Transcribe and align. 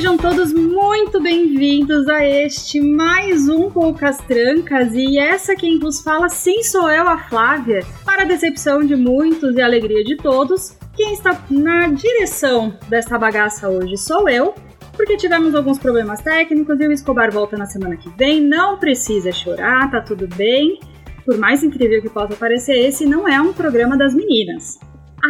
Sejam 0.00 0.16
todos 0.16 0.50
muito 0.54 1.20
bem-vindos 1.20 2.08
a 2.08 2.24
este 2.24 2.80
mais 2.80 3.50
um 3.50 3.70
Poucas 3.70 4.16
Trancas 4.16 4.94
e 4.94 5.18
essa 5.18 5.54
quem 5.54 5.78
vos 5.78 6.00
fala 6.00 6.30
sim 6.30 6.62
sou 6.62 6.90
eu, 6.90 7.06
a 7.06 7.18
Flávia. 7.28 7.80
Para 8.02 8.22
a 8.22 8.24
decepção 8.24 8.80
de 8.80 8.96
muitos 8.96 9.56
e 9.56 9.60
alegria 9.60 10.02
de 10.02 10.16
todos, 10.16 10.74
quem 10.96 11.12
está 11.12 11.44
na 11.50 11.88
direção 11.88 12.74
desta 12.88 13.18
bagaça 13.18 13.68
hoje 13.68 13.98
sou 13.98 14.26
eu, 14.26 14.54
porque 14.96 15.18
tivemos 15.18 15.54
alguns 15.54 15.78
problemas 15.78 16.22
técnicos 16.22 16.80
e 16.80 16.88
o 16.88 16.92
Escobar 16.92 17.30
volta 17.30 17.58
na 17.58 17.66
semana 17.66 17.98
que 17.98 18.08
vem. 18.16 18.40
Não 18.40 18.78
precisa 18.78 19.30
chorar, 19.30 19.90
tá 19.90 20.00
tudo 20.00 20.26
bem. 20.34 20.80
Por 21.26 21.36
mais 21.36 21.62
incrível 21.62 22.00
que 22.00 22.08
possa 22.08 22.34
parecer, 22.36 22.86
esse 22.86 23.04
não 23.04 23.28
é 23.28 23.38
um 23.38 23.52
programa 23.52 23.98
das 23.98 24.14
meninas. 24.14 24.78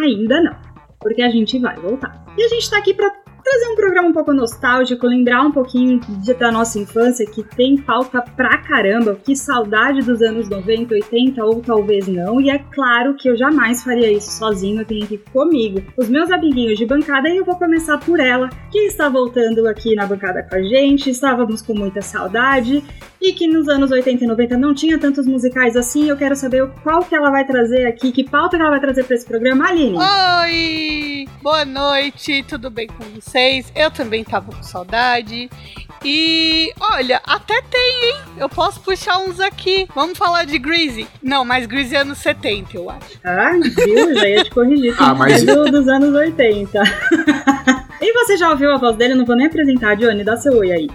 Ainda 0.00 0.40
não, 0.40 0.56
porque 1.00 1.22
a 1.22 1.28
gente 1.28 1.58
vai 1.58 1.74
voltar. 1.74 2.24
E 2.38 2.44
a 2.44 2.48
gente 2.48 2.70
tá 2.70 2.78
aqui 2.78 2.94
para 2.94 3.19
trazer 3.50 3.66
um 3.66 3.74
programa 3.74 4.08
um 4.08 4.12
pouco 4.12 4.32
nostálgico, 4.32 5.06
lembrar 5.06 5.42
um 5.42 5.50
pouquinho 5.50 5.98
de, 5.98 6.32
da 6.34 6.52
nossa 6.52 6.78
infância, 6.78 7.26
que 7.26 7.42
tem 7.42 7.76
pauta 7.76 8.22
pra 8.22 8.58
caramba, 8.58 9.16
que 9.16 9.34
saudade 9.34 10.02
dos 10.02 10.22
anos 10.22 10.48
90, 10.48 10.94
80 10.94 11.44
ou 11.44 11.60
talvez 11.60 12.06
não, 12.06 12.40
e 12.40 12.48
é 12.48 12.58
claro 12.58 13.16
que 13.16 13.28
eu 13.28 13.36
jamais 13.36 13.82
faria 13.82 14.10
isso 14.10 14.30
sozinho, 14.30 14.80
eu 14.80 14.84
tenho 14.84 15.04
aqui 15.04 15.18
comigo 15.32 15.82
os 15.96 16.08
meus 16.08 16.30
amiguinhos 16.30 16.78
de 16.78 16.86
bancada 16.86 17.28
e 17.28 17.38
eu 17.38 17.44
vou 17.44 17.56
começar 17.56 17.98
por 17.98 18.20
ela, 18.20 18.48
que 18.70 18.78
está 18.86 19.08
voltando 19.08 19.66
aqui 19.66 19.96
na 19.96 20.06
bancada 20.06 20.46
com 20.48 20.54
a 20.54 20.62
gente, 20.62 21.10
estávamos 21.10 21.60
com 21.60 21.74
muita 21.74 22.00
saudade, 22.00 22.84
e 23.20 23.32
que 23.32 23.46
nos 23.46 23.68
anos 23.68 23.90
80 23.90 24.24
e 24.24 24.26
90 24.26 24.56
não 24.56 24.72
tinha 24.72 24.98
tantos 24.98 25.26
musicais 25.26 25.76
assim, 25.76 26.08
eu 26.08 26.16
quero 26.16 26.36
saber 26.36 26.66
qual 26.82 27.00
que 27.00 27.14
ela 27.14 27.30
vai 27.30 27.44
trazer 27.44 27.86
aqui, 27.86 28.12
que 28.12 28.24
pauta 28.24 28.56
que 28.56 28.62
ela 28.62 28.70
vai 28.70 28.80
trazer 28.80 29.04
para 29.04 29.16
esse 29.16 29.26
programa, 29.26 29.68
Aline. 29.68 29.98
Oi! 29.98 31.26
Boa 31.42 31.64
noite, 31.64 32.42
tudo 32.44 32.70
bem 32.70 32.86
com 32.86 33.20
vocês? 33.40 33.72
Eu 33.74 33.90
também 33.90 34.22
tava 34.22 34.52
com 34.52 34.62
saudade. 34.62 35.48
E 36.04 36.72
olha, 36.80 37.20
até 37.26 37.60
tem, 37.62 38.04
hein? 38.04 38.14
Eu 38.38 38.48
posso 38.48 38.80
puxar 38.80 39.18
uns 39.18 39.38
aqui. 39.40 39.86
Vamos 39.94 40.16
falar 40.16 40.44
de 40.44 40.58
Greasy. 40.58 41.06
Não, 41.22 41.44
mas 41.44 41.66
Greasy 41.66 41.94
é 41.94 42.00
anos 42.00 42.18
70, 42.18 42.76
eu 42.76 42.88
acho. 42.90 43.18
Ah, 43.24 43.52
viu? 43.52 44.14
Já 44.14 44.28
ia 44.28 44.44
te 44.44 44.50
corrigir. 44.50 44.94
Ah, 45.00 45.14
mas- 45.14 45.42
É 45.42 45.54
do, 45.54 45.64
dos 45.70 45.88
anos 45.88 46.14
80. 46.14 46.78
e 48.00 48.12
você 48.12 48.36
já 48.36 48.50
ouviu 48.50 48.72
a 48.72 48.76
voz 48.78 48.96
dele? 48.96 49.12
Eu 49.14 49.18
não 49.18 49.24
vou 49.26 49.36
nem 49.36 49.46
apresentar, 49.46 49.94
Johnny. 49.96 50.24
Dá 50.24 50.36
seu 50.36 50.54
oi 50.58 50.72
aí. 50.72 50.90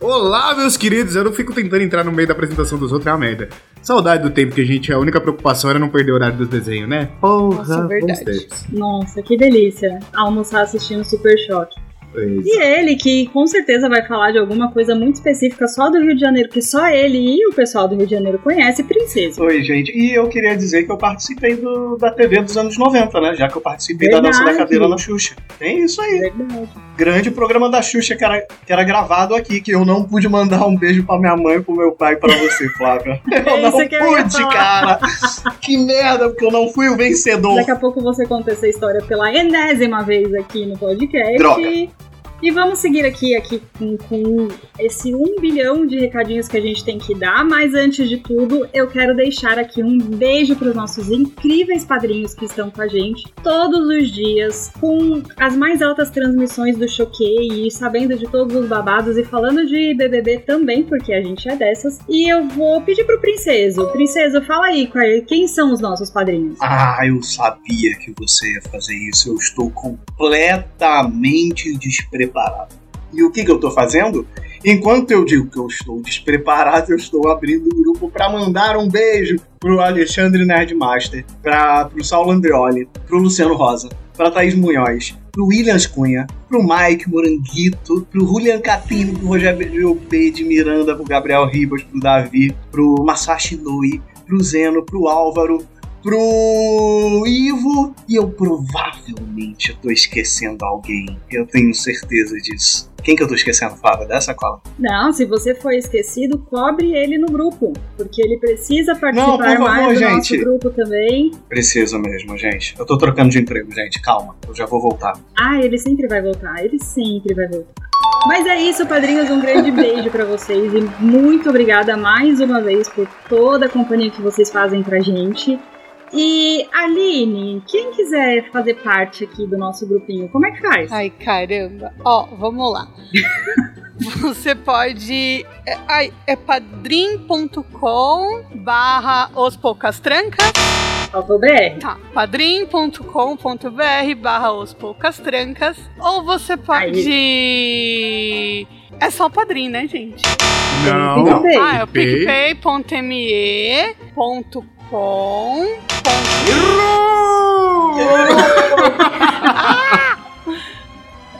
Olá, 0.00 0.54
meus 0.56 0.76
queridos. 0.76 1.14
Eu 1.14 1.24
não 1.24 1.32
fico 1.32 1.52
tentando 1.54 1.82
entrar 1.82 2.02
no 2.04 2.10
meio 2.12 2.26
da 2.26 2.32
apresentação 2.32 2.78
dos 2.78 2.90
outros, 2.90 3.06
é 3.06 3.12
uma 3.12 3.18
merda. 3.18 3.48
Saudade 3.82 4.22
do 4.22 4.30
tempo 4.30 4.54
que 4.54 4.60
a 4.60 4.64
gente, 4.64 4.92
a 4.92 4.98
única 4.98 5.20
preocupação 5.20 5.68
era 5.70 5.78
não 5.78 5.88
perder 5.88 6.12
o 6.12 6.14
horário 6.14 6.36
dos 6.36 6.48
desenhos, 6.48 6.88
né? 6.88 7.10
Porra, 7.20 7.58
Nossa, 7.58 7.86
verdade. 7.86 8.48
Nossa, 8.72 9.22
que 9.22 9.36
delícia. 9.36 9.98
Almoçar 10.14 10.62
assistindo 10.62 11.04
Super 11.04 11.36
Choque. 11.38 11.78
Pois. 12.12 12.44
E 12.44 12.60
ele, 12.60 12.96
que 12.96 13.26
com 13.28 13.46
certeza 13.46 13.88
vai 13.88 14.04
falar 14.04 14.32
de 14.32 14.38
alguma 14.38 14.72
coisa 14.72 14.96
muito 14.96 15.14
específica 15.16 15.68
só 15.68 15.88
do 15.90 16.00
Rio 16.00 16.14
de 16.14 16.20
Janeiro, 16.20 16.48
que 16.48 16.60
só 16.60 16.88
ele 16.88 17.18
e 17.18 17.46
o 17.46 17.52
pessoal 17.54 17.86
do 17.86 17.94
Rio 17.94 18.04
de 18.06 18.14
Janeiro 18.14 18.38
conhece, 18.40 18.82
Princesa. 18.82 19.40
Oi, 19.40 19.62
gente. 19.62 19.92
E 19.96 20.12
eu 20.14 20.28
queria 20.28 20.56
dizer 20.56 20.82
que 20.84 20.90
eu 20.90 20.96
participei 20.96 21.54
do- 21.56 21.96
da 21.96 22.10
TV 22.10 22.42
dos 22.42 22.56
anos 22.56 22.76
90, 22.76 23.20
né? 23.20 23.34
Já 23.36 23.48
que 23.48 23.56
eu 23.56 23.60
participei 23.62 24.08
da 24.08 24.14
Verdade. 24.20 24.38
dança 24.38 24.50
da 24.52 24.58
cadeira 24.58 24.88
na 24.88 24.98
Xuxa. 24.98 25.36
Tem 25.58 25.84
isso 25.84 26.00
aí. 26.02 26.18
Verdade. 26.18 26.68
Grande 27.00 27.30
programa 27.30 27.70
da 27.70 27.80
Xuxa 27.80 28.14
que 28.14 28.22
era, 28.22 28.40
que 28.66 28.70
era 28.70 28.84
gravado 28.84 29.34
aqui, 29.34 29.58
que 29.62 29.70
eu 29.74 29.86
não 29.86 30.04
pude 30.04 30.28
mandar 30.28 30.66
um 30.66 30.76
beijo 30.76 31.02
pra 31.02 31.18
minha 31.18 31.34
mãe, 31.34 31.58
pro 31.62 31.74
meu 31.74 31.92
pai 31.92 32.12
e 32.12 32.16
pra 32.16 32.36
você, 32.36 32.68
Flávia. 32.76 33.18
Eu 33.32 33.56
É 33.56 33.62
não 33.62 33.88
que 33.88 33.94
eu 33.94 34.04
pude, 34.04 34.32
falar. 34.36 34.52
cara. 34.52 35.00
Que 35.62 35.78
merda, 35.78 36.28
porque 36.28 36.44
eu 36.44 36.50
não 36.50 36.68
fui 36.68 36.90
o 36.90 36.96
vencedor. 36.96 37.54
Daqui 37.56 37.70
a 37.70 37.76
pouco 37.76 38.02
você 38.02 38.26
conta 38.26 38.52
essa 38.52 38.68
história 38.68 39.00
pela 39.02 39.32
enésima 39.34 40.02
vez 40.02 40.32
aqui 40.34 40.66
no 40.66 40.76
podcast. 40.76 41.38
Droga. 41.38 41.62
E 42.42 42.50
vamos 42.50 42.78
seguir 42.78 43.04
aqui, 43.04 43.36
aqui 43.36 43.62
com, 43.78 43.98
com 43.98 44.48
esse 44.78 45.14
um 45.14 45.38
bilhão 45.38 45.86
de 45.86 45.98
recadinhos 45.98 46.48
que 46.48 46.56
a 46.56 46.60
gente 46.60 46.82
tem 46.82 46.98
que 46.98 47.14
dar. 47.14 47.44
Mas 47.44 47.74
antes 47.74 48.08
de 48.08 48.16
tudo, 48.16 48.66
eu 48.72 48.88
quero 48.88 49.14
deixar 49.14 49.58
aqui 49.58 49.82
um 49.82 49.98
beijo 49.98 50.56
para 50.56 50.68
os 50.68 50.74
nossos 50.74 51.10
incríveis 51.10 51.84
padrinhos 51.84 52.32
que 52.32 52.46
estão 52.46 52.70
com 52.70 52.80
a 52.80 52.88
gente 52.88 53.30
todos 53.42 53.80
os 53.80 54.10
dias, 54.10 54.72
com 54.80 55.22
as 55.36 55.54
mais 55.54 55.82
altas 55.82 56.10
transmissões 56.10 56.78
do 56.78 56.88
Choquei 56.88 57.66
e 57.66 57.70
sabendo 57.70 58.16
de 58.16 58.24
todos 58.30 58.56
os 58.56 58.66
babados 58.66 59.18
e 59.18 59.24
falando 59.24 59.66
de 59.66 59.94
BBB 59.94 60.38
também, 60.40 60.82
porque 60.82 61.12
a 61.12 61.22
gente 61.22 61.46
é 61.46 61.56
dessas. 61.56 61.98
E 62.08 62.32
eu 62.32 62.48
vou 62.48 62.80
pedir 62.80 63.04
pro 63.04 63.20
Princeso. 63.20 63.86
Princeso, 63.88 64.40
fala 64.42 64.66
aí, 64.66 64.90
quem 65.26 65.46
são 65.46 65.74
os 65.74 65.80
nossos 65.80 66.10
padrinhos? 66.10 66.56
Ah, 66.62 67.00
eu 67.04 67.22
sabia 67.22 67.94
que 67.98 68.14
você 68.18 68.54
ia 68.54 68.62
fazer 68.62 68.94
isso. 69.10 69.28
Eu 69.28 69.36
estou 69.36 69.70
completamente 69.72 71.76
despreparado. 71.76 72.29
E 73.12 73.22
o 73.22 73.30
que, 73.30 73.44
que 73.44 73.50
eu 73.50 73.56
estou 73.56 73.70
fazendo? 73.70 74.26
Enquanto 74.64 75.10
eu 75.10 75.24
digo 75.24 75.48
que 75.48 75.58
eu 75.58 75.66
estou 75.66 76.02
despreparado, 76.02 76.92
eu 76.92 76.96
estou 76.96 77.28
abrindo 77.28 77.66
o 77.66 77.82
grupo 77.82 78.10
para 78.10 78.28
mandar 78.28 78.76
um 78.76 78.88
beijo 78.88 79.36
pro 79.58 79.80
Alexandre 79.80 80.44
Nerdmaster, 80.44 81.24
para 81.42 81.86
pro 81.86 82.04
Saulo 82.04 82.30
Andreoli, 82.30 82.86
pro 83.06 83.18
Luciano 83.18 83.54
Rosa, 83.54 83.88
pra 84.14 84.30
Thaís 84.30 84.54
Munhoz, 84.54 85.16
pro 85.32 85.46
Williams 85.46 85.86
Cunha, 85.86 86.26
pro 86.46 86.62
Mike 86.62 87.08
Moranguito, 87.08 88.06
pro 88.10 88.26
Julian 88.26 88.60
Catino, 88.60 89.18
pro 89.18 89.28
Rogério 89.28 89.96
P. 89.96 90.30
de 90.30 90.44
Miranda, 90.44 90.94
pro 90.94 91.04
Gabriel 91.04 91.46
Ribas, 91.46 91.82
pro 91.82 91.98
Davi, 91.98 92.54
pro 92.70 93.02
Masashi 93.02 93.56
Noi, 93.56 94.00
pro 94.26 94.42
Zeno, 94.42 94.82
pro 94.82 95.08
Álvaro, 95.08 95.64
pro 96.02 97.24
Ivo 97.26 97.94
e 98.08 98.16
eu 98.16 98.28
provavelmente 98.28 99.76
tô 99.80 99.90
esquecendo 99.90 100.64
alguém. 100.64 101.06
Eu 101.30 101.46
tenho 101.46 101.74
certeza 101.74 102.36
disso. 102.36 102.90
Quem 103.02 103.16
que 103.16 103.22
eu 103.22 103.28
tô 103.28 103.34
esquecendo, 103.34 103.76
Flávia? 103.76 104.06
Dessa 104.06 104.34
cola? 104.34 104.60
Não, 104.78 105.10
se 105.12 105.24
você 105.24 105.54
foi 105.54 105.76
esquecido, 105.78 106.38
cobre 106.38 106.92
ele 106.94 107.16
no 107.16 107.28
grupo, 107.28 107.72
porque 107.96 108.22
ele 108.22 108.38
precisa 108.38 108.94
participar 108.94 109.26
Não, 109.26 109.38
favor, 109.38 109.58
mais 109.60 109.98
do 109.98 110.04
nosso 110.04 110.14
gente. 110.16 110.36
grupo 110.38 110.70
também. 110.70 111.30
Preciso 111.48 111.98
mesmo, 111.98 112.36
gente. 112.36 112.74
Eu 112.78 112.84
tô 112.84 112.98
trocando 112.98 113.30
de 113.30 113.38
emprego, 113.38 113.72
gente. 113.72 114.02
Calma, 114.02 114.36
eu 114.46 114.54
já 114.54 114.66
vou 114.66 114.80
voltar. 114.82 115.14
Ah, 115.38 115.58
ele 115.62 115.78
sempre 115.78 116.06
vai 116.08 116.20
voltar, 116.20 116.62
ele 116.62 116.78
sempre 116.82 117.34
vai 117.34 117.48
voltar. 117.48 117.72
Mas 118.26 118.46
é 118.46 118.60
isso, 118.60 118.86
padrinhos, 118.86 119.30
um 119.30 119.40
grande 119.40 119.70
beijo 119.70 120.10
pra 120.10 120.26
vocês 120.26 120.72
e 120.74 120.80
muito 121.02 121.48
obrigada 121.48 121.96
mais 121.96 122.38
uma 122.38 122.60
vez 122.60 122.86
por 122.88 123.08
toda 123.28 123.64
a 123.64 123.68
companhia 123.68 124.10
que 124.10 124.20
vocês 124.20 124.50
fazem 124.50 124.82
pra 124.82 125.00
gente. 125.00 125.58
E 126.12 126.66
Aline, 126.72 127.62
quem 127.66 127.92
quiser 127.92 128.50
fazer 128.50 128.74
parte 128.82 129.24
aqui 129.24 129.46
do 129.46 129.56
nosso 129.56 129.86
grupinho, 129.86 130.28
como 130.28 130.46
é 130.46 130.50
que 130.50 130.60
faz? 130.60 130.90
Ai, 130.90 131.10
caramba. 131.10 131.92
Ó, 132.04 132.26
vamos 132.36 132.72
lá. 132.72 132.88
Você 134.20 134.54
pode. 134.54 135.44
É, 135.66 135.76
ai, 135.86 136.12
é 136.26 136.34
padrim.com 136.34 137.70
barra 138.54 139.30
os 139.36 139.56
poucas 139.56 140.00
trancas. 140.00 140.50
Tá, 141.80 141.98
padrim.com.br 142.14 143.04
barra 144.18 144.52
os 144.52 144.72
poucas 144.72 145.18
trancas. 145.18 145.76
Ou 145.98 146.24
você 146.24 146.56
pode. 146.56 147.10
É 148.98 149.10
só 149.10 149.26
o 149.26 149.30
padrim, 149.30 149.68
né, 149.68 149.86
gente? 149.86 150.22
Não. 150.86 151.24
Não. 151.24 151.42
Ah, 151.62 151.78
é 151.80 151.84
o 151.84 151.88
PicPay. 154.90 155.80
picpay.me.com. 157.94 159.09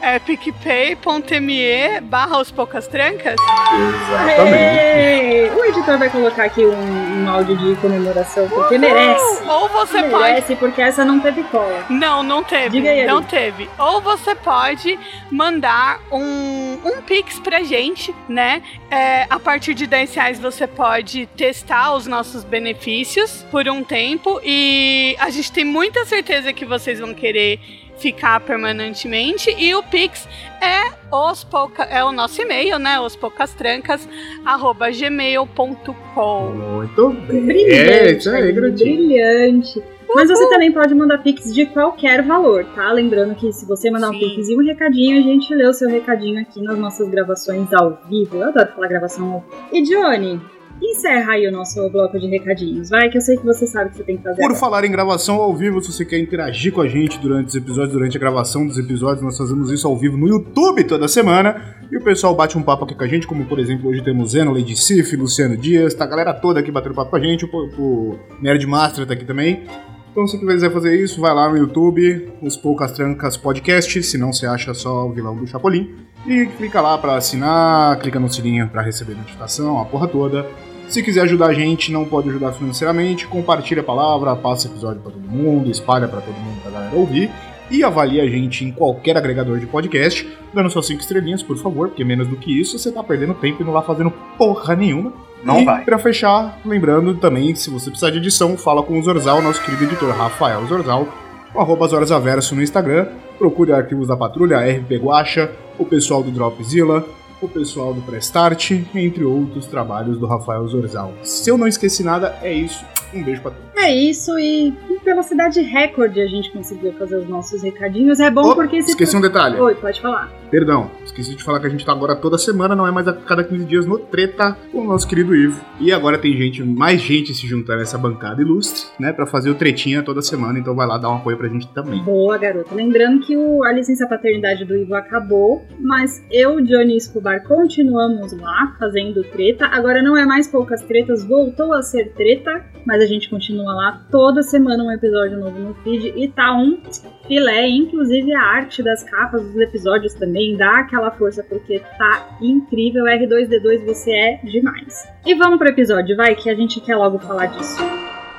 É 0.02 0.19
picpay.me 0.19 2.00
barra 2.02 2.38
os 2.41 2.50
poucas 2.50 2.87
trancas. 2.87 3.37
Exatamente. 3.38 4.56
Ei, 4.58 5.50
O 5.50 5.64
editor 5.64 5.99
vai 5.99 6.08
colocar 6.11 6.44
aqui 6.44 6.64
um, 6.64 7.25
um 7.25 7.29
áudio 7.29 7.56
de 7.56 7.76
comemoração, 7.81 8.49
porque 8.49 8.79
merece. 8.79 9.43
Ou 9.47 9.69
você 9.69 10.02
pode. 10.05 10.23
merece, 10.25 10.56
porque 10.56 10.81
essa 10.82 11.05
não 11.05 11.20
teve 11.20 11.43
cola. 11.44 11.85
Não, 11.91 12.23
não 12.23 12.43
teve. 12.43 12.70
Diga 12.70 12.91
aí, 12.91 13.06
não 13.06 13.19
Ari. 13.19 13.26
teve. 13.26 13.70
Ou 13.79 14.00
você 14.00 14.35
pode 14.35 14.99
mandar 15.31 16.00
um, 16.11 16.79
um 16.85 17.02
Pix 17.02 17.38
pra 17.38 17.62
gente, 17.62 18.14
né? 18.29 18.62
É, 18.91 19.26
a 19.29 19.38
partir 19.38 19.75
de 19.75 19.87
10 19.87 20.14
reais 20.14 20.38
você 20.41 20.67
pode 20.67 21.26
testar 21.37 21.94
os 21.94 22.06
nossos 22.06 22.43
benefícios 22.44 23.44
por 23.50 23.69
um 23.69 23.82
tempo. 23.85 24.41
E 24.43 25.14
a 25.19 25.31
gente 25.31 25.52
tem 25.52 25.64
muita 25.64 26.05
certeza 26.06 26.52
que 26.52 26.64
vocês 26.64 26.99
vão 27.00 27.12
querer 27.14 27.61
ficar 28.00 28.41
permanentemente. 28.41 29.55
E 29.58 29.75
o 29.75 29.82
Pix 29.82 30.26
é 30.61 30.93
os 31.14 31.44
pouca, 31.44 31.85
é 31.85 32.02
o 32.02 32.12
nosso 32.12 32.41
e-mail, 32.41 32.79
né? 32.79 32.99
Os 33.00 33.14
poucastrancas, 33.14 34.08
arroba 34.44 34.91
gmail.com. 34.91 36.50
Muito 36.50 37.11
bem. 37.29 37.47
Brilhante, 37.47 37.75
É, 37.75 38.12
isso 38.12 38.31
aí, 38.31 38.52
brilhante. 38.52 39.82
Mas 40.12 40.29
você 40.29 40.49
também 40.49 40.73
pode 40.73 40.93
mandar 40.93 41.19
pix 41.19 41.55
de 41.55 41.67
qualquer 41.67 42.23
valor, 42.23 42.64
tá? 42.75 42.91
Lembrando 42.91 43.35
que 43.37 43.52
se 43.52 43.64
você 43.64 43.91
mandar 43.91 44.11
um 44.11 44.14
Sim. 44.14 44.19
pix 44.19 44.49
e 44.49 44.56
um 44.56 44.64
recadinho, 44.64 45.19
a 45.19 45.23
gente 45.23 45.55
lê 45.55 45.67
o 45.69 45.73
seu 45.73 45.88
recadinho 45.88 46.41
aqui 46.41 46.61
nas 46.61 46.76
nossas 46.76 47.08
gravações 47.08 47.73
ao 47.73 47.97
vivo. 48.08 48.37
Eu 48.37 48.49
adoro 48.49 48.73
falar 48.75 48.88
gravação 48.88 49.32
ao 49.32 49.41
vivo. 49.41 49.56
E 49.73 49.82
Johnny, 49.82 50.41
encerra 50.82 51.32
aí 51.32 51.47
o 51.47 51.53
nosso 51.53 51.88
bloco 51.91 52.19
de 52.19 52.27
recadinhos. 52.27 52.91
Vai, 52.91 53.09
que 53.09 53.19
eu 53.19 53.21
sei 53.21 53.37
que 53.37 53.44
você 53.44 53.67
sabe 53.67 53.88
o 53.88 53.91
que 53.91 53.99
você 53.99 54.05
tem 54.05 54.17
que 54.17 54.23
fazer. 54.23 54.37
Por 54.37 54.44
agora. 54.44 54.61
falar 54.61 54.85
em 54.85 54.91
gravação 54.91 55.37
ao 55.37 55.55
vivo, 55.55 55.81
se 55.81 55.93
você 55.93 56.05
quer 56.05 56.19
interagir 56.19 56.73
com 56.73 56.81
a 56.81 56.88
gente 56.88 57.19
durante 57.19 57.49
os 57.49 57.55
episódios, 57.55 57.93
durante 57.93 58.17
a 58.17 58.21
gravação 58.21 58.67
dos 58.67 58.79
episódios, 58.79 59.23
nós 59.23 59.37
fazemos 59.37 59.71
isso 59.71 59.87
ao 59.87 59.97
vivo 59.97 60.17
no 60.17 60.29
YouTube 60.29 60.85
toda 60.85 61.09
semana. 61.09 61.77
E 61.91 61.97
o 61.97 62.03
pessoal 62.03 62.35
bate 62.35 62.56
um 62.56 62.62
papo 62.62 62.85
aqui 62.85 62.94
com 62.94 63.05
a 63.05 63.09
gente, 63.09 63.27
como 63.27 63.44
por 63.47 63.59
exemplo, 63.59 63.91
hoje 63.91 64.03
temos 64.03 64.32
Zeno, 64.32 64.53
Lady 64.53 64.77
Sif, 64.77 65.17
Luciano 65.17 65.56
Dias, 65.56 65.93
tá 65.93 66.05
a 66.05 66.06
galera 66.06 66.32
toda 66.32 66.61
aqui 66.61 66.71
batendo 66.71 66.94
papo 66.94 67.11
com 67.11 67.17
a 67.17 67.21
gente, 67.21 67.44
o, 67.44 67.49
o 67.79 68.19
Nerd 68.41 68.65
Master 68.67 69.06
tá 69.06 69.15
aqui 69.15 69.25
também. 69.25 69.65
Então, 70.12 70.26
se 70.26 70.38
quiser 70.38 70.73
fazer 70.73 71.00
isso, 71.00 71.21
vai 71.21 71.33
lá 71.33 71.49
no 71.49 71.56
YouTube, 71.56 72.33
os 72.43 72.56
Poucas 72.56 72.91
Trancas 72.91 73.37
Podcast, 73.37 74.03
se 74.03 74.19
não 74.19 74.33
você 74.33 74.44
acha 74.44 74.75
só 74.75 75.06
o 75.06 75.12
vilão 75.12 75.37
do 75.37 75.47
Chapolin. 75.47 75.94
E 76.26 76.47
clica 76.47 76.81
lá 76.81 76.99
pra 76.99 77.17
assinar, 77.17 77.97
clica 78.00 78.19
no 78.19 78.29
sininho 78.29 78.69
pra 78.69 78.83
receber 78.83 79.15
notificação, 79.15 79.81
a 79.81 79.85
porra 79.85 80.09
toda. 80.09 80.47
Se 80.90 81.04
quiser 81.04 81.20
ajudar 81.20 81.46
a 81.46 81.54
gente, 81.54 81.92
não 81.92 82.04
pode 82.04 82.28
ajudar 82.28 82.50
financeiramente, 82.50 83.25
compartilha 83.28 83.81
a 83.81 83.84
palavra, 83.84 84.34
passa 84.34 84.66
o 84.66 84.72
episódio 84.72 85.00
pra 85.00 85.12
todo 85.12 85.22
mundo, 85.22 85.70
espalha 85.70 86.08
pra 86.08 86.20
todo 86.20 86.34
mundo 86.34 86.60
pra 86.62 86.72
galera 86.72 86.96
ouvir. 86.96 87.31
E 87.70 87.84
avalie 87.84 88.20
a 88.20 88.26
gente 88.26 88.64
em 88.64 88.72
qualquer 88.72 89.16
agregador 89.16 89.60
de 89.60 89.66
podcast, 89.66 90.28
dando 90.52 90.69
suas 90.69 90.88
5 90.88 91.00
estrelinhas, 91.00 91.44
por 91.44 91.56
favor, 91.56 91.87
porque 91.87 92.02
menos 92.02 92.26
do 92.26 92.34
que 92.34 92.60
isso 92.60 92.76
você 92.76 92.90
tá 92.90 93.04
perdendo 93.04 93.34
tempo 93.34 93.62
e 93.62 93.64
não 93.64 93.72
lá 93.72 93.82
fazendo 93.82 94.10
porra 94.37 94.75
nenhuma. 94.75 95.12
Não 95.44 95.60
e 95.60 95.64
vai. 95.64 95.84
pra 95.84 95.96
fechar, 95.96 96.58
lembrando 96.64 97.14
também, 97.14 97.54
se 97.54 97.70
você 97.70 97.88
precisar 97.88 98.10
de 98.10 98.19
edição, 98.19 98.58
fala 98.58 98.82
com 98.82 98.98
o 98.98 99.02
Zorzal, 99.04 99.40
nosso 99.40 99.62
querido 99.62 99.84
editor 99.84 100.10
Rafael 100.10 100.66
Zorzal, 100.66 101.06
com 101.52 101.60
arroba 101.60 101.87
Zorzaverso 101.87 102.56
no 102.56 102.64
Instagram. 102.64 103.06
Procure 103.38 103.72
arquivos 103.72 104.08
da 104.08 104.16
Patrulha, 104.16 104.58
RP 104.58 104.96
Guacha, 105.00 105.52
o 105.78 105.84
pessoal 105.84 106.20
do 106.20 106.32
Dropzilla, 106.32 107.06
o 107.40 107.48
pessoal 107.48 107.94
do 107.94 108.00
Prestart, 108.02 108.70
entre 108.94 109.25
outros 109.25 109.66
trabalhos 109.66 110.19
do 110.19 110.26
Rafael 110.26 110.66
Zorzal. 110.69 111.12
Se 111.22 111.50
eu 111.50 111.56
não 111.58 111.66
esqueci 111.66 112.02
nada, 112.02 112.37
é 112.42 112.52
isso. 112.52 112.84
Um 113.12 113.22
beijo 113.25 113.42
pra 113.42 113.50
todos. 113.50 113.70
É 113.76 113.92
isso, 113.92 114.38
e 114.38 114.75
velocidade 115.04 115.60
recorde 115.62 116.20
a 116.20 116.26
gente 116.26 116.50
conseguiu 116.52 116.92
fazer 116.92 117.16
os 117.16 117.28
nossos 117.28 117.62
recadinhos. 117.62 118.20
É 118.20 118.31
bom 118.31 118.42
Oh, 118.50 118.54
porque 118.54 118.76
esqueci 118.76 119.16
um 119.16 119.20
detalhe. 119.20 119.58
Oi, 119.58 119.75
pode 119.75 120.00
falar. 120.00 120.31
Perdão, 120.50 120.90
esqueci 121.04 121.34
de 121.37 121.42
falar 121.44 121.60
que 121.60 121.66
a 121.66 121.70
gente 121.70 121.87
tá 121.87 121.92
agora 121.92 122.16
toda 122.16 122.37
semana, 122.37 122.75
não 122.75 122.87
é 122.87 122.90
mais 122.90 123.06
a 123.06 123.12
cada 123.12 123.44
15 123.44 123.64
dias 123.64 123.87
no 123.87 123.98
Treta 123.98 124.56
com 124.72 124.81
o 124.81 124.84
nosso 124.84 125.06
querido 125.06 125.34
Ivo. 125.34 125.64
E 125.78 125.92
agora 125.92 126.19
tem 126.19 126.37
gente, 126.37 126.62
mais 126.64 127.00
gente 127.00 127.32
se 127.32 127.46
juntando 127.46 127.78
nessa 127.78 127.96
bancada 127.96 128.42
ilustre, 128.42 128.88
né, 128.98 129.12
pra 129.12 129.26
fazer 129.26 129.48
o 129.50 129.54
tretinha 129.54 130.02
toda 130.02 130.20
semana, 130.20 130.58
então 130.58 130.75
vai 130.75 130.87
lá 130.88 130.98
dar 130.98 131.08
um 131.10 131.16
apoio 131.16 131.37
pra 131.37 131.48
gente 131.48 131.69
também. 131.69 132.02
Boa, 132.02 132.37
garota. 132.37 132.75
Lembrando 132.75 133.20
que 133.20 133.37
o, 133.37 133.62
a 133.62 133.72
licença 133.72 134.06
paternidade 134.08 134.64
do 134.64 134.76
Ivo 134.76 134.94
acabou, 134.94 135.64
mas 135.78 136.22
eu, 136.31 136.60
Johnny 136.60 136.96
Escobar, 136.96 137.30
continuamos 137.38 138.32
lá 138.32 138.75
fazendo 138.79 139.23
treta. 139.23 139.67
Agora 139.67 140.03
não 140.03 140.17
é 140.17 140.25
mais 140.25 140.49
poucas 140.49 140.82
tretas, 140.82 141.25
voltou 141.25 141.73
a 141.73 141.82
ser 141.82 142.12
treta, 142.15 142.65
mas 142.85 143.00
a 143.00 143.06
gente 143.06 143.31
continua 143.31 143.73
lá 143.73 144.06
toda 144.11 144.43
semana 144.43 144.82
um 144.82 144.91
episódio 144.91 145.38
novo 145.38 145.59
no 145.59 145.75
feed 145.75 146.12
e 146.17 146.27
tá 146.29 146.53
um 146.53 146.81
filé, 147.29 147.69
inclusive 147.69 148.35
a 148.35 148.43
arte 148.43 148.82
das 148.82 149.05
capas 149.05 149.43
dos 149.43 149.56
episódios 149.56 150.15
também 150.15 150.56
dá 150.56 150.81
aquela 150.81 151.11
força 151.12 151.44
porque 151.44 151.81
tá 151.97 152.38
incrível. 152.41 153.05
R2D2 153.05 153.85
você 153.87 154.11
é 154.11 154.37
demais. 154.43 155.09
E 155.25 155.35
vamos 155.35 155.59
pro 155.59 155.69
episódio, 155.69 156.17
vai 156.17 156.35
que 156.35 156.50
a 156.50 156.55
gente 156.55 156.81
quer 156.81 156.97
logo 156.97 157.19
falar 157.19 157.47
disso. 157.47 157.79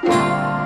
Muito 0.03 0.60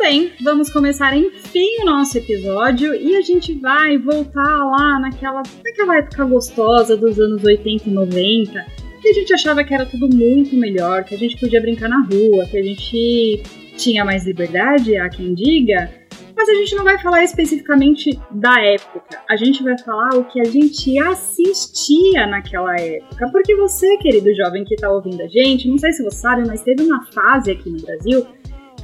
bem, 0.00 0.32
vamos 0.42 0.72
começar 0.72 1.14
enfim 1.14 1.82
o 1.82 1.84
nosso 1.84 2.16
episódio 2.16 2.94
e 2.94 3.14
a 3.16 3.20
gente 3.20 3.52
vai 3.52 3.98
voltar 3.98 4.64
lá 4.64 4.98
naquela, 4.98 5.42
naquela 5.62 5.98
época 5.98 6.24
gostosa 6.24 6.96
dos 6.96 7.20
anos 7.20 7.44
80 7.44 7.86
e 7.86 7.92
90, 7.92 8.66
que 9.02 9.08
a 9.08 9.12
gente 9.12 9.34
achava 9.34 9.62
que 9.62 9.74
era 9.74 9.84
tudo 9.84 10.08
muito 10.08 10.56
melhor, 10.56 11.04
que 11.04 11.14
a 11.14 11.18
gente 11.18 11.38
podia 11.38 11.60
brincar 11.60 11.90
na 11.90 12.00
rua, 12.00 12.46
que 12.46 12.56
a 12.56 12.62
gente 12.62 13.42
tinha 13.76 14.02
mais 14.02 14.24
liberdade, 14.24 14.96
há 14.96 15.06
quem 15.10 15.34
diga, 15.34 15.90
mas 16.34 16.48
a 16.48 16.54
gente 16.54 16.74
não 16.76 16.84
vai 16.84 16.98
falar 16.98 17.22
especificamente 17.22 18.18
da 18.30 18.58
época, 18.58 19.20
a 19.28 19.36
gente 19.36 19.62
vai 19.62 19.78
falar 19.78 20.16
o 20.16 20.24
que 20.24 20.40
a 20.40 20.44
gente 20.44 20.98
assistia 20.98 22.26
naquela 22.26 22.74
época, 22.74 23.28
porque 23.30 23.54
você, 23.54 23.98
querido 23.98 24.34
jovem 24.34 24.64
que 24.64 24.76
tá 24.76 24.90
ouvindo 24.90 25.20
a 25.22 25.28
gente, 25.28 25.68
não 25.68 25.76
sei 25.76 25.92
se 25.92 26.02
você 26.02 26.16
sabe, 26.16 26.48
mas 26.48 26.62
teve 26.62 26.84
uma 26.84 27.04
fase 27.12 27.50
aqui 27.50 27.68
no 27.68 27.82
Brasil 27.82 28.26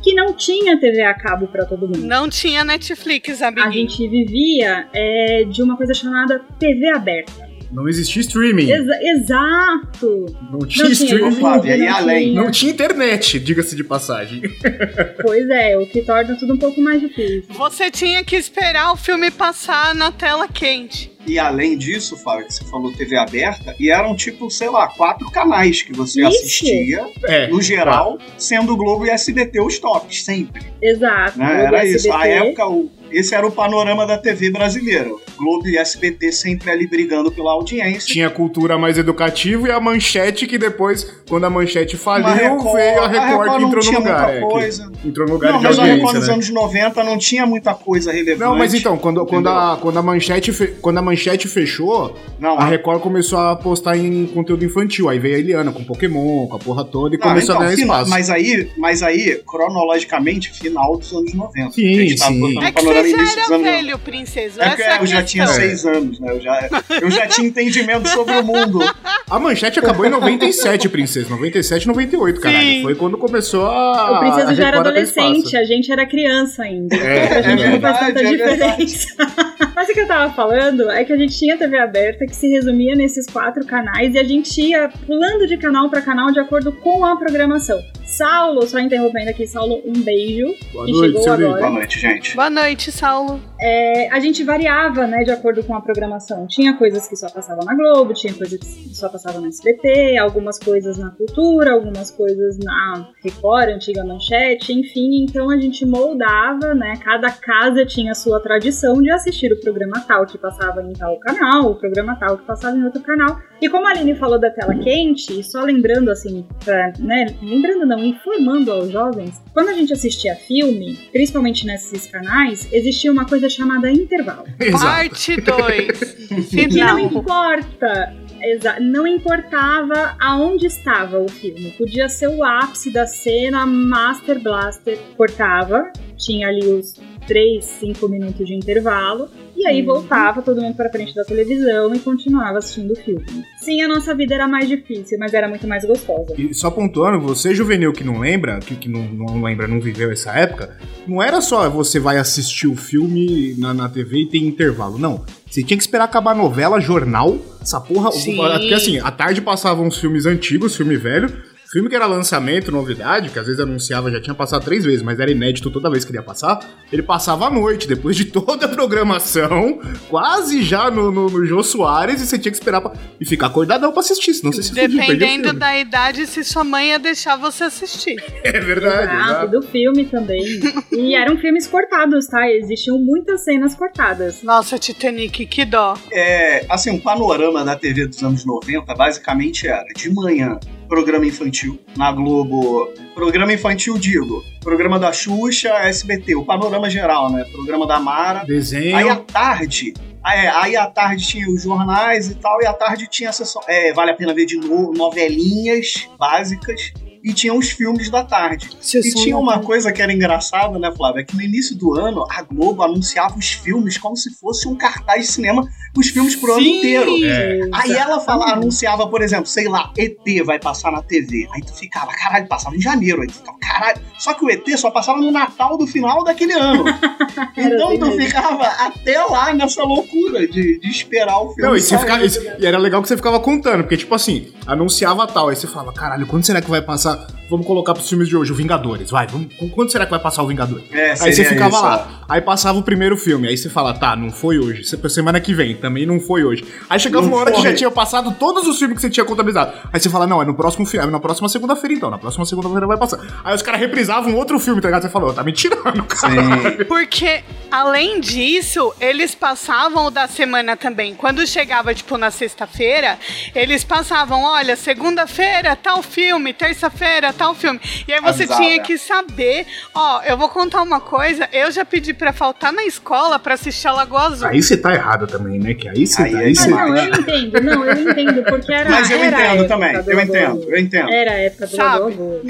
que 0.07 0.15
não 0.15 0.33
tinha 0.33 0.79
TV 0.79 1.03
a 1.03 1.15
cabo 1.15 1.49
para 1.49 1.65
todo 1.67 1.89
mundo. 1.89 1.99
Não 2.07 2.29
tinha 2.29 2.63
Netflix, 2.65 3.43
A 3.43 3.49
amiguinho. 3.49 3.73
gente 3.89 4.07
vivia 4.07 4.87
é, 4.93 5.43
de 5.43 5.61
uma 5.61 5.77
coisa 5.77 5.93
chamada 5.93 6.39
TV 6.61 6.89
aberta. 6.91 7.33
Não 7.73 7.89
existia 7.89 8.21
streaming, 8.23 8.71
Exa- 8.71 8.99
exato! 9.03 10.27
não 10.51 10.59
tinha 10.61 10.61
Não 10.61 10.67
tinha 10.69 10.89
streaming, 10.93 11.33
Flávia, 11.37 11.77
e 11.77 11.79
não 11.87 11.97
além? 11.97 12.29
tinha. 12.31 12.43
não 12.43 12.51
tinha 12.51 12.73
internet, 12.73 13.39
diga-se 13.41 13.75
de 13.77 13.85
passagem. 13.85 14.43
Pois 15.23 15.49
é, 15.51 15.77
o 15.77 15.87
que 15.87 16.03
torna 16.03 16.37
tudo 16.37 16.55
um 16.55 16.59
pouco 16.59 16.81
mais 16.81 17.01
difícil. 17.01 17.45
Você 17.51 17.91
tinha 17.91 18.23
que 18.25 18.37
esperar 18.37 18.93
o 18.93 18.97
filme 18.97 19.31
passar 19.31 19.95
na 19.95 20.13
tela 20.13 20.47
quente. 20.49 21.11
E 21.27 21.39
além 21.39 21.77
disso, 21.77 22.17
Flávia, 22.17 22.47
que 22.47 22.55
você 22.55 22.65
falou 22.67 22.93
TV 22.93 23.17
aberta, 23.17 23.75
e 23.81 23.91
eram 23.91 24.15
tipo, 24.15 24.49
sei 24.49 24.69
lá, 24.71 24.87
quatro 24.89 25.29
canais 25.33 25.83
que 25.83 25.93
você 25.93 26.21
Isso. 26.21 26.29
assistia, 26.29 27.05
É, 27.25 27.49
no 27.49 27.61
geral, 27.61 28.19
sendo 28.39 28.73
o 28.75 28.77
Globo 28.77 29.05
e 29.07 29.11
SBT 29.11 29.61
os 29.61 29.79
tops, 29.81 30.25
sempre. 30.25 30.65
Exato. 30.81 31.37
Né? 31.39 31.65
Era 31.65 31.79
SBT, 31.79 31.97
isso. 31.97 32.13
A 32.13 32.29
época, 32.29 32.69
o- 32.69 32.91
esse 33.19 33.35
era 33.35 33.47
o 33.47 33.51
panorama 33.51 34.07
da 34.07 34.19
TV 34.19 34.51
brasileira. 34.51 35.11
Globo 35.37 35.69
e 35.69 35.77
SBT 35.77 36.33
sempre 36.33 36.71
ali 36.71 36.87
brigando 36.87 37.31
pela 37.31 37.53
audiência. 37.53 38.13
tinha 38.13 38.31
cultura 38.31 38.79
mais 38.79 38.97
educativa 38.99 39.69
e 39.69 39.71
a 39.71 39.79
manchete 39.81 40.47
que 40.47 40.57
depois, 40.59 41.05
quando 41.29 41.45
a 41.45 41.51
manchete 41.51 41.97
faliu, 41.97 42.29
Record- 42.35 42.75
veio 42.75 43.03
a 43.03 43.09
Record, 43.09 43.53
que 43.53 43.59
não 43.61 43.69
entrou 43.69 43.71
no 43.75 43.81
tinha 43.81 43.99
lugar. 43.99 44.23
muita 44.23 44.33
é, 44.33 44.41
que 44.41 44.47
coisa. 44.49 44.93
entrou 45.05 45.27
no 45.27 45.33
lugar 45.35 45.53
Não, 45.53 45.59
de 45.61 45.65
mas 45.67 45.79
a 45.79 45.83
audiência, 45.83 45.97
Record 45.97 46.17
nos 46.17 46.29
né? 46.29 46.35
anos 46.35 46.51
90 46.51 47.05
não 47.05 47.19
tinha 47.19 47.47
muita 47.47 47.75
coisa 47.75 48.13
relevante. 48.13 48.41
Não, 48.51 48.57
mas 48.57 48.73
então, 48.75 48.97
quando, 48.97 49.25
quando, 49.27 49.49
a, 49.49 49.79
quando, 49.81 49.99
a 49.99 50.03
manchete 50.03 50.53
fe- 50.53 50.75
quando 50.81 50.99
a 50.99 51.03
manchete 51.03 51.49
fechou, 51.49 52.17
Não, 52.39 52.59
a 52.59 52.65
Record 52.67 53.01
começou 53.01 53.39
a 53.39 53.57
postar 53.57 53.97
em 53.97 54.27
conteúdo 54.27 54.65
infantil. 54.65 55.09
Aí 55.09 55.19
veio 55.19 55.37
a 55.37 55.39
Eliana 55.39 55.73
com 55.73 55.85
Pokémon, 55.85 56.47
com 56.47 56.57
a 56.57 56.59
porra 56.59 56.85
toda 56.85 57.15
e 57.15 57.19
Não, 57.19 57.29
começou 57.29 57.55
então, 57.55 57.67
a 57.67 57.71
ganhar 57.71 57.81
espaço. 57.81 58.11
Mas 58.11 58.31
aí, 58.31 58.71
mas 58.79 59.03
aí, 59.03 59.41
cronologicamente, 59.47 60.53
final 60.53 60.97
dos 60.97 61.13
anos 61.13 61.35
90. 61.35 61.71
Sim, 61.73 62.13
A 62.15 62.17
sim. 62.17 62.41
botando 62.41 62.57
É 62.57 62.61
o 62.61 62.67
que 62.67 62.73
panorama 62.73 63.06
já 63.11 63.17
início 63.17 63.39
era 63.39 63.47
anos 63.47 63.59
90. 63.59 63.71
velho, 63.71 63.99
princesa. 63.99 64.63
É 64.63 64.83
é 64.83 65.01
eu 65.01 65.07
já 65.07 65.23
tinha 65.23 65.47
seis 65.47 65.85
anos, 65.85 66.21
né? 66.21 66.33
Eu 66.33 66.41
já, 66.41 66.69
eu 67.01 67.11
já 67.11 67.27
tinha 67.27 67.49
entendimento 67.49 68.09
sobre 68.09 68.35
o 68.35 68.45
mundo. 68.45 68.81
A 69.29 69.39
manchete 69.39 69.81
acabou 69.81 70.07
em 70.07 70.09
97, 70.09 70.89
princesa. 70.89 71.29
97, 71.31 71.89
98, 71.89 72.41
caralho. 72.41 72.61
Sim. 72.61 72.83
Foi 72.83 72.95
quando 72.95 73.19
começou 73.19 73.67
a. 73.67 74.13
O 74.13 74.21
Princesa 74.21 74.55
já 74.55 74.69
era 74.69 74.81
adolescente, 74.81 75.57
a 75.57 75.65
gente 75.65 75.91
era 75.91 76.07
criança 76.07 76.63
ainda. 76.63 76.95
É, 76.95 77.39
a 77.39 77.43
gente 77.43 77.63
é 77.63 77.71
não 77.71 77.81
faz 77.81 77.99
tanta 77.99 78.21
é 78.21 78.25
diferença. 78.25 79.09
Mas 79.75 79.89
o 79.89 79.93
que 79.93 80.01
eu 80.01 80.07
tava 80.07 80.33
falando 80.33 80.91
é 80.91 81.05
que 81.05 81.13
a 81.13 81.17
gente 81.17 81.37
tinha 81.37 81.59
TV 81.59 81.77
aberta 81.77 82.25
que 82.25 82.35
se 82.35 82.49
resumia 82.49 82.95
nesses 82.95 83.27
quatro 83.27 83.67
canais 83.67 84.15
e 84.15 84.19
a 84.19 84.25
gente 84.25 84.61
ia 84.61 84.89
pulando 85.07 85.47
de 85.47 85.57
canal 85.57 85.91
pra 85.91 86.01
canal 86.01 86.31
de 86.31 86.39
acordo 86.39 86.73
com 86.73 87.05
a 87.05 87.17
programação. 87.17 87.83
Saulo, 88.07 88.67
só 88.67 88.79
interrompendo 88.79 89.31
aqui, 89.31 89.47
Saulo, 89.47 89.83
um 89.85 90.01
beijo. 90.01 90.47
Boa 90.73 90.87
que 90.87 90.93
noite, 90.93 91.19
chegou 91.19 91.33
agora. 91.33 91.61
Boa 91.61 91.71
noite, 91.71 92.01
gente. 92.01 92.37
Boa 92.37 92.51
noite, 92.51 92.86
Saulo. 92.91 93.41
É, 93.61 94.09
a 94.11 94.21
gente 94.21 94.45
variava, 94.45 95.07
né, 95.07 95.25
de 95.25 95.31
acordo 95.31 95.63
com 95.65 95.75
a 95.75 95.81
programação. 95.81 96.47
Tinha 96.47 96.77
coisas 96.77 97.09
que 97.09 97.17
só 97.17 97.29
passavam 97.29 97.65
na 97.65 97.75
Globo, 97.75 98.13
tinha 98.13 98.33
coisas 98.35 98.59
que 98.59 98.95
só 98.95 99.09
passavam 99.09 99.41
no 99.41 99.49
SBT, 99.49 100.17
algumas 100.19 100.59
coisas 100.59 100.99
na 100.99 101.11
Cultura, 101.11 101.73
algumas 101.73 102.11
coisas 102.11 102.59
na 102.59 103.09
Record, 103.23 103.69
antiga 103.71 104.05
Manchete, 104.05 104.73
enfim. 104.73 105.25
Então 105.25 105.51
a 105.51 105.57
gente 105.57 105.85
moldava, 105.87 106.75
né, 106.75 106.95
cada 107.03 107.31
casa 107.31 107.85
tinha 107.85 108.13
a 108.13 108.15
sua 108.15 108.41
tradição 108.41 109.01
de 109.01 109.11
assistir 109.11 109.53
o 109.53 109.61
programa 109.61 110.01
tal 110.07 110.27
que 110.27 110.39
passava 110.39 110.83
em 110.83 110.93
tal 110.93 111.19
canal, 111.19 111.71
o 111.71 111.75
programa 111.75 112.17
tal 112.17 112.39
que 112.39 112.45
passava 112.45 112.77
em 112.77 112.85
outro 112.85 113.03
canal. 113.03 113.41
E 113.61 113.69
como 113.69 113.87
a 113.87 113.91
Aline 113.91 114.15
falou 114.15 114.39
da 114.39 114.51
tela 114.51 114.75
quente, 114.75 115.43
só 115.43 115.63
lembrando 115.63 116.11
assim, 116.11 116.47
pra, 116.65 116.93
né, 116.99 117.27
lembrando 117.43 117.87
não, 117.87 118.05
informando 118.05 118.71
aos 118.71 118.91
jovens, 118.91 119.43
quando 119.53 119.71
a 119.71 119.73
gente 119.73 119.93
assistia 119.93 120.35
filme, 120.35 120.97
principalmente 121.13 121.67
nesses 121.67 122.07
canais, 122.11 122.71
existia 122.77 123.11
uma 123.11 123.25
coisa 123.25 123.49
chamada 123.49 123.91
intervalo. 123.91 124.45
Exato. 124.61 124.85
Parte 124.85 125.41
2. 125.41 126.17
Que 126.51 126.67
não 126.67 126.99
importa 126.99 128.15
Exa 128.43 128.79
não 128.81 129.07
importava 129.07 130.15
aonde 130.21 130.67
estava 130.67 131.19
o 131.19 131.29
filme. 131.29 131.73
Podia 131.73 132.09
ser 132.09 132.29
o 132.29 132.45
ápice 132.45 132.91
da 132.91 133.07
cena, 133.07 133.67
Master 133.67 134.41
Blaster 134.41 134.99
cortava, 135.17 135.91
tinha 136.17 136.49
ali 136.49 136.67
os 136.67 136.95
3, 137.27 137.65
5 137.65 138.09
minutos 138.09 138.47
de 138.47 138.55
intervalo, 138.55 139.29
e 139.57 139.67
aí 139.67 139.83
voltava 139.83 140.43
todo 140.43 140.61
mundo 140.61 140.77
para 140.77 140.91
frente 140.91 141.15
da 141.15 141.25
televisão 141.25 141.95
e 141.95 141.99
continuava 141.99 142.59
assistindo 142.59 142.93
o 142.93 142.97
filme. 142.97 143.25
Sim, 143.59 143.83
a 143.83 143.89
nossa 143.89 144.15
vida 144.15 144.35
era 144.35 144.47
mais 144.47 144.69
difícil, 144.69 145.19
mas 145.19 145.33
era 145.33 145.49
muito 145.49 145.67
mais 145.67 145.85
gostosa. 145.85 146.35
E 146.39 146.53
só 146.55 146.71
pontuando, 146.71 147.21
você 147.21 147.55
juvenil 147.55 147.93
que 147.93 148.05
não 148.05 148.19
lembra, 148.19 148.59
que, 148.59 148.77
que 148.77 148.89
não, 148.89 149.03
não 149.03 149.43
lembra, 149.43 149.67
não 149.67 149.81
viveu 149.81 150.13
essa 150.13 150.33
época, 150.33 150.77
não 151.07 151.23
era 151.23 151.41
só 151.41 151.69
você 151.71 151.99
vai 151.99 152.19
assistir 152.19 152.67
o 152.67 152.77
filme 152.77 153.55
na, 153.59 153.73
na 153.73 153.89
TV 153.89 154.23
e 154.23 154.27
tem 154.27 154.47
intervalo, 154.47 154.99
não. 154.99 155.25
Você 155.49 155.63
tinha 155.63 155.77
que 155.77 155.83
esperar 155.83 156.05
acabar 156.05 156.33
a 156.33 156.35
novela, 156.35 156.81
jornal, 156.81 157.39
essa 157.63 157.81
porra. 157.81 158.13
Sim. 158.13 158.37
Porque 158.37 158.75
assim, 158.75 158.99
à 158.99 159.11
tarde 159.11 159.41
passavam 159.41 159.87
os 159.87 159.99
filmes 159.99 160.27
antigos, 160.27 160.77
filme 160.77 160.97
velho. 160.97 161.56
Filme 161.71 161.89
que 161.89 161.97
era 161.97 162.07
lançamento, 162.07 162.71
novidade, 162.71 163.31
que 163.31 163.39
às 163.39 163.47
vezes 163.47 163.61
anunciava, 163.61 164.11
já 164.11 164.21
tinha 164.21 164.35
passado 164.35 164.65
três 164.65 164.85
vezes, 164.85 165.03
mas 165.03 165.19
era 165.19 165.31
inédito 165.31 165.69
toda 165.71 165.91
vez 165.91 166.05
que 166.05 166.13
ele 166.13 166.19
ia 166.19 166.23
passar. 166.23 166.61
Ele 166.93 167.03
passava 167.03 167.47
à 167.47 167.51
noite, 167.51 167.89
depois 167.89 168.15
de 168.17 168.25
toda 168.31 168.67
a 168.67 168.69
programação, 168.69 169.81
quase 170.09 170.63
já 170.63 170.91
no, 170.91 171.11
no, 171.11 171.29
no 171.29 171.45
Jô 171.45 171.63
Soares, 171.63 172.23
e 172.23 172.27
você 172.27 172.39
tinha 172.39 172.53
que 172.53 172.57
esperar 172.57 172.81
pra, 172.81 172.93
e 173.21 173.25
ficar 173.25 173.47
acordadão 173.47 173.91
pra 173.91 174.01
assistir, 174.01 174.35
senão 174.35 174.53
você 174.53 174.63
se 174.63 174.73
Dependendo 174.73 175.53
da 175.53 175.77
idade, 175.77 176.27
se 176.27 176.45
sua 176.45 176.63
mãe 176.63 176.91
ia 176.91 176.99
deixar 176.99 177.37
você 177.37 177.65
assistir. 177.65 178.17
É 178.47 178.61
verdade, 178.61 179.13
Exato, 179.13 179.31
exato. 179.31 179.51
do 179.51 179.63
filme 179.67 180.05
também. 180.05 180.61
e 180.93 181.15
eram 181.17 181.37
filmes 181.37 181.67
cortados, 181.67 182.27
tá? 182.29 182.49
Existiam 182.49 182.99
muitas 182.99 183.43
cenas 183.43 183.75
cortadas. 183.75 184.43
Nossa, 184.43 184.79
Titanic, 184.79 185.47
que 185.47 185.65
dó. 185.65 185.95
É, 186.13 186.65
assim, 186.69 186.91
um 186.91 187.01
panorama 187.01 187.65
da 187.65 187.75
TV 187.75 188.07
dos 188.07 188.23
anos 188.23 188.45
90 188.45 188.95
basicamente 188.95 189.67
era 189.67 189.85
de 189.97 190.13
manhã, 190.15 190.59
programa 190.87 191.27
infantil. 191.27 191.79
Na 191.97 192.13
Globo, 192.13 192.93
programa 193.15 193.53
infantil, 193.53 193.99
digo. 193.99 194.43
Programa 194.61 194.99
da 194.99 195.13
Xuxa, 195.13 195.71
SBT, 195.89 196.35
o 196.35 196.45
panorama 196.45 196.89
geral, 196.91 197.31
né? 197.31 197.45
Programa 197.45 197.87
da 197.87 198.01
Mara. 198.01 198.45
Desenho. 198.45 198.97
Aí 198.97 199.09
à 199.09 199.17
tarde. 199.17 199.95
é, 200.27 200.49
aí 200.49 200.77
à 200.77 200.87
tarde 200.87 201.27
tinha 201.27 201.49
os 201.49 201.63
jornais 201.63 202.31
e 202.31 202.35
tal, 202.35 202.61
e 202.61 202.67
à 202.67 202.73
tarde 202.73 203.07
tinha 203.09 203.31
a 203.31 203.33
sessão. 203.33 203.63
É, 203.69 203.93
vale 203.93 204.11
a 204.11 204.15
pena 204.15 204.35
ver 204.35 204.47
de 204.47 204.57
novo, 204.57 204.93
novelinhas 204.93 206.09
básicas. 206.19 206.93
E 207.27 207.33
tinha 207.33 207.53
os 207.53 207.71
filmes 207.71 208.09
da 208.09 208.23
tarde. 208.23 208.71
E 208.95 209.13
tinha 209.15 209.37
uma 209.37 209.59
coisa 209.59 209.91
que 209.93 210.01
era 210.01 210.13
engraçada, 210.13 210.79
né, 210.79 210.93
Flávia? 210.97 211.25
Que 211.25 211.35
no 211.35 211.43
início 211.43 211.77
do 211.77 211.93
ano 211.99 212.25
a 212.31 212.41
Globo 212.43 212.85
anunciava 212.85 213.37
os 213.37 213.51
filmes 213.51 213.99
como 213.99 214.17
se 214.17 214.33
fosse 214.39 214.69
um 214.69 214.77
cartaz 214.77 215.27
de 215.27 215.33
cinema, 215.33 215.69
os 215.99 216.07
filmes 216.09 216.37
pro 216.37 216.53
ano 216.53 216.63
Sim. 216.63 216.79
inteiro. 216.79 217.11
É. 217.25 217.61
Aí 217.73 217.93
ela 217.93 218.21
fala, 218.21 218.53
anunciava, 218.53 219.09
por 219.09 219.23
exemplo, 219.23 219.47
sei 219.47 219.67
lá, 219.67 219.91
ET 219.99 220.21
vai 220.45 220.61
passar 220.61 220.93
na 220.93 221.03
TV. 221.03 221.49
Aí 221.53 221.63
tu 221.63 221.75
ficava, 221.75 222.13
caralho, 222.13 222.47
passava 222.47 222.77
em 222.77 222.81
janeiro. 222.81 223.21
Aí 223.23 223.27
tu 223.27 223.35
ficava, 223.35 223.59
caralho. 223.59 224.01
Só 224.21 224.33
que 224.33 224.45
o 224.45 224.49
ET 224.51 224.65
só 224.79 224.93
passava 224.93 225.19
no 225.21 225.33
Natal 225.33 225.77
do 225.77 225.87
final 225.87 226.23
daquele 226.23 226.53
ano. 226.53 226.85
então 227.57 227.99
tu 227.99 228.13
ficava 228.13 228.67
até 228.67 229.21
lá 229.25 229.53
nessa 229.53 229.83
loucura 229.83 230.47
de, 230.47 230.79
de 230.79 230.89
esperar 230.89 231.39
o 231.41 231.49
filme. 231.55 231.63
Não, 231.63 231.77
e, 231.77 231.81
você 231.81 231.89
sair. 231.89 232.01
ficava, 232.01 232.25
e- 232.25 232.63
e 232.63 232.67
era 232.67 232.79
legal 232.79 233.03
que 233.03 233.09
você 233.09 233.17
ficava 233.17 233.41
contando, 233.41 233.83
porque, 233.83 233.97
tipo 233.97 234.15
assim, 234.15 234.53
anunciava 234.65 235.27
tal, 235.27 235.49
aí 235.49 235.57
você 235.57 235.67
falava, 235.67 235.93
caralho, 235.93 236.25
quando 236.27 236.45
será 236.47 236.61
que 236.63 236.71
vai 236.71 236.83
passar? 236.83 237.16
Vamos 237.49 237.65
colocar 237.65 237.95
pros 237.95 238.09
filmes 238.09 238.27
de 238.29 238.37
hoje, 238.37 238.51
o 238.51 238.55
Vingadores, 238.57 239.09
vai, 239.09 239.25
vamos, 239.29 239.47
quando 239.73 239.93
será 239.93 240.05
que 240.05 240.11
vai 240.11 240.19
passar 240.19 240.43
o 240.43 240.49
Vingadores? 240.49 240.85
É, 240.91 241.11
Aí 241.13 241.33
você 241.33 241.45
ficava 241.45 241.77
isso, 241.77 241.81
lá, 241.85 242.25
aí 242.29 242.41
passava 242.41 242.77
o 242.77 242.83
primeiro 242.83 243.17
filme, 243.17 243.47
aí 243.47 243.57
você 243.57 243.71
fala, 243.71 243.95
tá, 243.95 244.17
não 244.17 244.31
foi 244.33 244.59
hoje, 244.59 244.83
se- 244.83 244.99
semana 245.09 245.39
que 245.41 245.55
vem, 245.55 245.77
também 245.77 246.05
não 246.05 246.19
foi 246.19 246.43
hoje. 246.43 246.65
Aí 246.91 246.99
chegava 246.99 247.25
Não 247.25 247.33
uma 247.33 247.41
hora 247.41 247.53
que 247.53 247.61
foi. 247.61 247.71
já 247.71 247.77
tinha 247.77 247.89
passado 247.91 248.35
todos 248.37 248.67
os 248.67 248.77
filmes 248.81 248.97
que 248.97 249.03
você 249.03 249.09
tinha 249.11 249.25
contabilizado. 249.25 249.73
Aí 249.93 250.01
você 250.01 250.11
fala, 250.11 250.27
não, 250.27 250.43
é 250.43 250.45
no 250.45 250.55
próximo 250.57 250.85
filme, 250.87 251.07
é 251.07 251.09
na 251.11 251.21
próxima 251.21 251.49
segunda-feira 251.49 251.95
então, 251.95 252.11
na 252.11 252.19
próxima 252.19 252.45
segunda-feira 252.45 252.85
vai 252.85 252.97
passar. 252.99 253.21
Aí 253.45 253.55
os 253.55 253.63
caras 253.63 253.81
reprisavam 253.81 254.35
outro 254.35 254.59
filme, 254.59 254.81
tá 254.81 254.89
ligado? 254.89 255.03
Você 255.03 255.09
falou, 255.09 255.33
tá 255.33 255.45
me 255.45 255.53
tirando, 255.53 256.03
cara. 256.03 256.35
Sim. 256.35 256.85
Porque, 256.89 257.45
além 257.71 258.19
disso, 258.21 258.93
eles 259.01 259.37
passavam 259.37 260.07
o 260.07 260.11
da 260.11 260.27
semana 260.27 260.77
também. 260.77 261.15
Quando 261.15 261.47
chegava, 261.47 261.95
tipo, 261.95 262.19
na 262.19 262.33
sexta-feira, 262.33 263.17
eles 263.55 263.85
passavam, 263.85 264.43
olha, 264.43 264.75
segunda-feira, 264.75 265.77
tal 265.77 266.03
filme, 266.03 266.53
terça-feira, 266.53 267.06
tal 267.37 267.55
filme. 267.55 267.81
E 268.07 268.13
aí 268.13 268.21
você 268.21 268.47
tinha 268.47 268.81
que 268.83 268.97
saber, 268.99 269.67
ó, 269.95 270.23
eu 270.23 270.37
vou 270.37 270.49
contar 270.49 270.83
uma 270.83 271.01
coisa, 271.01 271.49
eu 271.53 271.71
já 271.71 271.85
pedi 271.85 272.13
pra 272.15 272.33
faltar 272.33 272.73
na 272.73 272.85
escola 272.85 273.39
pra 273.39 273.55
assistir 273.55 273.89
a 273.89 273.93
Lagoa 273.93 274.23
Azul. 274.27 274.49
Aí 274.49 274.63
você 274.63 274.77
tá 274.77 274.93
errado 274.95 275.27
também, 275.27 275.59
né? 275.59 275.75
Que 275.75 275.89
aí 275.89 276.07
você 276.07 276.23
Aí 276.23 276.33
tá. 276.33 276.39
Aí 276.39 276.51
Ah, 276.51 276.55
você... 276.55 276.69
não, 276.69 276.97
eu 276.97 277.05
entendo, 277.07 277.61
não, 277.63 277.85
eu 277.85 278.11
entendo, 278.11 278.43
porque 278.45 278.73
era. 278.73 278.91
Mas 278.91 279.11
eu 279.11 279.19
era 279.19 279.47
entendo 279.55 279.69
também, 279.69 279.95
eu 279.95 280.21
entendo, 280.21 280.63
eu 280.69 280.79
entendo. 280.79 281.11
Era 281.11 281.31
a 281.33 281.35
época 281.35 281.67
do 281.67 281.77
Sabe? 281.77 282.01
Lagoa. 282.05 282.41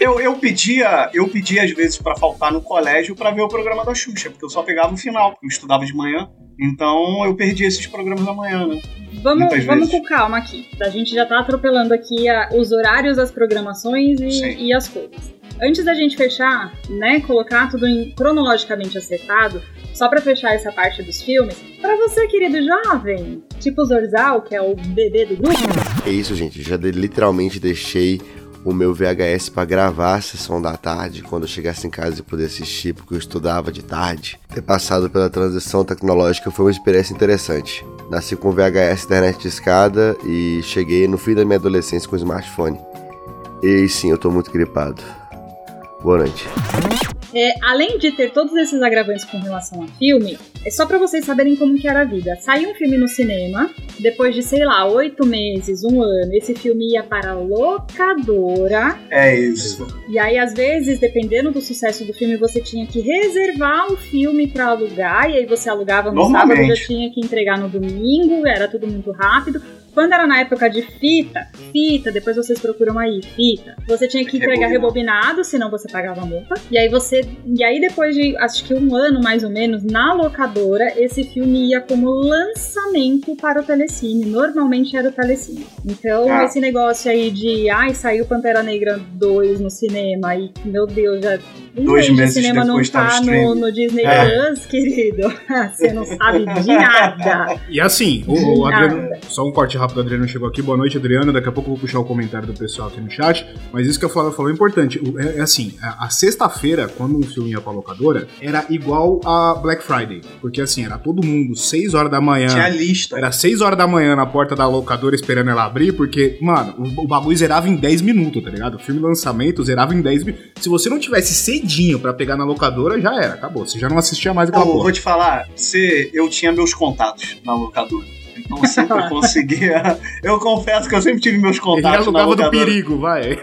Eu, 0.00 0.20
eu 0.20 0.34
pedia, 0.36 1.10
eu 1.12 1.28
pedia 1.28 1.64
às 1.64 1.70
vezes 1.72 1.98
pra 1.98 2.16
faltar 2.16 2.52
no 2.52 2.60
colégio 2.60 3.14
pra 3.14 3.30
ver 3.30 3.42
o 3.42 3.48
programa 3.48 3.84
da 3.84 3.94
Xuxa, 3.94 4.30
porque 4.30 4.44
eu 4.44 4.50
só 4.50 4.62
pegava 4.62 4.92
o 4.92 4.96
final, 4.96 5.32
porque 5.32 5.46
eu 5.46 5.50
estudava 5.50 5.84
de 5.84 5.94
manhã. 5.94 6.28
Então 6.58 7.24
eu 7.24 7.34
perdi 7.34 7.64
esses 7.64 7.86
programas 7.86 8.24
da 8.24 8.32
manhã, 8.32 8.66
né? 8.66 8.80
Vamos, 9.22 9.64
vamos 9.64 9.90
com 9.90 10.02
calma 10.02 10.38
aqui. 10.38 10.68
A 10.80 10.88
gente 10.88 11.14
já 11.14 11.24
tá 11.26 11.40
atropelando 11.40 11.92
aqui 11.94 12.28
a- 12.28 12.50
os 12.54 12.72
horários 12.72 13.16
das 13.16 13.30
programações 13.30 14.20
e, 14.20 14.66
e 14.66 14.72
as 14.72 14.88
coisas. 14.88 15.32
Antes 15.62 15.84
da 15.84 15.94
gente 15.94 16.16
fechar, 16.16 16.72
né, 16.90 17.20
colocar 17.20 17.70
tudo 17.70 17.86
em- 17.86 18.10
cronologicamente 18.12 18.98
acertado, 18.98 19.62
só 19.94 20.08
pra 20.08 20.20
fechar 20.20 20.52
essa 20.52 20.72
parte 20.72 21.00
dos 21.02 21.22
filmes, 21.22 21.56
pra 21.80 21.94
você, 21.96 22.26
querido 22.26 22.58
jovem, 22.60 23.40
tipo 23.60 23.82
o 23.82 23.84
Zorzal, 23.84 24.42
que 24.42 24.54
é 24.54 24.60
o 24.60 24.74
bebê 24.74 25.24
do 25.26 25.36
grupo, 25.36 25.56
É 26.04 26.10
isso, 26.10 26.34
gente. 26.34 26.60
Já 26.60 26.76
de- 26.76 26.90
literalmente 26.90 27.60
deixei 27.60 28.20
o 28.64 28.72
meu 28.72 28.94
VHS 28.94 29.50
pra 29.50 29.64
gravar 29.64 30.14
a 30.14 30.20
sessão 30.20 30.60
da 30.60 30.76
tarde, 30.76 31.22
quando 31.22 31.42
eu 31.42 31.48
chegasse 31.48 31.86
em 31.86 31.90
casa 31.90 32.20
e 32.20 32.22
poder 32.22 32.46
assistir, 32.46 32.94
porque 32.94 33.14
eu 33.14 33.18
estudava 33.18 33.70
de 33.70 33.82
tarde. 33.82 34.38
Ter 34.52 34.62
passado 34.62 35.10
pela 35.10 35.28
transição 35.28 35.84
tecnológica 35.84 36.50
foi 36.50 36.66
uma 36.66 36.70
experiência 36.70 37.12
interessante. 37.12 37.84
Nasci 38.10 38.36
com 38.36 38.50
VHS, 38.50 39.04
internet 39.04 39.38
de 39.38 39.48
escada 39.48 40.16
e 40.24 40.60
cheguei 40.62 41.06
no 41.06 41.18
fim 41.18 41.34
da 41.34 41.44
minha 41.44 41.58
adolescência 41.58 42.08
com 42.08 42.16
smartphone. 42.16 42.78
E 43.62 43.88
sim, 43.88 44.10
eu 44.10 44.18
tô 44.18 44.30
muito 44.30 44.50
gripado. 44.50 45.02
Boa 46.02 46.18
noite. 46.18 46.46
É, 47.34 47.54
além 47.62 47.98
de 47.98 48.12
ter 48.12 48.30
todos 48.30 48.54
esses 48.54 48.80
agravantes 48.80 49.24
com 49.24 49.38
relação 49.38 49.82
ao 49.82 49.88
filme, 49.88 50.38
é 50.64 50.70
só 50.70 50.86
pra 50.86 50.98
vocês 50.98 51.24
saberem 51.24 51.56
como 51.56 51.76
que 51.76 51.88
era 51.88 52.02
a 52.02 52.04
vida. 52.04 52.36
Saiu 52.40 52.70
um 52.70 52.74
filme 52.74 52.96
no 52.96 53.08
cinema, 53.08 53.70
depois 53.98 54.34
de, 54.34 54.42
sei 54.42 54.64
lá, 54.64 54.86
oito 54.86 55.26
meses, 55.26 55.82
um 55.82 56.00
ano, 56.00 56.32
esse 56.32 56.54
filme 56.54 56.92
ia 56.92 57.02
para 57.02 57.30
a 57.30 57.34
locadora. 57.34 58.98
É 59.10 59.38
isso. 59.38 59.86
E 60.08 60.18
aí, 60.18 60.38
às 60.38 60.54
vezes, 60.54 60.98
dependendo 61.00 61.50
do 61.50 61.60
sucesso 61.60 62.04
do 62.04 62.12
filme, 62.12 62.36
você 62.36 62.60
tinha 62.60 62.86
que 62.86 63.00
reservar 63.00 63.92
o 63.92 63.96
filme 63.96 64.46
pra 64.46 64.66
alugar. 64.66 65.30
E 65.30 65.38
aí 65.38 65.46
você 65.46 65.68
alugava 65.68 66.12
no 66.12 66.30
sábado, 66.30 66.64
já 66.64 66.74
tinha 66.74 67.10
que 67.10 67.20
entregar 67.20 67.58
no 67.58 67.68
domingo, 67.68 68.46
era 68.46 68.68
tudo 68.68 68.86
muito 68.86 69.10
rápido. 69.10 69.60
Quando 69.94 70.12
era 70.12 70.26
na 70.26 70.40
época 70.40 70.68
de 70.68 70.82
fita, 70.82 71.46
fita, 71.72 72.10
depois 72.12 72.36
vocês 72.36 72.58
procuram 72.58 72.98
aí, 72.98 73.20
fita, 73.22 73.76
você 73.86 74.06
tinha 74.08 74.24
que 74.24 74.36
entregar 74.36 74.68
Rebobinar. 74.68 75.22
rebobinado, 75.22 75.44
senão 75.44 75.70
você 75.70 75.88
pagava 75.88 76.22
a 76.22 76.26
multa. 76.26 76.54
E 76.70 76.76
aí 76.76 76.88
você. 76.88 77.22
E 77.46 77.62
aí, 77.62 77.80
depois 77.80 78.14
de 78.14 78.36
acho 78.38 78.64
que 78.64 78.74
um 78.74 78.94
ano 78.94 79.20
mais 79.22 79.44
ou 79.44 79.50
menos, 79.50 79.82
na 79.84 80.12
locadora, 80.12 80.92
esse 81.00 81.22
filme 81.24 81.70
ia 81.70 81.80
como 81.80 82.10
lançamento 82.10 83.36
para 83.36 83.60
o 83.60 83.64
Telecine. 83.64 84.24
Normalmente 84.26 84.96
era 84.96 85.08
o 85.08 85.12
Telecine. 85.12 85.66
Então, 85.84 86.28
Ah. 86.30 86.44
esse 86.44 86.60
negócio 86.60 87.10
aí 87.10 87.30
de 87.30 87.68
ai, 87.70 87.94
saiu 87.94 88.24
Pantera 88.26 88.62
Negra 88.62 89.00
2 89.12 89.60
no 89.60 89.70
cinema 89.70 90.34
e, 90.36 90.50
meu 90.64 90.86
Deus, 90.86 91.22
já. 91.22 91.38
Um 91.76 91.84
Dois 91.86 92.04
mês 92.04 92.06
de 92.06 92.12
meses 92.12 92.34
cinema 92.34 92.60
não 92.64 92.74
depois 92.74 92.90
tava 92.90 93.10
tá 93.10 93.20
no, 93.20 93.54
no 93.56 93.72
Disney 93.72 94.04
É. 94.04 94.24
Plus, 94.46 94.66
querido. 94.66 95.22
Você 95.74 95.92
não 95.92 96.04
sabe 96.04 96.44
de 96.62 96.66
nada. 96.68 97.60
E 97.68 97.80
assim, 97.80 98.24
o, 98.28 98.60
o. 98.60 98.66
Adriano, 98.66 99.10
só 99.28 99.44
um 99.44 99.52
corte 99.52 99.76
rápido, 99.84 99.98
o 99.98 100.00
Adriano 100.00 100.26
chegou 100.26 100.48
aqui. 100.48 100.62
Boa 100.62 100.76
noite, 100.76 100.96
Adriano. 100.96 101.32
Daqui 101.32 101.48
a 101.48 101.52
pouco 101.52 101.70
eu 101.70 101.74
vou 101.74 101.80
puxar 101.80 101.98
o 101.98 102.04
comentário 102.04 102.46
do 102.46 102.54
pessoal 102.54 102.88
aqui 102.88 103.00
no 103.00 103.10
chat. 103.10 103.46
Mas 103.72 103.86
isso 103.86 103.98
que 103.98 104.06
a 104.06 104.08
Flávia 104.08 104.32
falou 104.32 104.50
é 104.50 104.54
importante. 104.54 105.00
É, 105.18 105.38
é 105.38 105.40
assim, 105.42 105.74
a, 105.82 106.06
a 106.06 106.10
sexta-feira, 106.10 106.88
quando 106.88 107.18
um 107.18 107.22
filme 107.22 107.50
ia 107.50 107.60
pra 107.60 107.72
locadora, 107.72 108.26
era 108.40 108.64
igual 108.70 109.20
a 109.24 109.54
Black 109.54 109.82
Friday. 109.82 110.22
Porque 110.40 110.60
assim, 110.60 110.84
era 110.84 110.96
todo 110.96 111.24
mundo, 111.24 111.54
6 111.54 111.94
horas 111.94 112.10
da 112.10 112.20
manhã. 112.20 112.48
Tinha 112.48 112.68
lista. 112.68 113.18
Era 113.18 113.30
6 113.30 113.60
horas 113.60 113.76
da 113.76 113.86
manhã 113.86 114.16
na 114.16 114.26
porta 114.26 114.56
da 114.56 114.66
locadora 114.66 115.14
esperando 115.14 115.50
ela 115.50 115.64
abrir, 115.64 115.92
porque, 115.92 116.38
mano, 116.40 116.74
o, 116.78 117.04
o 117.04 117.06
bagulho 117.06 117.36
zerava 117.36 117.68
em 117.68 117.76
10 117.76 118.00
minutos, 118.00 118.42
tá 118.42 118.50
ligado? 118.50 118.76
O 118.76 118.78
filme 118.78 119.00
lançamento 119.00 119.62
zerava 119.62 119.94
em 119.94 120.00
10 120.00 120.24
minutos. 120.24 120.62
Se 120.62 120.68
você 120.68 120.88
não 120.88 120.98
tivesse 120.98 121.34
cedinho 121.34 121.98
pra 121.98 122.14
pegar 122.14 122.36
na 122.36 122.44
locadora, 122.44 123.00
já 123.00 123.14
era, 123.14 123.34
acabou. 123.34 123.66
Você 123.66 123.78
já 123.78 123.88
não 123.88 123.98
assistia 123.98 124.32
mais 124.32 124.48
aquela 124.48 124.64
porra. 124.64 124.82
vou 124.82 124.92
te 124.92 125.00
falar, 125.00 125.46
você, 125.54 126.10
eu 126.14 126.28
tinha 126.30 126.52
meus 126.52 126.72
contatos 126.72 127.36
na 127.44 127.54
locadora. 127.54 128.23
Então 128.44 128.64
sempre 128.64 129.02
conseguia. 129.08 129.98
Eu 130.22 130.38
confesso 130.38 130.88
que 130.88 130.94
eu 130.94 131.02
sempre 131.02 131.20
tive 131.20 131.38
meus 131.38 131.56
Ele 131.56 131.64
contatos 131.64 132.06
na 132.12 132.20
alugava 132.22 132.50
do 132.50 132.50
perigo, 132.50 132.98
vai. 132.98 133.38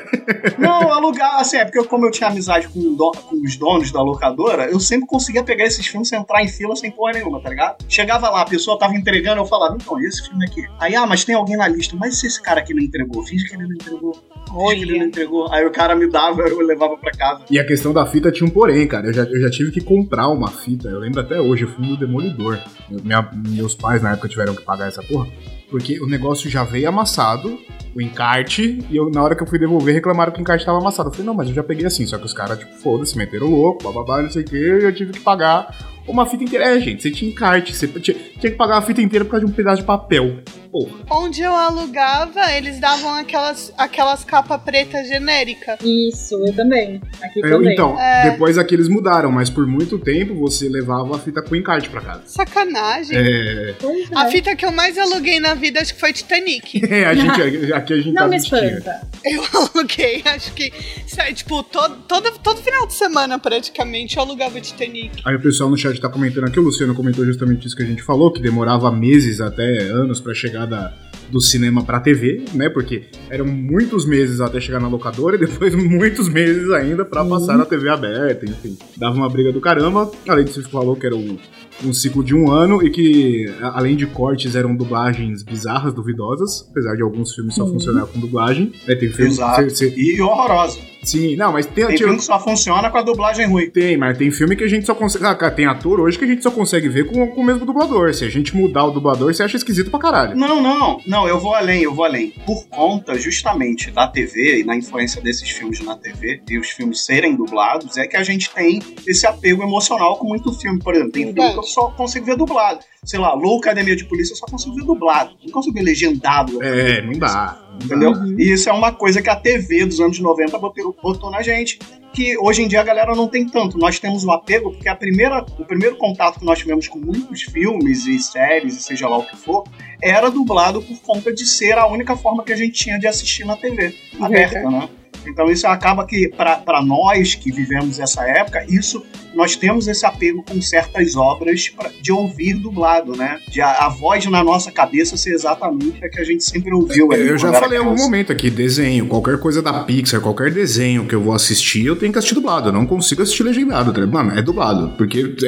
Não, 0.58 0.92
alugar, 0.92 1.40
assim, 1.40 1.58
é 1.58 1.66
porque 1.66 1.80
eu- 1.80 1.86
como 1.86 2.06
eu 2.06 2.12
tinha 2.12 2.30
amizade 2.30 2.68
com, 2.68 2.80
do- 2.96 3.12
com 3.12 3.36
os 3.44 3.56
donos 3.56 3.92
da 3.92 4.02
locadora, 4.02 4.66
eu 4.70 4.80
sempre 4.80 5.08
conseguia 5.08 5.44
pegar 5.44 5.66
esses 5.66 5.86
filmes 5.86 6.08
sem 6.10 6.20
entrar 6.20 6.44
em 6.44 6.48
fila 6.48 6.76
sem 6.76 6.92
porra 6.92 7.14
nenhuma, 7.14 7.40
tá 7.42 7.50
ligado? 7.50 7.78
Chegava 7.88 8.30
lá, 8.30 8.42
a 8.42 8.46
pessoa 8.46 8.78
tava 8.80 8.96
entregando, 8.96 9.42
eu 9.42 9.46
falava, 9.46 9.76
então, 9.80 10.00
e 10.02 10.06
esse 10.06 10.28
filme 10.28 10.46
aqui? 10.46 10.64
Aí, 10.80 10.96
ah, 10.96 11.06
mas 11.06 11.24
tem 11.24 11.36
alguém 11.36 11.58
na 11.58 11.68
lista, 11.68 11.96
mas 11.98 12.20
se 12.20 12.28
esse 12.28 12.42
cara 12.42 12.60
aqui 12.62 12.74
não 12.74 12.82
entregou? 12.82 13.24
Finge 13.24 13.46
que 13.48 13.56
ele 13.56 13.64
não 13.68 13.74
entregou. 13.76 14.14
Finge 14.14 14.76
que 14.76 14.82
ele 14.92 15.00
não 15.00 15.06
entregou. 15.06 15.52
Aí 15.54 15.66
o 15.66 15.72
cara 15.72 15.96
me 15.96 16.10
dava, 16.10 16.42
eu 16.42 16.60
levava 16.62 16.98
pra 16.98 17.12
casa. 17.12 17.42
E 17.50 17.60
a 17.60 17.66
questão 17.66 17.94
da 17.94 18.06
fita 18.06 18.32
tinha 18.32 18.48
um 18.48 18.52
porém, 18.52 18.88
cara. 18.88 19.08
Eu 19.08 19.14
já, 19.14 19.24
eu 19.24 19.40
já 19.42 19.50
tive 19.50 19.72
que 19.72 19.82
comprar 19.82 20.28
uma 20.30 20.50
fita. 20.50 20.88
Eu 20.90 21.00
lembro 21.00 21.22
até 21.22 21.40
hoje, 21.40 21.66
o 21.66 21.68
filme 21.70 21.88
do 21.90 21.98
Demolidor. 21.98 22.60
Eu- 22.92 23.02
minha- 23.04 23.30
meus 23.48 23.76
pais 23.76 24.02
na 24.02 24.12
época 24.14 24.28
tiveram 24.28 24.56
que 24.56 24.62
pagar 24.64 24.88
essa 24.92 25.04
porra. 25.04 25.28
Porque 25.70 26.00
o 26.02 26.08
negócio 26.08 26.50
já 26.50 26.64
veio 26.64 26.90
amassado, 26.90 27.58
o 27.96 28.02
encarte, 28.02 28.80
e 28.90 28.96
eu, 28.96 29.10
na 29.10 29.24
hora 29.24 29.36
que 29.36 29.44
eu 29.44 29.48
fui 29.48 29.58
devolver, 29.58 29.94
reclamaram 29.94 30.32
que 30.32 30.40
o 30.40 30.42
encarte 30.42 30.66
tava 30.66 30.80
amassado. 30.80 31.10
Eu 31.10 31.14
falei, 31.14 31.26
não, 31.26 31.34
mas 31.34 31.48
eu 31.48 31.56
já 31.56 31.64
peguei 31.64 31.86
assim. 31.86 32.06
Só 32.06 32.18
que 32.18 32.26
os 32.26 32.34
caras, 32.34 32.60
tipo, 32.60 32.74
foda-se, 32.76 33.18
meteram 33.18 33.48
louco, 33.48 33.84
bababá, 33.84 34.22
não 34.22 34.30
sei 34.30 34.44
o 34.44 34.46
que, 34.46 34.58
e 34.58 34.84
eu 34.84 34.94
tive 34.94 35.14
que 35.14 35.20
pagar 35.20 35.92
uma 36.08 36.26
fita 36.26 36.44
inteira. 36.44 36.66
É, 36.66 36.80
gente, 36.80 37.02
você 37.02 37.12
tinha 37.12 37.32
encarte, 37.32 37.76
você 37.76 37.88
tinha, 37.88 38.16
tinha 38.40 38.52
que 38.52 38.58
pagar 38.58 38.78
a 38.78 38.82
fita 38.82 39.02
inteira 39.02 39.24
por 39.26 39.32
causa 39.32 39.46
de 39.46 39.52
um 39.52 39.56
pedaço 39.56 39.78
de 39.82 39.88
papel. 39.88 40.40
Porra. 40.72 40.92
Onde 41.10 41.42
eu 41.42 41.54
alugava, 41.54 42.50
eles 42.56 42.80
davam 42.80 43.14
aquelas, 43.16 43.74
aquelas 43.78 44.24
capas 44.24 44.62
preta 44.62 45.04
genérica. 45.04 45.78
Isso, 45.84 46.36
eu 46.46 46.54
também. 46.56 47.02
Aqui 47.22 47.42
Eu- 47.44 47.50
também. 47.58 47.74
então, 47.74 48.00
É. 48.00 48.32
depois 48.32 48.58
aqui 48.58 48.76
eles 48.76 48.88
mudaram, 48.88 49.30
mas 49.32 49.50
por 49.50 49.68
muito 49.68 50.00
tempo 50.00 50.34
você 50.36 50.70
levava 50.70 51.16
a 51.16 51.20
fita 51.20 51.42
com 51.42 51.56
encarte 51.58 51.90
pra 51.90 52.00
casa. 52.00 52.22
Sacanagem. 52.26 53.18
É, 53.18 53.72
é. 53.72 53.76
A 54.16 54.28
fita 54.28 54.56
que 54.56 54.66
eu 54.66 54.72
mais 54.72 54.98
aluguei 54.98 55.40
na 55.42 55.54
vida 55.56 55.82
acho 55.82 55.94
que 55.94 56.00
foi 56.00 56.14
Titanic. 56.14 56.82
É, 56.92 57.06
a 57.06 57.14
gente, 57.14 57.74
aqui 57.74 57.94
a 57.94 57.98
gente 57.98 58.08
Não 58.14 58.24
tá 58.24 58.28
me 58.28 58.38
espanta. 58.38 59.02
Eu 59.26 59.44
aluguei, 59.54 60.22
acho 60.26 60.54
que. 60.54 60.72
sabe, 61.08 61.34
Tipo, 61.34 61.64
todo, 61.64 61.96
todo, 62.08 62.32
todo 62.40 62.62
final 62.62 62.86
de 62.88 62.94
semana 62.94 63.38
praticamente 63.40 64.16
eu 64.18 64.24
alugava 64.24 64.60
Titanic. 64.62 65.22
Aí 65.26 65.36
o 65.36 65.42
pessoal 65.42 65.70
no 65.70 65.78
chat 65.78 65.91
tá 66.00 66.10
comentando 66.10 66.46
aqui, 66.46 66.60
o 66.60 66.64
Luciano 66.64 66.94
comentou 66.94 67.26
justamente 67.26 67.68
isso 67.68 67.76
que 67.76 67.84
a 67.84 67.86
gente 67.86 68.04
falou, 68.04 68.32
que 68.32 68.42
demorava 68.42 68.92
meses 68.92 69.42
até 69.42 69.84
anos 69.84 70.20
pra 70.20 70.34
chegar 70.34 70.66
da, 70.66 70.94
do 71.32 71.40
cinema 71.40 71.84
pra 71.84 72.00
TV, 72.00 72.44
né? 72.54 72.70
Porque 72.70 73.04
eram 73.30 73.46
muitos 73.46 74.06
meses 74.06 74.42
até 74.42 74.60
chegar 74.60 74.80
na 74.80 74.88
locadora 74.88 75.36
e 75.36 75.40
depois 75.40 75.74
muitos 75.76 76.28
meses 76.28 76.70
ainda 76.72 77.06
pra 77.06 77.26
passar 77.26 77.58
na 77.58 77.66
TV 77.66 77.90
aberta, 77.90 78.46
enfim. 78.46 78.78
Dava 78.98 79.16
uma 79.16 79.30
briga 79.30 79.52
do 79.52 79.62
caramba. 79.62 80.12
Além 80.28 80.46
disso, 80.46 80.62
falou 80.70 80.96
que 80.96 81.06
era 81.06 81.16
um, 81.16 81.38
um 81.84 81.94
ciclo 81.94 82.24
de 82.24 82.36
um 82.36 82.52
ano 82.52 82.84
e 82.86 82.90
que, 82.90 83.46
além 83.62 83.96
de 83.96 84.06
cortes, 84.06 84.56
eram 84.56 84.76
dublagens 84.76 85.42
bizarras, 85.42 85.94
duvidosas, 85.94 86.68
apesar 86.70 86.96
de 86.96 87.02
alguns 87.02 87.34
filmes 87.34 87.56
só 87.56 87.66
funcionar 87.66 88.06
com 88.06 88.20
dublagem. 88.20 88.72
É, 88.88 88.96
tem 88.96 89.10
Exato. 89.10 89.62
E 89.96 90.22
horrorosa. 90.22 90.80
Sim, 91.04 91.36
não, 91.36 91.52
mas 91.52 91.66
tem, 91.66 91.86
Tem 91.88 91.96
tinha- 91.96 92.08
filme 92.08 92.18
que 92.20 92.24
só 92.26 92.40
funciona 92.40 92.90
com 92.90 92.98
a 92.98 93.02
dublagem 93.02 93.48
ruim. 93.48 93.70
tem, 93.70 93.98
mas 93.98 94.18
tem 94.18 94.30
filme 94.32 94.56
que 94.56 94.64
a 94.64 94.68
gente 94.68 94.86
só 94.86 94.94
consegue. 94.96 95.26
Ah, 95.26 95.36
cara, 95.36 95.52
tem 95.52 95.66
ator 95.66 96.00
hoje 96.00 96.18
que 96.18 96.26
a 96.26 96.28
gente 96.28 96.44
só 96.44 96.52
consegue 96.52 96.88
ver 96.90 97.06
com, 97.08 97.28
com 97.28 97.42
o 97.42 97.44
mesmo 97.44 97.66
dublador. 97.66 98.14
Se 98.14 98.24
a 98.26 98.30
gente 98.30 98.56
mudar 98.56 98.86
o 98.86 98.92
dublador, 98.92 99.34
você 99.34 99.44
acha 99.44 99.58
esquisito 99.58 99.90
pra 99.90 100.00
caralho. 100.00 100.36
Não, 100.38 100.62
não, 100.62 101.00
não, 101.08 101.28
eu 101.28 101.40
vou 101.40 101.54
além, 101.54 101.84
eu 101.84 101.94
vou 101.94 102.06
além. 102.06 102.32
Por 102.46 102.66
conta 102.68 103.18
justamente 103.18 103.90
da 103.92 104.08
TV 104.08 104.62
e 104.62 104.64
na 104.64 104.76
influência 104.76 105.22
desses 105.22 105.50
filmes 105.50 105.82
na 105.82 105.96
TV 105.96 106.42
e 106.50 106.58
os 106.60 106.70
filmes 106.70 107.06
serem 107.06 107.36
dublados, 107.36 107.98
é 107.98 108.08
que 108.08 108.16
a 108.18 108.24
gente 108.24 108.50
tem 108.52 108.80
esse 109.08 109.26
apego 109.28 109.64
emocional 109.64 110.18
com 110.18 110.28
muito 110.28 110.52
filme. 110.54 110.80
Por 110.80 110.94
exemplo, 110.94 111.12
tem 111.12 111.34
filme 111.34 111.52
que 111.54 111.58
eu 111.60 111.64
só 111.64 111.90
consigo 111.92 112.26
ver 112.26 112.36
dublado. 112.38 112.80
Sei 113.04 113.20
lá, 113.20 113.34
Low 113.34 113.58
Academia 113.58 113.96
de 113.96 114.06
Polícia 114.06 114.34
eu 114.34 114.38
só 114.38 114.46
consigo 114.46 114.76
ver 114.76 114.84
dublado. 114.86 115.32
Não 115.44 115.52
consigo 115.52 115.74
ver 115.76 115.82
legendado. 115.82 116.62
É, 116.64 117.02
não 117.02 117.14
dá. 117.14 117.58
Entendeu? 117.84 118.12
Uhum. 118.12 118.36
E 118.38 118.52
isso 118.52 118.70
é 118.70 118.74
uma 118.74 118.92
coisa 118.92 119.22
que 119.22 119.30
a 119.30 119.36
TV 119.36 119.86
dos 119.86 120.00
anos 120.00 120.20
90 120.20 120.58
botou, 120.58 120.96
botou 121.02 121.32
na 121.32 121.42
gente. 121.42 121.80
Que 122.14 122.38
hoje 122.38 122.62
em 122.62 122.68
dia 122.68 122.82
a 122.82 122.84
galera 122.84 123.16
não 123.16 123.28
tem 123.28 123.48
tanto. 123.48 123.78
Nós 123.78 123.98
temos 123.98 124.26
o 124.26 124.32
apego, 124.32 124.72
porque 124.72 124.90
a 124.90 124.96
primeira, 124.96 125.46
o 125.58 125.66
primeiro 125.66 125.96
contato 125.96 126.40
que 126.40 126.46
nós 126.46 126.60
tivemos 126.60 126.88
com 126.88 127.00
muitos 127.00 127.44
filmes 127.44 128.06
e 128.06 128.20
séries, 128.20 128.76
e 128.76 128.84
seja 128.84 129.08
lá 129.08 129.18
o 129.18 129.26
que 129.26 129.38
for, 129.38 129.64
era 130.02 130.30
dublado 130.30 130.82
por 130.82 131.00
conta 131.02 131.34
de 131.34 131.46
ser 131.46 131.78
a 131.78 131.88
única 131.88 132.16
forma 132.18 132.44
que 132.44 132.52
a 132.52 132.56
gente 132.56 132.74
tinha 132.74 133.00
de 133.00 133.08
assistir 133.08 133.46
na 133.46 133.56
TV 133.56 133.96
aberta, 134.20 134.70
né? 134.70 134.90
Então 135.26 135.50
isso 135.52 135.68
acaba 135.68 136.06
que, 136.06 136.28
para 136.30 136.82
nós 136.84 137.36
que 137.36 137.52
vivemos 137.52 138.00
essa 138.00 138.24
época, 138.28 138.66
isso 138.68 139.06
nós 139.34 139.56
temos 139.56 139.88
esse 139.88 140.06
apego 140.06 140.44
com 140.44 140.62
certas 140.62 141.16
obras 141.16 141.70
pra- 141.70 141.90
de 142.02 142.12
ouvir 142.12 142.56
dublado, 142.56 143.16
né? 143.16 143.40
De 143.48 143.62
a, 143.62 143.86
a 143.86 143.90
voz 143.90 144.26
na 144.26 144.44
nossa 144.44 144.72
cabeça 144.72 145.16
ser 145.16 145.34
exatamente 145.34 146.04
a 146.04 146.10
que 146.10 146.20
a 146.20 146.24
gente 146.24 146.44
sempre 146.44 146.74
ouviu. 146.74 147.12
ali 147.14 147.28
Eu 147.28 147.38
já 147.38 147.54
falei 147.54 147.78
em 147.80 147.82
algum 147.82 147.96
momento 147.96 148.32
aqui, 148.32 148.50
desenho, 148.50 149.08
qualquer 149.08 149.40
coisa 149.40 149.62
da 149.62 149.84
Pixar, 149.84 150.20
qualquer 150.22 150.52
desenho 150.52 151.06
que 151.08 151.16
eu 151.16 151.22
vou 151.22 151.34
assistir, 151.34 151.86
eu 151.86 151.96
tenho 151.96 152.12
que 152.12 152.18
assistir 152.20 152.36
dublado. 152.36 152.70
Eu 152.70 152.74
não 152.74 152.86
consigo 152.86 153.22
assistir 153.22 153.44
legendado, 153.44 153.94
tá? 153.94 154.06
Mano, 154.06 154.38
é 154.38 154.42
dublado. 154.42 154.94
Porque 154.98 155.34
é, 155.44 155.48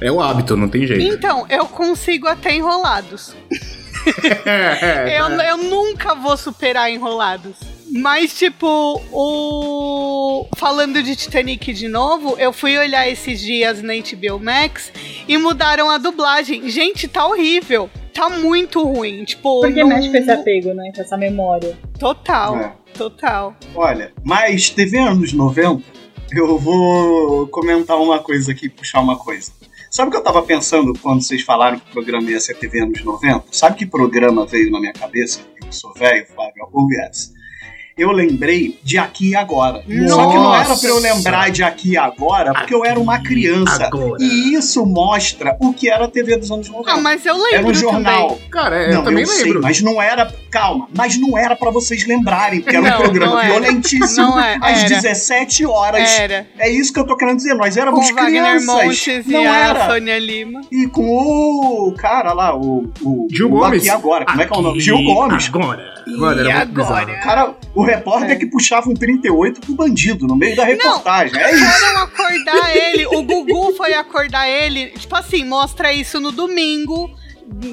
é, 0.00 0.06
é 0.06 0.12
o 0.12 0.20
hábito, 0.20 0.56
não 0.56 0.68
tem 0.68 0.86
jeito. 0.86 1.02
Então, 1.14 1.44
eu 1.50 1.66
consigo 1.66 2.26
até 2.28 2.54
enrolados. 2.54 3.34
É, 4.44 5.20
Eu, 5.20 5.28
eu 5.28 5.56
nunca 5.58 6.12
vou 6.14 6.36
superar 6.36 6.90
enrolados. 6.90 7.54
Mas, 7.92 8.36
tipo, 8.38 9.02
o. 9.12 10.46
Falando 10.56 11.02
de 11.02 11.14
Titanic 11.14 11.72
de 11.72 11.88
novo, 11.88 12.36
eu 12.38 12.52
fui 12.52 12.76
olhar 12.78 13.08
esses 13.08 13.40
dias 13.40 13.82
na 13.82 13.92
HBO 13.94 14.38
Max 14.42 14.90
e 15.28 15.36
mudaram 15.36 15.90
a 15.90 15.98
dublagem. 15.98 16.68
Gente, 16.70 17.06
tá 17.06 17.26
horrível. 17.26 17.90
Tá 18.14 18.28
muito 18.28 18.82
ruim. 18.82 19.24
Tipo, 19.24 19.60
Porque 19.60 19.80
não- 19.80 19.88
mexe 19.88 20.10
com 20.10 20.16
esse 20.16 20.30
apego, 20.30 20.72
né? 20.74 20.90
Com 20.94 21.00
essa 21.02 21.16
memória. 21.16 21.78
Total, 21.98 22.56
É. 22.58 22.72
total. 22.96 23.56
Olha, 23.74 24.12
mas 24.24 24.70
TV 24.70 24.98
anos 24.98 25.32
90, 25.32 25.82
eu 26.32 26.58
vou 26.58 27.46
comentar 27.48 27.98
uma 27.98 28.18
coisa 28.18 28.52
aqui, 28.52 28.68
puxar 28.68 29.00
uma 29.00 29.16
coisa. 29.18 29.50
Sabe 29.90 30.08
o 30.08 30.10
que 30.10 30.16
eu 30.16 30.22
tava 30.24 30.42
pensando 30.42 30.92
quando 31.02 31.22
vocês 31.22 31.42
falaram 31.42 31.78
que 31.78 31.88
o 31.90 31.92
programa 31.92 32.30
ia 32.30 32.40
ser 32.40 32.54
TV 32.54 32.80
anos 32.80 33.02
90? 33.04 33.44
Sabe 33.50 33.76
que 33.76 33.84
programa 33.86 34.46
veio 34.46 34.70
na 34.70 34.80
minha 34.80 34.92
cabeça? 34.94 35.40
Eu 35.64 35.70
sou 35.72 35.92
velho, 35.94 36.26
Flávio, 36.34 36.66
ouve 36.72 36.98
essa. 37.00 37.30
Eu 37.96 38.10
lembrei 38.10 38.78
de 38.82 38.96
Aqui 38.98 39.30
e 39.30 39.36
Agora. 39.36 39.82
Só 40.08 40.28
que 40.30 40.34
não 40.36 40.54
era 40.54 40.76
pra 40.76 40.88
eu 40.88 40.98
lembrar 40.98 41.50
de 41.50 41.62
Aqui 41.62 41.90
e 41.92 41.96
Agora, 41.96 42.52
porque 42.54 42.74
eu 42.74 42.84
era 42.84 42.98
uma 42.98 43.18
criança. 43.20 43.84
Agora. 43.84 44.16
E 44.22 44.54
isso 44.54 44.84
mostra 44.86 45.56
o 45.60 45.72
que 45.72 45.90
era 45.90 46.06
a 46.06 46.08
TV 46.08 46.36
dos 46.38 46.50
anos 46.50 46.68
90. 46.68 46.90
Ah, 46.90 46.96
mas 46.98 47.24
eu 47.26 47.34
lembro 47.36 47.54
era 47.58 47.66
um 47.66 47.74
jornal. 47.74 48.28
também. 48.30 48.48
Cara, 48.50 48.82
eu 48.88 48.94
não, 48.94 49.04
também 49.04 49.24
eu 49.24 49.28
lembro. 49.30 49.52
sei, 49.52 49.60
mas 49.60 49.82
não 49.82 50.00
era. 50.00 50.32
Calma, 50.50 50.88
mas 50.96 51.18
não 51.18 51.36
era 51.36 51.54
pra 51.56 51.70
vocês 51.70 52.06
lembrarem, 52.06 52.60
porque 52.60 52.76
era 52.76 52.90
Não, 52.90 52.98
um 52.98 53.02
programa 53.02 53.42
era. 53.44 53.52
violentíssimo. 53.60 54.26
Não 54.26 54.40
é, 54.40 54.58
às 54.60 54.80
era. 54.84 54.88
17 54.88 55.66
horas. 55.66 56.10
Era. 56.18 56.46
É 56.58 56.70
isso 56.70 56.92
que 56.92 56.98
eu 57.00 57.06
tô 57.06 57.16
querendo 57.16 57.36
dizer. 57.36 57.54
Nós 57.54 57.74
Com 57.74 57.80
éramos 57.80 58.10
Wagner 58.10 58.26
crianças. 58.42 58.66
Montes 58.66 59.26
não 59.26 59.42
e 59.42 59.46
a 59.46 59.56
era. 59.68 59.86
Sônia 59.86 60.18
Lima. 60.18 60.60
E 60.70 60.86
com 60.88 61.88
o 61.88 61.92
cara 61.96 62.32
lá, 62.32 62.54
o. 62.56 62.90
o 63.02 63.26
Gil 63.30 63.46
o 63.48 63.50
Gomes. 63.50 63.80
Aqui 63.82 63.90
agora. 63.90 64.24
Como 64.26 64.40
é 64.42 64.46
que 64.46 64.52
é 64.54 64.56
o 64.56 64.62
nome? 64.62 64.74
Aqui, 64.76 64.80
Gil 64.84 65.02
Gomes. 65.04 65.46
Agora. 65.48 65.92
Mano, 66.06 66.40
era 66.40 66.50
E 66.50 66.54
muito 66.66 66.80
agora? 66.80 67.06
bizarro. 67.06 67.22
Cara, 67.24 67.54
o 67.74 67.81
repórter 67.82 68.30
É. 68.32 68.36
que 68.36 68.46
puxava 68.46 68.88
um 68.90 68.94
38 68.94 69.60
pro 69.60 69.74
bandido 69.74 70.26
no 70.26 70.36
meio 70.36 70.56
da 70.56 70.64
reportagem. 70.64 71.38
é 71.40 71.54
isso. 71.54 71.64
Foram 71.80 72.02
acordar 72.02 72.76
ele, 72.76 73.06
o 73.06 73.22
Gugu 73.22 73.74
foi 73.76 73.94
acordar 73.94 74.48
ele, 74.48 74.88
tipo 74.88 75.14
assim, 75.14 75.44
mostra 75.44 75.92
isso 75.92 76.20
no 76.20 76.30
domingo, 76.32 77.10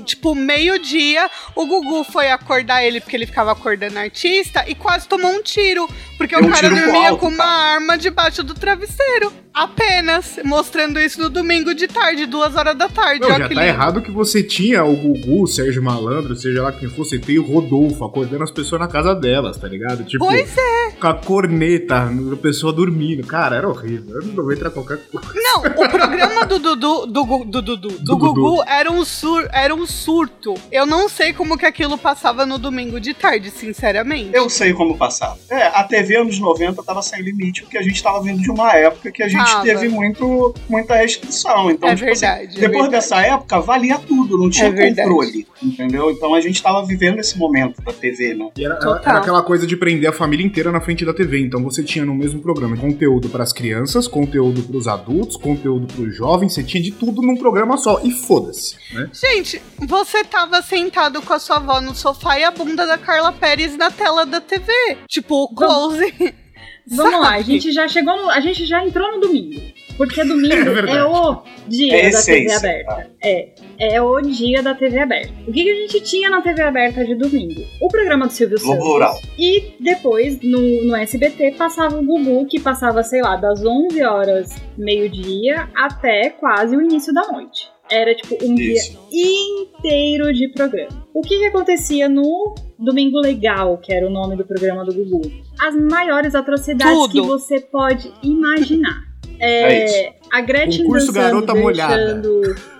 tipo, 0.05 0.35
meio-dia, 0.35 1.29
o 1.55 1.65
Gugu 1.65 2.03
foi 2.03 2.29
acordar 2.31 2.83
ele 2.83 2.99
porque 3.01 3.15
ele 3.15 3.25
ficava 3.25 3.51
acordando 3.51 3.97
artista 3.99 4.63
e 4.67 4.75
quase 4.75 5.07
tomou 5.07 5.31
um 5.31 5.41
tiro, 5.41 5.87
porque 6.17 6.35
Deu 6.35 6.47
o 6.47 6.51
cara 6.51 6.69
dormia 6.69 7.09
alto, 7.09 7.19
com 7.19 7.27
uma 7.27 7.37
cara. 7.43 7.73
arma 7.75 7.97
debaixo 7.97 8.43
do 8.43 8.53
travesseiro. 8.53 9.31
Apenas, 9.51 10.39
mostrando 10.45 10.99
isso 10.99 11.19
no 11.19 11.29
domingo 11.29 11.73
de 11.73 11.87
tarde, 11.87 12.25
duas 12.25 12.55
horas 12.55 12.77
da 12.77 12.87
tarde. 12.87 13.21
Não, 13.21 13.29
já 13.29 13.39
tá 13.39 13.47
lindo. 13.47 13.61
errado 13.61 14.01
que 14.01 14.11
você 14.11 14.41
tinha 14.41 14.85
o 14.85 14.95
Gugu, 14.95 15.43
o 15.43 15.47
Sérgio 15.47 15.83
Malandro, 15.83 16.35
seja 16.35 16.61
lá 16.63 16.71
quem 16.71 16.87
você 16.87 17.19
tem 17.19 17.37
o 17.39 17.43
Rodolfo 17.45 18.05
acordando 18.05 18.43
as 18.43 18.51
pessoas 18.51 18.79
na 18.79 18.87
casa 18.87 19.13
delas, 19.13 19.57
tá 19.57 19.67
ligado? 19.67 20.03
Tipo, 20.05 20.25
Pois 20.25 20.55
é. 20.57 20.91
com 20.91 21.07
a 21.07 21.13
corneta, 21.13 22.09
a 22.33 22.35
pessoa 22.37 22.71
dormindo. 22.71 23.25
Cara, 23.25 23.57
era 23.57 23.67
horrível. 23.67 24.21
Eu 24.21 24.27
não 24.27 24.35
vou 24.35 24.53
entrar 24.53 24.69
qualquer 24.69 24.99
coisa. 25.11 25.27
Não, 25.35 25.61
o 25.61 25.89
programa 25.89 26.45
do 26.45 26.59
Dudu, 26.59 27.05
do, 27.07 27.25
Gu- 27.25 27.45
do, 27.45 27.61
Dudu, 27.61 27.77
do, 27.89 27.99
Do 27.99 28.17
Gugu 28.17 28.33
Dudu. 28.57 28.63
era 28.67 28.89
um, 28.91 29.03
sur, 29.03 29.45
era 29.61 29.73
um 29.73 29.85
surto. 29.85 30.53
Eu 30.71 30.85
não 30.85 31.07
sei 31.09 31.33
como 31.33 31.57
que 31.57 31.65
aquilo 31.65 31.97
passava 31.97 32.45
no 32.45 32.57
domingo 32.57 32.99
de 32.99 33.13
tarde, 33.13 33.49
sinceramente. 33.51 34.31
Eu 34.33 34.49
sei 34.49 34.73
como 34.73 34.97
passar. 34.97 35.37
É, 35.49 35.63
a 35.67 35.83
TV 35.83 36.17
anos 36.17 36.39
90 36.39 36.81
tava 36.83 37.01
sem 37.01 37.21
limite, 37.21 37.63
porque 37.63 37.77
a 37.77 37.81
gente 37.81 38.01
tava 38.01 38.21
vindo 38.21 38.41
de 38.41 38.49
uma 38.51 38.73
época 38.73 39.11
que 39.11 39.23
a 39.23 39.27
gente 39.27 39.45
Tava. 39.45 39.63
teve 39.63 39.87
muito, 39.89 40.53
muita 40.69 40.95
restrição. 40.95 41.69
Então, 41.71 41.89
é 41.89 41.95
tipo 41.95 42.09
assim, 42.09 42.21
verdade. 42.25 42.57
é 42.57 42.59
Depois 42.59 42.71
verdade. 42.71 42.91
dessa 42.91 43.21
época, 43.21 43.59
valia 43.61 43.97
tudo, 43.99 44.37
não 44.37 44.49
tinha 44.49 44.67
É 44.67 44.89
controle, 44.89 45.47
entendeu? 45.61 46.11
Então 46.11 46.33
a 46.33 46.41
gente 46.41 46.61
tava 46.61 46.85
vivendo 46.85 47.19
esse 47.19 47.37
momento 47.37 47.81
da 47.81 47.91
TV, 47.93 48.33
né? 48.33 48.49
E 48.57 48.65
era, 48.65 48.75
Total. 48.75 49.01
era 49.05 49.19
aquela 49.19 49.41
coisa 49.41 49.65
de 49.65 49.75
prender 49.75 50.09
a 50.09 50.13
família 50.13 50.45
inteira 50.45 50.71
na 50.71 50.81
frente 50.81 51.05
da 51.05 51.13
TV. 51.13 51.39
Então 51.41 51.63
você 51.63 51.83
tinha 51.83 52.05
no 52.05 52.13
mesmo 52.15 52.41
programa 52.41 52.77
conteúdo 52.77 53.29
pras 53.29 53.51
crianças, 53.53 54.07
conteúdo 54.07 54.61
pros 54.63 54.87
adultos, 54.87 55.37
conteúdo 55.37 55.87
pros 55.93 56.15
jovens, 56.15 56.53
você 56.53 56.63
tinha 56.63 56.81
de 56.81 56.91
tudo 56.91 57.21
num 57.21 57.35
programa 57.35 57.77
só. 57.77 57.99
E 58.03 58.11
foda-se, 58.11 58.75
né? 58.93 59.09
Gente, 59.13 59.48
Gente, 59.49 59.63
você 59.79 60.23
tava 60.23 60.61
sentado 60.61 61.21
com 61.23 61.33
a 61.33 61.39
sua 61.39 61.55
avó 61.55 61.81
no 61.81 61.95
sofá 61.95 62.37
e 62.37 62.43
a 62.43 62.51
bunda 62.51 62.85
da 62.85 62.99
Carla 62.99 63.31
Pérez 63.31 63.75
na 63.75 63.89
tela 63.89 64.23
da 64.23 64.39
TV. 64.39 64.71
Tipo, 65.07 65.43
o 65.43 65.55
close. 65.55 66.13
Vamos 66.91 67.19
lá, 67.19 67.35
a 67.35 67.41
gente 67.41 67.71
já 67.71 67.87
chegou 67.87 68.15
no, 68.17 68.29
A 68.29 68.39
gente 68.39 68.65
já 68.65 68.83
entrou 68.83 69.11
no 69.11 69.21
domingo. 69.21 69.61
Porque 69.97 70.23
domingo 70.23 70.55
É 70.87 70.97
é, 70.97 71.03
o 71.03 71.43
dia 71.67 72.07
É 72.07 72.09
da 72.09 72.23
TV 72.23 72.51
aberta. 72.51 73.11
É. 73.23 73.49
É 73.79 74.01
o 74.01 74.21
dia 74.21 74.63
da 74.63 74.73
TV 74.73 74.99
aberta. 74.99 75.33
O 75.47 75.51
que, 75.51 75.63
que 75.63 75.71
a 75.71 75.75
gente 75.75 76.01
tinha 76.01 76.29
na 76.29 76.41
TV 76.41 76.61
aberta 76.61 77.03
de 77.03 77.15
domingo? 77.15 77.61
O 77.81 77.87
programa 77.89 78.27
do 78.27 78.33
Silvio 78.33 78.57
Globo 78.59 78.73
Santos. 78.73 78.87
Rural. 78.87 79.21
E 79.37 79.75
depois, 79.79 80.39
no, 80.41 80.59
no 80.85 80.95
SBT, 80.95 81.55
passava 81.57 81.97
o 81.97 82.03
Gugu, 82.03 82.45
que 82.45 82.59
passava, 82.59 83.03
sei 83.03 83.21
lá, 83.21 83.35
das 83.35 83.63
11 83.63 84.03
horas, 84.03 84.55
meio-dia, 84.77 85.69
até 85.75 86.29
quase 86.29 86.75
o 86.75 86.81
início 86.81 87.13
da 87.13 87.27
noite. 87.27 87.67
Era 87.91 88.13
tipo 88.15 88.37
um 88.43 88.53
dia 88.55 88.73
Isso. 88.73 88.99
inteiro 89.11 90.31
de 90.33 90.47
programa. 90.49 91.07
O 91.13 91.21
que, 91.21 91.39
que 91.39 91.45
acontecia 91.45 92.07
no 92.07 92.53
Domingo 92.77 93.19
Legal, 93.19 93.77
que 93.77 93.91
era 93.93 94.05
o 94.05 94.09
nome 94.09 94.35
do 94.35 94.45
programa 94.45 94.85
do 94.85 94.93
Gugu? 94.93 95.21
As 95.59 95.75
maiores 95.75 96.35
atrocidades 96.35 96.93
Tudo. 96.93 97.11
que 97.11 97.21
você 97.21 97.59
pode 97.59 98.11
imaginar. 98.23 99.07
É 99.41 99.85
É, 100.07 100.13
a 100.33 100.41
Gretchen 100.41 100.83
Concurso 100.83 101.13
dançando, 101.13 101.45
Garota 101.45 101.55
Molhada. 101.55 102.21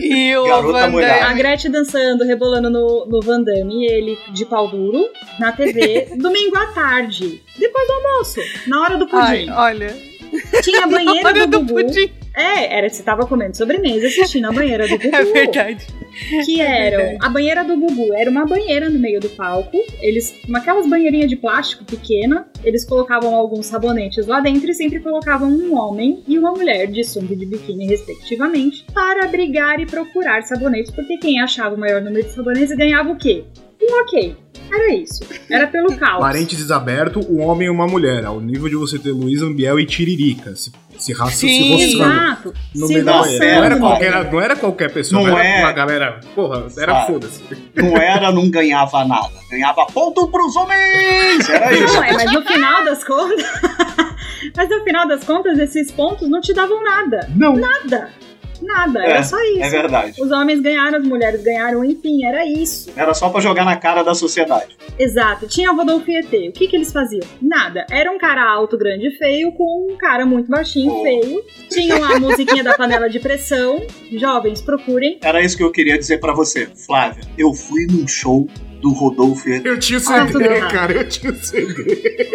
E 0.00 0.36
o 0.36 0.44
Garota 0.44 0.90
Van 0.90 1.02
a. 1.02 1.32
Gretchen 1.32 1.70
dançando, 1.70 2.24
rebolando 2.24 2.68
no, 2.68 3.06
no 3.06 3.20
Van 3.22 3.40
Damme, 3.42 3.86
e 3.86 3.90
ele 3.90 4.18
de 4.34 4.44
pau 4.44 4.68
duro, 4.68 5.08
na 5.38 5.52
TV, 5.52 6.08
domingo 6.20 6.56
à 6.58 6.66
tarde, 6.72 7.40
depois 7.58 7.86
do 7.86 7.92
almoço, 7.94 8.40
na 8.66 8.82
hora 8.82 8.98
do 8.98 9.06
pudim. 9.06 9.22
Ai, 9.22 9.48
olha. 9.50 9.96
Tinha 10.62 10.84
a 10.84 10.88
banheira 10.88 11.28
Hora 11.28 11.46
do, 11.46 11.60
do 11.60 11.60
Gugu. 11.60 11.74
pudim. 11.84 12.10
É, 12.36 12.78
era 12.78 12.88
você 12.90 13.02
tava 13.02 13.26
comendo 13.26 13.56
sobremesa 13.56 14.06
assistindo 14.08 14.46
a 14.46 14.52
banheira 14.52 14.88
do 14.88 14.98
Gugu. 14.98 15.14
É 15.16 15.24
verdade. 15.24 15.86
Que 16.44 16.60
É 16.60 16.86
eram. 16.88 16.96
verdade. 16.98 17.18
A 17.22 17.28
banheira 17.28 17.64
do 17.64 17.76
Gugu 17.76 18.12
era 18.14 18.28
uma 18.30 18.44
banheira 18.44 18.88
no 18.90 18.98
meio 18.98 19.20
do 19.20 19.28
palco. 19.30 19.76
Eles. 20.00 20.34
uma- 20.48 20.58
Aquelas 20.58 20.86
banheirinhas 20.88 21.28
de 21.30 21.36
plástico 21.36 21.84
pequena. 21.84 22.46
Eles 22.64 22.84
colocavam 22.84 23.34
alguns 23.34 23.66
sabonetes 23.66 24.26
lá 24.26 24.40
dentro 24.40 24.70
e 24.70 24.74
sempre 24.74 24.98
colocavam 25.00 25.48
um 25.48 25.76
homem 25.78 26.22
e 26.26 26.38
uma 26.38 26.50
mulher 26.52 26.86
de 26.88 27.04
sunga 27.04 27.32
e 27.34 27.36
de 27.36 27.46
biquíni, 27.46 27.86
respectivamente, 27.86 28.84
para 28.92 29.26
brigar 29.28 29.78
e 29.80 29.86
procurar 29.86 30.42
sabonetes, 30.42 30.90
porque 30.90 31.18
quem 31.18 31.40
achava 31.40 31.74
o 31.74 31.78
maior 31.78 32.00
número 32.00 32.24
de 32.26 32.32
sabonetes 32.32 32.74
ganhava 32.76 33.10
o 33.12 33.16
quê? 33.16 33.44
Um 33.90 34.00
ok. 34.02 34.36
Era 34.72 34.94
isso. 34.94 35.22
Era 35.50 35.66
pelo 35.66 35.94
caos. 35.98 36.20
Parênteses 36.20 36.70
aberto, 36.70 37.20
um 37.30 37.42
homem 37.42 37.66
e 37.68 37.70
uma 37.70 37.86
mulher, 37.86 38.24
ao 38.24 38.40
nível 38.40 38.68
de 38.68 38.76
você 38.76 38.98
ter 38.98 39.10
Luiz 39.12 39.42
Ambiel 39.42 39.78
e 39.78 39.86
Tiririca. 39.86 40.56
Se, 40.56 40.72
se 40.98 41.12
raça 41.12 41.32
se 41.32 41.46
Sim. 41.48 41.72
roçando 41.96 42.54
no 42.74 42.86
Se 42.86 42.92
meio 42.94 43.04
da 43.04 43.12
roçando. 43.18 43.38
banheira. 43.38 43.54
Não 43.56 43.64
era, 43.64 43.74
roçando. 43.74 43.80
qualquer, 43.80 44.32
não 44.32 44.40
era 44.40 44.56
qualquer 44.56 44.92
pessoa, 44.92 45.22
Não 45.22 45.30
não, 45.30 45.38
era 45.38 45.48
é. 45.48 45.60
uma 45.60 45.72
galera. 45.72 46.20
Porra, 46.34 46.66
era 46.78 47.02
Ah. 47.02 47.06
foda-se. 47.06 47.42
Não 47.76 47.96
era, 47.96 48.32
não 48.32 48.50
ganhava 48.50 49.04
nada. 49.04 49.30
Ganhava 49.50 49.86
ponto 49.86 50.26
pros 50.28 50.56
homens! 50.56 51.48
Era 51.48 51.72
isso. 51.74 51.94
Não, 51.94 52.02
é, 52.04 52.12
mas 52.14 52.32
no 52.32 52.42
final 52.42 52.84
das 52.84 53.04
contas. 53.04 53.44
mas 54.56 54.68
no 54.70 54.82
final 54.82 55.06
das 55.08 55.24
contas, 55.24 55.58
esses 55.58 55.90
pontos 55.92 56.28
não 56.28 56.40
te 56.40 56.52
davam 56.54 56.82
nada. 56.82 57.28
Não. 57.36 57.54
Nada. 57.56 58.10
Nada. 58.64 59.00
É, 59.04 59.10
Era 59.10 59.22
só 59.22 59.36
isso. 59.42 59.62
É 59.62 59.68
verdade. 59.70 60.20
Os 60.22 60.30
homens 60.30 60.60
ganharam, 60.60 60.98
as 60.98 61.06
mulheres 61.06 61.42
ganharam, 61.42 61.84
enfim, 61.84 62.24
era 62.24 62.46
isso. 62.46 62.90
Era 62.96 63.12
só 63.14 63.28
pra 63.28 63.40
jogar 63.40 63.64
na 63.64 63.76
cara 63.76 64.02
da 64.02 64.14
sociedade. 64.14 64.76
Exato. 64.98 65.46
Tinha 65.46 65.72
o 65.72 65.76
Rodolfo 65.76 66.10
ET. 66.10 66.32
O 66.48 66.52
que, 66.52 66.68
que 66.68 66.76
eles 66.76 66.92
faziam? 66.92 67.22
Nada. 67.40 67.86
Era 67.90 68.10
um 68.10 68.18
cara 68.18 68.42
alto, 68.48 68.76
grande 68.78 69.08
e 69.08 69.18
feio, 69.18 69.52
com 69.52 69.92
um 69.92 69.96
cara 69.96 70.24
muito 70.24 70.48
baixinho, 70.50 70.92
Oh. 70.92 71.02
feio. 71.02 71.42
Tinham 71.70 72.02
a 72.04 72.18
musiquinha 72.20 72.62
da 72.64 72.74
panela 72.74 73.08
de 73.08 73.18
pressão. 73.18 73.82
Jovens, 74.12 74.60
procurem. 74.60 75.18
Era 75.22 75.42
isso 75.42 75.56
que 75.56 75.62
eu 75.62 75.70
queria 75.70 75.98
dizer 75.98 76.18
pra 76.18 76.32
você, 76.32 76.66
Flávia. 76.66 77.22
Eu 77.36 77.52
fui 77.52 77.86
num 77.90 78.06
show 78.06 78.46
do 78.84 78.92
Rodolfo 78.92 79.48
Eu 79.48 79.78
tinha 79.78 79.98
o 79.98 80.02
Ah, 80.02 80.28
CD, 80.28 80.44
errado. 80.44 80.72
cara, 80.72 80.92
eu 80.92 81.08
tinha 81.08 81.32
o 81.32 81.36
CD. 81.36 81.84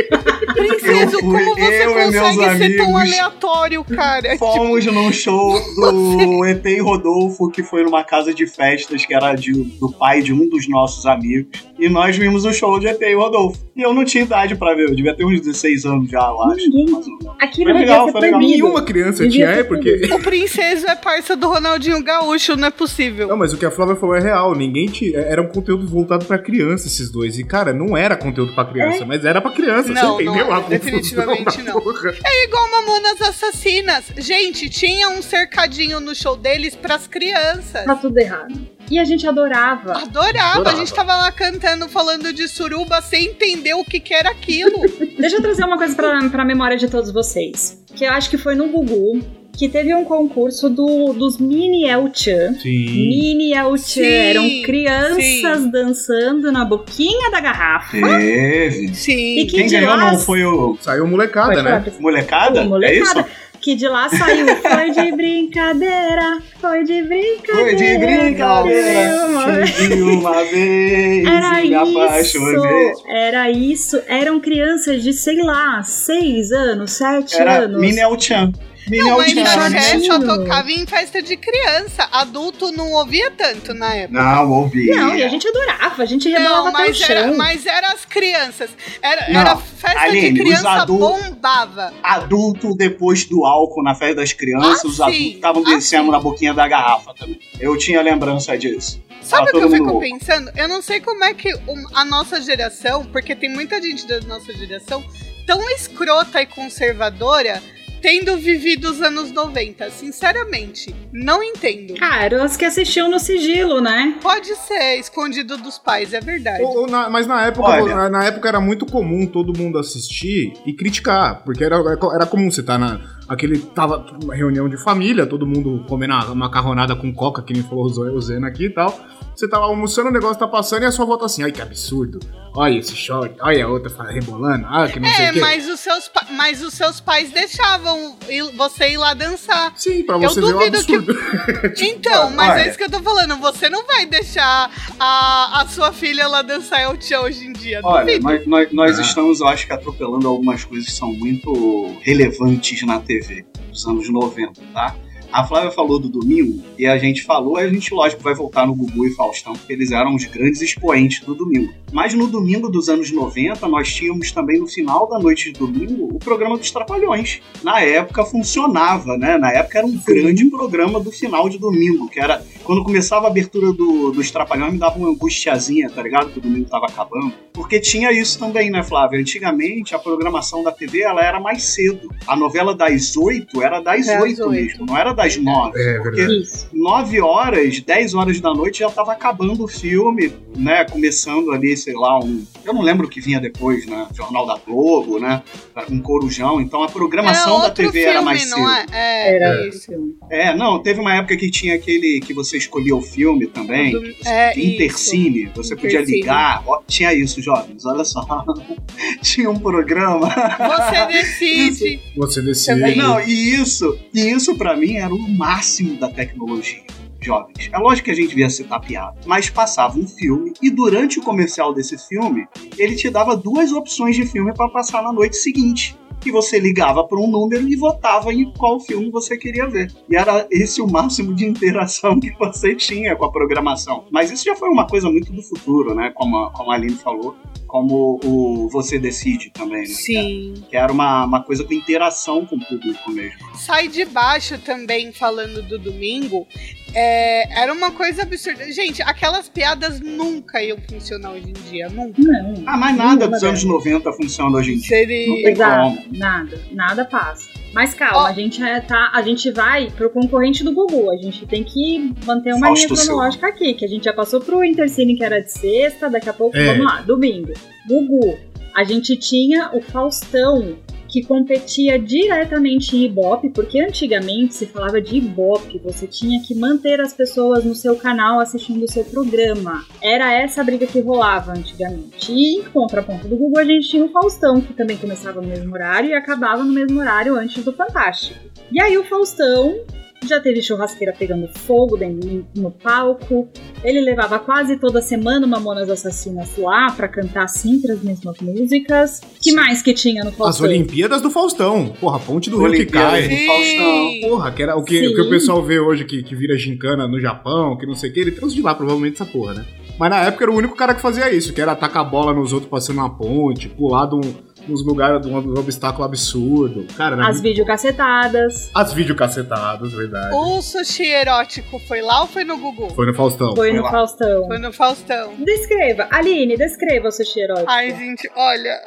Princesa, 0.55 1.15
Eu 1.15 1.19
fui, 1.21 1.21
como 1.45 1.55
você 1.55 1.85
eu 1.85 1.93
consegue 1.93 2.57
ser 2.57 2.77
tão 2.77 2.97
aleatório, 2.97 3.83
cara? 3.83 4.29
Tipo, 4.33 4.45
Fomos 4.53 4.85
num 4.87 5.11
show 5.13 5.59
do 5.75 6.45
ET 6.45 6.65
e 6.65 6.79
Rodolfo, 6.79 7.49
que 7.51 7.61
foi 7.61 7.83
numa 7.83 8.03
casa 8.03 8.33
de 8.33 8.47
festas 8.47 9.05
que 9.05 9.13
era 9.13 9.35
de- 9.35 9.53
do 9.79 9.91
pai 9.91 10.21
de 10.21 10.33
um 10.33 10.49
dos 10.49 10.67
nossos 10.67 11.05
amigos. 11.05 11.68
E 11.79 11.87
nós 11.89 12.17
vimos 12.17 12.45
o 12.45 12.51
show 12.53 12.79
de 12.79 12.87
ET 12.87 13.01
e 13.01 13.15
Rodolfo. 13.15 13.59
E 13.75 13.81
eu 13.81 13.93
não 13.93 14.03
tinha 14.03 14.23
idade 14.23 14.55
pra 14.55 14.73
ver, 14.75 14.89
eu 14.89 14.95
devia 14.95 15.15
ter 15.15 15.23
uns 15.25 15.39
16 15.39 15.85
anos 15.85 16.09
já, 16.09 16.19
eu 16.19 16.41
acho. 16.43 16.55
Ninguém- 16.57 16.93
ou 16.93 16.99
menos. 17.01 17.35
Aquilo 17.39 17.71
Foi 17.71 17.79
legal, 17.79 18.11
foi 18.11 18.21
legal. 18.21 18.39
Nenhuma 18.39 18.81
criança 18.83 19.23
Devia 19.23 19.47
tinha, 19.47 19.59
é 19.59 19.63
porque. 19.63 20.09
O 20.11 20.19
Princeso 20.19 20.85
é 20.87 20.95
parça 20.95 21.35
do 21.37 21.47
Ronaldinho 21.47 22.03
Gaúcho, 22.03 22.57
não 22.57 22.67
é 22.67 22.71
possível. 22.71 23.27
Não, 23.27 23.37
mas 23.37 23.53
o 23.53 23.57
que 23.57 23.65
a 23.65 23.71
Flávia 23.71 23.95
falou 23.95 24.15
é 24.15 24.19
real. 24.19 24.53
Ninguém 24.55 24.87
tinha. 24.87 25.19
Era 25.19 25.41
um 25.41 25.47
conteúdo 25.47 25.87
voltado 25.87 26.25
pra 26.25 26.37
criança, 26.37 26.87
esses 26.87 27.09
dois. 27.09 27.39
E, 27.39 27.43
cara, 27.45 27.71
não 27.73 27.95
era 27.95 28.17
conteúdo 28.17 28.53
pra 28.53 28.65
criança, 28.65 29.05
mas 29.05 29.23
era 29.23 29.39
pra 29.39 29.51
criança. 29.51 29.89
Não, 29.93 30.17
você 30.17 30.23
não 30.25 30.33
entendeu 30.33 30.45
era, 30.47 30.57
a 30.57 30.59
definitivamente 30.61 31.61
não. 31.63 31.79
porra? 31.79 32.13
É 32.25 32.43
igual 32.45 32.69
Mamonas 32.69 33.21
Assassinas. 33.21 34.05
Gente, 34.17 34.69
tinha 34.69 35.09
um 35.09 35.21
cercadinho 35.21 35.99
no 36.01 36.13
show 36.13 36.35
deles 36.35 36.75
pras 36.75 37.07
crianças. 37.07 37.85
Tá 37.85 37.95
tudo 37.95 38.17
errado. 38.17 38.53
E 38.89 38.97
a 38.99 39.03
gente 39.03 39.27
adorava. 39.27 39.93
Adorava. 39.93 40.59
Adorava. 40.59 40.69
A 40.71 40.75
gente 40.75 40.93
tava 40.93 41.15
lá 41.15 41.31
cantando, 41.31 41.87
falando 41.87 42.33
de 42.33 42.47
suruba 42.47 43.01
sem 43.01 43.25
entender 43.27 43.73
o 43.73 43.83
que, 43.83 43.99
que 43.99 44.13
era 44.13 44.29
aquilo. 44.29 44.79
Deixa 45.19 45.35
eu 45.37 45.41
trazer 45.41 45.63
uma 45.63 45.77
coisa 45.77 45.95
pra, 45.95 46.29
pra 46.29 46.43
memória 46.45 46.77
de 46.77 46.87
todos 46.89 47.11
vocês. 47.11 47.83
Que 47.95 48.05
eu 48.05 48.11
acho 48.11 48.29
que 48.29 48.37
foi 48.37 48.55
no 48.55 48.67
Gugu 48.69 49.21
que 49.57 49.67
teve 49.67 49.93
um 49.93 50.05
concurso 50.05 50.69
do, 50.69 51.11
dos 51.11 51.37
Mini 51.37 51.83
El 51.85 52.09
Chan. 52.13 52.53
Sim. 52.61 52.85
Mini 53.09 53.51
El 53.53 53.75
Chan. 53.77 54.01
Sim, 54.01 54.05
Eram 54.05 54.49
crianças 54.63 55.23
sim. 55.59 55.69
dançando 55.69 56.49
na 56.49 56.63
boquinha 56.63 57.29
da 57.29 57.41
garrafa. 57.41 57.91
Teve. 57.97 58.95
Sim. 58.95 59.39
E 59.39 59.45
que 59.45 59.57
Quem 59.57 59.67
ganhou 59.69 59.89
lá- 59.97 60.13
não 60.13 60.17
foi 60.19 60.45
o 60.45 60.77
Saiu 60.79 61.05
molecada, 61.05 61.55
falar, 61.55 61.81
né? 61.81 61.91
Molecada? 61.99 62.63
Molecada. 62.63 62.85
É 62.95 62.99
isso? 62.99 63.25
Que 63.61 63.75
de 63.75 63.87
lá 63.87 64.09
saiu. 64.09 64.47
Foi 64.57 64.91
de 64.91 65.11
brincadeira. 65.11 66.39
Foi 66.59 66.83
de 66.83 67.01
brincadeira. 67.01 67.65
Foi 67.65 67.75
de 67.75 67.97
brincadeira. 67.97 69.65
De 69.89 70.01
uma 70.01 70.43
vez 70.45 71.27
Era 71.27 71.61
me 71.61 71.75
apaixonei. 71.75 72.91
isso, 72.91 73.03
era 73.07 73.51
isso. 73.51 74.01
Eram 74.07 74.39
crianças 74.39 75.03
de, 75.03 75.13
sei 75.13 75.41
lá, 75.41 75.81
seis 75.83 76.51
anos, 76.51 76.91
sete 76.91 77.35
Era 77.35 77.59
anos. 77.63 77.79
Minel 77.81 78.19
Chan. 78.19 78.51
Não, 78.97 79.17
mas 79.17 79.31
Chan. 79.33 79.43
axé 79.43 79.99
só 79.99 80.19
tocava 80.19 80.71
em 80.71 80.85
festa 80.85 81.21
de 81.21 81.37
criança. 81.37 82.07
Adulto 82.11 82.71
não 82.71 82.91
ouvia 82.93 83.31
tanto 83.31 83.73
na 83.73 83.93
época. 83.93 84.21
Não, 84.21 84.51
ouvi. 84.51 84.87
Não, 84.87 85.15
e 85.15 85.23
a 85.23 85.27
gente 85.27 85.47
adorava, 85.47 86.03
a 86.03 86.05
gente 86.05 86.27
rebolava 86.29 86.55
Não, 86.55 86.67
até 86.67 86.85
o 86.85 86.87
mas 86.89 87.01
era, 87.09 87.23
chão. 87.23 87.37
mas 87.37 87.65
era 87.65 87.87
as 87.91 88.05
crianças. 88.05 88.69
Era, 89.01 89.31
Não, 89.31 89.41
era 89.41 89.55
festa 89.57 89.99
Aline, 90.01 90.33
de 90.33 90.39
criança 90.41 90.69
adultos- 90.69 91.29
bombava. 91.29 91.93
Adulto, 92.03 92.75
depois 92.75 93.25
do 93.25 93.45
álcool 93.45 93.83
na 93.83 93.95
festa 93.95 94.15
das 94.15 94.33
crianças, 94.33 94.83
Ah, 94.83 94.87
os 94.87 94.95
sim. 94.95 95.01
adultos 95.03 95.35
estavam 95.35 95.63
Ah, 95.65 95.69
descendo 95.75 96.05
sim. 96.05 96.11
na 96.11 96.19
boquinha 96.19 96.53
da 96.53 96.67
garrafa 96.67 97.13
também. 97.13 97.39
Eu 97.59 97.77
tinha 97.77 98.01
lembrança 98.01 98.57
disso. 98.57 99.01
Sabe 99.21 99.49
o 99.49 99.51
que 99.51 99.57
eu 99.65 99.69
fico 99.69 99.85
mundo- 99.85 99.99
pensando? 99.99 100.49
Eu 100.55 100.67
não 100.67 100.81
sei 100.81 100.99
como 101.01 101.23
é 101.23 101.33
que 101.33 101.53
a 101.93 102.05
nossa 102.05 102.41
geração, 102.41 103.05
porque 103.05 103.35
tem 103.35 103.49
muita 103.49 103.79
gente 103.81 104.07
da 104.07 104.19
nossa 104.21 104.51
geração 104.53 105.03
tão 105.45 105.69
escrota 105.71 106.41
e 106.41 106.45
conservadora, 106.45 107.61
tendo 108.01 108.37
vivido 108.37 108.89
os 108.89 109.01
anos 109.01 109.31
90. 109.31 109.89
Sinceramente, 109.91 110.93
não 111.11 111.43
entendo. 111.43 111.95
Cara, 111.95 112.35
elas 112.35 112.55
que 112.57 112.65
assistiam 112.65 113.09
no 113.09 113.19
sigilo, 113.19 113.81
né? 113.81 114.15
Pode 114.21 114.47
ser 114.55 114.99
escondido 114.99 115.57
dos 115.57 115.77
pais, 115.77 116.13
é 116.13 116.19
verdade. 116.21 116.63
Ou- 116.63 116.81
ou 116.81 116.87
na- 116.87 117.09
mas 117.09 117.25
na 117.27 117.45
época, 117.45 117.67
na, 117.95 118.09
na 118.09 118.23
época 118.25 118.47
era 118.47 118.59
muito 118.61 118.85
comum 118.85 119.25
todo 119.25 119.57
mundo 119.57 119.77
assistir 119.79 120.53
e 120.65 120.73
criticar, 120.73 121.43
porque 121.43 121.63
era, 121.63 121.75
era 121.77 122.25
comum 122.25 122.49
você 122.51 122.61
estar 122.61 122.77
na 122.77 122.99
aquele 123.27 123.59
tava 123.59 124.03
uma 124.23 124.33
reunião 124.35 124.67
de 124.67 124.75
família, 124.75 125.25
todo 125.25 125.45
mundo 125.45 125.85
comendo 125.87 126.13
uma 126.13 126.33
macarronada 126.33 126.95
com 126.95 127.13
coca, 127.13 127.43
que 127.43 127.53
nem 127.53 127.61
falou 127.61 127.85
o 127.85 128.21
Zeno 128.21 128.47
aqui 128.47 128.65
e 128.65 128.69
tal. 128.71 128.99
Você 129.39 129.47
tava 129.47 129.63
almoçando, 129.67 130.09
o 130.09 130.11
negócio 130.11 130.37
tá 130.37 130.45
passando 130.49 130.83
e 130.83 130.85
a 130.85 130.91
sua 130.91 131.05
avó 131.05 131.15
tá 131.15 131.25
assim, 131.25 131.43
ai 131.43 131.51
que 131.53 131.61
absurdo. 131.61 132.19
Olha 132.53 132.77
esse 132.77 132.93
short, 132.93 133.33
olha 133.39 133.63
a 133.63 133.69
outra 133.69 133.89
rebolando, 134.11 134.65
ah, 134.67 134.85
que 134.89 134.99
não 134.99 135.09
sei 135.09 135.25
É, 135.27 135.29
o 135.29 135.33
quê. 135.35 135.39
mas 135.39 135.69
os, 135.69 135.79
seus 135.79 136.11
mas 136.31 136.61
os 136.61 136.73
seus 136.73 136.99
pais 136.99 137.31
deixavam 137.31 138.17
você 138.57 138.89
ir 138.89 138.97
lá 138.97 139.13
dançar. 139.13 139.71
Sim, 139.77 140.03
pra 140.03 140.15
Eu 140.17 140.21
você 140.29 140.41
ver 140.41 140.47
o 140.47 140.51
duvido 140.51 140.83
que- 140.83 140.93
absurdo. 140.95 141.17
Então, 141.79 142.31
mas 142.31 142.49
olha. 142.51 142.59
é 142.63 142.67
isso 142.67 142.77
que 142.77 142.83
eu 142.83 142.89
tô 142.91 142.99
falando. 143.01 143.37
Você 143.37 143.69
não 143.69 143.85
vai 143.87 144.05
deixar 144.05 144.69
a, 144.99 145.61
a 145.61 145.67
sua 145.67 145.93
filha 145.93 146.27
lá 146.27 146.41
dançar 146.41 146.81
El 146.81 146.99
Chan 146.99 147.21
hoje 147.21 147.45
em 147.45 147.53
dia. 147.53 147.79
Olha, 147.81 148.05
duvido. 148.19 148.23
nós, 148.25 148.45
nós, 148.45 148.71
nós 148.73 148.99
Ah. 148.99 149.01
estamos, 149.03 149.39
eu 149.39 149.47
acho 149.47 149.65
que, 149.67 149.71
atropelando 149.71 150.27
algumas 150.27 150.65
coisas 150.65 150.87
que 150.89 150.93
são 150.95 151.13
muito 151.13 151.95
relevantes 152.01 152.85
na 152.85 152.99
TV 152.99 153.45
dos 153.71 153.87
anos 153.87 154.09
90, 154.11 154.59
tá? 154.73 154.93
A 155.31 155.45
Flávia 155.45 155.71
falou 155.71 155.99
do 155.99 156.09
domingo 156.09 156.63
e 156.77 156.85
a 156.87 156.97
gente 156.97 157.23
falou, 157.23 157.57
a 157.57 157.67
gente, 157.67 157.93
lógico, 157.93 158.21
vai 158.23 158.33
voltar 158.33 158.65
no 158.65 158.73
Gugu 158.75 159.05
e 159.05 159.11
Faustão, 159.15 159.53
porque 159.53 159.73
eles 159.73 159.91
eram 159.91 160.15
os 160.15 160.25
grandes 160.25 160.61
expoentes 160.61 161.23
do 161.25 161.35
domingo. 161.35 161.71
Mas 161.91 162.13
no 162.13 162.27
domingo 162.27 162.69
dos 162.69 162.87
anos 162.89 163.11
90, 163.11 163.67
nós 163.67 163.93
tínhamos 163.93 164.31
também 164.31 164.59
no 164.59 164.67
final 164.67 165.07
da 165.07 165.17
noite 165.19 165.51
de 165.51 165.59
domingo 165.59 166.09
o 166.15 166.19
programa 166.19 166.57
dos 166.57 166.69
Trapalhões. 166.71 167.41
Na 167.63 167.81
época 167.81 168.23
funcionava, 168.25 169.17
né? 169.17 169.37
Na 169.37 169.51
época 169.51 169.79
era 169.79 169.87
um 169.87 169.97
grande 169.97 170.45
programa 170.45 170.99
do 170.99 171.11
final 171.11 171.49
de 171.49 171.57
domingo, 171.57 172.07
que 172.09 172.19
era 172.19 172.43
quando 172.63 172.83
começava 172.83 173.25
a 173.25 173.29
abertura 173.29 173.73
do, 173.73 174.11
dos 174.11 174.29
Trapalhões, 174.29 174.73
me 174.73 174.77
dava 174.79 174.97
uma 174.99 175.09
angustiazinha, 175.09 175.89
tá 175.89 176.03
ligado? 176.03 176.31
Que 176.31 176.37
o 176.37 176.41
domingo 176.41 176.69
tava 176.69 176.85
acabando. 176.85 177.33
Porque 177.53 177.79
tinha 177.79 178.11
isso 178.11 178.37
também, 178.37 178.69
né, 178.69 178.83
Flávia? 178.83 179.19
Antigamente 179.19 179.95
a 179.95 179.99
programação 179.99 180.63
da 180.63 180.71
TV 180.71 181.01
ela 181.01 181.23
era 181.23 181.39
mais 181.39 181.63
cedo. 181.63 182.09
A 182.27 182.35
novela 182.35 182.75
das 182.75 183.17
oito 183.17 183.61
era 183.63 183.79
das 183.79 184.07
É, 184.07 184.21
oito 184.21 184.43
oito. 184.43 184.49
mesmo, 184.51 184.85
não 184.85 184.95
era 184.97 185.11
das 185.21 185.37
nove. 185.37 185.79
É, 185.79 185.97
porque 185.99 186.15
verdade. 186.21 186.41
Isso. 186.41 186.67
9 186.73 187.21
horas, 187.21 187.79
10 187.81 188.13
horas 188.13 188.39
da 188.39 188.53
noite 188.53 188.79
já 188.79 188.89
tava 188.89 189.11
acabando 189.11 189.63
o 189.63 189.67
filme, 189.67 190.31
né? 190.55 190.85
Começando 190.85 191.51
ali, 191.51 191.75
sei 191.77 191.93
lá, 191.93 192.19
um. 192.19 192.43
Eu 192.65 192.73
não 192.73 192.81
lembro 192.81 193.07
o 193.07 193.09
que 193.09 193.19
vinha 193.21 193.39
depois, 193.39 193.85
né? 193.85 194.07
Jornal 194.15 194.45
da 194.45 194.57
Globo, 194.57 195.19
né? 195.19 195.41
Um 195.89 195.99
corujão. 195.99 196.59
Então 196.61 196.83
a 196.83 196.87
programação 196.89 197.55
Era 197.59 197.63
da 197.67 197.69
TV 197.71 197.99
era 198.01 198.11
filme, 198.13 198.25
mais 198.25 198.41
cedo. 198.43 198.57
não 198.57 198.69
é? 198.71 198.85
É, 198.91 199.35
Era 199.35 199.67
isso. 199.67 199.85
filme. 199.85 200.15
É, 200.29 200.55
não, 200.55 200.79
teve 200.81 200.99
uma 200.99 201.13
época 201.15 201.35
que 201.37 201.49
tinha 201.51 201.75
aquele 201.75 202.19
que 202.21 202.33
você 202.33 202.57
escolhia 202.57 202.95
o 202.95 203.01
filme 203.01 203.47
também. 203.47 203.91
Do- 203.91 204.03
é, 204.25 204.57
Intercine, 204.59 205.49
você 205.55 205.75
podia 205.75 205.99
Intercine. 206.01 206.19
ligar. 206.21 206.63
Ó, 206.65 206.81
tinha 206.87 207.13
isso, 207.13 207.41
jovens, 207.41 207.85
olha 207.85 208.03
só. 208.03 208.21
tinha 209.21 209.49
um 209.49 209.59
programa. 209.59 210.29
Você 210.29 211.05
decide. 211.11 211.99
Você 212.15 212.41
decide. 212.41 212.95
Não, 212.95 213.19
e 213.21 213.55
isso, 213.55 213.97
e 214.13 214.21
isso 214.29 214.55
para 214.55 214.75
mim 214.75 214.95
era 214.97 215.08
o 215.13 215.29
máximo 215.29 215.97
da 215.97 216.09
tecnologia. 216.09 216.83
Jovens. 217.21 217.69
É 217.71 217.77
lógico 217.77 218.05
que 218.05 218.11
a 218.11 218.15
gente 218.15 218.33
via 218.33 218.49
ser 218.49 218.65
tapeado, 218.65 219.19
mas 219.25 219.49
passava 219.49 219.99
um 219.99 220.07
filme 220.07 220.53
e 220.61 220.69
durante 220.69 221.19
o 221.19 221.21
comercial 221.21 221.73
desse 221.73 221.97
filme, 221.97 222.47
ele 222.77 222.95
te 222.95 223.09
dava 223.09 223.35
duas 223.35 223.73
opções 223.73 224.15
de 224.15 224.25
filme 224.25 224.53
para 224.53 224.69
passar 224.69 225.03
na 225.03 225.11
noite 225.11 225.35
seguinte. 225.35 225.97
E 226.25 226.31
você 226.31 226.59
ligava 226.59 227.03
para 227.05 227.17
um 227.17 227.27
número 227.27 227.67
e 227.67 227.75
votava 227.77 228.33
em 228.33 228.51
qual 228.53 228.79
filme 228.79 229.09
você 229.09 229.37
queria 229.37 229.67
ver. 229.67 229.89
E 230.09 230.17
era 230.17 230.45
esse 230.51 230.81
o 230.81 230.87
máximo 230.87 231.33
de 231.33 231.45
interação 231.45 232.19
que 232.19 232.31
você 232.37 232.75
tinha 232.75 233.15
com 233.15 233.23
a 233.23 233.31
programação. 233.31 234.03
Mas 234.11 234.29
isso 234.29 234.43
já 234.43 234.55
foi 234.55 234.69
uma 234.69 234.85
coisa 234.85 235.09
muito 235.09 235.31
do 235.31 235.41
futuro, 235.41 235.95
né? 235.95 236.11
Como 236.13 236.37
a, 236.37 236.51
como 236.51 236.71
a 236.71 236.75
Aline 236.75 236.95
falou. 236.95 237.37
Como 237.69 238.19
o 238.25 238.67
Você 238.69 238.97
Decide 238.99 239.51
também, 239.51 239.81
né? 239.81 239.85
Sim. 239.87 240.55
Que 240.69 240.75
era 240.75 240.91
uma, 240.91 241.23
uma 241.25 241.43
coisa 241.43 241.63
com 241.63 241.71
interação 241.73 242.43
com 242.45 242.55
o 242.55 242.65
público 242.65 243.11
mesmo. 243.11 243.39
Sai 243.55 243.87
de 243.87 244.03
baixo 244.05 244.57
também, 244.57 245.13
falando 245.13 245.61
do 245.61 245.77
domingo. 245.77 246.47
é, 246.95 247.61
era 247.61 247.71
uma 247.71 247.91
coisa 247.91 248.23
absurda. 248.23 248.71
Gente, 248.71 249.03
aquelas 249.03 249.47
piadas 249.47 249.99
nunca 249.99 250.61
iam 250.63 250.77
funcionar 250.89 251.31
hoje 251.33 251.49
em 251.49 251.69
dia. 251.69 251.87
Nunca. 251.89 252.19
Não. 252.19 252.63
Ah, 252.65 252.75
mas 252.75 252.97
nada 252.97 253.27
dos 253.27 253.43
anos 253.43 253.63
90 253.63 254.11
funciona 254.13 254.57
hoje 254.57 254.73
em 254.73 254.77
dia. 254.79 254.81
Não 254.81 254.87
Seria. 254.87 255.25
tem 255.43 255.47
Exato, 255.51 255.95
como. 256.01 256.17
nada, 256.17 256.61
nada 256.71 257.05
passa. 257.05 257.47
Mas 257.73 257.93
calma, 257.93 258.23
Ó. 258.23 258.25
a 258.25 258.33
gente 258.33 258.61
é, 258.63 258.79
tá, 258.81 259.11
a 259.13 259.21
gente 259.21 259.51
vai 259.51 259.89
pro 259.91 260.09
concorrente 260.09 260.63
do 260.63 260.73
Gugu. 260.73 261.11
A 261.11 261.17
gente 261.17 261.45
tem 261.45 261.63
que 261.63 262.13
manter 262.25 262.53
uma 262.53 262.67
Fausto 262.67 262.93
linha 262.93 263.05
cronológica 263.05 263.47
aqui, 263.47 263.73
que 263.73 263.85
a 263.85 263.87
gente 263.87 264.03
já 264.05 264.13
passou 264.13 264.41
pro 264.41 264.63
Intercine 264.63 265.15
que 265.15 265.23
era 265.23 265.39
de 265.39 265.51
sexta, 265.51 266.09
daqui 266.09 266.29
a 266.29 266.33
pouco, 266.33 266.57
É. 266.57 266.65
vamos 266.65 266.85
lá, 266.85 267.01
domingo. 267.01 267.53
Gugu. 267.87 268.37
A 268.75 268.83
gente 268.83 269.15
tinha 269.17 269.69
o 269.73 269.81
Faustão, 269.81 270.75
que 271.09 271.23
competia 271.23 271.97
diretamente 271.97 272.95
em 272.95 273.05
Ibope, 273.05 273.49
porque 273.49 273.81
antigamente 273.81 274.53
se 274.53 274.65
falava 274.65 275.01
de 275.01 275.17
Ibope, 275.17 275.81
você 275.83 276.05
tinha 276.05 276.41
que 276.41 276.53
manter 276.55 277.01
as 277.01 277.13
pessoas 277.13 277.65
no 277.65 277.73
seu 277.73 277.95
canal 277.95 278.39
assistindo 278.39 278.83
o 278.83 278.91
seu 278.91 279.03
programa. 279.03 279.83
Era 280.01 280.31
essa 280.31 280.61
a 280.61 280.63
briga 280.63 280.85
que 280.85 280.99
rolava 280.99 281.51
antigamente. 281.51 282.31
E 282.31 282.59
em 282.59 282.63
contraponto 282.63 283.27
do 283.27 283.35
Google, 283.35 283.59
a 283.59 283.65
gente 283.65 283.89
tinha 283.89 284.05
o 284.05 284.09
Faustão, 284.09 284.61
que 284.61 284.73
também 284.73 284.97
começava 284.97 285.41
no 285.41 285.47
mesmo 285.47 285.73
horário 285.73 286.09
e 286.09 286.13
acabava 286.13 286.63
no 286.63 286.71
mesmo 286.71 286.99
horário 286.99 287.35
antes 287.35 287.63
do 287.63 287.73
Fantástico. 287.73 288.39
E 288.71 288.79
aí 288.81 288.97
o 288.97 289.03
Faustão 289.03 289.79
já 290.27 290.39
teve 290.39 290.61
churrasqueira 290.61 291.13
pegando 291.17 291.47
fogo 291.47 291.97
dentro- 291.97 292.45
no 292.55 292.71
palco. 292.71 293.47
Ele 293.83 294.01
levava 294.01 294.37
quase 294.39 294.77
toda 294.77 295.01
semana 295.01 295.47
Mamonas 295.47 295.89
Assassinas 295.89 296.49
lá 296.57 296.91
pra 296.91 297.07
cantar 297.07 297.47
sempre 297.47 297.91
as 297.93 298.01
mesmas 298.03 298.37
músicas. 298.39 299.21
que 299.41 299.51
mais 299.53 299.81
que 299.81 299.93
tinha 299.93 300.23
no 300.23 300.29
As 300.29 300.35
Faustão? 300.35 300.65
Olimpíadas 300.67 301.21
do 301.21 301.29
Faustão. 301.31 301.93
Porra, 301.99 302.19
ponte 302.19 302.49
do 302.49 302.57
Rio 302.57 302.71
que 302.71 302.77
Olimpíadas 302.77 303.11
cai. 303.11 303.29
do 303.29 303.45
Faustão. 303.45 304.29
Porra, 304.29 304.51
que 304.51 304.63
era 304.63 304.75
o 304.77 304.83
que, 304.83 305.07
o 305.07 305.15
que 305.15 305.21
o 305.21 305.29
pessoal 305.29 305.63
vê 305.63 305.79
hoje 305.79 306.03
que, 306.05 306.21
que 306.23 306.35
vira 306.35 306.57
gincana 306.57 307.07
no 307.07 307.19
Japão, 307.19 307.77
que 307.77 307.85
não 307.85 307.95
sei 307.95 308.09
o 308.09 308.13
que, 308.13 308.19
ele 308.19 308.31
trouxe 308.31 308.55
de 308.55 308.61
lá 308.61 308.75
provavelmente 308.75 309.13
essa 309.21 309.25
porra, 309.25 309.53
né? 309.53 309.65
Mas 309.97 310.09
na 310.09 310.21
época 310.21 310.45
era 310.45 310.51
o 310.51 310.55
único 310.55 310.75
cara 310.75 310.93
que 310.95 311.01
fazia 311.01 311.33
isso, 311.33 311.51
que 311.53 311.59
era 311.61 311.73
atacar 311.73 312.01
a 312.05 312.05
bola 312.09 312.33
nos 312.33 312.53
outros 312.53 312.69
passando 312.69 312.99
uma 312.99 313.09
ponte, 313.17 313.67
pular 313.67 314.05
de 314.05 314.15
um, 314.15 314.21
nos 314.69 314.85
lugares 314.85 315.21
de 315.21 315.27
um, 315.27 315.37
um 315.37 315.59
obstáculo 315.59 316.03
absurdo. 316.05 316.85
Cara, 316.95 317.15
As 317.21 317.27
muito- 317.37 317.41
videocacetadas. 317.41 318.69
As 318.73 318.93
videocacetadas, 318.93 319.91
verdade. 319.91 320.33
O 320.35 320.61
sushi 320.61 321.05
erótico 321.05 321.79
foi 321.87 322.01
lá 322.01 322.21
ou 322.21 322.27
foi 322.27 322.43
no 322.43 322.57
Gugu? 322.57 322.89
Foi 322.93 323.05
no 323.05 323.13
Faustão. 323.13 323.55
Foi 323.55 323.69
Foi 323.69 323.73
no 323.77 323.83
lá. 323.83 323.91
Faustão. 323.91 324.47
Foi 324.47 324.57
no 324.59 324.71
Faustão. 324.73 325.33
Descreva, 325.43 326.07
Aline, 326.11 326.55
descreva 326.57 327.07
o 327.09 327.11
sushi 327.11 327.39
erótico. 327.41 327.69
Ai, 327.69 327.95
gente, 327.95 328.29
olha. 328.35 328.79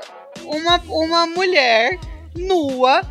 Uma, 0.45 0.81
uma 0.89 1.27
mulher 1.27 1.99
nua 2.37 3.03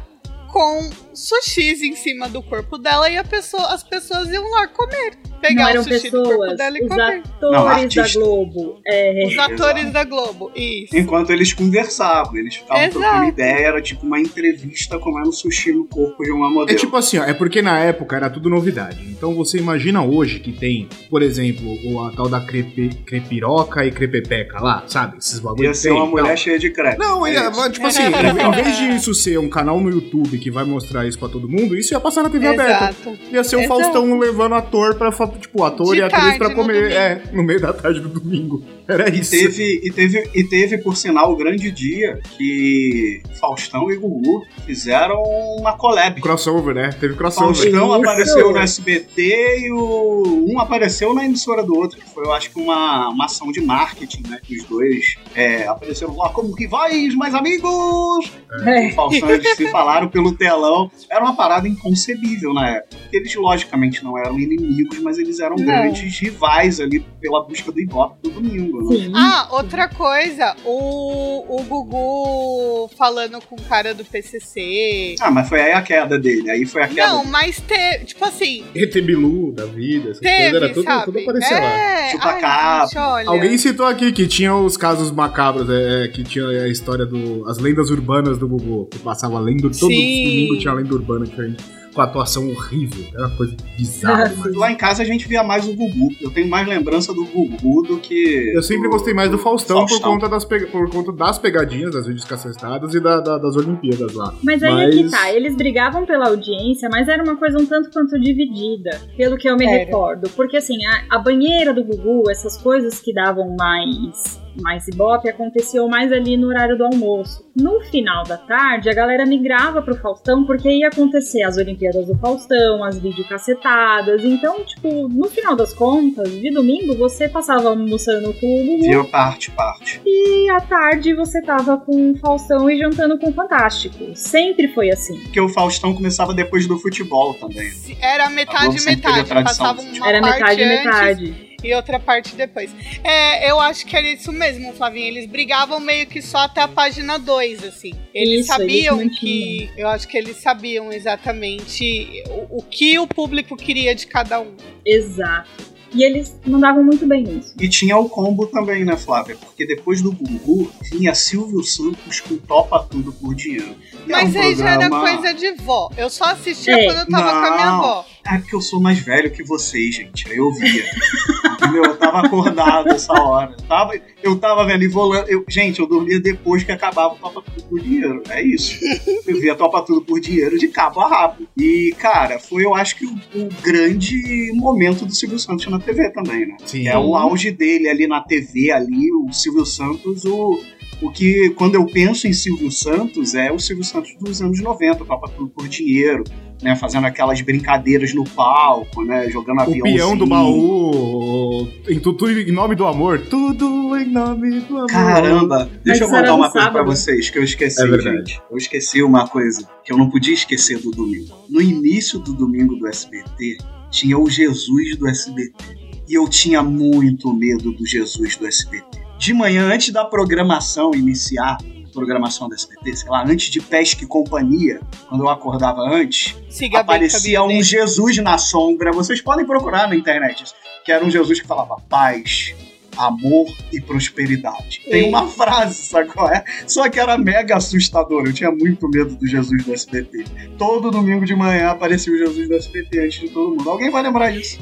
com 0.51 0.89
sushis 1.13 1.81
em 1.81 1.95
cima 1.95 2.27
do 2.27 2.41
corpo 2.41 2.77
dela 2.77 3.09
e 3.09 3.17
a 3.17 3.23
pessoa, 3.23 3.67
as 3.67 3.83
pessoas 3.83 4.29
iam 4.29 4.49
lá 4.51 4.67
comer. 4.67 5.17
Pegar 5.41 5.63
não 5.63 5.69
eram 5.71 5.81
o 5.81 5.83
sushi 5.83 6.09
do 6.09 6.23
corpo 6.23 6.39
pessoas, 6.39 6.57
dela 6.57 6.77
e 6.77 6.83
os 6.85 6.91
atores 6.91 7.23
Não, 7.41 8.03
da. 8.03 8.13
Globo. 8.13 8.79
É, 8.85 9.25
Os 9.27 9.37
atores 9.37 9.91
da 9.91 10.03
Globo, 10.03 10.51
isso. 10.55 10.95
Enquanto 10.97 11.29
eles 11.31 11.53
conversavam, 11.53 12.37
eles 12.37 12.55
ficavam 12.55 12.83
Exato. 12.83 12.99
trocando 12.99 13.25
ideia, 13.29 13.67
era 13.67 13.81
tipo 13.81 14.05
uma 14.05 14.19
entrevista 14.19 14.97
comendo 14.99 15.31
sushi 15.31 15.71
no 15.71 15.85
corpo 15.85 16.23
de 16.23 16.31
uma 16.31 16.47
É 16.47 16.49
modelo. 16.51 16.79
tipo 16.79 16.95
assim, 16.95 17.17
ó, 17.17 17.23
é 17.23 17.33
porque 17.33 17.61
na 17.61 17.79
época 17.79 18.15
era 18.15 18.29
tudo 18.29 18.49
novidade. 18.49 18.99
Então 19.09 19.33
você 19.35 19.57
imagina 19.57 20.03
hoje 20.03 20.39
que 20.39 20.51
tem, 20.51 20.87
por 21.09 21.21
exemplo, 21.21 21.65
o, 21.85 22.03
a 22.03 22.11
tal 22.11 22.27
da 22.29 22.41
crepe, 22.41 22.89
crepiroca 23.05 23.85
e 23.85 23.91
crepepeca 23.91 24.59
lá, 24.61 24.83
sabe? 24.87 25.17
Esses 25.17 25.39
bagulho 25.39 25.63
Ia 25.65 25.73
ser 25.73 25.89
tem 25.89 25.97
uma 25.97 26.05
mulher 26.05 26.27
tal. 26.27 26.37
cheia 26.37 26.59
de 26.59 26.69
crepe. 26.69 26.97
Não, 26.99 27.25
É 27.25 27.35
é, 27.35 27.69
tipo 27.69 27.87
assim, 27.87 28.03
em 28.07 28.51
vez 28.63 28.77
de 28.77 28.95
isso 28.95 29.13
ser 29.13 29.37
um 29.39 29.49
canal 29.49 29.79
no 29.79 29.89
YouTube 29.89 30.37
que 30.37 30.51
vai 30.51 30.63
mostrar 30.63 31.07
isso 31.07 31.17
pra 31.17 31.29
todo 31.29 31.47
mundo, 31.47 31.75
isso 31.75 31.93
ia 31.93 31.99
passar 31.99 32.23
na 32.23 32.29
TV 32.29 32.47
aberta. 32.47 32.89
Exato. 32.89 33.17
Ia 33.31 33.43
ser 33.43 33.55
o 33.57 33.59
Exato. 33.61 33.81
Faustão 33.81 34.19
levando 34.19 34.55
ator 34.55 34.95
pra, 34.95 35.11
tipo, 35.39 35.63
ator 35.63 35.93
De 35.93 35.99
e 35.99 36.03
atriz 36.03 36.39
no 36.39 36.55
comer. 36.55 36.73
domingo. 36.81 36.93
É, 36.95 37.21
no 37.33 37.43
meio 37.43 37.61
da 37.61 37.73
tarde 37.73 37.99
do 37.99 38.09
domingo. 38.09 38.63
Era 38.87 39.09
E 39.09 39.19
isso. 39.19 39.31
teve, 39.31 39.81
e, 39.83 39.91
teve, 39.91 40.29
e 40.33 40.43
teve, 40.43 40.77
por 40.79 40.95
sinal, 40.97 41.31
o 41.31 41.35
grande 41.35 41.71
dia 41.71 42.19
que 42.37 43.21
Faustão 43.39 43.91
e 43.91 43.97
Gugu 43.97 44.43
fizeram 44.65 45.21
uma 45.59 45.73
collab. 45.77 46.19
Crossover, 46.21 46.75
né? 46.75 46.89
Teve 46.99 47.15
crossover. 47.15 47.55
Faustão 47.55 47.93
apareceu 47.93 48.51
no 48.51 48.57
SBT 48.57 49.59
e 49.61 49.71
o 49.71 50.45
um 50.51 50.59
apareceu 50.59 51.13
na 51.13 51.25
emissora 51.25 51.63
do 51.63 51.75
outro. 51.75 51.99
que 51.99 52.09
Foi, 52.09 52.25
eu 52.25 52.33
acho 52.33 52.51
que 52.51 52.59
uma, 52.59 53.09
uma 53.09 53.25
ação 53.25 53.51
de 53.51 53.61
marketing, 53.61 54.23
né? 54.27 54.39
Que 54.43 54.57
os 54.57 54.63
dois 54.65 55.15
é, 55.35 55.67
apareceram 55.67 56.15
lá 56.15 56.29
como 56.29 56.53
rivais, 56.53 57.13
mais 57.15 57.33
amigos! 57.33 58.31
É. 58.65 58.87
O 58.89 58.93
Faustão 58.93 59.29
eles 59.29 59.55
se 59.55 59.67
falaram 59.71 60.07
pelo 60.09 60.35
telão. 60.35 60.91
Era 61.09 61.23
uma 61.23 61.35
parada 61.35 61.67
inconcebível 61.67 62.53
na 62.53 62.69
época. 62.69 62.97
Eles, 63.11 63.33
logicamente, 63.35 64.03
não 64.03 64.17
eram 64.17 64.37
inimigos, 64.39 64.99
mas 64.99 65.17
eles 65.17 65.39
eram 65.39 65.55
Não. 65.55 65.65
grandes 65.65 66.19
rivais 66.19 66.79
ali 66.79 66.99
pela 67.19 67.43
busca 67.45 67.71
do 67.71 67.79
Ibope 67.79 68.21
do 68.23 68.29
domingo. 68.31 68.93
Né? 68.93 69.11
Ah, 69.15 69.47
outra 69.51 69.87
coisa, 69.87 70.55
o, 70.65 71.55
o 71.59 71.63
Gugu 71.63 72.89
falando 72.97 73.39
com 73.41 73.55
o 73.55 73.61
cara 73.63 73.93
do 73.93 74.03
PCC. 74.03 75.15
Ah, 75.19 75.31
mas 75.31 75.47
foi 75.47 75.61
aí 75.61 75.71
a 75.71 75.81
queda 75.81 76.17
dele. 76.19 76.49
Aí 76.49 76.65
foi 76.65 76.83
a 76.83 76.87
queda. 76.87 77.07
Não, 77.07 77.25
mas 77.25 77.59
te, 77.61 78.05
tipo 78.05 78.23
assim, 78.25 78.65
ET 78.75 78.93
Bilu 79.01 79.51
da 79.53 79.65
vida, 79.65 80.11
essas 80.11 80.19
teve, 80.19 80.51
coisas, 80.51 80.61
era 80.61 80.73
tudo, 80.73 80.83
sabe? 80.83 81.05
tudo 81.05 81.19
aparecia 81.19 81.59
lá. 81.59 81.71
é, 81.73 82.11
Chupa 82.11 82.29
ai, 82.29 82.41
capa. 82.41 82.85
gente, 82.85 82.97
olha. 82.97 83.29
Alguém 83.29 83.57
citou 83.57 83.85
aqui 83.85 84.11
que 84.11 84.27
tinha 84.27 84.55
os 84.55 84.75
casos 84.77 85.11
macabros, 85.21 85.69
é, 85.69 86.05
é, 86.05 86.07
que 86.07 86.23
tinha 86.23 86.47
a 86.47 86.67
história 86.67 87.05
do. 87.05 87.47
as 87.47 87.57
lendas 87.59 87.89
urbanas 87.89 88.37
do 88.37 88.47
Gugu, 88.47 88.87
que 88.87 88.99
passava 88.99 89.39
lenda. 89.39 89.69
Todo 89.69 89.89
domingo 89.89 90.57
tinha 90.57 90.73
lenda 90.73 90.93
urbana 90.93 91.25
diferente, 91.25 91.63
com 91.93 92.01
atuação 92.01 92.49
horrível. 92.49 93.05
Era 93.13 93.27
uma 93.27 93.35
coisa 93.37 93.55
bizarra. 93.77 94.29
Demais. 94.33 94.55
Lá 94.55 94.71
em 94.71 94.75
casa 94.75 95.01
a 95.03 95.05
gente 95.05 95.27
via 95.27 95.43
mais 95.43 95.67
o 95.67 95.73
Gugu. 95.73 96.09
Eu 96.21 96.31
tenho 96.31 96.49
mais 96.49 96.67
lembrança 96.67 97.13
do 97.13 97.23
Gugu 97.25 97.83
do 97.83 97.97
que. 97.99 98.53
Eu 98.55 98.63
sempre 98.63 98.89
gostei 98.89 99.13
mais 99.13 99.29
do 99.29 99.37
Faustão, 99.37 99.81
Por, 99.81 99.89
Faustão. 99.89 100.11
conta 100.13 100.29
das 100.29 100.43
pega- 100.45 100.67
por 100.67 100.89
conta 100.89 101.11
das 101.11 101.37
pegadinhas, 101.37 101.91
das 101.93 102.05
vídeos 102.07 102.25
cacetadas 102.25 102.93
e 102.93 102.99
da- 102.99 103.19
da- 103.19 103.37
das 103.37 103.55
Olimpíadas 103.55 104.13
lá. 104.13 104.33
Mas 104.43 104.63
aí 104.63 104.85
é 104.85 104.89
que 104.89 105.01
Mas- 105.03 105.11
tá, 105.11 105.31
eles 105.33 105.55
brigavam 105.55 106.05
pela 106.05 106.27
audiência, 106.29 106.89
mas 106.91 107.07
era 107.07 107.23
uma 107.23 107.35
coisa 107.35 107.57
um 107.59 107.65
tanto 107.65 107.89
quanto 107.91 108.19
dividida, 108.19 108.99
pelo 109.17 109.37
que 109.37 109.49
eu 109.49 109.55
me 109.57 109.65
Era. 109.65 109.77
recordo. 109.85 110.29
Porque 110.31 110.57
assim, 110.57 110.77
a, 110.85 111.15
a 111.17 111.19
banheira 111.19 111.73
do 111.73 111.83
Gugu, 111.83 112.29
essas 112.31 112.57
coisas 112.57 112.99
que 112.99 113.13
davam 113.13 113.55
mais 113.59 114.39
mais 114.59 114.87
Ibope 114.87 115.29
aconteciam 115.29 115.87
mais 115.87 116.11
ali 116.11 116.37
no 116.37 116.47
horário 116.47 116.77
do 116.77 116.85
almoço. 116.85 117.49
No 117.55 117.81
final 117.81 118.23
da 118.23 118.37
tarde, 118.37 118.89
a 118.89 118.93
galera 118.93 119.25
migrava 119.25 119.81
pro 119.81 119.95
Faustão 119.95 120.45
porque 120.45 120.69
ia 120.69 120.87
acontecer 120.87 121.43
as 121.43 121.57
Olimpíadas 121.57 122.07
do 122.07 122.17
Faustão, 122.17 122.83
as 122.83 122.97
videocacetadas. 122.97 124.23
Então, 124.23 124.63
tipo, 124.63 125.07
no 125.09 125.29
final 125.29 125.55
das 125.55 125.73
contas, 125.73 126.31
de 126.31 126.51
domingo 126.51 126.95
você 126.95 127.27
passava 127.27 127.69
almoçando 127.69 128.33
com 128.33 128.61
o 128.61 128.65
Gugu 128.65 128.83
Viu 128.83 129.05
parte, 129.05 129.51
parte. 129.51 130.01
e 130.05 130.49
à 130.49 130.61
tarde 130.61 131.13
você 131.13 131.41
tava 131.41 131.77
com 131.77 132.11
o 132.11 132.17
Faustão 132.17 132.69
e 132.69 132.77
jantando 132.77 133.17
com 133.17 133.29
o 133.29 133.33
Fantástico. 133.33 134.15
Sempre 134.15 134.67
foi 134.69 134.89
assim. 134.91 135.19
Porque 135.21 135.39
o 135.39 135.49
Faustão 135.49 135.93
começava 135.93 136.33
depois 136.33 136.67
do 136.67 136.77
futebol 136.77 137.33
também. 137.33 137.71
Era 137.99 138.29
metade, 138.29 138.83
metade. 138.85 139.29
Passava 139.43 139.81
uma 139.81 140.07
Era 140.07 140.21
parte 140.21 140.39
metade 140.39 140.63
antes 140.63 140.83
metade. 140.85 141.50
E 141.63 141.73
outra 141.73 141.99
parte 141.99 142.35
depois. 142.35 142.71
É, 143.03 143.49
eu 143.49 143.59
acho 143.59 143.85
que 143.85 143.95
era 143.95 144.07
isso 144.07 144.31
mesmo, 144.31 144.73
Flavinho. 144.73 145.07
Eles 145.07 145.25
brigavam 145.25 145.79
meio 145.79 146.07
que 146.07 146.21
só 146.21 146.39
até 146.39 146.61
a 146.61 146.67
página 146.67 147.17
2, 147.19 147.63
assim. 147.63 147.91
Eles 148.13 148.41
Isso, 148.41 148.47
sabiam 148.47 149.01
eles 149.01 149.19
que. 149.19 149.69
Eu 149.77 149.87
acho 149.87 150.07
que 150.07 150.17
eles 150.17 150.37
sabiam 150.37 150.91
exatamente 150.91 152.23
o, 152.29 152.57
o 152.59 152.63
que 152.63 152.97
o 152.99 153.07
público 153.07 153.55
queria 153.55 153.93
de 153.95 154.07
cada 154.07 154.39
um. 154.39 154.55
Exato. 154.85 155.71
E 155.93 156.03
eles 156.05 156.39
mandavam 156.47 156.81
muito 156.85 157.05
bem 157.05 157.21
nisso. 157.23 157.53
E 157.59 157.67
tinha 157.67 157.97
o 157.97 158.07
combo 158.07 158.47
também, 158.47 158.85
né, 158.85 158.95
Flávia? 158.95 159.35
Porque 159.35 159.65
depois 159.67 160.01
do 160.01 160.13
Gugu 160.13 160.71
vinha 160.89 161.13
Silvio 161.13 161.61
Santos 161.63 162.21
com 162.21 162.37
Topa 162.37 162.87
Tudo 162.89 163.11
por 163.11 163.35
Dinheiro. 163.35 163.75
Mas 164.07 164.33
era 164.33 164.45
um 164.45 164.49
aí 164.49 164.55
já 164.55 164.69
era 164.69 164.79
programa- 164.89 165.17
coisa 165.17 165.33
de 165.33 165.51
vó. 165.61 165.91
Eu 165.97 166.09
só 166.09 166.23
assistia 166.31 166.75
É. 166.79 166.85
quando 166.85 166.99
eu 166.99 167.07
tava 167.07 167.31
com 167.31 167.45
a 167.45 167.55
minha 167.55 167.65
Não. 167.65 167.79
avó. 167.79 168.05
É 168.25 168.37
porque 168.37 168.55
eu 168.55 168.61
sou 168.61 168.79
mais 168.79 168.99
velho 168.99 169.31
que 169.31 169.43
vocês, 169.43 169.93
gente. 169.93 170.29
Aí 170.31 170.37
eu 170.37 170.49
via. 170.53 170.85
Entendeu? 171.71 171.91
Eu 171.91 171.97
tava 171.97 172.19
acordado 172.19 172.89
essa 172.89 173.13
hora. 173.13 173.55
Eu 173.57 173.67
tava, 173.67 173.93
eu 174.21 174.39
tava 174.39 174.65
vendo 174.65 174.83
e 174.83 174.87
volando. 174.87 175.27
Eu, 175.29 175.43
gente, 175.47 175.79
eu 175.79 175.87
dormia 175.87 176.19
depois 176.19 176.63
que 176.63 176.71
acabava 176.71 177.13
o 177.13 177.17
Topa 177.17 177.41
Tudo 177.41 177.63
por 177.63 177.79
Dinheiro. 177.79 178.21
É 178.29 178.41
isso. 178.41 178.79
Eu 179.25 179.39
via 179.39 179.55
Topa 179.55 179.81
Tudo 179.81 180.01
por 180.01 180.19
Dinheiro 180.19 180.57
de 180.57 180.67
cabo 180.67 180.99
a 181.01 181.07
rabo. 181.07 181.47
E, 181.57 181.95
cara, 181.97 182.39
foi, 182.39 182.65
eu 182.65 182.75
acho 182.75 182.97
que 182.97 183.05
o, 183.05 183.11
o 183.35 183.49
grande 183.61 184.51
momento 184.53 185.05
do 185.05 185.13
Silvio 185.13 185.39
Santos 185.39 185.65
na 185.67 185.79
TV 185.79 186.09
também, 186.09 186.47
né? 186.47 186.57
Sim. 186.65 186.87
É 186.87 186.97
o 186.97 187.15
auge 187.15 187.51
dele 187.51 187.87
ali 187.87 188.07
na 188.07 188.21
TV, 188.21 188.71
ali, 188.71 189.11
o 189.11 189.31
Silvio 189.31 189.65
Santos, 189.65 190.25
o. 190.25 190.59
O 191.01 191.09
que, 191.11 191.49
quando 191.55 191.75
eu 191.75 191.85
penso 191.85 192.27
em 192.27 192.33
Silvio 192.33 192.69
Santos, 192.71 193.33
é 193.33 193.51
o 193.51 193.57
Silvio 193.57 193.83
Santos 193.83 194.11
dos 194.19 194.41
anos 194.41 194.59
90, 194.61 195.03
Topa 195.03 195.29
Tudo 195.35 195.49
por 195.49 195.67
Dinheiro, 195.67 196.23
né? 196.61 196.75
Fazendo 196.75 197.07
aquelas 197.07 197.41
brincadeiras 197.41 198.13
no 198.13 198.23
palco, 198.23 199.03
né? 199.03 199.27
Jogando 199.29 199.57
O 199.57 199.61
aviãozinho. 199.61 199.83
peão 199.97 200.15
do 200.15 200.27
baú, 200.27 201.67
em 201.89 201.99
tudo 201.99 202.29
em 202.29 202.51
nome 202.51 202.75
do 202.75 202.85
amor. 202.85 203.19
Tudo 203.29 203.97
em 203.97 204.05
nome 204.11 204.59
do 204.61 204.77
amor. 204.77 204.87
Caramba, 204.91 205.69
deixa 205.83 206.03
eu 206.03 206.07
isso 206.07 206.15
era 206.15 206.27
contar 206.27 206.35
uma 206.35 206.51
coisa 206.51 206.69
pra 206.71 206.83
vocês 206.83 207.29
que 207.31 207.37
eu 207.39 207.43
esqueci, 207.43 207.81
É 207.81 207.87
verdade. 207.87 208.17
gente. 208.17 208.41
Eu 208.51 208.57
esqueci 208.57 209.01
uma 209.01 209.27
coisa 209.27 209.67
que 209.83 209.91
eu 209.91 209.97
não 209.97 210.07
podia 210.07 210.35
esquecer 210.35 210.77
do 210.79 210.91
domingo. 210.91 211.33
No 211.49 211.59
início 211.61 212.19
do 212.19 212.33
domingo 212.33 212.75
do 212.75 212.87
SBT, 212.87 213.57
tinha 213.89 214.19
o 214.19 214.29
Jesus 214.29 214.95
do 214.97 215.07
SBT. 215.07 215.81
E 216.07 216.13
eu 216.13 216.27
tinha 216.29 216.61
muito 216.61 217.33
medo 217.33 217.71
do 217.71 217.85
Jesus 217.87 218.35
do 218.35 218.45
SBT. 218.45 219.00
De 219.21 219.35
manhã, 219.35 219.71
antes 219.71 219.93
da 219.93 220.03
programação 220.03 220.95
iniciar, 220.95 221.59
programação 221.93 222.49
do 222.49 222.55
SBT, 222.55 222.95
sei 222.95 223.07
lá, 223.11 223.23
antes 223.23 223.51
de 223.51 223.61
Pesca 223.61 224.03
e 224.03 224.07
Companhia, 224.07 224.81
quando 225.07 225.23
eu 225.23 225.29
acordava 225.29 225.79
antes, 225.81 226.35
Siga 226.49 226.79
aparecia 226.79 227.43
um 227.43 227.61
Jesus 227.61 228.17
na 228.17 228.39
sombra. 228.39 228.91
Vocês 228.91 229.21
podem 229.21 229.45
procurar 229.45 229.87
na 229.87 229.95
internet. 229.95 230.45
Que 230.83 230.91
era 230.91 231.05
um 231.05 231.11
Jesus 231.11 231.39
que 231.39 231.45
falava 231.45 231.75
paz, 231.87 232.55
amor 232.97 233.47
e 233.71 233.79
prosperidade. 233.81 234.81
Tem 234.89 235.09
uma 235.09 235.27
frase, 235.27 235.75
sabe 235.75 236.09
qual 236.09 236.29
é? 236.29 236.43
Só 236.67 236.89
que 236.89 236.99
era 236.99 237.17
mega 237.17 237.55
assustador. 237.57 238.25
Eu 238.25 238.33
tinha 238.33 238.51
muito 238.51 238.89
medo 238.89 239.15
do 239.15 239.27
Jesus 239.27 239.63
do 239.63 239.73
SBT. 239.73 240.25
Todo 240.57 240.91
domingo 240.91 241.25
de 241.25 241.35
manhã 241.35 241.69
aparecia 241.69 242.13
o 242.13 242.17
Jesus 242.17 242.47
do 242.47 242.55
SBT 242.55 242.99
antes 243.05 243.19
de 243.19 243.29
todo 243.29 243.51
mundo. 243.57 243.69
Alguém 243.69 243.89
vai 243.89 244.03
lembrar 244.03 244.31
disso? 244.31 244.59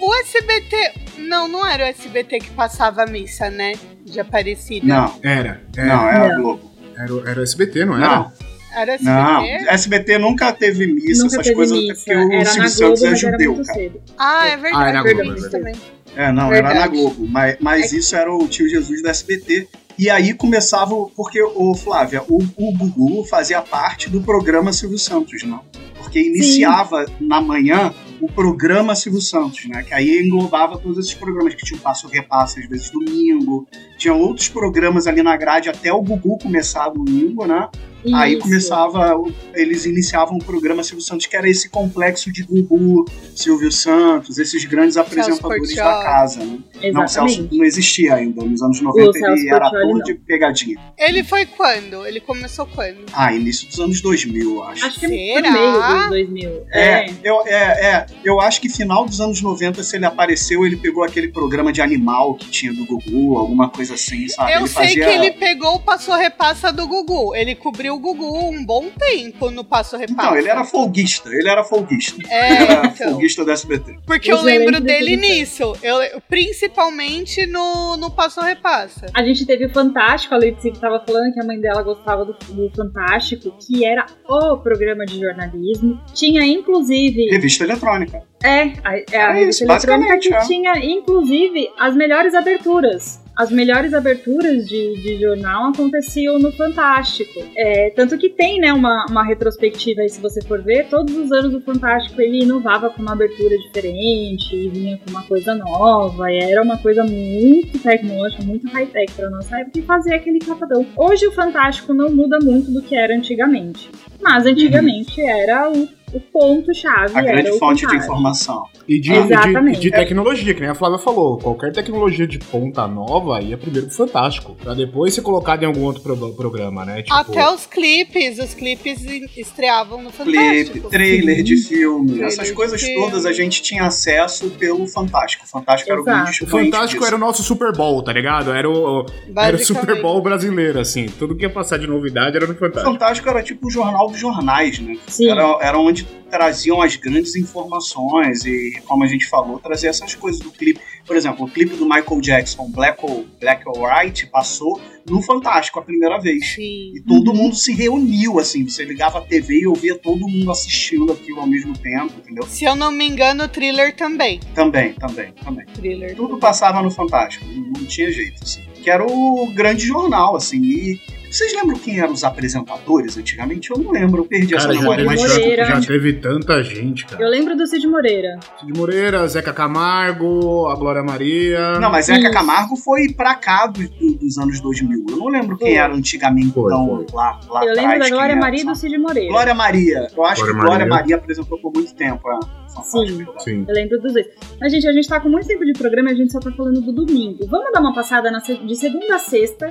O 0.00 0.14
SBT. 0.16 0.92
Não, 1.18 1.46
não 1.48 1.64
era 1.66 1.84
o 1.84 1.86
SBT 1.86 2.38
que 2.40 2.50
passava 2.50 3.02
a 3.04 3.06
missa, 3.06 3.48
né? 3.50 3.72
De 4.04 4.18
Aparecida. 4.20 4.86
Não, 4.86 5.18
Era. 5.22 5.62
era 5.76 5.86
não, 5.96 6.08
era 6.08 6.18
Não. 6.28 6.32
a 6.34 6.36
Globo. 6.40 6.72
Era, 6.96 7.14
o- 7.14 7.28
era 7.28 7.40
o 7.40 7.42
SBT, 7.42 7.84
não 7.84 7.96
era? 7.96 8.06
Não, 8.06 8.32
Era 8.74 8.92
SBT? 8.94 9.10
não. 9.12 9.44
SBT 9.70 10.18
nunca 10.18 10.52
teve 10.52 10.86
missa, 10.86 11.22
Nunca 11.24 11.34
essas 11.36 11.44
teve 11.46 11.54
coisas, 11.56 11.78
missa. 11.78 11.94
porque 11.94 12.14
o 12.14 12.32
Era 12.32 12.44
Silvio 12.44 12.62
na 12.62 12.68
Santos 12.68 13.00
Globo, 13.00 13.06
é 13.14 13.16
judeu, 13.16 13.52
cara. 13.54 13.64
cedo. 13.64 14.02
Ah, 14.18 14.46
é 14.48 14.56
verdade. 14.56 14.84
Ah, 14.84 14.88
era 14.88 15.02
Globo, 15.02 15.46
é 15.46 15.48
também. 15.48 15.74
É, 16.16 16.30
não, 16.30 16.52
era 16.52 16.62
na 16.62 16.68
Verdade. 16.68 16.96
Globo, 16.96 17.26
mas, 17.26 17.56
mas 17.60 17.92
isso 17.92 18.14
era 18.14 18.32
o 18.32 18.46
tio 18.46 18.68
Jesus 18.68 19.02
do 19.02 19.08
SBT. 19.08 19.68
E 19.98 20.08
aí 20.08 20.34
começava, 20.34 20.94
porque 21.14 21.42
o 21.42 21.74
Flávia, 21.74 22.22
o, 22.28 22.38
o 22.56 22.72
Gugu 22.72 23.24
fazia 23.24 23.60
parte 23.60 24.08
do 24.08 24.22
programa 24.22 24.72
Silvio 24.72 24.98
Santos, 24.98 25.42
não? 25.44 25.60
Porque 25.96 26.20
iniciava 26.20 27.04
na 27.20 27.40
manhã 27.40 27.94
o 28.20 28.26
programa 28.26 28.94
Silvio 28.94 29.20
Santos, 29.20 29.66
né? 29.66 29.82
Que 29.82 29.92
aí 29.92 30.22
englobava 30.22 30.78
todos 30.78 30.98
esses 30.98 31.14
programas, 31.14 31.54
que 31.54 31.64
tinha 31.64 31.78
o 31.78 31.82
Passo 31.82 32.08
Repassa, 32.08 32.60
às 32.60 32.68
vezes 32.68 32.90
domingo, 32.90 33.66
tinha 33.98 34.14
outros 34.14 34.48
programas 34.48 35.06
ali 35.06 35.22
na 35.22 35.36
grade 35.36 35.68
até 35.68 35.92
o 35.92 36.02
Gugu 36.02 36.38
começar 36.38 36.88
domingo, 36.88 37.46
né? 37.46 37.68
Aí 38.14 38.32
Isso. 38.34 38.42
começava, 38.42 39.16
o- 39.16 39.32
eles 39.54 39.84
iniciavam 39.86 40.36
o 40.36 40.44
programa 40.44 40.82
Silvio 40.82 41.04
Santos, 41.04 41.26
que 41.26 41.36
era 41.36 41.48
esse 41.48 41.68
complexo 41.68 42.32
de 42.32 42.42
Gugu, 42.42 43.04
Silvio 43.34 43.70
Santos, 43.70 44.38
esses 44.38 44.64
grandes 44.64 44.96
apresentadores 44.96 45.74
da 45.76 46.02
casa, 46.02 46.40
né? 46.44 46.58
Não, 46.92 47.06
Celso 47.06 47.28
Exatamente. 47.34 47.56
não 47.58 47.64
existia 47.64 48.14
ainda. 48.14 48.44
Nos 48.44 48.62
anos 48.62 48.80
90 48.80 49.12
Celso 49.12 49.26
ele 49.40 49.48
era 49.48 49.66
ator 49.66 50.02
de 50.02 50.14
pegadinha. 50.14 50.76
Ele 50.98 51.22
foi 51.22 51.46
quando? 51.46 52.04
Ele 52.06 52.20
começou 52.20 52.66
quando? 52.66 53.04
Ah, 53.12 53.32
início 53.32 53.68
dos 53.68 53.78
anos 53.78 54.00
2000, 54.00 54.54
eu 54.54 54.62
acho. 54.64 54.84
Acho 54.86 55.00
que 55.00 55.06
é 55.06 55.34
Será? 55.34 55.50
no 55.50 55.58
meio 55.58 55.72
dos 56.00 56.08
2000. 56.08 56.50
É, 56.72 57.10
eu, 57.22 57.46
é, 57.46 57.54
é, 57.54 58.06
eu 58.24 58.40
acho 58.40 58.60
que 58.60 58.68
final 58.68 59.04
dos 59.06 59.20
anos 59.20 59.40
90, 59.40 59.82
se 59.82 59.96
ele 59.96 60.06
apareceu, 60.06 60.64
ele 60.66 60.76
pegou 60.76 61.04
aquele 61.04 61.28
programa 61.28 61.72
de 61.72 61.80
animal 61.80 62.34
que 62.34 62.50
tinha 62.50 62.72
do 62.72 62.84
Gugu, 62.84 63.36
alguma 63.38 63.68
coisa 63.70 63.94
assim, 63.94 64.26
sabe? 64.28 64.52
Eu 64.52 64.60
ele 64.60 64.68
sei 64.68 64.82
fazia... 64.88 65.04
que 65.04 65.10
ele 65.10 65.30
pegou 65.32 65.74
o 65.76 65.80
Passo 65.80 66.12
Repassa 66.12 66.72
do 66.72 66.86
Gugu. 66.86 67.34
Ele 67.34 67.54
cobriu 67.54 67.91
o 67.92 67.98
Gugu 67.98 68.48
um 68.48 68.64
bom 68.64 68.90
tempo 68.98 69.50
no 69.50 69.64
Passo 69.64 69.96
Repassa. 69.96 70.30
Não, 70.30 70.36
ele 70.36 70.48
era 70.48 70.64
folguista, 70.64 71.28
ele 71.28 71.48
era 71.48 71.62
folguista. 71.62 72.22
É, 72.28 72.52
Ele 72.62 72.72
era 72.72 72.86
então. 72.86 73.10
folguista 73.10 73.44
do 73.44 73.50
SBT. 73.50 73.98
Porque 74.06 74.32
O 74.32 74.36
eu 74.36 74.42
lembro 74.42 74.80
dele 74.80 75.16
nisso. 75.16 75.76
Eu, 75.82 75.98
principalmente 76.28 77.46
no, 77.46 77.96
no 77.96 78.10
Passo 78.10 78.40
Repassa. 78.40 79.06
A 79.14 79.22
gente 79.22 79.44
teve 79.46 79.66
o 79.66 79.70
Fantástico, 79.70 80.34
a 80.34 80.38
Letícia 80.38 80.70
estava 80.70 81.02
falando 81.06 81.32
que 81.32 81.40
a 81.40 81.44
mãe 81.44 81.60
dela 81.60 81.82
gostava 81.82 82.24
do, 82.24 82.32
do 82.32 82.70
Fantástico, 82.74 83.54
que 83.58 83.84
era 83.84 84.06
o 84.28 84.58
programa 84.58 85.04
de 85.04 85.18
jornalismo. 85.20 86.00
Tinha, 86.14 86.44
inclusive, 86.44 87.30
Revista 87.30 87.64
eletrônica. 87.64 88.22
é, 88.42 88.72
a, 88.84 88.96
é 89.10 89.16
a 89.16 89.30
É 89.30 89.32
revista 89.34 89.64
isso, 89.64 89.72
eletrônica 89.72 90.18
que 90.18 90.30
basicamente, 90.30 90.34
é. 90.34 90.46
tinha, 90.46 90.72
inclusive, 90.92 91.68
as 91.78 91.94
melhores 91.94 92.34
aberturas. 92.34 93.21
As 93.42 93.50
melhores 93.50 93.92
aberturas 93.92 94.68
de, 94.68 95.02
de 95.02 95.20
jornal 95.20 95.70
aconteciam 95.70 96.38
no 96.38 96.52
Fantástico. 96.52 97.40
É, 97.56 97.90
tanto 97.90 98.16
que 98.16 98.28
tem, 98.28 98.60
né, 98.60 98.72
uma, 98.72 99.04
uma 99.10 99.24
retrospectiva 99.24 100.00
aí, 100.02 100.08
se 100.08 100.20
você 100.20 100.40
for 100.42 100.62
ver, 100.62 100.86
todos 100.86 101.12
os 101.16 101.32
anos 101.32 101.52
o 101.52 101.60
Fantástico 101.60 102.20
ele 102.20 102.44
inovava 102.44 102.88
com 102.88 103.02
uma 103.02 103.14
abertura 103.14 103.58
diferente, 103.58 104.54
e 104.54 104.68
vinha 104.68 104.96
com 104.98 105.10
uma 105.10 105.24
coisa 105.24 105.56
nova, 105.56 106.30
e 106.30 106.38
era 106.38 106.62
uma 106.62 106.78
coisa 106.78 107.02
muito 107.02 107.80
tecnológica, 107.80 108.44
muito 108.44 108.68
high-tech 108.68 109.12
pra 109.12 109.28
nossa 109.28 109.58
época, 109.58 109.76
e 109.76 109.82
fazia 109.82 110.14
aquele 110.14 110.38
capadão. 110.38 110.86
Hoje 110.96 111.26
o 111.26 111.32
Fantástico 111.32 111.92
não 111.92 112.12
muda 112.12 112.38
muito 112.40 112.70
do 112.70 112.80
que 112.80 112.94
era 112.94 113.12
antigamente. 113.12 113.90
Mas 114.20 114.46
antigamente 114.46 115.20
era 115.20 115.68
o, 115.68 115.88
o 116.12 116.20
ponto-chave. 116.20 117.12
A 117.14 117.18
era 117.20 117.32
grande 117.32 117.50
o 117.50 117.58
fonte 117.58 117.86
de 117.86 117.96
informação. 117.96 118.64
E 118.88 119.00
de, 119.00 119.12
Exatamente. 119.12 119.76
de, 119.80 119.82
de 119.82 119.90
tecnologia, 119.90 120.54
que 120.54 120.60
nem 120.60 120.68
a 120.70 120.74
Flávia 120.74 120.98
falou. 120.98 121.38
Qualquer 121.38 121.72
tecnologia 121.72 122.26
de 122.26 122.38
ponta 122.38 122.86
nova 122.86 123.40
ia 123.40 123.56
primeiro 123.56 123.86
pro 123.88 123.96
Fantástico. 123.96 124.54
Pra 124.62 124.74
depois 124.74 125.14
ser 125.14 125.22
colocado 125.22 125.62
em 125.62 125.66
algum 125.66 125.82
outro 125.84 126.02
pro- 126.02 126.32
programa, 126.34 126.84
né? 126.84 127.02
Tipo, 127.02 127.14
Até 127.14 127.48
os 127.50 127.66
clipes, 127.66 128.38
os 128.38 128.54
clipes 128.54 129.02
estreavam 129.36 130.02
no 130.02 130.10
Clipe, 130.10 130.36
Fantástico. 130.38 130.88
trailer 130.90 131.42
de 131.42 131.56
filme, 131.56 132.08
Trailer 132.08 132.26
essas 132.28 132.50
coisas 132.50 132.80
filme. 132.82 133.00
todas 133.06 133.24
a 133.26 133.32
gente 133.32 133.62
tinha 133.62 133.84
acesso 133.84 134.50
pelo 134.50 134.86
Fantástico. 134.86 135.44
O 135.44 135.48
Fantástico 135.48 135.90
era 135.92 136.00
o 136.00 136.04
Exato. 136.04 136.22
grande 136.24 136.44
O 136.44 136.46
Fantástico 136.48 137.00
disso. 137.00 137.06
era 137.06 137.16
o 137.16 137.18
nosso 137.18 137.42
Super 137.42 137.72
Bowl, 137.72 138.02
tá 138.02 138.12
ligado? 138.12 138.52
Era 138.52 138.68
o, 138.68 139.06
era 139.36 139.56
o 139.56 139.58
Super. 139.58 140.00
Bowl 140.02 140.20
brasileiro, 140.22 140.80
assim. 140.80 141.06
Tudo 141.06 141.36
que 141.36 141.44
ia 141.44 141.50
passar 141.50 141.78
de 141.78 141.86
novidade 141.86 142.36
era 142.36 142.46
no 142.46 142.52
O 142.54 142.56
Fantástico. 142.56 142.92
Fantástico 142.92 143.28
era 143.28 143.42
tipo 143.42 143.66
o 143.68 143.70
jornal 143.70 144.08
dos 144.08 144.18
jornais, 144.18 144.78
né? 144.80 144.96
Sim. 145.06 145.30
Era, 145.30 145.58
era 145.60 145.78
onde 145.78 146.01
traziam 146.30 146.80
as 146.80 146.96
grandes 146.96 147.36
informações 147.36 148.44
e, 148.44 148.80
como 148.86 149.04
a 149.04 149.06
gente 149.06 149.28
falou, 149.28 149.58
trazia 149.58 149.90
essas 149.90 150.14
coisas 150.14 150.40
do 150.40 150.50
clipe. 150.50 150.80
Por 151.06 151.16
exemplo, 151.16 151.44
o 151.44 151.50
clipe 151.50 151.76
do 151.76 151.84
Michael 151.84 152.20
Jackson, 152.20 152.70
Black 152.70 153.04
or, 153.04 153.24
Black 153.40 153.62
or 153.66 153.76
White, 153.82 154.26
passou 154.26 154.80
no 155.08 155.20
Fantástico 155.20 155.78
a 155.78 155.82
primeira 155.82 156.18
vez. 156.18 156.54
Sim. 156.54 156.92
E 156.94 157.02
todo 157.06 157.34
mundo 157.34 157.54
se 157.56 157.72
reuniu, 157.74 158.38
assim. 158.38 158.66
Você 158.66 158.84
ligava 158.84 159.18
a 159.18 159.20
TV 159.20 159.60
e 159.60 159.66
ouvia 159.66 159.98
todo 159.98 160.26
mundo 160.28 160.50
assistindo 160.50 161.12
aquilo 161.12 161.40
ao 161.40 161.46
mesmo 161.46 161.76
tempo, 161.76 162.14
entendeu? 162.18 162.44
Se 162.46 162.64
eu 162.64 162.76
não 162.76 162.90
me 162.90 163.06
engano, 163.06 163.44
o 163.44 163.48
thriller 163.48 163.94
também. 163.96 164.40
Também, 164.54 164.94
também, 164.94 165.32
também. 165.44 165.66
Thriller. 165.66 166.14
Tudo 166.14 166.38
passava 166.38 166.80
no 166.82 166.90
Fantástico, 166.90 167.44
não, 167.46 167.80
não 167.80 167.86
tinha 167.86 168.10
jeito, 168.10 168.42
assim. 168.42 168.62
que 168.82 168.88
era 168.88 169.04
o 169.04 169.52
grande 169.52 169.84
jornal, 169.84 170.36
assim. 170.36 170.60
E 170.62 171.00
vocês 171.32 171.52
lembram 171.54 171.78
quem 171.78 171.98
eram 172.00 172.12
os 172.12 172.22
apresentadores 172.24 173.16
antigamente? 173.16 173.70
Eu 173.70 173.78
não 173.78 173.90
lembro, 173.90 174.20
eu 174.22 174.24
perdi 174.26 174.54
essa 174.54 174.66
Cara, 174.66 174.74
já, 174.74 174.80
memória. 174.80 175.04
Mas 175.04 175.20
já, 175.20 175.64
já 175.64 175.80
teve 175.80 176.12
tanta 176.14 176.62
gente, 176.62 177.06
cara. 177.06 177.22
Eu 177.22 177.28
lembro 177.30 177.56
do 177.56 177.66
Cid 177.66 177.86
Moreira. 177.86 178.38
Cid 178.60 178.72
Moreira, 178.78 179.26
Zeca 179.28 179.52
Camargo, 179.52 180.66
a 180.68 180.74
Glória 180.74 181.02
Maria. 181.02 181.78
Não, 181.80 181.90
mas 181.90 182.06
Zeca 182.06 182.20
Isso. 182.20 182.32
Camargo 182.32 182.76
foi 182.76 183.12
pra 183.12 183.34
cá 183.34 183.66
do- 183.66 183.82
do- 183.88 184.18
dos 184.18 184.38
anos 184.38 184.60
2000. 184.60 185.04
Eu 185.08 185.16
não 185.16 185.28
lembro 185.28 185.56
quem 185.56 185.68
Foi. 185.68 185.76
era 185.76 185.94
antigamente, 185.94 186.52
Foi, 186.52 186.64
então, 186.72 187.06
lá, 187.12 187.40
lá 187.48 187.64
eu 187.64 187.70
atrás. 187.70 187.76
lembro 187.76 187.98
da 187.98 188.04
quem 188.04 188.12
Glória 188.14 188.32
era, 188.32 188.40
Maria 188.40 188.60
e 188.60 188.64
do? 188.64 188.74
Cid 188.74 188.98
Moreira. 188.98 189.28
Glória 189.30 189.54
Maria. 189.54 189.96
Eu 190.16 190.24
acho 190.24 190.42
Glória 190.42 190.44
que 190.44 190.52
Glória 190.52 190.86
Maria. 190.86 190.86
Maria 190.88 191.16
apresentou 191.16 191.58
por 191.58 191.72
muito 191.74 191.94
tempo. 191.94 192.20
É. 192.30 192.62
Sim. 192.84 193.26
Sim. 193.38 193.64
Eu 193.68 193.74
lembro 193.74 194.00
dos 194.00 194.12
dois. 194.14 194.26
Mas, 194.58 194.72
gente, 194.72 194.86
a 194.88 194.92
gente 194.92 195.06
tá 195.06 195.20
com 195.20 195.28
muito 195.28 195.46
tempo 195.46 195.62
de 195.64 195.74
programa 195.74 196.08
e 196.10 196.12
a 196.12 196.16
gente 196.16 196.32
só 196.32 196.40
tá 196.40 196.50
falando 196.52 196.80
do 196.80 196.92
domingo. 196.92 197.46
Vamos 197.46 197.70
dar 197.70 197.80
uma 197.80 197.94
passada 197.94 198.30
na 198.30 198.40
se- 198.40 198.56
de 198.56 198.74
segunda 198.76 199.16
a 199.16 199.18
sexta, 199.18 199.70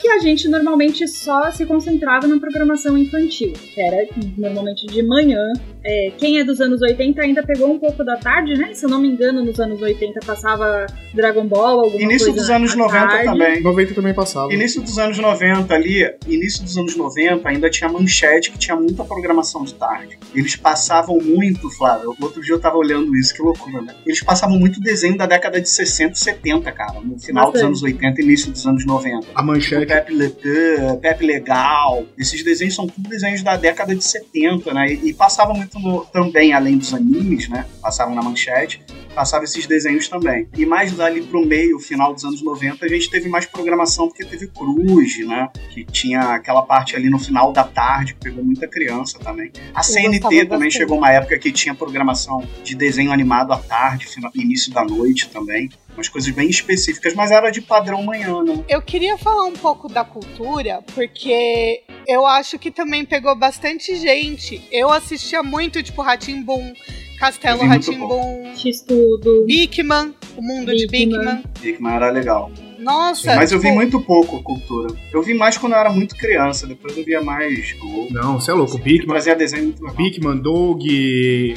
que 0.00 0.08
a 0.08 0.18
gente 0.18 0.48
normalmente 0.48 1.06
só 1.06 1.50
se 1.50 1.64
concentrava 1.64 2.26
na 2.26 2.38
programação 2.38 2.96
infantil, 2.98 3.52
que 3.52 3.80
era 3.80 4.08
normalmente 4.36 4.86
de 4.86 5.02
manhã. 5.02 5.52
É, 5.84 6.12
quem 6.16 6.38
é 6.38 6.44
dos 6.44 6.60
anos 6.60 6.80
80 6.80 7.20
ainda 7.22 7.42
pegou 7.42 7.72
um 7.72 7.78
pouco 7.78 8.04
da 8.04 8.16
tarde, 8.16 8.54
né? 8.54 8.72
Se 8.74 8.84
eu 8.84 8.90
não 8.90 9.00
me 9.00 9.08
engano, 9.08 9.44
nos 9.44 9.58
anos 9.58 9.80
80 9.82 10.20
passava 10.24 10.86
Dragon 11.12 11.46
Ball, 11.46 11.80
alguma 11.80 12.02
Início 12.02 12.28
coisa 12.28 12.40
dos 12.40 12.50
anos 12.50 12.72
à 12.72 12.76
90 12.76 13.06
tarde. 13.08 13.24
também. 13.24 13.62
90 13.62 13.94
também 13.94 14.14
passava. 14.14 14.52
Início 14.52 14.80
dos 14.82 14.98
anos 14.98 15.18
90 15.18 15.74
ali, 15.74 16.04
início 16.26 16.62
dos 16.62 16.76
anos 16.78 16.96
90 16.96 17.48
ainda 17.48 17.68
tinha 17.70 17.90
manchete 17.90 18.50
que 18.52 18.58
tinha 18.58 18.76
muita 18.76 19.04
programação 19.04 19.64
de 19.64 19.74
tarde. 19.74 20.18
Eles 20.34 20.54
passavam 20.56 21.18
muito, 21.20 21.68
Flávio. 21.70 22.14
Outro 22.20 22.40
dia 22.42 22.54
eu 22.54 22.60
tava 22.60 22.76
olhando 22.76 23.14
isso, 23.16 23.34
que 23.34 23.42
loucura, 23.42 23.82
né? 23.82 23.94
Eles 24.06 24.22
passavam 24.22 24.58
muito 24.58 24.80
desenho 24.80 25.16
da 25.16 25.26
década 25.26 25.60
de 25.60 25.68
60 25.68 26.12
e 26.12 26.18
70, 26.18 26.70
cara. 26.72 27.00
No 27.00 27.18
final 27.18 27.46
dos 27.46 27.54
Bastante. 27.54 27.66
anos 27.66 27.82
80 27.82 28.20
e 28.20 28.24
início 28.24 28.52
dos 28.52 28.66
anos 28.66 28.86
90. 28.86 29.26
A 29.34 29.42
manchete. 29.42 29.81
Pepe 29.86 30.12
Le 30.14 30.28
Pew, 30.30 30.96
Pepe 31.00 31.26
Legal. 31.26 32.04
Esses 32.18 32.42
desenhos 32.44 32.74
são 32.74 32.86
tudo 32.86 33.08
desenhos 33.08 33.42
da 33.42 33.56
década 33.56 33.94
de 33.94 34.04
70, 34.04 34.72
né? 34.74 34.92
E, 34.92 35.10
e 35.10 35.14
passavam 35.14 35.54
muito 35.54 35.78
no- 35.78 36.04
também, 36.06 36.52
além 36.52 36.78
dos 36.78 36.92
animes, 36.94 37.48
né? 37.48 37.66
Passavam 37.80 38.14
na 38.14 38.22
manchete, 38.22 38.82
passavam 39.14 39.44
esses 39.44 39.66
desenhos 39.66 40.08
também. 40.08 40.48
E 40.56 40.64
mais 40.66 40.92
dali 40.92 41.22
pro 41.22 41.44
meio, 41.46 41.78
final 41.78 42.12
dos 42.14 42.24
anos 42.24 42.42
90, 42.42 42.84
a 42.84 42.88
gente 42.88 43.10
teve 43.10 43.28
mais 43.28 43.46
programação 43.46 44.08
porque 44.08 44.24
teve 44.24 44.46
Cruz, 44.48 45.18
né? 45.26 45.48
Que 45.70 45.84
tinha 45.84 46.20
aquela 46.34 46.62
parte 46.62 46.94
ali 46.96 47.08
no 47.10 47.18
final 47.18 47.52
da 47.52 47.64
tarde, 47.64 48.14
que 48.14 48.20
pegou 48.20 48.44
muita 48.44 48.66
criança 48.68 49.18
também. 49.18 49.50
A 49.74 49.82
CNT 49.82 50.20
também 50.46 50.70
chegou 50.70 50.98
uma 50.98 51.10
época 51.10 51.38
que 51.38 51.50
tinha 51.52 51.74
programação 51.74 52.46
de 52.62 52.74
desenho 52.74 53.12
animado 53.12 53.52
à 53.52 53.58
tarde, 53.58 54.06
início 54.34 54.72
da 54.72 54.84
noite 54.84 55.28
também. 55.30 55.68
Umas 55.94 56.08
coisas 56.08 56.30
bem 56.30 56.48
específicas, 56.48 57.14
mas 57.14 57.30
era 57.30 57.50
de 57.50 57.60
padrão 57.60 58.02
manhã, 58.02 58.42
né? 58.42 58.64
Eu 58.68 58.80
queria 58.80 59.18
falar 59.18 59.44
um 59.44 59.52
pouco 59.52 59.88
da 59.88 60.04
cultura, 60.04 60.82
porque 60.94 61.82
eu 62.08 62.26
acho 62.26 62.58
que 62.58 62.70
também 62.70 63.04
pegou 63.04 63.34
bastante 63.36 63.94
gente. 63.96 64.66
Eu 64.72 64.90
assistia 64.90 65.42
muito, 65.42 65.82
tipo, 65.82 66.00
Ratimbum, 66.00 66.72
Castelo 67.18 67.64
Ratimbum, 67.64 68.52
X-Tudo. 68.56 69.44
Bigman, 69.46 70.14
o 70.36 70.42
mundo 70.42 70.74
de 70.74 70.86
Bigman. 70.86 71.18
Bigman. 71.18 71.44
Bigman 71.60 71.94
era 71.94 72.10
legal. 72.10 72.50
Nossa, 72.82 73.36
Mas 73.36 73.52
eu 73.52 73.58
vi 73.58 73.66
tipo, 73.66 73.76
muito 73.76 74.00
pouco 74.00 74.42
cultura. 74.42 74.94
Eu 75.12 75.22
vi 75.22 75.34
mais 75.34 75.56
quando 75.56 75.72
eu 75.72 75.78
era 75.78 75.90
muito 75.90 76.16
criança, 76.16 76.66
depois 76.66 76.96
eu 76.96 77.04
via 77.04 77.22
mais 77.22 77.72
Globo. 77.72 78.08
Não, 78.12 78.40
você 78.40 78.50
é 78.50 78.54
louco. 78.54 78.76
Bigman, 78.78 79.08
trazia 79.08 79.36
desenho 79.36 79.64
muito 79.64 79.80
legal. 79.82 79.96
Bigman, 79.96 80.36
Doug, 80.38 80.82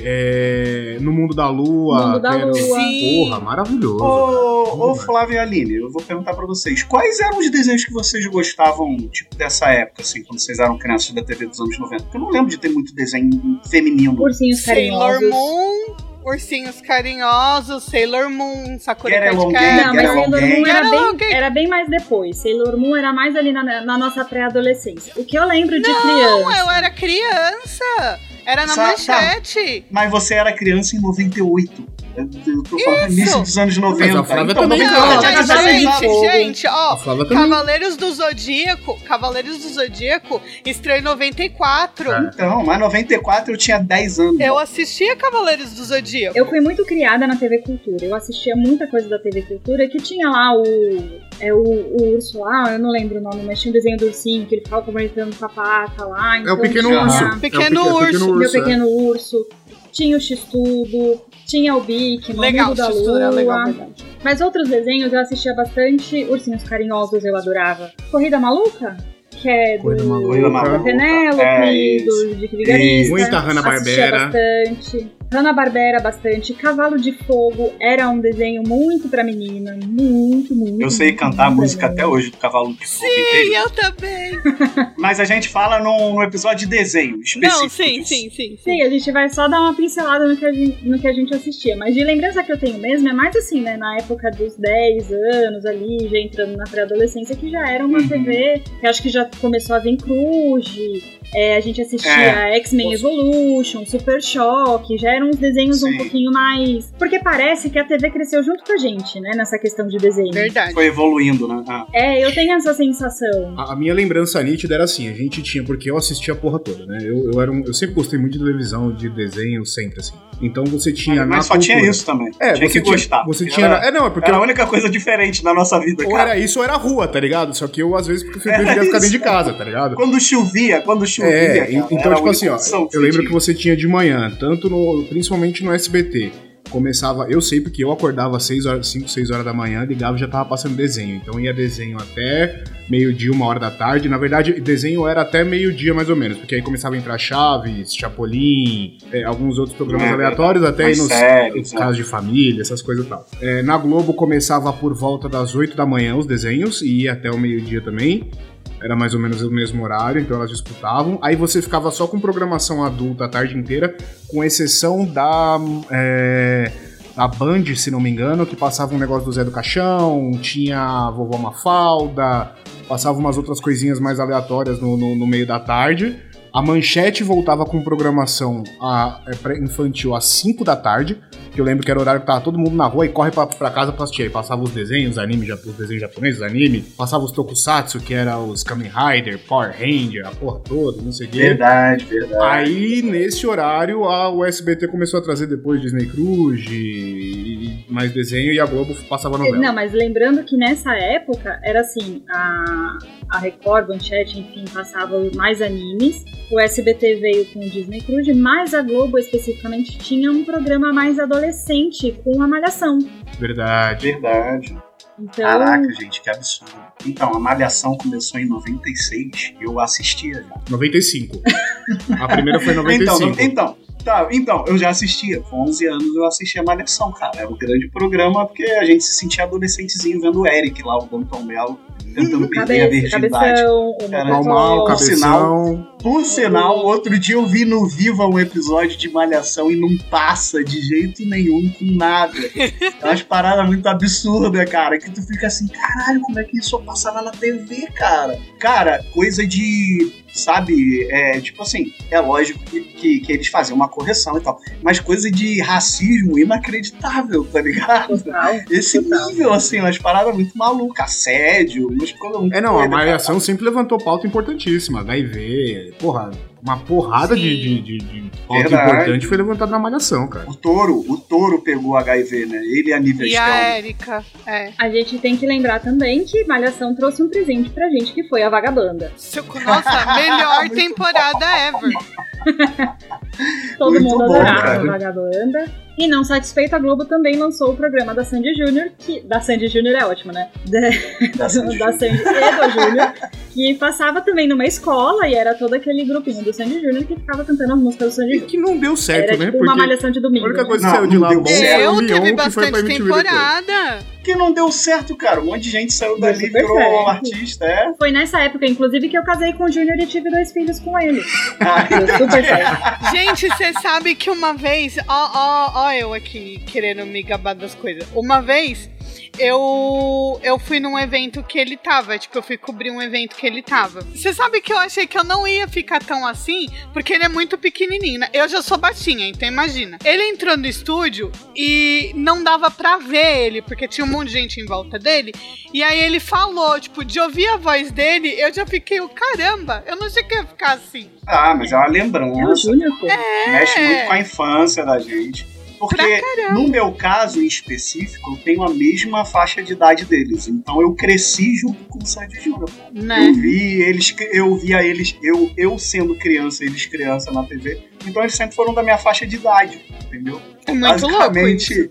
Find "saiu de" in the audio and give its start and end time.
300.99-301.17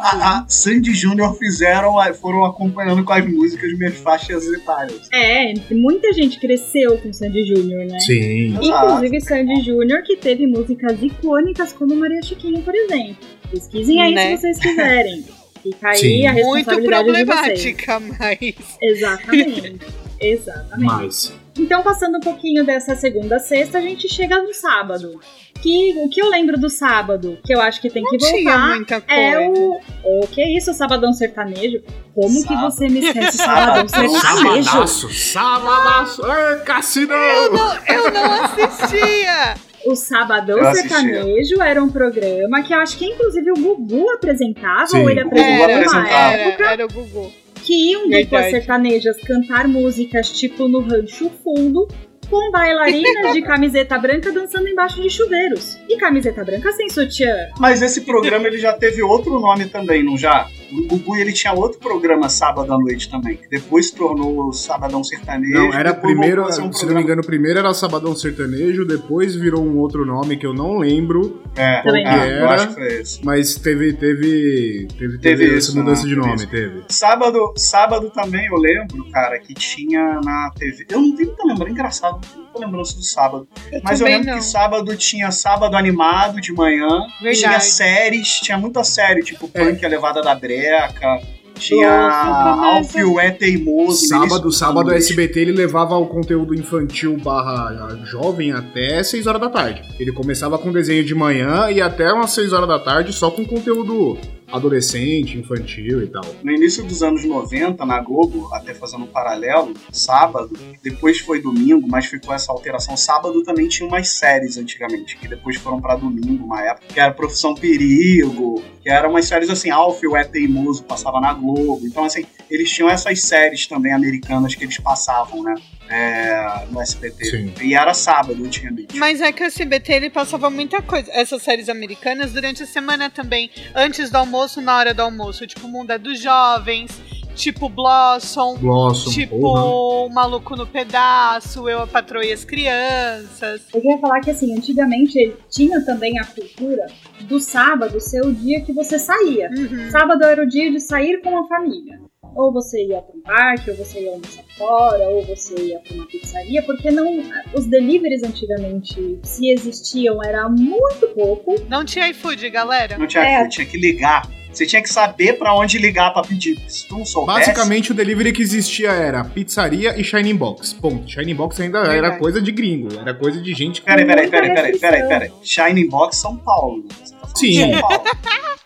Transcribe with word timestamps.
A, 0.00 0.38
a 0.40 0.44
Sandy 0.48 0.94
Júnior 0.94 1.36
fizeram, 1.36 1.94
foram 2.14 2.44
acompanhando 2.44 3.04
com 3.04 3.12
as 3.12 3.26
músicas 3.26 3.72
minhas 3.78 3.96
faixas 3.98 4.44
etárias. 4.46 5.08
É, 5.12 5.54
muita 5.74 6.12
gente 6.12 6.38
cresceu 6.40 6.98
com 6.98 7.12
Sandy 7.12 7.44
Júnior, 7.46 7.84
né? 7.86 7.98
Sim. 8.00 8.56
Inclusive 8.62 9.20
Sandy 9.20 9.62
Júnior, 9.62 10.02
que 10.02 10.16
teve 10.16 10.46
músicas 10.46 10.96
icônicas 11.02 11.72
como 11.72 11.94
Maria 11.96 12.22
Chiquinha, 12.22 12.60
por 12.62 12.74
exemplo. 12.74 13.16
Pesquisem 13.50 14.00
aí 14.00 14.14
Né? 14.14 14.36
se 14.36 14.42
vocês 14.42 14.58
quiserem. 14.58 15.24
Fica 15.62 15.90
aí 15.90 15.96
Sim. 15.98 16.26
a 16.26 16.32
Muito 16.32 16.46
responsabilidade 16.70 17.04
de 17.04 17.24
vocês. 17.24 17.76
problemática, 17.84 18.00
mas. 18.00 18.54
Exatamente. 18.82 19.76
Exatamente. 20.20 20.84
Mas. 20.92 21.32
Então, 21.58 21.82
passando 21.82 22.16
um 22.18 22.20
pouquinho 22.20 22.64
dessa 22.64 22.94
segunda 22.94 23.36
a 23.36 23.38
sexta, 23.38 23.78
a 23.78 23.80
gente 23.80 24.08
chega 24.08 24.40
no 24.42 24.52
sábado. 24.54 25.18
Que 25.60 25.94
o 25.98 26.08
que 26.08 26.22
eu 26.22 26.30
lembro 26.30 26.58
do 26.58 26.70
sábado, 26.70 27.36
que 27.44 27.52
eu 27.52 27.60
acho 27.60 27.82
que 27.82 27.90
tem 27.90 28.02
que 28.02 28.12
Não 28.12 28.18
tinha 28.18 28.50
voltar, 28.50 28.68
muita 28.76 29.00
coisa. 29.00 29.20
é 29.20 29.48
o. 29.50 29.80
O 30.22 30.26
que 30.28 30.40
é 30.40 30.56
isso, 30.56 30.72
Sabadão 30.72 31.12
Sertanejo? 31.12 31.82
Como 32.14 32.34
que 32.42 32.48
Sábado. 32.54 32.70
você 32.70 32.88
me 32.88 33.00
esquece 33.00 33.36
Sabadão 33.36 33.86
Sabadão. 33.88 34.20
Sertanejo? 34.20 34.64
Sabadaço, 34.86 35.10
sabadaço. 35.12 36.24
Ai, 36.24 36.60
Cassinão! 36.64 37.14
Eu 37.16 37.52
não, 37.52 37.76
eu 37.86 38.10
não 38.10 38.32
assistia! 38.44 39.54
O 39.86 39.94
Sabadão 39.96 40.58
Eu 40.58 40.66
assistia. 40.68 40.90
Sertanejo 40.98 41.60
era 41.62 41.82
um 41.82 41.90
programa 41.90 42.62
que 42.62 42.72
eu 42.72 42.78
acho 42.78 42.96
que 42.96 43.04
inclusive 43.06 43.50
o 43.50 43.54
Gugu 43.54 44.10
apresentava, 44.12 44.86
Sim. 44.86 45.02
ou 45.02 45.10
ele 45.10 45.20
O 45.22 45.24
Gugu 45.24 45.40
apresentava 45.40 45.66
numa 45.68 45.78
apresentava. 46.00 46.32
época 46.32 46.62
Era, 46.64 46.72
era 46.72 46.86
o 46.86 46.88
Gugu. 46.88 47.32
Que 47.70 47.92
iam 47.92 48.08
duplas 48.08 48.50
sertanejas 48.50 49.16
cantar 49.20 49.68
músicas 49.68 50.32
tipo 50.32 50.66
no 50.66 50.80
Rancho 50.80 51.30
Fundo, 51.44 51.86
com 52.28 52.50
bailarinas 52.50 53.32
de 53.32 53.42
camiseta 53.46 53.96
branca 53.96 54.32
dançando 54.32 54.68
embaixo 54.68 55.00
de 55.00 55.08
chuveiros. 55.08 55.78
E 55.88 55.96
camiseta 55.96 56.42
branca 56.42 56.72
sem 56.72 56.90
sutiã. 56.90 57.32
Mas 57.60 57.80
esse 57.80 58.00
programa 58.00 58.48
ele 58.48 58.58
já 58.58 58.72
teve 58.72 59.00
outro 59.04 59.38
nome 59.38 59.66
também, 59.66 60.02
não 60.02 60.18
já? 60.18 60.48
O 60.72 60.86
Gugu 60.86 61.16
ele 61.16 61.32
tinha 61.32 61.52
outro 61.52 61.78
programa 61.78 62.28
sábado 62.28 62.72
à 62.72 62.78
noite 62.78 63.10
também, 63.10 63.36
que 63.36 63.48
depois 63.48 63.88
se 63.88 63.94
tornou 63.94 64.48
o 64.48 64.52
Sabadão 64.52 65.02
Sertanejo. 65.02 65.52
Não, 65.52 65.72
era 65.72 65.92
primeiro, 65.94 66.44
um 66.46 66.72
se 66.72 66.86
não 66.86 66.94
me 66.94 67.02
engano, 67.02 67.22
primeiro 67.22 67.58
era 67.58 67.72
Sabadão 67.74 68.14
Sertanejo, 68.14 68.84
depois 68.84 69.34
virou 69.34 69.62
um 69.64 69.78
outro 69.78 70.04
nome 70.06 70.36
que 70.36 70.46
eu 70.46 70.54
não 70.54 70.78
lembro, 70.78 71.40
É, 71.56 71.82
Também 71.82 72.06
é, 72.06 72.10
não. 72.10 72.24
eu 72.24 72.48
acho 72.50 72.68
que 72.68 72.74
foi 72.74 72.86
esse. 73.00 73.24
mas 73.24 73.54
teve 73.56 73.92
teve 73.94 74.86
teve, 74.96 75.18
Teve 75.18 75.18
teve 75.18 75.56
essa 75.56 75.72
mudança 75.72 76.02
né? 76.02 76.08
de 76.08 76.14
Teve 76.14 76.26
nome, 76.26 76.34
isso. 76.36 76.46
teve. 76.50 76.82
Sábado, 76.88 77.52
sábado 77.56 78.10
também 78.10 78.46
eu 78.46 78.56
lembro, 78.56 79.04
cara, 79.10 79.38
que 79.38 79.54
tinha 79.54 80.20
na 80.24 80.50
TV. 80.56 80.86
Eu 80.90 81.00
não 81.00 81.14
tenho 81.16 81.28
muita 81.28 81.44
lembrança, 81.46 81.70
engraçado, 81.72 82.12
não 82.14 82.20
tenho 82.20 82.44
lembrança 82.58 82.96
do 82.96 83.02
sábado. 83.02 83.46
Mas 83.82 84.00
eu 84.00 84.06
lembro 84.06 84.28
não. 84.28 84.38
que 84.38 84.44
sábado 84.44 84.96
tinha 84.96 85.30
sábado 85.30 85.76
animado 85.76 86.40
de 86.40 86.52
manhã, 86.52 86.88
tinha 87.18 87.32
Verdade. 87.32 87.64
séries, 87.64 88.40
tinha 88.40 88.58
muita 88.58 88.82
série, 88.84 89.22
tipo 89.22 89.48
É. 89.54 89.64
Punk, 89.64 89.84
a 89.84 89.88
Levada 89.88 90.20
da 90.22 90.34
Breca, 90.34 91.20
tinha 91.54 91.90
Alfio 91.90 93.20
é 93.20 93.30
Teimoso. 93.30 94.06
Sábado, 94.08 94.50
sábado 94.50 94.88
o. 94.88 94.94
SBT 94.94 95.40
ele 95.40 95.52
levava 95.52 95.96
o 95.96 96.06
conteúdo 96.06 96.54
infantil 96.54 97.16
barra 97.18 97.98
jovem 98.04 98.50
até 98.52 99.02
6 99.02 99.26
horas 99.26 99.40
da 99.40 99.50
tarde. 99.50 99.82
Ele 100.00 100.10
começava 100.10 100.58
com 100.58 100.72
desenho 100.72 101.04
de 101.04 101.14
manhã 101.14 101.70
e 101.70 101.80
até 101.80 102.10
umas 102.12 102.32
6 102.32 102.52
horas 102.52 102.68
da 102.68 102.78
tarde 102.78 103.12
só 103.12 103.30
com 103.30 103.44
conteúdo 103.44 104.18
adolescente, 104.52 105.38
infantil 105.38 106.02
e 106.02 106.06
tal. 106.06 106.24
No 106.42 106.52
início 106.52 106.84
dos 106.84 107.02
anos 107.02 107.24
90, 107.24 107.84
na 107.84 108.00
Globo, 108.00 108.52
até 108.54 108.74
fazendo 108.74 109.04
um 109.04 109.08
paralelo, 109.08 109.74
sábado, 109.92 110.50
depois 110.82 111.20
foi 111.20 111.40
domingo, 111.40 111.86
mas 111.88 112.06
ficou 112.06 112.34
essa 112.34 112.52
alteração. 112.52 112.96
Sábado 112.96 113.42
também 113.42 113.68
tinha 113.68 113.88
umas 113.88 114.08
séries 114.10 114.56
antigamente, 114.56 115.16
que 115.16 115.28
depois 115.28 115.56
foram 115.56 115.80
para 115.80 115.96
domingo, 115.96 116.44
uma 116.44 116.62
época, 116.62 116.86
que 116.88 117.00
era 117.00 117.12
Profissão 117.12 117.54
Perigo, 117.54 118.62
que 118.82 118.88
eram 118.88 119.10
umas 119.10 119.26
séries 119.26 119.50
assim, 119.50 119.70
Alfio 119.70 120.16
é 120.16 120.24
Teimoso, 120.24 120.84
passava 120.84 121.20
na 121.20 121.32
Globo. 121.32 121.80
Então, 121.84 122.04
assim, 122.04 122.24
eles 122.50 122.70
tinham 122.70 122.90
essas 122.90 123.20
séries 123.22 123.66
também 123.66 123.92
americanas 123.92 124.54
que 124.54 124.64
eles 124.64 124.78
passavam, 124.78 125.42
né? 125.42 125.54
É, 125.90 126.66
no 126.70 126.80
SBT. 126.80 127.24
Sim. 127.24 127.52
E 127.60 127.74
era 127.74 127.92
sábado 127.92 128.44
antigamente. 128.44 128.96
Mas 128.96 129.20
é 129.20 129.32
que 129.32 129.42
o 129.42 129.46
SBT 129.46 129.92
ele 129.92 130.10
passava 130.10 130.48
muita 130.48 130.80
coisa. 130.80 131.10
Essas 131.12 131.42
séries 131.42 131.68
americanas 131.68 132.32
durante 132.32 132.62
a 132.62 132.66
semana 132.66 133.10
também. 133.10 133.50
Antes 133.74 134.08
do 134.08 134.16
almoço, 134.16 134.60
na 134.60 134.76
hora 134.76 134.94
do 134.94 135.02
almoço. 135.02 135.46
Tipo, 135.46 135.66
o 135.66 135.70
Mundo 135.70 135.90
é 135.90 135.98
dos 135.98 136.20
Jovens. 136.20 136.92
Tipo, 137.34 137.68
Blossom. 137.68 138.56
Blossom, 138.58 139.10
tipo, 139.10 139.40
porra. 139.40 139.64
o 139.64 140.08
Maluco 140.10 140.54
no 140.54 140.66
Pedaço. 140.66 141.68
Eu, 141.68 141.82
a 141.82 141.86
Patroa 141.86 142.24
e 142.24 142.32
as 142.32 142.44
Crianças. 142.44 143.62
Eu 143.72 143.80
queria 143.80 143.98
falar 143.98 144.20
que, 144.20 144.30
assim, 144.30 144.56
antigamente 144.56 145.34
tinha 145.48 145.80
também 145.84 146.18
a 146.18 146.24
cultura 146.24 146.86
do 147.22 147.40
sábado 147.40 148.00
ser 148.00 148.24
o 148.24 148.32
dia 148.32 148.60
que 148.60 148.72
você 148.72 148.98
saía. 148.98 149.48
Uhum. 149.50 149.90
Sábado 149.90 150.24
era 150.24 150.42
o 150.42 150.46
dia 150.46 150.70
de 150.70 150.78
sair 150.78 151.20
com 151.22 151.36
a 151.36 151.48
família. 151.48 152.00
Ou 152.34 152.52
você 152.52 152.84
ia 152.86 153.00
para 153.02 153.16
um 153.16 153.20
parque, 153.22 153.70
ou 153.70 153.76
você 153.76 154.00
ia 154.00 154.10
almoçar 154.12 154.44
fora, 154.56 155.08
ou 155.08 155.24
você 155.24 155.54
ia 155.60 155.78
para 155.80 155.94
uma 155.94 156.06
pizzaria, 156.06 156.62
porque 156.62 156.90
não. 156.90 157.22
Os 157.54 157.66
deliveries 157.66 158.22
antigamente, 158.22 159.18
se 159.22 159.50
existiam, 159.50 160.22
era 160.22 160.48
muito 160.48 161.08
pouco. 161.14 161.54
Não 161.68 161.84
tinha 161.84 162.08
iFood, 162.08 162.48
galera. 162.50 162.96
Não 162.98 163.06
tinha, 163.06 163.24
É. 163.24 163.48
tinha 163.48 163.66
que 163.66 163.76
ligar. 163.78 164.28
Você 164.52 164.66
tinha 164.66 164.82
que 164.82 164.88
saber 164.88 165.34
pra 165.38 165.54
onde 165.54 165.78
ligar 165.78 166.12
pra 166.12 166.22
pedir. 166.22 166.58
Se 166.68 166.86
tu 166.88 166.98
não 166.98 167.04
soubesse. 167.04 167.40
Basicamente, 167.50 167.92
o 167.92 167.94
delivery 167.94 168.32
que 168.32 168.42
existia 168.42 168.90
era 168.90 169.24
pizzaria 169.24 169.98
e 169.98 170.04
Shining 170.04 170.36
Box. 170.36 170.72
Ponto. 170.74 171.08
Shining 171.08 171.34
Box 171.34 171.60
ainda 171.60 171.78
era 171.80 171.90
Verdade. 171.90 172.18
coisa 172.18 172.40
de 172.42 172.50
gringo, 172.52 172.88
era 173.00 173.14
coisa 173.14 173.40
de 173.40 173.54
gente 173.54 173.80
que. 173.80 173.86
Peraí, 173.86 174.04
peraí, 174.06 174.28
peraí, 174.28 174.54
peraí, 174.54 174.78
peraí, 174.78 175.08
peraí. 175.08 175.30
Shining 175.42 175.88
Box 175.88 176.16
São 176.16 176.36
Paulo. 176.36 176.84
tá 177.20 177.28
Sim. 177.36 177.72
São 177.72 177.80
Paulo. 177.80 178.02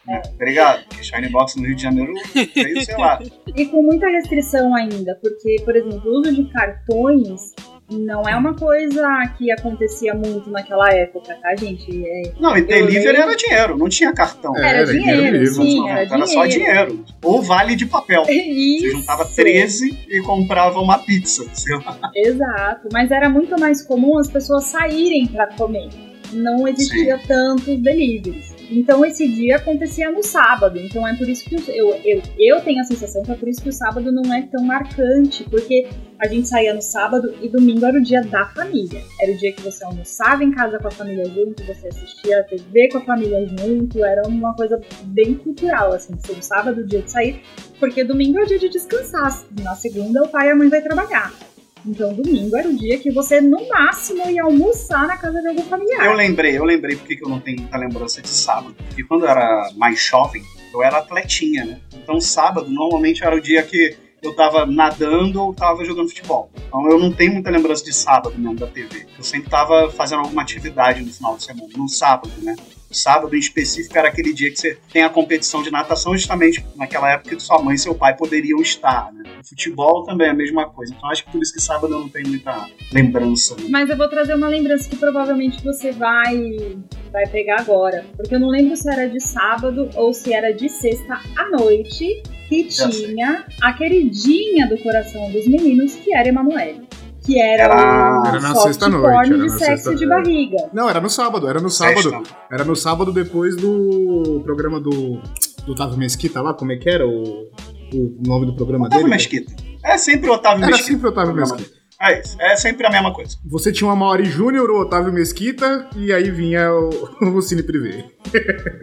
É, 0.06 0.20
Obrigado. 0.34 0.84
Porque 0.86 1.02
Shining 1.02 1.30
Box 1.30 1.56
no 1.56 1.64
Rio 1.66 1.76
de 1.76 1.82
Janeiro 1.82 2.12
veio, 2.54 2.84
sei 2.84 2.96
lá. 2.98 3.18
E 3.56 3.64
com 3.66 3.82
muita 3.82 4.06
restrição 4.08 4.74
ainda, 4.74 5.18
porque, 5.22 5.56
por 5.64 5.74
exemplo, 5.74 6.02
o 6.04 6.20
uso 6.20 6.30
de 6.34 6.44
cartões 6.52 7.53
não 7.90 8.22
é 8.22 8.34
uma 8.36 8.54
coisa 8.54 9.06
que 9.36 9.50
acontecia 9.50 10.14
muito 10.14 10.50
naquela 10.50 10.88
época, 10.90 11.34
tá, 11.40 11.54
gente? 11.56 12.04
É, 12.06 12.32
Não, 12.40 12.56
e 12.56 12.62
delivery 12.62 13.06
lembro. 13.06 13.22
era 13.22 13.36
dinheiro, 13.36 13.76
não 13.76 13.88
tinha 13.88 14.12
cartão. 14.12 14.56
É, 14.56 14.60
era, 14.60 14.68
era 14.78 14.86
dinheiro 14.86 15.16
dinheiro, 15.16 15.38
mesmo. 15.38 15.64
sim, 15.64 15.88
era, 15.88 16.00
era 16.02 16.26
só 16.26 16.46
dinheiro. 16.46 17.04
Ou 17.22 17.42
vale 17.42 17.76
de 17.76 17.86
papel. 17.86 18.24
Você 18.24 18.32
Isso. 18.32 18.90
juntava 18.98 19.24
13 19.26 19.98
e 20.08 20.22
comprava 20.22 20.80
uma 20.80 20.98
pizza. 20.98 21.44
Sei 21.52 21.76
lá. 21.76 21.98
Exato, 22.14 22.88
mas 22.92 23.10
era 23.10 23.28
muito 23.28 23.58
mais 23.60 23.82
comum 23.82 24.18
as 24.18 24.28
pessoas 24.28 24.64
saírem 24.64 25.26
para 25.26 25.46
comer. 25.48 25.88
Não 26.32 26.66
existia 26.66 27.18
tantos 27.28 27.76
deliveries. 27.82 28.53
Então 28.70 29.04
esse 29.04 29.26
dia 29.28 29.56
acontecia 29.56 30.10
no 30.10 30.22
sábado. 30.22 30.78
Então 30.78 31.06
é 31.06 31.14
por 31.14 31.28
isso 31.28 31.44
que 31.44 31.54
eu, 31.70 31.94
eu, 32.04 32.22
eu 32.38 32.60
tenho 32.60 32.80
a 32.80 32.84
sensação 32.84 33.22
que 33.22 33.30
é 33.30 33.34
por 33.34 33.48
isso 33.48 33.62
que 33.62 33.68
o 33.68 33.72
sábado 33.72 34.10
não 34.10 34.32
é 34.32 34.42
tão 34.42 34.64
marcante, 34.64 35.44
porque 35.44 35.88
a 36.18 36.26
gente 36.28 36.48
saía 36.48 36.72
no 36.72 36.82
sábado 36.82 37.34
e 37.42 37.48
domingo 37.48 37.84
era 37.84 37.98
o 37.98 38.02
dia 38.02 38.22
da 38.22 38.46
família. 38.46 39.02
Era 39.20 39.32
o 39.32 39.36
dia 39.36 39.52
que 39.52 39.62
você 39.62 39.84
almoçava 39.84 40.44
em 40.44 40.50
casa 40.50 40.78
com 40.78 40.88
a 40.88 40.90
família 40.90 41.24
junto, 41.26 41.64
você 41.64 41.88
assistia 41.88 42.40
a 42.40 42.42
TV 42.44 42.88
com 42.88 42.98
a 42.98 43.02
família 43.02 43.46
junto, 43.46 44.04
era 44.04 44.26
uma 44.26 44.54
coisa 44.54 44.80
bem 45.04 45.34
cultural, 45.34 45.92
assim, 45.92 46.14
ser 46.18 46.32
o 46.32 46.42
sábado 46.42 46.80
o 46.80 46.86
dia 46.86 47.02
de 47.02 47.10
sair, 47.10 47.42
porque 47.78 48.04
domingo 48.04 48.38
é 48.38 48.42
o 48.42 48.46
dia 48.46 48.58
de 48.58 48.68
descansar. 48.68 49.44
Na 49.62 49.74
segunda 49.74 50.22
o 50.22 50.28
pai 50.28 50.48
e 50.48 50.50
a 50.50 50.56
mãe 50.56 50.68
vai 50.68 50.80
trabalhar. 50.80 51.32
Então, 51.86 52.14
domingo 52.14 52.56
era 52.56 52.68
o 52.68 52.76
dia 52.76 52.98
que 52.98 53.10
você, 53.10 53.40
no 53.40 53.68
máximo, 53.68 54.28
ia 54.30 54.42
almoçar 54.42 55.06
na 55.06 55.16
casa 55.16 55.40
de 55.40 55.48
algum 55.48 55.62
familiar. 55.62 56.06
Eu 56.06 56.14
lembrei, 56.14 56.56
eu 56.56 56.64
lembrei 56.64 56.96
porque 56.96 57.16
que 57.16 57.24
eu 57.24 57.28
não 57.28 57.40
tenho 57.40 57.60
muita 57.60 57.76
lembrança 57.76 58.22
de 58.22 58.28
sábado. 58.28 58.74
Porque 58.74 59.04
quando 59.04 59.24
eu 59.24 59.28
era 59.30 59.70
mais 59.76 60.00
jovem, 60.00 60.42
eu 60.72 60.82
era 60.82 60.98
atletinha, 60.98 61.64
né? 61.64 61.80
Então 61.94 62.20
sábado 62.20 62.68
normalmente 62.68 63.22
era 63.22 63.36
o 63.36 63.40
dia 63.40 63.62
que 63.62 63.96
eu 64.22 64.34
tava 64.34 64.64
nadando 64.66 65.42
ou 65.42 65.54
tava 65.54 65.84
jogando 65.84 66.08
futebol. 66.08 66.50
Então 66.66 66.90
eu 66.90 66.98
não 66.98 67.12
tenho 67.12 67.34
muita 67.34 67.50
lembrança 67.50 67.84
de 67.84 67.92
sábado 67.92 68.36
mesmo 68.38 68.56
da 68.56 68.66
TV. 68.66 69.06
Eu 69.16 69.22
sempre 69.22 69.50
tava 69.50 69.90
fazendo 69.90 70.20
alguma 70.20 70.42
atividade 70.42 71.02
no 71.02 71.12
final 71.12 71.36
de 71.36 71.44
semana, 71.44 71.68
no 71.76 71.88
sábado, 71.88 72.32
né? 72.42 72.56
O 72.94 72.96
sábado 72.96 73.34
em 73.34 73.40
específico 73.40 73.98
era 73.98 74.06
aquele 74.06 74.32
dia 74.32 74.48
que 74.52 74.56
você 74.56 74.78
tem 74.92 75.02
a 75.02 75.08
competição 75.08 75.64
de 75.64 75.70
natação, 75.70 76.16
justamente 76.16 76.64
naquela 76.76 77.10
época 77.10 77.34
que 77.34 77.42
sua 77.42 77.60
mãe 77.60 77.74
e 77.74 77.78
seu 77.78 77.92
pai 77.92 78.16
poderiam 78.16 78.60
estar, 78.62 79.12
né? 79.12 79.24
O 79.42 79.48
futebol 79.48 80.04
também 80.04 80.28
é 80.28 80.30
a 80.30 80.34
mesma 80.34 80.70
coisa. 80.70 80.94
Então 80.96 81.10
acho 81.10 81.24
que 81.24 81.32
por 81.32 81.42
isso 81.42 81.52
que 81.52 81.60
sábado 81.60 81.92
eu 81.92 81.98
não 81.98 82.08
tenho 82.08 82.28
muita 82.28 82.68
lembrança. 82.92 83.56
Né? 83.56 83.64
Mas 83.68 83.90
eu 83.90 83.96
vou 83.96 84.08
trazer 84.08 84.36
uma 84.36 84.46
lembrança 84.46 84.88
que 84.88 84.94
provavelmente 84.94 85.62
você 85.64 85.90
vai, 85.90 86.56
vai 87.10 87.26
pegar 87.26 87.62
agora. 87.62 88.06
Porque 88.16 88.36
eu 88.36 88.38
não 88.38 88.48
lembro 88.48 88.76
se 88.76 88.88
era 88.88 89.08
de 89.08 89.18
sábado 89.18 89.90
ou 89.96 90.14
se 90.14 90.32
era 90.32 90.52
de 90.52 90.68
sexta 90.68 91.20
à 91.36 91.50
noite 91.50 92.22
que 92.48 92.70
Já 92.70 92.88
sei. 92.92 93.08
tinha 93.08 93.44
a 93.60 93.72
queridinha 93.72 94.68
do 94.68 94.78
coração 94.78 95.32
dos 95.32 95.48
meninos, 95.48 95.96
que 95.96 96.14
era 96.14 96.28
Emanuele. 96.28 96.86
Que 97.24 97.40
era, 97.40 97.62
Era- 97.64 98.20
o 98.22 98.26
Era 98.26 98.40
na 98.40 98.54
soft 98.54 98.66
sexta-noite, 98.66 99.02
porn 99.04 99.16
era 99.16 99.36
de 99.38 99.38
na 99.38 99.48
sexo 99.58 99.66
sexta- 99.84 99.94
de 99.94 100.06
barriga. 100.06 100.56
Não, 100.72 100.88
era 100.90 101.00
no 101.00 101.08
sábado, 101.08 101.48
era 101.48 101.60
no 101.60 101.70
sábado. 101.70 102.10
Sexta. 102.10 102.22
Era 102.52 102.64
no 102.64 102.76
sábado 102.76 103.12
depois 103.12 103.56
do 103.56 104.42
programa 104.44 104.78
do, 104.78 104.90
do 105.64 105.72
Otávio 105.72 105.96
Mesquita 105.96 106.42
lá, 106.42 106.52
como 106.52 106.72
é 106.72 106.76
que 106.76 106.88
era 106.90 107.06
o, 107.06 107.48
o 107.94 108.18
nome 108.26 108.44
do 108.46 108.54
programa 108.54 108.86
Otávio 108.86 109.04
dele? 109.04 109.14
Mesquita. 109.16 109.52
É 109.82 109.96
sempre 109.96 110.28
o 110.28 110.34
Otávio 110.34 110.64
Era 110.64 110.72
Mesquita. 110.72 110.90
sempre 110.92 111.06
o 111.06 111.10
Otávio. 111.10 111.34
Mesquita. 111.34 111.70
É 112.00 112.20
isso. 112.20 112.36
É 112.40 112.56
sempre 112.56 112.86
a 112.86 112.90
mesma 112.90 113.12
coisa. 113.14 113.38
Você 113.46 113.72
tinha 113.72 113.88
o 113.88 113.90
Amaury 113.92 114.24
Júnior, 114.26 114.68
o 114.70 114.80
Otávio 114.82 115.12
Mesquita, 115.12 115.88
e 115.96 116.12
aí 116.12 116.30
vinha 116.30 116.70
o, 116.72 116.90
o 117.38 117.40
Cine 117.40 117.62
Privé. 117.62 118.04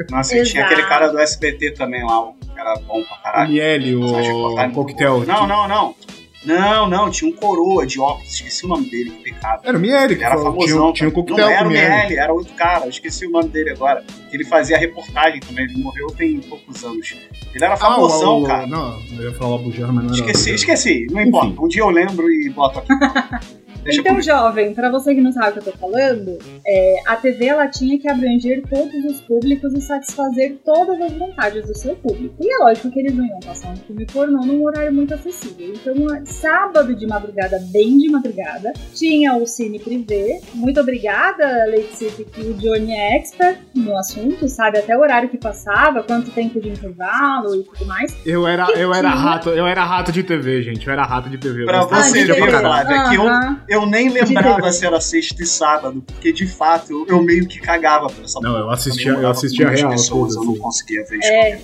Nossa, 0.09 0.35
e 0.37 0.43
tinha 0.43 0.65
aquele 0.65 0.83
cara 0.83 1.09
do 1.09 1.19
SBT 1.19 1.71
também 1.71 2.03
lá, 2.03 2.21
o 2.29 2.33
cara 2.55 2.73
bom 2.87 3.03
pra 3.03 3.17
O 3.17 3.21
caralho. 3.23 3.51
Miele, 3.51 4.07
Só 4.07 4.21
de 4.21 4.29
o 4.31 4.55
no- 4.55 4.71
Coquetel. 4.73 5.25
Não, 5.27 5.45
não, 5.45 5.67
não. 5.67 5.95
Não, 6.43 6.89
não, 6.89 7.09
tinha 7.11 7.29
um 7.29 7.35
coroa 7.35 7.85
de 7.85 7.99
óculos, 7.99 8.33
esqueci 8.33 8.65
o 8.65 8.69
nome 8.69 8.89
dele, 8.89 9.11
que 9.11 9.23
pecado. 9.31 9.61
Era 9.63 9.77
o 9.77 9.79
Miele, 9.79 10.03
Ele 10.05 10.15
que 10.15 10.23
era 10.23 10.35
falou- 10.35 10.53
famosão. 10.53 10.91
tinha, 10.93 10.93
tinha 10.93 11.11
cara. 11.11 11.21
Coquetel 11.23 11.45
não 11.45 11.53
era 11.53 11.67
o 11.67 11.71
Miele. 11.71 12.17
Era 12.17 12.33
outro 12.33 12.53
cara, 12.55 12.85
eu 12.85 12.89
esqueci 12.89 13.27
o 13.27 13.29
nome 13.31 13.49
dele 13.49 13.69
agora. 13.69 14.03
Ele 14.31 14.43
fazia 14.45 14.77
reportagem 14.77 15.39
também, 15.39 15.65
ele 15.65 15.77
morreu 15.77 16.07
tem 16.07 16.39
poucos 16.39 16.83
anos. 16.83 17.15
Ele 17.53 17.63
era 17.63 17.73
Ah, 17.75 17.77
famosão, 17.77 18.39
o, 18.39 18.43
o, 18.43 18.47
cara. 18.47 18.65
Não, 18.65 18.99
eu 19.17 19.23
ia 19.29 19.33
falar 19.33 19.55
o 19.55 19.59
Bujarra, 19.59 19.91
mas 19.93 20.05
não 20.05 20.13
era 20.13 20.19
Esqueci, 20.21 20.51
esqueci, 20.55 21.07
não 21.11 21.21
importa. 21.21 21.61
Um 21.61 21.67
dia 21.67 21.81
eu 21.83 21.89
lembro 21.89 22.31
e 22.31 22.49
boto 22.49 22.79
aqui. 22.79 22.87
Deixa 23.83 24.01
então, 24.01 24.13
comigo. 24.13 24.25
jovem, 24.25 24.73
pra 24.73 24.89
você 24.89 25.15
que 25.15 25.21
não 25.21 25.31
sabe 25.31 25.49
o 25.49 25.53
que 25.53 25.69
eu 25.69 25.73
tô 25.73 25.77
falando, 25.77 26.37
é, 26.65 26.95
a 27.07 27.15
TV 27.15 27.47
ela 27.47 27.67
tinha 27.67 27.99
que 27.99 28.07
abranger 28.07 28.63
todos 28.69 29.05
os 29.05 29.21
públicos 29.21 29.73
e 29.73 29.81
satisfazer 29.81 30.57
todas 30.63 31.01
as 31.01 31.11
vontades 31.13 31.65
do 31.65 31.77
seu 31.77 31.95
público. 31.95 32.35
E 32.39 32.51
é 32.51 32.57
lógico 32.57 32.91
que 32.91 32.99
eles 32.99 33.15
não 33.15 33.25
iam 33.25 33.39
passar 33.39 33.69
um 33.69 33.75
filme 33.77 34.05
pornô 34.05 34.45
num 34.45 34.63
horário 34.63 34.93
muito 34.93 35.13
acessível. 35.13 35.73
Então, 35.73 36.15
é 36.15 36.25
sábado 36.25 36.95
de 36.95 37.07
madrugada, 37.07 37.59
bem 37.71 37.97
de 37.97 38.09
madrugada, 38.09 38.73
tinha 38.93 39.35
o 39.35 39.45
Cine 39.47 39.79
Privé. 39.79 40.39
Muito 40.53 40.79
obrigada, 40.79 41.65
Lady 41.67 41.93
City, 41.93 42.23
que 42.25 42.41
o 42.41 42.53
Johnny 42.53 42.91
é 42.91 43.17
expert 43.17 43.59
no 43.75 43.97
assunto, 43.97 44.47
sabe 44.47 44.77
até 44.79 44.95
o 44.95 45.01
horário 45.01 45.29
que 45.29 45.37
passava, 45.37 46.03
quanto 46.03 46.31
tempo 46.31 46.59
de 46.61 46.69
intervalo 46.69 47.55
e 47.55 47.63
tudo 47.63 47.85
mais. 47.85 48.15
Eu 48.25 48.47
era, 48.47 48.67
eu 48.71 48.93
era 48.93 49.09
tinha? 49.09 49.21
rato, 49.21 49.49
eu 49.49 49.65
era 49.65 49.83
rato 49.83 50.11
de 50.11 50.23
TV, 50.23 50.61
gente. 50.61 50.85
Eu 50.85 50.93
era 50.93 51.03
rato 51.03 51.29
de 51.29 51.37
TV. 51.37 51.65
Pra 51.65 51.81
você 51.81 52.19
de 52.19 52.25
ver, 52.25 52.35
TV 52.35 52.41
pra 52.41 52.61
caralho. 52.61 52.87
Flávia, 52.87 53.09
que 53.09 53.15
eu, 53.15 53.27
Aham. 53.27 53.61
Eu 53.71 53.85
nem 53.85 54.09
lembrava 54.09 54.71
se 54.71 54.85
era 54.85 54.99
sexta 55.01 55.41
e 55.41 55.45
sábado, 55.45 56.03
porque 56.05 56.31
de 56.31 56.45
fato 56.47 56.91
eu, 56.91 57.05
eu 57.17 57.23
meio 57.23 57.47
que 57.47 57.59
cagava 57.59 58.07
pra 58.07 58.23
essa 58.23 58.39
Não, 58.41 58.57
eu 58.57 58.69
assistia- 58.69 59.07
eu 59.09 59.15
morava 59.15 59.31
assistia 59.31 59.69
real, 59.69 59.89
pessoas, 59.89 60.35
eu 60.35 60.43
não 60.43 60.55
conseguia 60.57 61.03
ver 61.05 61.19
É, 61.23 61.59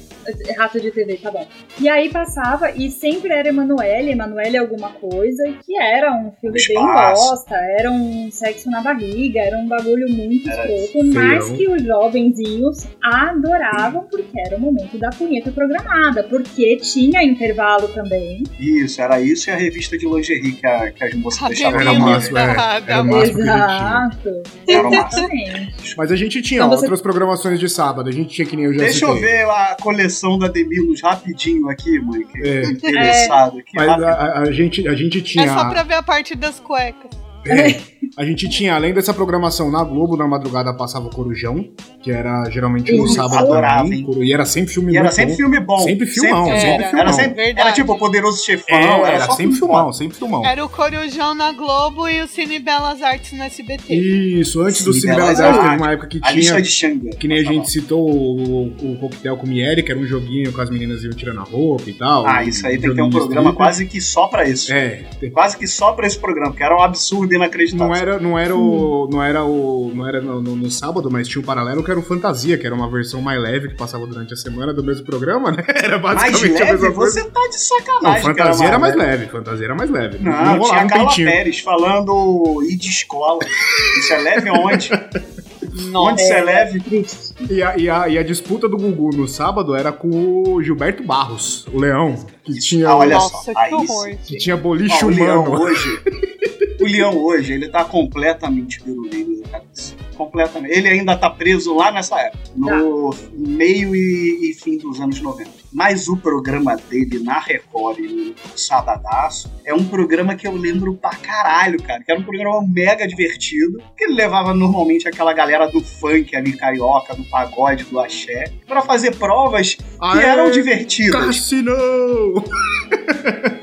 rato 0.58 0.80
de 0.80 0.92
TV, 0.92 1.18
tá 1.18 1.32
bom. 1.32 1.48
E 1.80 1.88
aí 1.88 2.10
passava, 2.10 2.72
e 2.72 2.90
sempre 2.92 3.32
era 3.32 3.48
Emanuele, 3.50 4.12
Emanuele 4.12 4.58
alguma 4.58 4.90
coisa, 4.90 5.44
que 5.66 5.78
era 5.80 6.12
um 6.14 6.32
filme 6.42 6.58
bem 6.68 6.76
Espaço. 6.78 7.30
bosta, 7.30 7.56
era 7.56 7.92
um 7.92 8.30
sexo 8.32 8.70
na 8.70 8.82
barriga, 8.82 9.40
era 9.40 9.58
um 9.58 9.68
bagulho 9.68 10.10
muito 10.10 10.50
Era 10.50 10.70
escroto, 10.74 11.06
mas 11.14 11.50
que 11.52 11.68
os 11.70 11.82
jovenzinhos 11.84 12.88
adoravam 13.04 14.04
porque 14.10 14.40
era 14.46 14.58
o 14.58 14.60
momento 14.60 14.98
da 14.98 15.10
punheta 15.10 15.52
programada, 15.52 16.24
porque 16.24 16.78
tinha 16.78 17.24
intervalo 17.24 17.88
também. 17.90 18.44
Isso, 18.60 19.02
era 19.02 19.20
isso 19.22 19.50
e 19.50 19.54
a 19.54 19.56
revista 19.56 19.98
de 19.98 20.06
lingerie 20.08 20.54
que, 20.54 20.66
a, 20.68 20.92
que 20.92 21.04
as 21.04 21.14
moças 21.16 21.48
deixavam 21.48 21.84
na 21.84 21.94
máximo, 22.00 22.38
é. 22.38 22.44
Era 22.88 23.02
o 23.02 23.06
máximo 23.06 23.38
que 23.44 23.50
a 23.50 23.58
gente 23.58 23.68
tinha. 23.68 24.10
Exato. 24.12 24.44
Era 24.68 24.88
o 24.88 24.92
máximo. 24.92 25.24
Exatamente. 25.34 25.96
Mas 25.98 26.12
a 26.12 26.16
gente 26.16 26.42
tinha 26.42 26.60
Então 26.60 26.70
você- 26.70 26.82
outras 26.86 27.02
programações 27.02 27.60
de 27.60 27.70
sábado. 27.70 28.10
A 28.10 28.12
gente 28.12 28.30
tinha 28.30 28.48
que 28.48 28.56
nem 28.56 28.66
eu 28.66 28.74
já 28.74 28.80
Deixa 28.80 29.06
eu 29.06 29.14
citei. 29.16 29.30
ver 29.30 29.44
a 29.50 29.78
coleção 29.82 30.38
da 30.38 30.48
Demilos 30.48 31.02
rapidinho 31.02 31.70
aqui, 31.70 32.00
mãe, 32.00 32.22
que 32.26 32.48
É. 32.48 32.64
eu 32.66 32.72
interessado 32.72 33.60
aqui. 33.60 33.72
Mas 33.76 33.90
a- 33.90 34.40
a 34.40 34.52
gente, 34.52 34.88
a 34.88 34.94
gente 34.94 35.22
tinha. 35.22 35.46
É 35.46 35.48
só 35.48 35.70
pra 35.70 35.84
ver 35.84 35.96
a 35.96 36.04
parte 36.04 36.36
das 36.36 36.60
cuecas. 36.60 37.10
É. 37.46 37.98
A 38.18 38.26
gente 38.26 38.50
tinha, 38.50 38.74
além 38.76 38.94
dessa 38.94 39.14
programação 39.14 39.70
na 39.70 39.84
Globo, 39.84 40.18
na 40.18 40.28
madrugada 40.28 40.74
passava 40.74 41.10
Corujão, 41.10 41.68
que 42.02 42.12
era 42.12 42.50
geralmente 42.50 42.92
no 42.96 43.08
sábado 43.08 43.38
adorava, 43.38 43.84
também. 43.84 44.06
E 44.22 44.34
era 44.34 44.46
sempre 44.46 44.74
filme 44.74 44.94
E 44.94 44.98
era 44.98 45.12
sempre 45.12 45.32
bom. 45.34 45.38
filme 45.38 45.60
bom. 45.60 45.80
Sempre 45.80 46.08
filmão, 46.08 46.46
Sempre, 46.46 46.60
sempre 46.62 46.74
era. 46.74 46.88
filmão. 46.90 47.02
era, 47.04 47.14
sempre, 47.14 47.36
Verdade. 47.36 47.60
era 47.68 47.72
tipo 47.76 47.94
o 47.94 47.98
Poderoso 47.98 48.44
Chefão. 48.44 48.78
É, 48.78 48.84
era, 48.84 49.08
era 49.10 49.26
só 49.26 49.32
sempre 49.34 49.56
filmão, 49.58 49.86
bom. 49.86 49.94
sempre 49.94 50.18
filmão. 50.18 50.46
Era 50.46 50.66
o 50.66 50.70
Corujão 50.70 51.36
na 51.36 51.52
Globo 51.52 52.08
e 52.08 52.22
o 52.22 52.28
Cine 52.28 52.60
Belas 52.60 53.02
Artes 53.04 53.34
no 53.38 53.44
SBT. 53.44 53.94
Isso, 53.94 54.62
antes 54.62 54.84
do 54.84 54.94
Sim, 54.94 55.02
Cine 55.02 55.16
Belas 55.16 55.38
Belas 55.38 55.56
Artes, 55.56 55.70
teve 55.70 55.82
uma 55.84 55.92
época 55.92 56.08
que 56.08 56.20
A 56.24 56.32
tinha. 56.32 56.62
de 56.62 56.70
Xanga. 56.70 57.10
Que 57.18 57.28
nem 57.28 57.40
a 57.40 57.44
gente 57.44 57.70
citou 57.70 58.10
o, 58.10 58.68
o 58.68 58.98
Coquetel 59.00 59.38
com 59.38 59.46
Miele, 59.48 59.84
que 59.84 59.92
era 59.92 60.00
um 60.00 60.06
joguinho 60.08 60.52
com 60.54 60.62
as 60.62 60.70
meninas 60.70 61.04
iam 61.04 61.14
tirando 61.14 61.40
a 61.42 61.44
roupa 61.44 61.84
e 61.90 61.94
tal. 61.94 62.26
Ah, 62.26 62.44
isso 62.44 62.66
aí 62.66 62.80
tem 62.80 62.90
que 62.90 62.96
ter 62.96 63.02
um 63.02 63.10
programa 63.10 63.54
quase 63.54 63.86
que 63.86 64.02
só 64.02 64.28
pra 64.28 64.48
isso. 64.48 64.72
É, 64.74 65.04
Quase 65.32 65.58
que 65.58 65.68
só 65.68 65.92
pra 65.92 66.08
esse 66.08 66.18
programa, 66.18 66.54
que 66.56 66.64
era 66.64 66.76
um 66.76 66.82
absurdo 66.82 67.37
inacreditável. 67.38 67.88
Não 67.88 67.96
era, 67.96 68.20
não 68.20 68.38
era 68.40 68.56
o. 68.56 69.08
Não 69.12 69.24
era 69.24 69.44
o. 69.44 69.92
Não 69.96 70.08
era 70.08 70.22
no, 70.22 70.42
no- 70.42 70.56
no 70.56 70.70
sábado, 70.70 71.10
mas 71.10 71.28
tinha 71.28 71.42
um 71.42 71.46
paralelo 71.46 71.84
que 71.84 71.90
era 71.90 72.00
o 72.00 72.04
Fantasia, 72.04 72.58
que 72.58 72.66
era 72.66 72.76
uma 72.76 72.90
versão 72.90 73.22
mais 73.22 73.42
leve 73.42 73.70
que 73.70 73.76
passava 73.76 74.06
durante 74.06 74.34
a 74.34 74.38
semana 74.38 74.74
do 74.74 74.84
mesmo 74.84 75.06
programa, 75.06 75.52
né? 75.52 75.64
Era 75.76 75.98
Mais 76.00 76.20
basicamente 76.22 76.62
a 76.62 76.66
leve? 76.66 76.72
mesma 76.74 76.92
coisa. 76.94 77.22
Você 77.22 77.30
tá 77.30 77.40
de 77.42 77.48
Não, 77.48 77.52
sacanagem. 77.58 78.22
que 78.22 78.28
fantasia 78.28 78.68
era 78.68 78.80
mais 78.80 78.96
leve. 78.96 79.12
leve, 79.18 79.32
fantasia 79.32 79.66
era 79.66 79.76
mais 79.76 79.90
leve. 79.90 80.18
Não, 80.20 80.32
rolava 80.34 80.64
tinha 80.66 80.82
a 80.82 80.84
um 80.84 80.88
Carla 80.88 81.06
peitinho. 81.06 81.28
Pérez 81.30 81.60
falando 81.60 82.64
ir 82.70 82.76
de 82.76 82.90
escola. 82.90 83.40
Isso 84.00 84.14
é 84.14 84.18
leve 84.18 84.50
onde? 84.52 84.90
Nossa. 85.92 86.12
Onde 86.14 86.22
isso 86.22 86.34
é 86.34 86.42
leve? 86.42 86.80
Triste. 86.80 87.36
E 87.50 87.62
a, 87.62 87.78
e, 87.78 87.90
a, 87.90 88.08
e 88.10 88.18
a 88.18 88.24
disputa 88.24 88.68
do 88.68 88.78
Gugu 88.78 89.16
no 89.16 89.28
sábado 89.28 89.76
era 89.76 89.92
com 89.92 90.10
o 90.48 90.62
Gilberto 90.64 91.04
Barros, 91.04 91.68
o 91.72 91.80
Leão, 91.80 92.16
que 92.44 92.54
tinha, 92.60 92.90
Ah, 92.90 92.96
olha 92.98 93.16
Nossa, 93.16 93.54
só. 93.54 94.08
que 94.08 94.16
que 94.26 94.38
tinha 94.38 94.58
boliche 94.58 95.06
Ó, 95.06 95.08
o 95.08 95.12
Leão 95.12 95.44
humano. 95.46 95.64
hoje. 95.66 96.00
O 96.88 96.90
Leão 96.90 97.18
hoje, 97.18 97.52
ele 97.52 97.68
tá 97.68 97.84
completamente 97.84 98.82
biruleiro 98.82 99.42
da 99.42 99.50
cabeça. 99.50 99.94
Completamente. 100.16 100.74
Ele 100.74 100.88
ainda 100.88 101.18
tá 101.18 101.30
preso 101.30 101.76
lá 101.76 101.92
nessa 101.92 102.18
época, 102.18 102.44
no 102.56 103.14
meio 103.34 103.94
e, 103.94 104.50
e 104.50 104.54
fim 104.54 104.78
dos 104.78 105.02
anos 105.02 105.20
90. 105.20 105.52
Mas 105.74 106.08
o 106.08 106.16
programa 106.16 106.78
dele 106.78 107.20
na 107.20 107.40
Record, 107.40 108.00
no 108.00 108.34
Sabadaço, 108.56 109.52
é 109.66 109.74
um 109.74 109.84
programa 109.84 110.34
que 110.34 110.48
eu 110.48 110.54
lembro 110.54 110.96
pra 110.96 111.10
caralho, 111.10 111.78
cara. 111.84 112.02
Que 112.02 112.10
era 112.10 112.22
um 112.22 112.24
programa 112.24 112.66
mega 112.66 113.06
divertido, 113.06 113.84
que 113.96 114.06
ele 114.06 114.14
levava 114.14 114.54
normalmente 114.54 115.10
aquela 115.10 115.34
galera 115.34 115.68
do 115.68 115.82
funk 115.82 116.34
ali, 116.38 116.54
carioca, 116.54 117.14
do 117.14 117.26
pagode, 117.26 117.84
do 117.84 118.00
axé, 118.00 118.46
pra 118.66 118.82
fazer 118.82 119.14
provas 119.18 119.76
que 119.76 120.20
eram 120.20 120.50
divertidas. 120.52 121.26
Cassinão! 121.26 122.44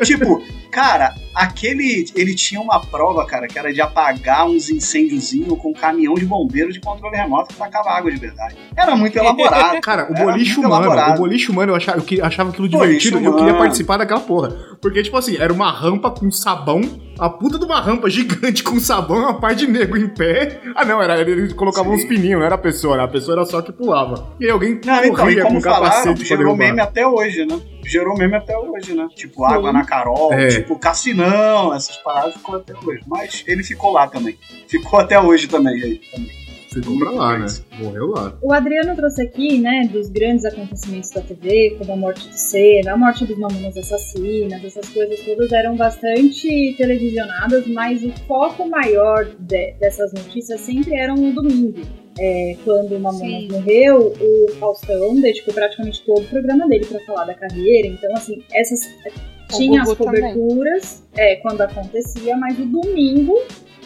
Tipo, 0.04 0.42
cara, 0.70 1.14
aquele. 1.34 2.06
Ele 2.14 2.34
tinha 2.34 2.60
uma 2.60 2.80
prova, 2.80 3.26
cara, 3.26 3.46
que 3.46 3.58
era 3.58 3.72
de 3.72 3.80
apagar 3.80 4.46
uns 4.46 4.70
incêndiozinhos 4.70 5.58
com 5.58 5.70
um 5.70 5.72
caminhão 5.72 6.14
de 6.14 6.24
bombeiro 6.24 6.72
de 6.72 6.80
controle 6.80 7.16
remoto 7.16 7.48
que 7.48 7.54
tacava 7.58 7.90
água 7.90 8.10
de 8.10 8.18
verdade. 8.18 8.56
Era 8.76 8.94
muito 8.96 9.16
elaborado. 9.16 9.80
Cara, 9.80 10.10
o 10.10 10.14
boliche 10.14 10.58
humano, 10.58 10.84
elaborado. 10.84 11.16
o 11.18 11.22
boliche 11.22 11.50
humano 11.50 11.72
eu 11.72 11.76
achava, 11.76 12.02
eu 12.10 12.24
achava 12.24 12.50
aquilo 12.50 12.68
divertido 12.68 13.20
e 13.20 13.24
eu 13.24 13.36
queria 13.36 13.54
participar 13.54 13.96
daquela 13.96 14.20
porra. 14.20 14.50
Porque, 14.80 15.02
tipo 15.02 15.16
assim, 15.16 15.36
era 15.36 15.52
uma 15.52 15.70
rampa 15.70 16.10
com 16.10 16.30
sabão, 16.30 16.80
a 17.18 17.28
puta 17.30 17.58
de 17.58 17.64
uma 17.64 17.80
rampa 17.80 18.10
gigante 18.10 18.62
com 18.62 18.78
sabão 18.78 19.16
e 19.18 19.20
uma 19.20 19.40
parte 19.40 19.66
de 19.66 19.72
nego 19.72 19.96
em 19.96 20.08
pé. 20.08 20.60
Ah, 20.74 20.84
não, 20.84 21.00
era, 21.00 21.20
eles 21.20 21.52
colocavam 21.52 21.94
uns 21.94 22.04
pininhos, 22.04 22.38
não 22.40 22.46
era 22.46 22.54
a 22.56 22.58
pessoa, 22.58 22.94
era 22.94 23.04
a 23.04 23.08
pessoa 23.08 23.36
era 23.36 23.46
só 23.46 23.62
que 23.62 23.72
pulava. 23.72 24.34
E 24.40 24.48
alguém 24.50 24.80
Não, 24.84 25.04
então, 25.04 25.30
e 25.30 25.40
como 25.40 25.54
com 25.54 25.60
falaram, 25.60 25.84
capacete 25.84 26.24
gerou 26.24 26.56
meme 26.56 26.80
até 26.80 27.06
hoje, 27.06 27.46
né? 27.46 27.58
Gerou 27.86 28.16
meme 28.16 28.34
até 28.36 28.56
hoje, 28.56 28.94
né? 28.94 29.06
Tipo, 29.14 29.44
água 29.44 29.72
na 29.72 29.84
Carol, 29.84 30.32
É. 30.32 30.48
tipo, 30.48 30.78
Cassinão, 30.78 31.23
essas 31.74 31.96
paradas 31.98 32.34
ficou 32.34 32.56
até 32.56 32.72
hoje. 32.74 33.02
Mas 33.06 33.44
ele 33.46 33.62
ficou 33.62 33.92
lá 33.92 34.06
também. 34.08 34.36
Ficou 34.68 34.98
até 35.00 35.18
hoje 35.20 35.46
também. 35.48 35.74
Aí, 35.82 36.00
também. 36.12 36.44
Ficou 36.72 36.98
pra 36.98 37.10
lá, 37.12 37.38
né? 37.38 37.46
Morreu 37.78 38.08
lá. 38.10 38.36
O 38.42 38.52
Adriano 38.52 38.96
trouxe 38.96 39.22
aqui, 39.22 39.58
né, 39.58 39.88
dos 39.92 40.08
grandes 40.08 40.44
acontecimentos 40.44 41.08
da 41.10 41.20
TV, 41.20 41.76
como 41.78 41.92
a 41.92 41.96
morte 41.96 42.26
do 42.28 42.34
Senna, 42.36 42.94
a 42.94 42.96
morte 42.96 43.24
dos 43.24 43.38
Mamonas 43.38 43.76
Assassinas, 43.76 44.64
essas 44.64 44.88
coisas 44.88 45.20
todas 45.20 45.52
eram 45.52 45.76
bastante 45.76 46.74
televisionadas, 46.76 47.64
mas 47.68 48.02
o 48.02 48.10
foco 48.26 48.68
maior 48.68 49.24
de- 49.38 49.72
dessas 49.74 50.12
notícias 50.12 50.60
sempre 50.62 50.94
eram 50.96 51.14
no 51.14 51.32
domingo. 51.32 51.80
É, 52.18 52.56
quando 52.64 52.96
o 52.96 53.00
Mamonas 53.00 53.20
Sim. 53.42 53.48
morreu, 53.52 54.12
o 54.20 54.52
Faustão 54.58 55.14
dedicou 55.20 55.54
praticamente 55.54 56.02
todo 56.04 56.22
o 56.24 56.28
programa 56.28 56.66
dele 56.68 56.86
para 56.86 56.98
falar 57.06 57.24
da 57.24 57.34
carreira. 57.34 57.86
Então, 57.86 58.12
assim, 58.14 58.42
essas 58.52 58.80
tinha 59.48 59.82
as 59.82 59.94
coberturas 59.94 61.04
é, 61.14 61.36
quando 61.36 61.60
acontecia, 61.60 62.36
mas 62.36 62.58
o 62.58 62.64
domingo 62.64 63.34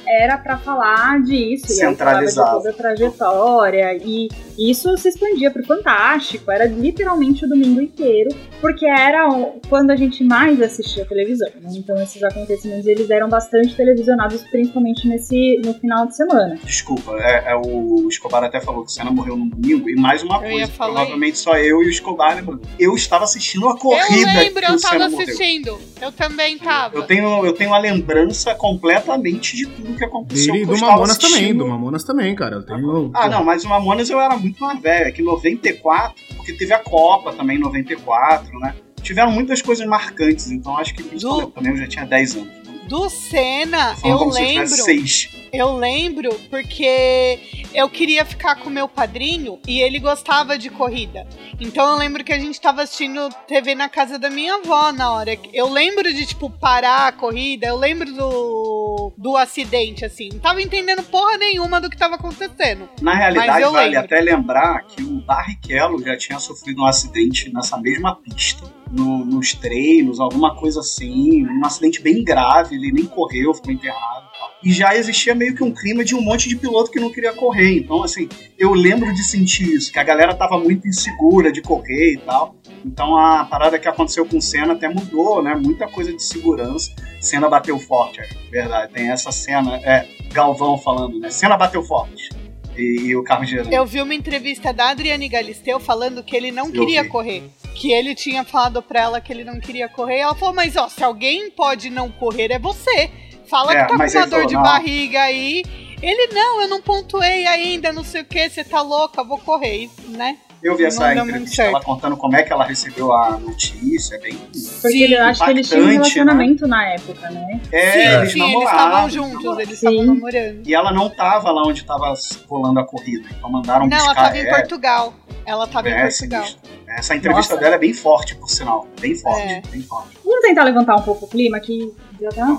era 0.08 0.38
para 0.38 0.56
falar 0.58 1.20
disso, 1.22 1.64
e 1.66 1.68
de 1.68 1.74
Centralizado. 1.74 2.56
toda 2.58 2.70
a 2.70 2.72
trajetória, 2.72 3.96
e 4.02 4.28
isso 4.58 4.96
se 4.96 5.08
expandia 5.08 5.50
pro 5.50 5.64
Fantástico, 5.64 6.50
era 6.50 6.64
literalmente 6.66 7.44
o 7.44 7.48
domingo 7.48 7.80
inteiro, 7.80 8.30
porque 8.60 8.86
era 8.86 9.28
quando 9.68 9.90
a 9.90 9.96
gente 9.96 10.24
mais 10.24 10.60
assistia 10.62 11.04
televisão, 11.04 11.48
né? 11.60 11.70
Então 11.74 11.96
esses 12.00 12.22
acontecimentos, 12.22 12.86
eles 12.86 13.10
eram 13.10 13.28
bastante 13.28 13.74
televisionados, 13.76 14.42
principalmente 14.50 15.06
nesse, 15.06 15.60
no 15.64 15.74
final 15.74 16.06
de 16.06 16.16
semana. 16.16 16.58
Desculpa, 16.64 17.12
é, 17.20 17.52
é 17.52 17.56
o 17.56 18.08
Escobar 18.08 18.42
até 18.44 18.60
falou 18.60 18.84
que 18.84 18.90
o 18.90 18.94
Senna 18.94 19.10
morreu 19.10 19.36
no 19.36 19.50
domingo. 19.50 19.88
E 19.90 19.94
mais 19.94 20.22
uma 20.22 20.36
Eu 20.36 20.50
coisa, 20.50 20.72
provavelmente 20.76 21.38
só 21.38 21.56
eu 21.58 21.82
e 21.82 21.86
o 21.86 21.90
Escobar 21.90 22.36
lembrando. 22.36 22.62
Eu 22.78 22.94
estava 22.94 23.24
assistindo 23.24 23.66
a 23.68 23.72
Eu 23.72 23.76
corrida 23.76 24.32
lembro, 24.32 24.62
que 24.62 24.70
eu 24.70 24.74
o 24.74 24.78
Senna 24.78 24.98
tava 24.98 25.10
morreu. 25.10 25.26
assistindo. 25.28 25.78
Eu 26.00 26.12
também 26.12 26.58
tava. 26.58 26.96
Eu 26.96 27.02
tenho, 27.02 27.44
eu 27.44 27.52
tenho 27.52 27.70
uma 27.70 27.78
lembrança 27.78 28.54
completamente 28.54 29.56
de 29.56 29.66
tudo 29.66 29.94
que 29.98 30.04
aconteceu. 30.04 30.54
E 30.54 30.62
eu 30.62 30.66
do 30.66 30.78
Mamonas 30.78 31.18
também, 31.18 31.34
assistindo. 31.36 31.58
do 31.58 31.68
Mamonas 31.68 32.04
também, 32.04 32.34
cara. 32.34 32.56
Eu 32.56 32.62
tenho. 32.62 33.10
Ah, 33.14 33.28
não, 33.28 33.44
mas 33.44 33.64
o 33.64 33.68
Mamonas 33.68 34.08
eu 34.08 34.20
era 34.20 34.36
muito 34.36 34.60
mais 34.60 34.80
velho. 34.80 35.06
É 35.08 35.10
que 35.12 35.22
94, 35.22 36.14
porque 36.36 36.52
teve 36.52 36.72
a 36.72 36.78
Copa 36.78 37.32
também 37.32 37.56
em 37.56 37.60
94, 37.60 38.58
né? 38.60 38.74
Tiveram 39.02 39.30
muitas 39.30 39.62
coisas 39.62 39.86
marcantes, 39.86 40.50
então 40.50 40.76
acho 40.76 40.94
que 40.94 41.02
principalmente 41.02 41.52
também 41.52 41.72
eu 41.72 41.76
já 41.78 41.86
tinha 41.86 42.04
10 42.04 42.36
anos. 42.36 42.48
Do 42.88 43.08
Senna, 43.10 43.94
eu 44.02 44.24
lembro. 44.28 44.66
seis. 44.66 45.28
Eu 45.52 45.76
lembro 45.76 46.30
porque 46.50 47.38
eu 47.74 47.88
queria 47.88 48.24
ficar 48.24 48.56
com 48.56 48.70
meu 48.70 48.88
padrinho 48.88 49.58
e 49.66 49.80
ele 49.80 49.98
gostava 49.98 50.58
de 50.58 50.70
corrida. 50.70 51.26
Então 51.60 51.92
eu 51.92 51.98
lembro 51.98 52.24
que 52.24 52.32
a 52.32 52.38
gente 52.38 52.60
tava 52.60 52.82
assistindo 52.82 53.28
TV 53.46 53.74
na 53.74 53.88
casa 53.88 54.18
da 54.18 54.30
minha 54.30 54.56
avó 54.56 54.92
na 54.92 55.12
hora. 55.12 55.38
Eu 55.52 55.70
lembro 55.70 56.12
de, 56.12 56.26
tipo, 56.26 56.50
parar 56.50 57.08
a 57.08 57.12
corrida, 57.12 57.66
eu 57.66 57.76
lembro 57.76 58.12
do, 58.12 59.12
do 59.16 59.36
acidente, 59.36 60.04
assim. 60.04 60.28
Não 60.32 60.40
tava 60.40 60.62
entendendo 60.62 61.02
porra 61.02 61.36
nenhuma 61.36 61.80
do 61.80 61.90
que 61.90 61.96
tava 61.96 62.16
acontecendo. 62.16 62.88
Na 63.00 63.14
realidade, 63.14 63.62
eu 63.62 63.72
vale 63.72 63.90
lembro. 63.90 64.04
até 64.04 64.20
lembrar 64.20 64.82
que 64.86 65.02
o 65.02 65.20
Barrichello 65.20 66.02
já 66.02 66.16
tinha 66.16 66.38
sofrido 66.38 66.82
um 66.82 66.86
acidente 66.86 67.52
nessa 67.52 67.78
mesma 67.78 68.16
pista. 68.16 68.78
No- 68.90 69.24
nos 69.24 69.52
treinos, 69.54 70.20
alguma 70.20 70.54
coisa 70.56 70.80
assim. 70.80 71.46
Um 71.46 71.64
acidente 71.64 72.00
bem 72.02 72.22
grave, 72.24 72.76
ele 72.76 72.92
nem 72.92 73.04
correu, 73.04 73.52
ficou 73.54 73.72
enterrado. 73.72 74.26
e. 74.62 74.70
E 74.70 74.72
já 74.72 74.96
existia 74.96 75.34
meio 75.36 75.54
que 75.54 75.62
um 75.62 75.72
clima 75.72 76.04
de 76.04 76.14
um 76.16 76.20
monte 76.20 76.48
de 76.48 76.56
piloto 76.56 76.90
que 76.90 76.98
não 76.98 77.12
queria 77.12 77.32
correr. 77.32 77.76
Então, 77.78 78.02
assim, 78.02 78.28
eu 78.58 78.72
lembro 78.72 79.14
de 79.14 79.22
sentir 79.22 79.68
isso, 79.72 79.92
que 79.92 79.98
a 80.00 80.02
galera 80.02 80.34
tava 80.34 80.58
muito 80.58 80.86
insegura 80.88 81.52
de 81.52 81.62
correr 81.62 82.14
e 82.14 82.18
tal. 82.18 82.56
Então 82.84 83.16
a 83.16 83.44
parada 83.44 83.78
que 83.78 83.86
aconteceu 83.86 84.24
com 84.26 84.38
o 84.38 84.42
Senna 84.42 84.72
até 84.72 84.88
mudou, 84.88 85.42
né? 85.42 85.54
Muita 85.54 85.86
coisa 85.86 86.12
de 86.12 86.22
segurança. 86.22 86.90
Senna 87.20 87.48
bateu 87.48 87.78
forte, 87.78 88.20
é 88.20 88.28
verdade. 88.50 88.92
Tem 88.92 89.10
essa 89.10 89.30
cena, 89.30 89.76
é, 89.76 90.06
Galvão 90.32 90.76
falando, 90.78 91.18
né? 91.20 91.30
Senna 91.30 91.56
bateu 91.56 91.82
forte. 91.82 92.28
E, 92.76 93.06
e 93.08 93.16
o 93.16 93.22
carro 93.24 93.44
girando. 93.44 93.72
Eu 93.72 93.84
vi 93.86 94.00
uma 94.00 94.14
entrevista 94.14 94.72
da 94.72 94.90
Adriane 94.90 95.28
Galisteu 95.28 95.78
falando 95.80 96.22
que 96.22 96.36
ele 96.36 96.50
não 96.52 96.66
Eu 96.66 96.72
queria 96.72 97.02
vi. 97.02 97.08
correr. 97.08 97.44
Que 97.78 97.92
ele 97.92 98.14
tinha 98.14 98.44
falado 98.44 98.82
pra 98.82 99.00
ela 99.02 99.20
que 99.20 99.32
ele 99.32 99.44
não 99.44 99.60
queria 99.60 99.88
correr. 99.88 100.18
Ela 100.18 100.34
falou: 100.34 100.54
Mas 100.54 100.76
ó, 100.76 100.88
se 100.88 101.02
alguém 101.04 101.50
pode 101.50 101.90
não 101.90 102.10
correr, 102.10 102.50
é 102.50 102.58
você. 102.58 103.10
Fala 103.48 103.72
É, 103.72 103.76
que 103.84 103.88
tá 103.92 103.96
com 103.96 104.18
uma 104.18 104.26
dor 104.26 104.46
de 104.46 104.54
não. 104.54 104.62
barriga 104.62 105.22
aí. 105.22 105.62
Ele, 106.02 106.32
não, 106.32 106.62
eu 106.62 106.68
não 106.68 106.80
pontuei 106.82 107.46
ainda, 107.46 107.92
não 107.92 108.04
sei 108.04 108.22
o 108.22 108.24
que, 108.24 108.48
você 108.48 108.62
tá 108.62 108.80
louca, 108.82 109.24
vou 109.24 109.38
correr, 109.38 109.90
né? 110.08 110.38
Eu 110.62 110.76
vi 110.76 110.84
essa 110.84 111.14
entrevista 111.14 111.62
ela 111.62 111.80
contando 111.80 112.16
como 112.16 112.34
é 112.36 112.42
que 112.42 112.52
ela 112.52 112.64
recebeu 112.64 113.12
a 113.12 113.38
notícia, 113.38 114.16
é 114.16 114.18
bem. 114.18 114.34
Porque 114.36 114.52
Sim, 114.52 115.04
eu 115.04 115.24
acho 115.24 115.44
que 115.44 115.50
eles 115.50 115.68
tinham 115.68 115.80
um 115.82 115.92
impactante, 115.92 116.14
relacionamento 116.14 116.66
na 116.66 116.84
época, 116.88 117.30
né? 117.30 117.60
É, 117.70 117.92
sim, 117.92 117.98
eles 117.98 118.32
sim, 118.32 118.42
eles 118.42 118.54
namoravam, 118.54 118.86
estavam 118.88 119.10
juntos, 119.10 119.32
namoravam. 119.34 119.60
eles 119.60 119.74
estavam 119.74 120.02
namorando. 120.04 120.66
E 120.66 120.74
ela 120.74 120.92
não 120.92 121.10
tava 121.10 121.50
lá 121.52 121.62
onde 121.62 121.84
tava 121.84 122.12
rolando 122.48 122.80
a 122.80 122.84
corrida, 122.84 123.28
então 123.36 123.50
mandaram 123.50 123.86
Não, 123.86 123.96
ela 123.96 124.14
tava 124.14 124.36
em 124.36 124.46
ela. 124.46 124.58
Portugal. 124.58 125.14
Ela 125.46 125.66
tava 125.66 125.88
em 125.88 125.92
É, 125.92 126.02
Portugal. 126.02 126.44
Essa 126.88 127.14
entrevista 127.14 127.54
Nossa. 127.54 127.64
dela 127.64 127.76
é 127.76 127.78
bem 127.78 127.94
forte, 127.94 128.34
por 128.34 128.50
sinal. 128.50 128.86
Bem 129.00 129.14
forte, 129.14 129.40
É. 129.40 129.62
bem 129.70 129.80
forte. 129.82 130.18
Vamos 130.24 130.40
tentar 130.42 130.64
levantar 130.64 130.96
um 130.96 131.02
pouco 131.02 131.24
o 131.24 131.28
clima, 131.28 131.58
que 131.60 131.90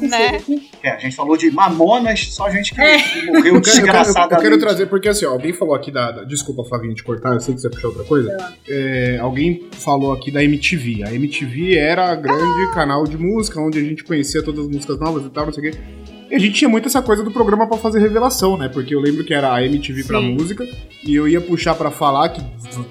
Né? 0.08 0.28
aqui. 0.36 0.70
É, 0.84 0.92
a 0.92 0.98
gente 0.98 1.16
falou 1.16 1.36
de 1.38 1.52
mamonas, 1.52 2.28
só 2.34 2.50
gente 2.50 2.74
que, 2.74 2.82
É. 2.82 2.98
morreu 3.26 3.56
Eu 3.56 3.62
quero, 3.62 3.78
eu, 3.80 3.84
quero, 3.86 4.10
eu 4.34 4.38
quero 4.40 4.60
trazer, 4.60 4.86
porque 4.88 5.10
assim, 5.10 5.26
ó, 5.26 5.32
alguém 5.32 5.54
falou 5.54 5.76
aqui 5.76 5.92
da, 5.92 6.12
da- 6.12 6.24
Desculpa, 6.24 6.64
Flavinho, 6.64 6.94
te 6.94 7.04
cortar, 7.04 7.34
eu 7.34 7.40
sei 7.40 7.54
que 7.56 7.62
você 7.62 7.70
puxou 7.70 7.90
outra 7.90 8.06
coisa. 8.06 8.36
É, 8.68 9.18
alguém 9.20 9.68
falou 9.72 10.14
aqui 10.14 10.32
da 10.32 10.44
MTV. 10.44 11.04
A 11.04 11.14
MTV 11.14 11.78
era 11.78 12.12
a 12.12 12.16
grande 12.16 12.72
canal 12.74 13.04
de 13.06 13.18
música, 13.18 13.60
onde 13.60 13.80
a 13.80 13.84
gente 13.84 14.04
conhecia 14.04 14.42
todas 14.44 14.66
as 14.66 14.72
músicas 14.72 15.00
novas 15.00 15.26
e 15.26 15.30
tal, 15.30 15.46
não 15.46 15.54
sei 15.54 15.70
o 15.70 15.72
quê. 15.72 15.80
E 16.30 16.36
a 16.36 16.40
gente 16.40 16.54
tinha 16.54 16.70
muito 16.70 16.88
essa 16.88 17.02
coisa 17.02 17.24
do 17.24 17.32
programa 17.32 17.68
pra 17.68 17.78
fazer 17.78 18.00
revelação, 18.00 18.56
né? 18.58 18.70
Porque 18.70 18.94
eu 18.94 19.00
lembro 19.00 19.24
que 19.24 19.34
era 19.34 19.54
a 19.54 19.66
MTV 19.66 20.04
pra 20.04 20.20
Sim. 20.20 20.34
música, 20.36 20.68
e 21.04 21.16
eu 21.16 21.28
ia 21.28 21.42
puxar 21.42 21.74
pra 21.76 21.90
falar 21.90 22.30
que, 22.30 22.42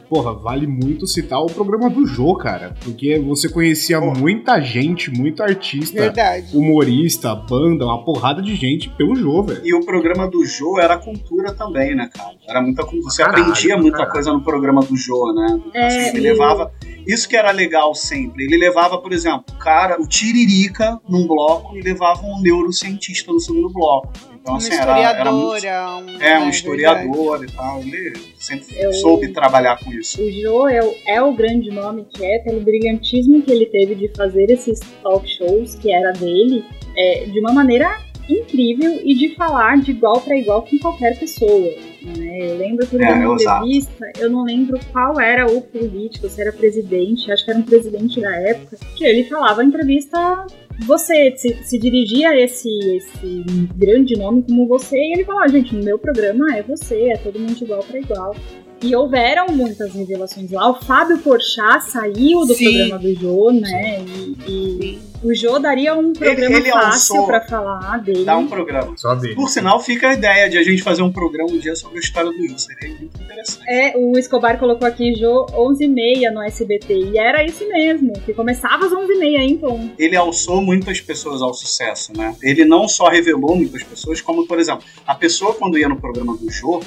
porra, 0.09 0.35
vale 0.35 0.67
muito 0.67 1.07
citar 1.07 1.41
o 1.41 1.47
programa 1.47 1.89
do 1.89 2.07
Jô, 2.07 2.35
cara. 2.35 2.75
Porque 2.83 3.19
você 3.19 3.49
conhecia 3.49 4.01
muita 4.01 4.61
gente, 4.61 5.11
muito 5.11 5.43
artista, 5.43 6.01
Verdade. 6.01 6.57
humorista, 6.57 7.35
banda, 7.35 7.85
uma 7.85 8.05
porrada 8.05 8.43
de 8.43 8.55
gente 8.57 8.89
pelo 8.91 9.15
Jô, 9.15 9.43
velho. 9.45 9.61
E 9.65 9.73
o 9.75 9.85
programa 9.85 10.27
do 10.29 10.45
Jô 10.45 10.79
era 10.81 10.97
cultura 10.99 11.53
também, 11.53 11.95
né, 11.95 12.11
cara? 12.13 12.35
Era 12.49 12.61
muita 12.63 12.83
cultura. 12.83 13.11
Você 13.13 13.23
Caralho, 13.23 13.45
aprendia 13.45 13.77
muita 13.77 13.99
caralho. 13.99 14.13
coisa 14.13 14.33
no 14.33 14.41
programa 14.43 14.83
do 14.83 14.97
Jô, 14.97 15.33
né? 15.35 15.61
É, 15.75 15.87
Assim, 15.87 16.09
ele 16.17 16.21
levava. 16.21 16.73
Isso 17.07 17.27
que 17.29 17.37
era 17.37 17.51
legal 17.53 17.95
sempre. 17.95 18.45
Ele 18.45 18.59
levava, 18.59 18.99
por 18.99 19.13
exemplo, 19.13 19.45
o 19.51 19.59
cara, 19.59 20.01
o 20.01 20.07
Tiririca 20.07 21.01
num 21.09 21.27
bloco 21.27 21.77
e 21.77 21.81
levava 21.81 22.21
um 22.23 22.41
neurocientista 22.43 23.28
no 23.33 23.41
segundo 23.41 23.69
bloco. 23.71 24.13
Então, 24.41 24.55
Uma 24.55 24.59
assim, 24.59 24.75
era, 24.75 25.01
era 25.01 25.33
muito. 25.33 25.65
um, 25.65 25.67
É, 25.67 25.97
um 25.99 26.05
verdade. 26.07 26.51
historiador 26.51 27.45
e 27.45 27.53
tal. 27.53 27.81
Ele 27.81 28.13
sempre 28.37 28.67
Eu- 28.79 28.93
soube 28.95 29.29
trabalhar 29.33 29.79
com 29.83 29.93
isso. 29.93 30.23
O 30.23 30.31
Jô 30.31 30.69
é 30.69 30.83
o, 30.83 30.95
é 31.07 31.23
o 31.23 31.33
grande 31.33 31.71
nome 31.71 32.07
que 32.15 32.25
é, 32.25 32.39
pelo 32.39 32.61
brilhantismo 32.61 33.43
que 33.43 33.51
ele 33.51 33.67
teve 33.67 33.95
de 33.95 34.09
fazer 34.17 34.51
esses 34.51 34.81
talk 35.03 35.29
shows, 35.29 35.75
que 35.75 35.93
era 35.93 36.13
dele, 36.13 36.65
é, 36.97 37.25
de 37.27 37.39
uma 37.41 37.53
maneira 37.53 37.99
incrível 38.29 39.01
e 39.05 39.15
de 39.15 39.35
falar 39.35 39.79
de 39.79 39.91
igual 39.91 40.21
para 40.21 40.37
igual 40.37 40.63
com 40.63 40.79
qualquer 40.79 41.19
pessoa. 41.19 41.71
né? 42.03 42.51
Eu 42.53 42.59
lembro 42.59 42.87
que 42.87 42.97
É, 43.03 43.13
uma 43.13 43.35
entrevista, 43.35 44.13
eu 44.19 44.31
não 44.31 44.45
lembro 44.45 44.79
qual 44.93 45.19
era 45.19 45.47
o 45.51 45.61
político, 45.63 46.29
se 46.29 46.41
era 46.41 46.53
presidente, 46.53 47.31
acho 47.33 47.45
que 47.45 47.51
era 47.51 47.59
um 47.61 47.63
presidente 47.63 48.21
da 48.21 48.35
época, 48.37 48.77
que 48.97 49.05
ele 49.05 49.25
falava 49.25 49.65
em 49.65 49.69
entrevista. 49.69 50.47
Você 50.87 51.35
se, 51.37 51.59
se 51.65 51.79
dirigia 51.79 52.31
a 52.31 52.41
esse, 52.41 52.69
esse 52.69 53.45
grande 53.77 54.17
nome 54.17 54.43
como 54.43 54.67
você, 54.67 54.97
e 54.97 55.13
ele 55.15 55.25
falava, 55.25 55.49
gente, 55.49 55.75
no 55.75 55.83
meu 55.83 55.99
programa 55.99 56.57
é 56.57 56.63
você, 56.63 57.11
é 57.11 57.17
todo 57.17 57.39
mundo 57.39 57.57
igual 57.61 57.83
para 57.83 57.99
igual. 57.99 58.37
E 58.81 58.95
houveram 58.95 59.47
muitas 59.49 59.93
revelações 59.93 60.53
lá. 60.53 60.71
O 60.71 60.75
Fábio 60.75 61.19
Porchat 61.19 61.85
saiu 61.85 62.47
do 62.47 62.55
Sim. 62.55 62.65
programa 62.65 62.99
do 62.99 63.15
Jô, 63.15 63.51
né? 63.51 64.05
E, 64.07 64.37
e 64.47 64.99
o 65.23 65.35
Jô 65.35 65.59
daria 65.59 65.95
um 65.95 66.13
programa 66.13 66.57
ele 66.57 66.71
fácil 66.71 67.17
alçou- 67.17 67.27
pra 67.27 67.41
falar 67.43 67.99
dele. 68.01 68.25
Dá 68.25 68.37
um 68.37 68.47
programa. 68.47 68.93
Só 68.97 69.15
dele. 69.15 69.35
Por 69.35 69.49
sinal, 69.49 69.81
fica 69.81 70.11
a 70.11 70.15
ideia 70.15 70.49
de 70.49 70.59
a 70.59 70.63
gente 70.63 70.83
fazer 70.83 71.03
um 71.03 71.13
programa 71.13 71.51
um 71.51 71.59
dia 71.59 71.75
sobre 71.77 71.99
a 71.99 72.01
história 72.01 72.31
do 72.31 72.47
Jô. 72.49 72.59
Seria 72.59 72.89
muito 72.97 73.21
interessante. 73.23 73.65
É, 73.69 73.97
o 73.97 74.17
Escobar 74.19 74.59
colocou 74.59 74.87
aqui 74.87 75.15
Jô 75.15 75.47
11h30 75.53 76.31
no 76.33 76.43
SBT. 76.43 76.95
E 77.13 77.19
era 77.19 77.45
isso 77.45 77.67
mesmo, 77.69 78.13
que 78.21 78.33
começava 78.35 78.87
às 78.87 78.93
11h30, 78.93 79.39
hein, 79.41 79.59
Tom? 79.59 79.91
ele 79.99 80.17
alçou 80.17 80.61
muitas 80.63 81.01
pessoas 81.01 81.41
ao 81.43 81.53
sucesso, 81.55 82.13
né? 82.17 82.35
Ele 82.43 82.65
não 82.65 82.87
só 82.89 83.09
revelou 83.09 83.57
muitas 83.57 83.83
pessoas, 83.83 84.21
como, 84.21 84.47
por 84.47 84.59
exemplo, 84.59 84.85
a 85.07 85.15
pessoa 85.15 85.55
quando 85.55 85.79
ia 85.79 85.89
no 85.89 86.01
programa 86.01 86.37
do 86.37 86.51
Jô, 86.51 86.81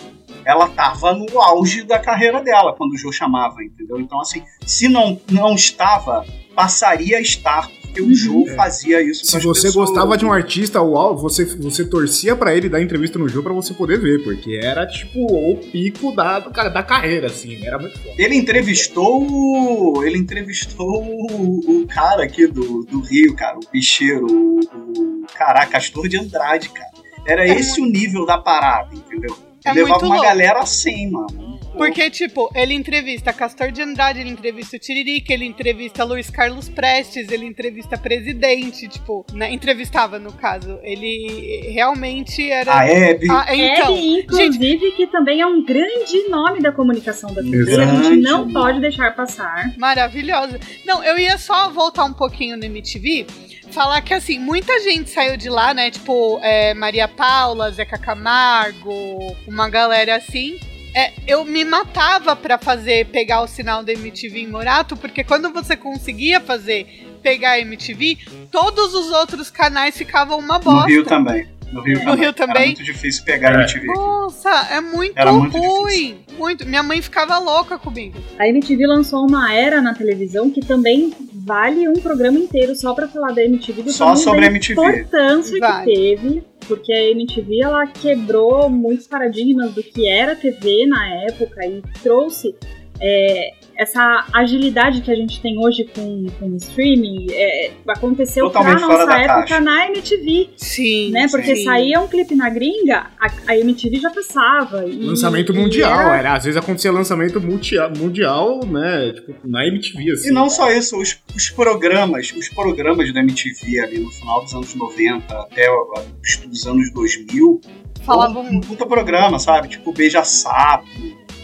ela 0.45 0.67
tava 0.69 1.13
no 1.13 1.39
auge 1.39 1.83
da 1.83 1.99
carreira 1.99 2.41
dela 2.41 2.73
quando 2.73 2.93
o 2.93 2.97
Jô 2.97 3.11
chamava, 3.11 3.63
entendeu? 3.63 3.99
Então, 3.99 4.19
assim, 4.19 4.41
se 4.65 4.87
não, 4.89 5.19
não 5.29 5.53
estava, 5.55 6.25
passaria 6.55 7.17
a 7.17 7.21
estar, 7.21 7.67
porque 7.91 8.01
o 8.01 8.13
Jô 8.15 8.45
fazia 8.55 9.01
isso 9.01 9.25
Se 9.25 9.39
você 9.39 9.67
pessoas. 9.67 9.89
gostava 9.89 10.17
de 10.17 10.25
um 10.25 10.31
artista, 10.31 10.81
uau, 10.81 11.17
você, 11.17 11.43
você 11.43 11.83
torcia 11.85 12.35
pra 12.35 12.55
ele 12.55 12.69
dar 12.69 12.81
entrevista 12.81 13.19
no 13.19 13.27
jogo 13.27 13.43
pra 13.43 13.53
você 13.53 13.73
poder 13.73 13.99
ver, 13.99 14.23
porque 14.23 14.59
era 14.61 14.85
tipo 14.87 15.19
o 15.25 15.57
pico 15.57 16.11
da, 16.15 16.39
da 16.39 16.81
carreira, 16.83 17.27
assim, 17.27 17.65
era 17.65 17.77
muito 17.77 17.97
foda. 17.99 18.15
Ele 18.17 18.35
entrevistou 18.35 19.27
o- 19.29 20.03
ele 20.03 20.17
entrevistou 20.17 21.03
o, 21.03 21.81
o 21.81 21.87
cara 21.87 22.23
aqui 22.23 22.47
do, 22.47 22.83
do 22.83 23.01
Rio, 23.01 23.35
cara, 23.35 23.57
o 23.57 23.71
bicheiro, 23.71 24.25
o, 24.25 24.59
o 24.59 25.25
caraca, 25.35 25.71
Castor 25.71 26.07
de 26.07 26.17
Andrade, 26.17 26.69
cara. 26.69 26.91
Era 27.25 27.47
esse 27.47 27.79
o 27.81 27.85
nível 27.85 28.25
da 28.25 28.37
parada, 28.37 28.93
entendeu? 28.95 29.35
É 29.63 29.73
levava 29.73 29.91
muito 29.99 30.05
uma 30.05 30.15
louco. 30.15 30.27
galera 30.29 30.59
assim, 30.59 31.11
mano. 31.11 31.50
Porque, 31.73 32.09
tipo, 32.09 32.49
ele 32.53 32.73
entrevista 32.73 33.31
Castor 33.31 33.71
de 33.71 33.81
Andrade, 33.81 34.19
ele 34.19 34.29
entrevista 34.29 34.75
o 34.75 34.79
Tiririca, 34.79 35.33
ele 35.33 35.45
entrevista 35.45 36.03
Luiz 36.03 36.29
Carlos 36.29 36.69
Prestes, 36.69 37.31
ele 37.31 37.45
entrevista 37.45 37.97
presidente, 37.97 38.87
tipo, 38.87 39.25
né, 39.33 39.51
entrevistava 39.51 40.19
no 40.19 40.31
caso. 40.33 40.79
Ele 40.83 41.69
realmente 41.71 42.49
era. 42.49 42.79
A 42.79 42.87
Hebe. 42.87 43.27
Ah, 43.31 43.45
então, 43.55 43.95
Ele, 43.95 44.21
inclusive, 44.21 44.91
que 44.91 45.07
também 45.07 45.41
é 45.41 45.45
um 45.45 45.63
grande 45.63 46.27
nome 46.29 46.61
da 46.61 46.71
comunicação 46.71 47.33
da 47.33 47.41
TV. 47.41 47.73
A 47.73 47.85
Grande 47.85 48.03
gente 48.03 48.21
não 48.21 48.51
pode 48.51 48.79
deixar 48.81 49.15
passar. 49.15 49.73
maravilhosa. 49.77 50.59
Não, 50.85 51.03
eu 51.03 51.17
ia 51.17 51.37
só 51.37 51.69
voltar 51.69 52.05
um 52.05 52.13
pouquinho 52.13 52.57
no 52.57 52.65
MTV. 52.65 53.25
Falar 53.71 54.01
que 54.01 54.13
assim, 54.13 54.37
muita 54.37 54.79
gente 54.81 55.09
saiu 55.09 55.37
de 55.37 55.49
lá, 55.49 55.73
né? 55.73 55.89
Tipo, 55.89 56.39
é, 56.43 56.73
Maria 56.73 57.07
Paula, 57.07 57.71
Zeca 57.71 57.97
Camargo, 57.97 59.35
uma 59.47 59.69
galera 59.69 60.17
assim. 60.17 60.59
É, 60.93 61.11
eu 61.25 61.45
me 61.45 61.63
matava 61.63 62.35
pra 62.35 62.57
fazer 62.57 63.05
pegar 63.07 63.41
o 63.41 63.47
sinal 63.47 63.81
da 63.83 63.93
MTV 63.93 64.41
em 64.41 64.47
Morato, 64.47 64.97
porque 64.97 65.23
quando 65.23 65.49
você 65.51 65.75
conseguia 65.77 66.41
fazer 66.41 66.85
pegar 67.23 67.51
a 67.51 67.59
MTV, 67.59 68.17
todos 68.51 68.93
os 68.93 69.09
outros 69.11 69.49
canais 69.49 69.95
ficavam 69.97 70.37
uma 70.39 70.57
No 70.57 70.63
bosta. 70.63 70.87
Rio 70.89 71.05
também. 71.05 71.47
No 71.71 71.81
Rio, 71.81 71.99
No 71.99 72.05
também. 72.05 72.19
Rio 72.23 72.33
também? 72.33 72.55
Era 72.57 72.65
muito 72.65 72.83
difícil 72.83 73.23
pegar 73.23 73.55
a 73.55 73.61
É. 73.61 73.63
MTV. 73.63 73.85
Nossa, 73.87 74.49
é 74.71 74.81
muito, 74.81 75.17
Era 75.17 75.31
muito 75.31 75.57
ruim. 75.57 76.19
Muito. 76.37 76.65
Minha 76.67 76.83
mãe 76.83 77.01
ficava 77.01 77.37
louca 77.37 77.77
comigo. 77.79 78.17
A 78.37 78.45
MTV 78.49 78.85
lançou 78.87 79.25
uma 79.25 79.53
era 79.53 79.79
na 79.81 79.93
televisão 79.93 80.49
que 80.51 80.59
também 80.59 81.13
vale 81.33 81.87
um 81.87 81.93
programa 81.93 82.37
inteiro 82.37 82.75
só 82.75 82.93
pra 82.93 83.07
falar 83.07 83.31
da 83.31 83.41
MTV. 83.45 83.83
Do 83.83 83.91
Só 83.93 84.13
sobre 84.17 84.41
da 84.41 84.47
a 84.47 84.49
MTV. 84.49 84.73
importância 84.73 85.59
Vale. 85.59 85.85
que 85.85 85.95
teve, 85.95 86.43
porque 86.71 86.93
a 86.93 87.11
MTV 87.11 87.63
ela 87.63 87.85
quebrou 87.85 88.69
muitos 88.69 89.05
paradigmas 89.05 89.73
do 89.73 89.83
que 89.83 90.07
era 90.07 90.37
TV 90.37 90.85
na 90.87 91.15
época 91.25 91.65
e 91.65 91.81
trouxe 92.01 92.55
é, 93.01 93.51
essa 93.77 94.27
agilidade 94.33 95.01
que 95.01 95.09
a 95.11 95.15
gente 95.15 95.41
tem 95.41 95.57
hoje 95.57 95.85
com, 95.95 96.27
com 96.39 96.55
streaming. 96.57 97.27
é, 97.31 97.71
aconteceu 97.87 98.49
pra 98.51 98.61
Totalmente 98.61 98.85
fora 98.85 99.05
nossa 99.05 99.17
época 99.19 99.39
caixa. 99.47 99.59
na 99.59 99.87
MTV, 99.87 100.49
Sim. 100.55 101.11
né? 101.11 101.27
Porque 101.31 101.55
sim. 101.55 101.63
saía 101.63 101.99
um 101.99 102.07
clipe 102.07 102.35
na 102.35 102.49
gringa, 102.49 103.07
a, 103.19 103.31
a 103.51 103.57
MTV 103.57 103.97
já 103.99 104.11
passava. 104.11 104.85
e- 104.87 105.03
Lançamento 105.03 105.51
e 105.51 105.55
mundial, 105.57 105.91
era- 105.99 106.17
era, 106.17 106.33
às 106.33 106.43
vezes 106.43 106.57
acontecia 106.57 106.91
lançamento 106.91 107.41
mundial, 107.41 107.91
mundial, 107.97 108.59
né, 108.67 109.13
tipo, 109.15 109.33
na 109.47 109.65
MTV, 109.65 110.11
assim. 110.11 110.29
E 110.29 110.31
não 110.31 110.47
só 110.49 110.71
isso, 110.71 110.95
os, 111.01 111.17
os 111.35 111.49
programas, 111.49 112.31
os 112.37 112.49
programas 112.49 113.11
da 113.11 113.19
MTV 113.21 113.79
ali 113.79 113.99
no 113.99 114.11
final 114.11 114.43
dos 114.43 114.53
anos 114.53 114.75
90 114.75 115.33
até 115.33 115.67
os, 115.71 116.39
os 116.51 116.67
anos 116.67 116.93
2000, 116.93 117.61
Falavam 118.05 118.43
um, 118.43 118.55
um 118.57 118.61
puta 118.61 118.83
programa, 118.85 119.37
sabe? 119.37 119.67
Tipo 119.69 119.91
Beija 119.93 120.23
Sapo, 120.23 120.85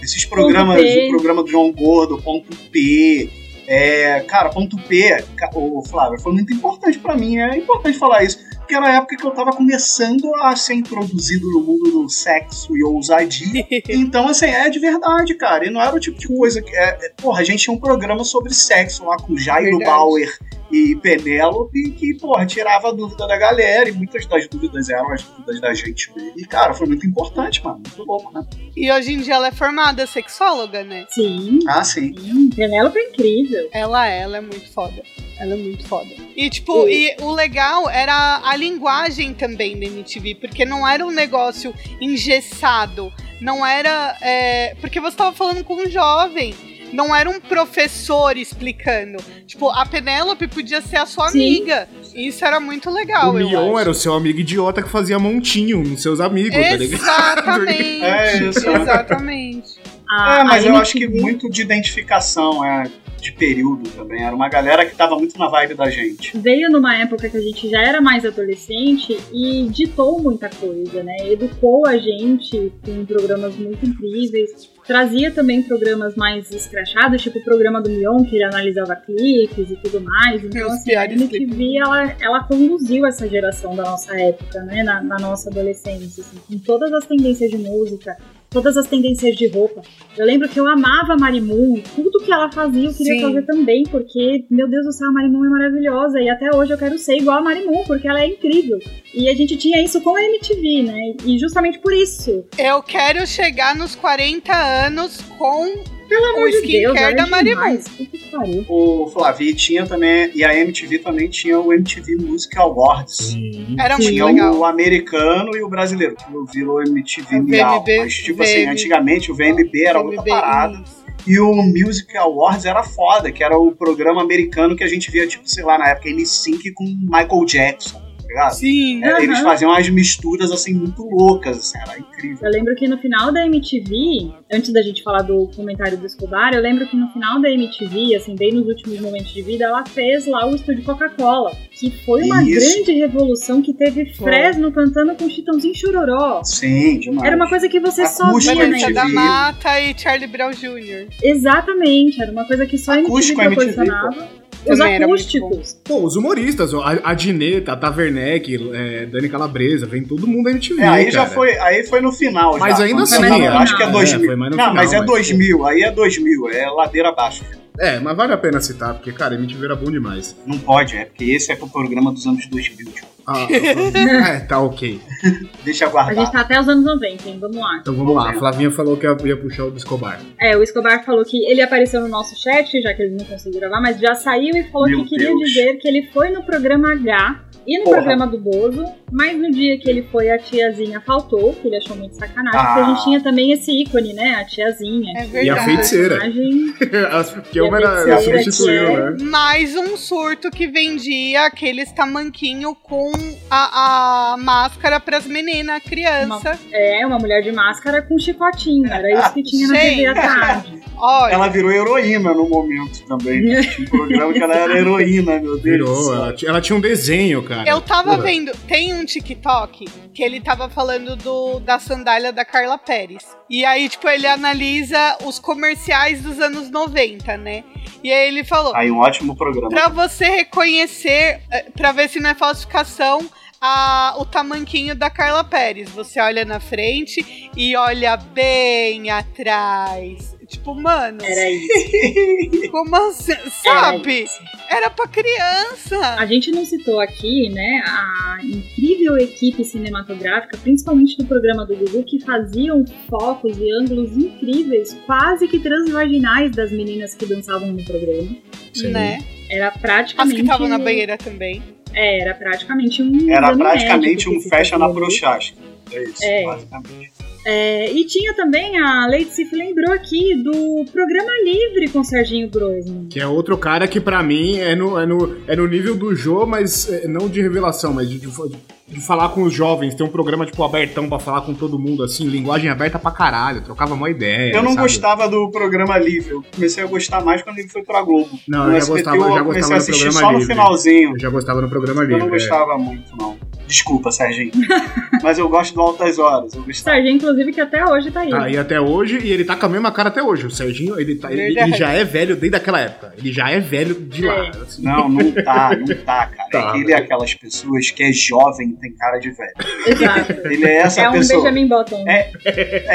esses 0.07 0.25
programas, 0.25 0.81
o 0.81 1.09
programa 1.09 1.43
do 1.43 1.49
João 1.49 1.71
Gordo, 1.71 2.21
Ponto 2.21 2.55
P. 2.71 3.29
É, 3.69 4.21
cara, 4.21 4.49
ponto 4.49 4.77
P, 4.77 5.25
ô 5.53 5.83
Flávio, 5.83 6.17
foi 6.21 6.31
muito 6.31 6.53
importante 6.53 6.97
pra 6.97 7.17
mim. 7.17 7.37
É 7.37 7.57
importante 7.57 7.97
falar 7.97 8.23
isso, 8.23 8.39
porque 8.59 8.73
era 8.73 8.87
a 8.87 8.95
época 8.95 9.17
que 9.17 9.25
eu 9.25 9.31
tava 9.31 9.51
começando 9.51 10.33
a 10.35 10.55
ser 10.55 10.75
introduzido 10.75 11.51
no 11.51 11.59
mundo 11.59 11.91
do 11.91 12.09
sexo 12.09 12.75
e 12.77 12.83
ousadia. 12.83 13.67
Então, 13.89 14.29
assim, 14.29 14.45
é 14.45 14.69
de 14.69 14.79
verdade, 14.79 15.33
cara. 15.35 15.65
E 15.65 15.69
não 15.69 15.81
era 15.81 15.93
o 15.93 15.99
tipo 15.99 16.17
de 16.17 16.27
coisa 16.27 16.61
que. 16.61 16.73
É, 16.73 16.97
é- 17.01 17.13
porra, 17.17 17.41
a 17.41 17.43
gente 17.43 17.63
tinha 17.63 17.75
um 17.75 17.79
programa 17.79 18.23
sobre 18.23 18.53
sexo 18.53 19.03
lá 19.05 19.17
com 19.17 19.35
Jairo 19.35 19.77
Verdade. 19.77 19.85
Bauer 19.85 20.37
e 20.71 20.95
Penélope 20.95 21.91
que, 21.91 22.13
porra, 22.15 22.45
tirava 22.45 22.89
a 22.89 22.91
dúvida 22.91 23.27
da 23.27 23.37
galera. 23.37 23.89
E 23.89 23.93
muitas 23.93 24.25
das 24.25 24.47
dúvidas 24.47 24.89
eram 24.89 25.11
as 25.13 25.23
dúvidas 25.23 25.59
da 25.61 25.73
gente. 25.73 26.11
E, 26.35 26.45
cara, 26.45 26.73
foi 26.73 26.87
muito 26.87 27.05
importante, 27.05 27.63
mano. 27.63 27.77
Muito 27.77 28.03
louco, 28.03 28.33
né? 28.33 28.45
E 28.75 28.91
hoje 28.91 29.13
em 29.13 29.19
dia 29.21 29.35
ela 29.35 29.47
é 29.47 29.51
formada 29.51 30.05
sexóloga, 30.05 30.83
né? 30.83 31.05
Sim, 31.09 31.59
Ah, 31.67 31.83
sim. 31.83 32.13
sim. 32.17 32.49
Penélope 32.49 32.97
é 32.99 33.09
incrível. 33.09 33.69
Ela, 33.71 34.07
ela 34.07 34.37
é 34.37 34.41
muito 34.41 34.71
foda. 34.71 35.01
Ela 35.39 35.53
é 35.53 35.57
muito 35.57 35.85
foda. 35.87 36.09
E, 36.35 36.49
tipo, 36.49 36.87
e 36.87 37.15
o 37.21 37.31
legal 37.31 37.87
era 37.89 38.41
a 38.43 38.55
linguagem 38.55 39.33
também 39.35 39.79
da 39.79 39.85
MTV, 39.85 40.35
porque 40.35 40.65
não 40.65 40.87
era 40.87 41.05
um 41.05 41.11
negócio 41.11 41.73
engessado. 42.01 43.13
Não 43.39 43.65
era. 43.65 44.17
é, 44.21 44.75
porque 44.81 44.99
você 44.99 45.15
tava 45.15 45.35
falando 45.35 45.63
com 45.63 45.75
um 45.75 45.89
jovem. 45.89 46.55
Não 46.93 47.15
era 47.15 47.29
um 47.29 47.39
professor 47.39 48.37
explicando. 48.37 49.17
Tipo, 49.45 49.69
a 49.69 49.85
Penélope 49.85 50.47
podia 50.47 50.81
ser 50.81 50.97
a 50.97 51.05
sua 51.05 51.29
Sim. 51.29 51.39
amiga. 51.39 51.87
E 52.13 52.27
isso 52.27 52.43
era 52.43 52.59
muito 52.59 52.89
legal, 52.89 53.31
o 53.31 53.33
Mion 53.33 53.69
acho. 53.71 53.79
era 53.79 53.89
o 53.91 53.93
seu 53.93 54.13
amigo 54.13 54.39
idiota 54.39 54.81
que 54.81 54.89
fazia 54.89 55.19
montinho 55.19 55.83
nos 55.83 56.01
seus 56.01 56.19
amigos, 56.19 56.53
tá 56.53 56.75
ligado? 56.75 57.01
Exatamente. 57.01 57.97
É 58.07 58.39
né? 58.39 58.49
Exatamente. 58.49 59.76
A, 60.09 60.39
É, 60.39 60.43
mas 60.43 60.65
a 60.65 60.69
eu 60.69 60.75
acho 60.75 60.93
que 60.93 61.05
MTV 61.05 61.21
muito 61.21 61.49
de 61.49 61.61
identificação, 61.61 62.63
é, 62.63 62.89
de 63.21 63.31
período 63.31 63.89
também. 63.89 64.23
Era 64.23 64.35
uma 64.35 64.47
galera 64.47 64.85
que 64.85 64.95
tava 64.95 65.17
muito 65.17 65.37
na 65.37 65.47
vibe 65.47 65.73
da 65.73 65.89
gente. 65.89 66.37
veio 66.37 66.69
numa 66.69 66.95
época 66.95 67.29
que 67.29 67.37
a 67.37 67.41
gente 67.41 67.69
já 67.69 67.81
era 67.81 68.01
mais 68.01 68.25
adolescente 68.25 69.17
e 69.33 69.67
ditou 69.69 70.21
muita 70.21 70.49
coisa, 70.49 71.03
né? 71.03 71.15
Educou 71.23 71.85
a 71.87 71.97
gente 71.97 72.71
com 72.85 73.05
programas 73.05 73.55
muito 73.55 73.85
incríveis. 73.85 74.69
Trazia 74.85 75.31
também 75.31 75.61
programas 75.61 76.15
mais 76.15 76.49
escrachados, 76.51 77.21
tipo 77.21 77.39
o 77.39 77.43
programa 77.43 77.81
do 77.81 77.89
Mion, 77.89 78.23
que 78.23 78.35
ele 78.35 78.45
analisava 78.45 78.95
clipes 78.95 79.69
e 79.69 79.75
tudo 79.77 79.99
mais. 79.99 80.43
Então, 80.43 80.67
assim, 80.67 80.95
a 80.95 81.05
MTV, 81.05 81.77
ela, 81.77 82.15
ela 82.21 82.43
conduziu 82.43 83.05
essa 83.05 83.27
geração 83.27 83.75
da 83.75 83.83
nossa 83.83 84.15
época, 84.17 84.61
né? 84.63 84.83
Na, 84.83 85.01
na 85.01 85.17
nossa 85.17 85.49
adolescência, 85.49 86.23
assim, 86.23 86.37
com 86.47 86.57
todas 86.59 86.93
as 86.93 87.05
tendências 87.05 87.51
de 87.51 87.57
música, 87.57 88.15
todas 88.49 88.77
as 88.77 88.87
tendências 88.87 89.35
de 89.35 89.47
roupa. 89.47 89.81
Eu 90.17 90.25
lembro 90.25 90.49
que 90.49 90.59
eu 90.59 90.67
amava 90.67 91.13
a 91.13 91.17
Marimun, 91.17 91.81
tudo 91.95 92.23
que 92.23 92.31
ela 92.31 92.51
fazia 92.51 92.87
eu 92.87 92.93
queria 92.93 93.15
Sim. 93.15 93.21
fazer 93.21 93.45
também, 93.45 93.83
porque, 93.83 94.45
meu 94.49 94.67
Deus 94.69 94.85
do 94.85 94.91
céu, 94.91 95.09
a 95.09 95.11
Marimun 95.11 95.45
é 95.45 95.49
maravilhosa 95.49 96.19
e 96.19 96.29
até 96.29 96.55
hoje 96.55 96.73
eu 96.73 96.77
quero 96.77 96.97
ser 96.97 97.17
igual 97.17 97.37
a 97.37 97.41
Marimun, 97.41 97.83
porque 97.85 98.07
ela 98.07 98.21
é 98.21 98.27
incrível. 98.27 98.79
E 99.13 99.29
a 99.29 99.35
gente 99.35 99.57
tinha 99.57 99.81
isso 99.81 100.01
com 100.01 100.15
a 100.15 100.21
MTV, 100.23 100.83
né? 100.83 101.15
E 101.25 101.37
justamente 101.37 101.79
por 101.79 101.93
isso, 101.93 102.45
Eu 102.57 102.81
quero 102.81 103.25
chegar 103.27 103.75
nos 103.75 103.95
40 103.95 104.53
anos 104.85 105.21
com 105.37 105.96
pelo 106.07 106.25
amor 106.25 106.47
o 106.47 106.51
de 106.51 106.61
Deus, 106.61 106.63
skincare 106.63 106.97
ela 107.03 107.15
da 107.15 107.23
é 107.23 107.29
Marimun. 107.29 108.65
O 108.67 109.07
Flavi 109.07 109.53
tinha 109.53 109.85
também, 109.85 110.29
e 110.33 110.43
a 110.43 110.55
MTV 110.55 110.99
também 110.99 111.27
tinha 111.29 111.59
o 111.59 111.73
MTV 111.73 112.15
Music 112.17 112.57
Awards. 112.57 113.35
Era 113.79 113.97
muito 113.97 114.09
Tinha 114.09 114.25
legal. 114.25 114.55
o 114.55 114.65
americano 114.65 115.55
e 115.55 115.61
o 115.63 115.69
brasileiro, 115.69 116.15
que 116.15 116.23
virou 116.57 116.81
MTV 116.81 117.35
O 117.35 117.41
Mundial. 117.41 117.79
VMB, 117.83 117.97
Mas, 117.99 118.13
tipo 118.15 118.43
assim, 118.43 118.65
VM. 118.65 118.71
antigamente 118.71 119.31
o 119.31 119.35
VMB 119.35 119.83
era 119.85 119.99
outra 119.99 120.17
VMB, 120.21 120.29
parada. 120.29 120.81
isso. 120.83 121.07
E 121.25 121.39
o 121.39 121.51
Music 121.53 122.15
Awards 122.17 122.63
era 122.65 122.83
foda, 122.83 123.29
que 123.31 123.43
era 123.43 123.57
o 123.57 123.71
programa 123.75 124.21
americano 124.21 124.75
que 124.77 124.83
a 124.83 124.87
gente 124.87 125.11
via, 125.11 125.27
tipo, 125.27 125.47
sei 125.49 125.63
lá, 125.63 125.77
na 125.77 125.89
época, 125.89 126.09
NSYNC 126.09 126.71
com 126.73 126.85
Michael 126.85 127.43
Jackson, 127.45 128.01
ligado? 128.27 128.53
Sim. 128.53 129.03
É, 129.03 129.23
Eles 129.23 129.39
faziam 129.39 129.71
umas 129.71 129.89
misturas, 129.89 130.51
assim, 130.51 130.73
muito 130.73 131.03
loucas, 131.03 131.57
assim, 131.57 131.77
era 131.77 131.99
incrível. 131.99 132.37
Eu 132.41 132.51
lembro 132.51 132.75
que 132.75 132.87
no 132.87 132.97
final 132.97 133.31
da 133.31 133.45
MTV, 133.45 134.31
antes 134.51 134.71
da 134.71 134.81
gente 134.81 135.03
falar 135.03 135.21
do 135.21 135.47
comentário 135.55 135.97
do 135.97 136.05
Escobar, 136.05 136.53
eu 136.53 136.61
lembro 136.61 136.87
que 136.87 136.95
no 136.95 137.07
final 137.09 137.41
da 137.41 137.49
MTV, 137.49 138.15
assim, 138.15 138.35
bem 138.35 138.53
nos 138.53 138.67
últimos 138.67 138.99
momentos 138.99 139.31
de 139.33 139.41
vida, 139.41 139.65
ela 139.65 139.85
fez 139.85 140.25
lá 140.25 140.47
o 140.47 140.55
estúdio 140.55 140.83
Coca-Cola, 140.83 141.51
que 141.79 141.91
foi 142.05 142.23
uma 142.23 142.43
Isso. 142.43 142.83
grande 142.83 142.99
revolução 142.99 143.61
que 143.61 143.73
teve 143.73 144.05
Fresno 144.13 144.71
cantando 144.71 145.15
com 145.15 145.29
Chitãozinho 145.29 145.75
Chororó. 145.75 146.43
Sim, 146.43 146.99
demais. 146.99 147.27
Era 147.27 147.35
uma 147.35 147.49
coisa 147.49 147.67
que 147.69 147.79
você 147.79 148.05
só 148.05 148.25
Acústico 148.25 148.55
via 148.55 148.67
na 148.67 148.77
MTV. 148.77 148.93
da 148.93 149.07
Mata 149.07 149.79
e 149.81 149.97
Charlie 149.97 150.27
Brown 150.27 150.51
Jr. 150.51 151.07
Exatamente, 151.23 152.21
era 152.21 152.31
uma 152.31 152.45
coisa 152.45 152.65
que 152.65 152.77
só 152.77 152.91
a 152.91 152.95
MTV 152.95 153.11
Acústico 153.13 153.41
MTV, 153.41 153.55
proporcionava. 153.73 154.46
Os 154.69 154.79
acústicos. 154.81 155.77
Pô, 155.83 156.03
os 156.03 156.15
humoristas, 156.15 156.73
a, 156.73 156.99
a 157.11 157.13
Dineta, 157.13 157.73
a 157.73 157.75
Taverneck, 157.75 158.55
é, 158.73 159.05
Dani 159.05 159.29
Calabresa, 159.29 159.85
vem 159.85 160.03
todo 160.03 160.27
mundo 160.27 160.45
da 160.45 160.51
MTV, 160.51 160.81
É, 160.81 160.87
aí 160.87 161.11
já 161.11 161.23
cara. 161.23 161.29
foi, 161.35 161.57
aí 161.59 161.83
foi 161.85 162.01
no 162.01 162.11
final. 162.11 162.57
Mas 162.57 162.77
já, 162.77 162.85
ainda 162.85 163.03
assim, 163.03 163.23
é. 163.23 163.47
acho 163.47 163.77
que 163.77 163.83
é 163.83 163.85
É, 163.87 163.91
2000. 163.91 164.25
foi 164.27 164.35
mais 164.35 164.51
no 164.51 164.57
não, 164.57 164.63
final, 164.65 164.75
mas 164.75 164.93
é 164.93 164.97
mas, 164.97 165.05
2000, 165.07 165.65
aí 165.65 165.81
é 165.83 165.91
2000, 165.91 166.49
é 166.49 166.65
ladeira 166.69 167.09
abaixo. 167.09 167.43
É, 167.79 167.99
mas 167.99 168.17
vale 168.17 168.33
a 168.33 168.37
pena 168.37 168.59
citar, 168.59 168.93
porque, 168.95 169.11
cara, 169.11 169.35
MTV 169.35 169.65
era 169.65 169.75
bom 169.75 169.91
demais. 169.91 170.35
Não 170.47 170.57
pode, 170.57 170.95
é 170.97 171.05
porque 171.05 171.25
esse 171.25 171.51
é 171.51 171.55
pro 171.55 171.69
programa 171.69 172.11
dos 172.11 172.25
anos 172.25 172.47
2000. 172.47 172.87
Tipo. 172.91 173.07
Ah, 173.27 173.45
é, 173.51 174.39
tá 174.39 174.59
ok. 174.61 175.01
Deixa 175.65 175.85
A 175.85 175.89
guardar. 175.89 176.15
gente 176.15 176.31
tá 176.31 176.39
até 176.41 176.59
os 176.61 176.69
anos 176.69 176.85
90, 176.85 177.27
hein? 177.27 177.37
Vamos 177.41 177.57
lá. 177.57 177.77
Então 177.81 177.93
vamos 177.93 178.15
lá, 178.15 178.29
a 178.29 178.33
Flavinha 178.33 178.71
falou 178.71 178.95
que 178.95 179.05
ia, 179.05 179.17
ia 179.25 179.35
puxar 179.37 179.65
o 179.65 179.71
do 179.71 179.77
Escobar. 179.77 180.19
É, 180.39 180.55
o 180.55 180.63
Escobar 180.63 181.03
falou 181.03 181.25
que 181.25 181.43
ele 181.45 181.61
apareceu 181.61 181.99
no 181.99 182.07
nosso 182.07 182.41
chat, 182.41 182.81
já 182.81 182.93
que 182.93 183.01
ele 183.03 183.15
não 183.17 183.25
conseguiu 183.25 183.59
gravar, 183.59 183.81
mas 183.81 183.99
já 183.99 184.15
saiu 184.15 184.55
e 184.55 184.63
falou 184.71 184.87
Meu 184.87 185.03
que 185.03 185.09
queria 185.09 185.27
Deus. 185.27 185.39
dizer 185.41 185.73
que 185.75 185.87
ele 185.87 186.09
foi 186.13 186.29
no 186.29 186.41
programa 186.43 186.93
H 186.93 187.43
e 187.67 187.79
no 187.79 187.83
Porra. 187.83 187.97
programa 187.97 188.27
do 188.27 188.39
Bozo, 188.39 188.85
mas 189.11 189.37
no 189.37 189.51
dia 189.51 189.77
que 189.77 189.89
ele 189.89 190.03
foi, 190.09 190.29
a 190.29 190.39
tiazinha 190.39 191.01
faltou, 191.01 191.51
que 191.53 191.67
ele 191.67 191.75
achou 191.75 191.97
muito 191.97 192.15
sacanagem, 192.15 192.57
Ah. 192.61 192.65
porque 192.65 192.79
a 192.79 192.93
gente 192.93 193.03
tinha 193.03 193.21
também 193.21 193.51
esse 193.51 193.69
ícone, 193.71 194.13
né? 194.13 194.35
A 194.35 194.45
tiazinha. 194.45 195.11
É 195.17 195.25
verdade. 195.25 195.45
E 195.45 195.49
a 195.49 195.63
feiticeira. 195.65 196.17
personagem- 196.19 196.73
que 197.51 197.59
uma 197.61 197.77
era, 197.77 198.19
substituiu, 198.21 199.11
né? 199.11 199.17
Mais 199.25 199.75
um 199.75 199.97
surto 199.97 200.49
que 200.49 200.65
vendia 200.67 201.45
aqueles 201.45 201.91
tamanquinho 201.91 202.73
com 202.73 203.11
a, 203.49 204.33
a 204.33 204.37
máscara 204.37 204.99
pras 204.99 205.25
meninas, 205.25 205.81
criança. 205.83 206.59
É, 206.71 207.05
uma 207.05 207.17
mulher 207.17 207.41
de 207.41 207.51
máscara 207.51 208.01
com 208.01 208.17
chicotinho. 208.19 208.91
Era 208.91 209.11
isso 209.19 209.33
que 209.33 209.43
tinha 209.43 209.67
na 209.67 209.75
Gente. 209.75 209.95
TV 209.95 210.05
à 210.07 210.13
tarde. 210.13 210.81
Olha, 210.99 211.33
Ela 211.33 211.47
virou 211.47 211.71
heroína 211.71 212.33
no 212.33 212.47
momento 212.49 213.03
também. 213.05 213.41
Tinha 213.61 213.85
um 213.87 213.89
programa 213.89 214.33
que 214.33 214.39
ela 214.43 214.55
era 214.55 214.73
heroína, 214.79 215.39
meu 215.39 215.59
Deus. 215.59 215.63
Virou, 215.63 216.13
ela, 216.15 216.33
tinha- 216.33 216.49
ela 216.51 216.61
tinha 216.61 216.75
um 216.75 216.81
desenho, 216.81 217.43
cara. 217.43 217.69
eu 217.69 217.79
tava 217.81 218.11
Porra. 218.11 218.23
vendo, 218.23 218.51
tem 218.67 218.93
um 218.93 219.05
TikTok 219.05 219.85
que 220.13 220.23
ele 220.23 220.41
tava 220.41 220.69
falando 220.69 221.15
do, 221.15 221.59
da 221.59 221.77
sandália 221.79 222.31
da 222.33 222.43
Carla 222.43 222.77
Pérez. 222.77 223.23
E 223.49 223.63
aí, 223.63 223.87
tipo, 223.87 224.07
ele 224.09 224.25
analisa 224.27 225.17
os 225.25 225.37
comerciais 225.39 226.21
dos 226.21 226.39
anos 226.39 226.69
90, 226.71 227.37
né? 227.37 227.63
E 228.03 228.11
aí 228.11 228.27
ele 228.27 228.43
falou: 228.43 228.75
Aí 228.75 228.89
um 228.91 228.99
ótimo 228.99 229.35
programa. 229.35 229.69
Pra 229.69 229.87
você 229.89 230.25
reconhecer, 230.25 231.41
eh, 231.51 231.65
pra 231.75 231.91
ver 231.91 232.09
se 232.09 232.19
não 232.19 232.29
é 232.29 232.35
falsificação, 232.35 233.27
a, 233.59 234.15
o 234.19 234.25
tamanquinho 234.25 234.95
da 234.95 235.09
Carla 235.09 235.43
Pérez. 235.43 235.89
Você 235.91 236.19
olha 236.19 236.45
na 236.45 236.59
frente 236.59 237.49
e 237.55 237.75
olha 237.75 238.15
bem 238.17 239.09
atrás. 239.09 240.36
Tipo, 240.47 240.73
mano, 240.75 241.17
Era 241.21 241.49
isso. 241.51 242.71
como 242.71 242.95
assim? 242.95 243.33
Sabe? 243.63 244.27
Era 244.69 244.89
pra 244.89 245.07
criança. 245.07 245.99
A 246.17 246.25
gente 246.25 246.51
não 246.51 246.65
citou 246.65 246.99
aqui, 247.01 247.49
né, 247.49 247.83
a 247.85 248.37
incrível 248.43 249.17
equipe 249.17 249.63
cinematográfica, 249.65 250.57
principalmente 250.57 251.17
do 251.17 251.25
programa 251.25 251.65
do 251.65 251.75
Gugu, 251.75 252.03
que 252.03 252.19
faziam 252.19 252.85
focos 253.09 253.57
e 253.57 253.69
ângulos 253.71 254.15
incríveis, 254.15 254.97
quase 255.05 255.47
que 255.47 255.59
transvaginais 255.59 256.51
das 256.51 256.71
meninas 256.71 257.13
que 257.13 257.25
dançavam 257.25 257.73
no 257.73 257.83
programa. 257.83 258.29
Sim. 258.73 258.91
Né? 258.91 259.19
Era 259.49 259.69
As 259.69 259.77
praticamente. 259.77 260.35
que 260.35 260.41
estavam 260.41 260.67
na 260.67 260.77
banheira 260.77 261.17
também. 261.17 261.61
É, 261.93 262.21
era 262.21 262.33
praticamente 262.33 263.01
um. 263.01 263.29
Era 263.31 263.55
praticamente 263.55 264.29
um 264.29 264.39
fecha 264.41 264.77
na 264.77 264.87
prochasca. 264.89 265.57
É 265.91 266.03
isso, 266.03 266.23
É. 266.23 266.43
basicamente. 266.45 267.11
É, 267.49 267.89
e 267.93 268.03
tinha 268.03 268.33
também, 268.33 268.77
a 268.77 269.07
Lady 269.07 269.29
Sif 269.29 269.55
lembrou 269.55 269.93
aqui, 269.93 270.35
do 270.35 270.83
programa 270.91 271.31
livre 271.45 271.87
com 271.87 272.03
Serginho 272.03 272.49
Groisman. 272.49 273.07
Que 273.09 273.21
é 273.21 273.25
outro 273.25 273.57
cara 273.57 273.87
que 273.87 274.01
pra 274.01 274.21
mim 274.21 274.57
é 274.57 274.75
no, 274.75 274.99
é 274.99 275.05
no, 275.05 275.37
é 275.47 275.55
no 275.55 275.65
nível 275.65 275.95
do 275.95 276.13
Jô, 276.13 276.45
mas 276.45 276.91
é, 276.91 277.07
não 277.07 277.29
de 277.29 277.41
revelação, 277.41 277.93
mas 277.93 278.09
de, 278.09 278.19
de, 278.19 278.27
de 278.27 278.99
falar 278.99 279.29
com 279.29 279.43
os 279.43 279.53
jovens. 279.53 279.95
Tem 279.95 280.05
um 280.05 280.09
programa 280.09 280.45
tipo 280.45 280.61
abertão 280.61 281.07
pra 281.07 281.19
falar 281.19 281.39
com 281.39 281.53
todo 281.53 281.79
mundo, 281.79 282.03
assim, 282.03 282.27
linguagem 282.27 282.69
aberta 282.69 282.99
pra 282.99 283.11
caralho, 283.11 283.61
trocava 283.61 283.93
uma 283.93 284.09
ideia. 284.09 284.53
Eu 284.53 284.61
não 284.61 284.71
sabe? 284.71 284.81
gostava 284.81 285.29
do 285.29 285.49
programa 285.49 285.97
livre. 285.97 286.31
Eu 286.31 286.43
comecei 286.53 286.83
a 286.83 286.87
gostar 286.87 287.23
mais 287.23 287.41
quando 287.43 287.59
ele 287.59 287.69
foi 287.69 287.81
pra 287.81 288.01
Globo. 288.01 288.29
Não, 288.45 288.65
no 288.65 288.71
eu 288.71 288.71
já 288.71 288.77
SBT 288.79 289.03
gostava, 289.03 289.17
eu 289.17 289.35
já 289.35 289.43
comecei 289.43 289.61
gostava 289.61 289.73
a 289.73 289.77
do 289.77 289.81
assistir 289.81 290.03
programa 290.03 290.19
só 290.19 290.31
no 290.33 290.39
livre. 290.39 290.53
finalzinho. 290.53 291.11
Eu 291.11 291.19
já 291.19 291.29
gostava 291.29 291.61
no 291.61 291.69
programa 291.69 292.01
livre. 292.01 292.15
Eu 292.15 292.19
não 292.19 292.27
é. 292.27 292.29
gostava 292.31 292.77
muito, 292.77 293.15
não. 293.17 293.46
Desculpa, 293.67 294.11
Serginho. 294.11 294.51
Mas 295.21 295.37
eu 295.37 295.49
gosto 295.49 295.73
do 295.73 295.81
Altas 295.81 296.17
Horas. 296.17 296.53
Eu 296.53 296.63
gostava. 296.63 296.95
Serginho, 296.95 297.15
inclusive, 297.15 297.51
que 297.51 297.61
até 297.61 297.85
hoje 297.85 298.11
tá 298.11 298.21
aí. 298.21 298.29
Tá 298.29 298.43
aí 298.43 298.57
até 298.57 298.79
hoje 298.79 299.19
e 299.23 299.31
ele 299.31 299.43
tá 299.43 299.55
com 299.55 299.65
a 299.65 299.69
mesma 299.69 299.91
cara 299.91 300.09
até 300.09 300.23
hoje. 300.23 300.47
O 300.47 300.51
Serginho, 300.51 300.99
ele, 300.99 301.15
tá, 301.15 301.31
ele, 301.31 301.59
ele 301.59 301.73
já 301.73 301.91
é 301.91 302.03
velho 302.03 302.35
desde 302.35 302.57
aquela 302.57 302.79
época. 302.79 303.13
Ele 303.17 303.31
já 303.31 303.49
é 303.49 303.59
velho 303.59 303.95
de 303.95 304.25
lá. 304.25 304.49
Assim. 304.49 304.83
Não, 304.83 305.09
não 305.09 305.31
tá, 305.31 305.75
não 305.75 305.95
tá, 305.97 306.27
cara. 306.27 306.49
Tá. 306.49 306.59
É 306.59 306.71
que 306.71 306.77
ele 306.79 306.93
é 306.93 306.95
aquelas 306.97 307.33
pessoas 307.33 307.91
que 307.91 308.03
é 308.03 308.11
jovem 308.11 308.69
e 308.69 308.73
tem 308.73 308.93
cara 308.93 309.17
de 309.19 309.31
velho. 309.31 309.53
Exato. 309.85 310.31
Ele 310.47 310.65
é 310.65 310.77
essa 310.77 311.01
é 311.01 311.09
um 311.09 311.13
pessoa. 311.13 311.43
Benjamin 311.43 311.67
Button. 311.67 312.05
É, 312.07 312.31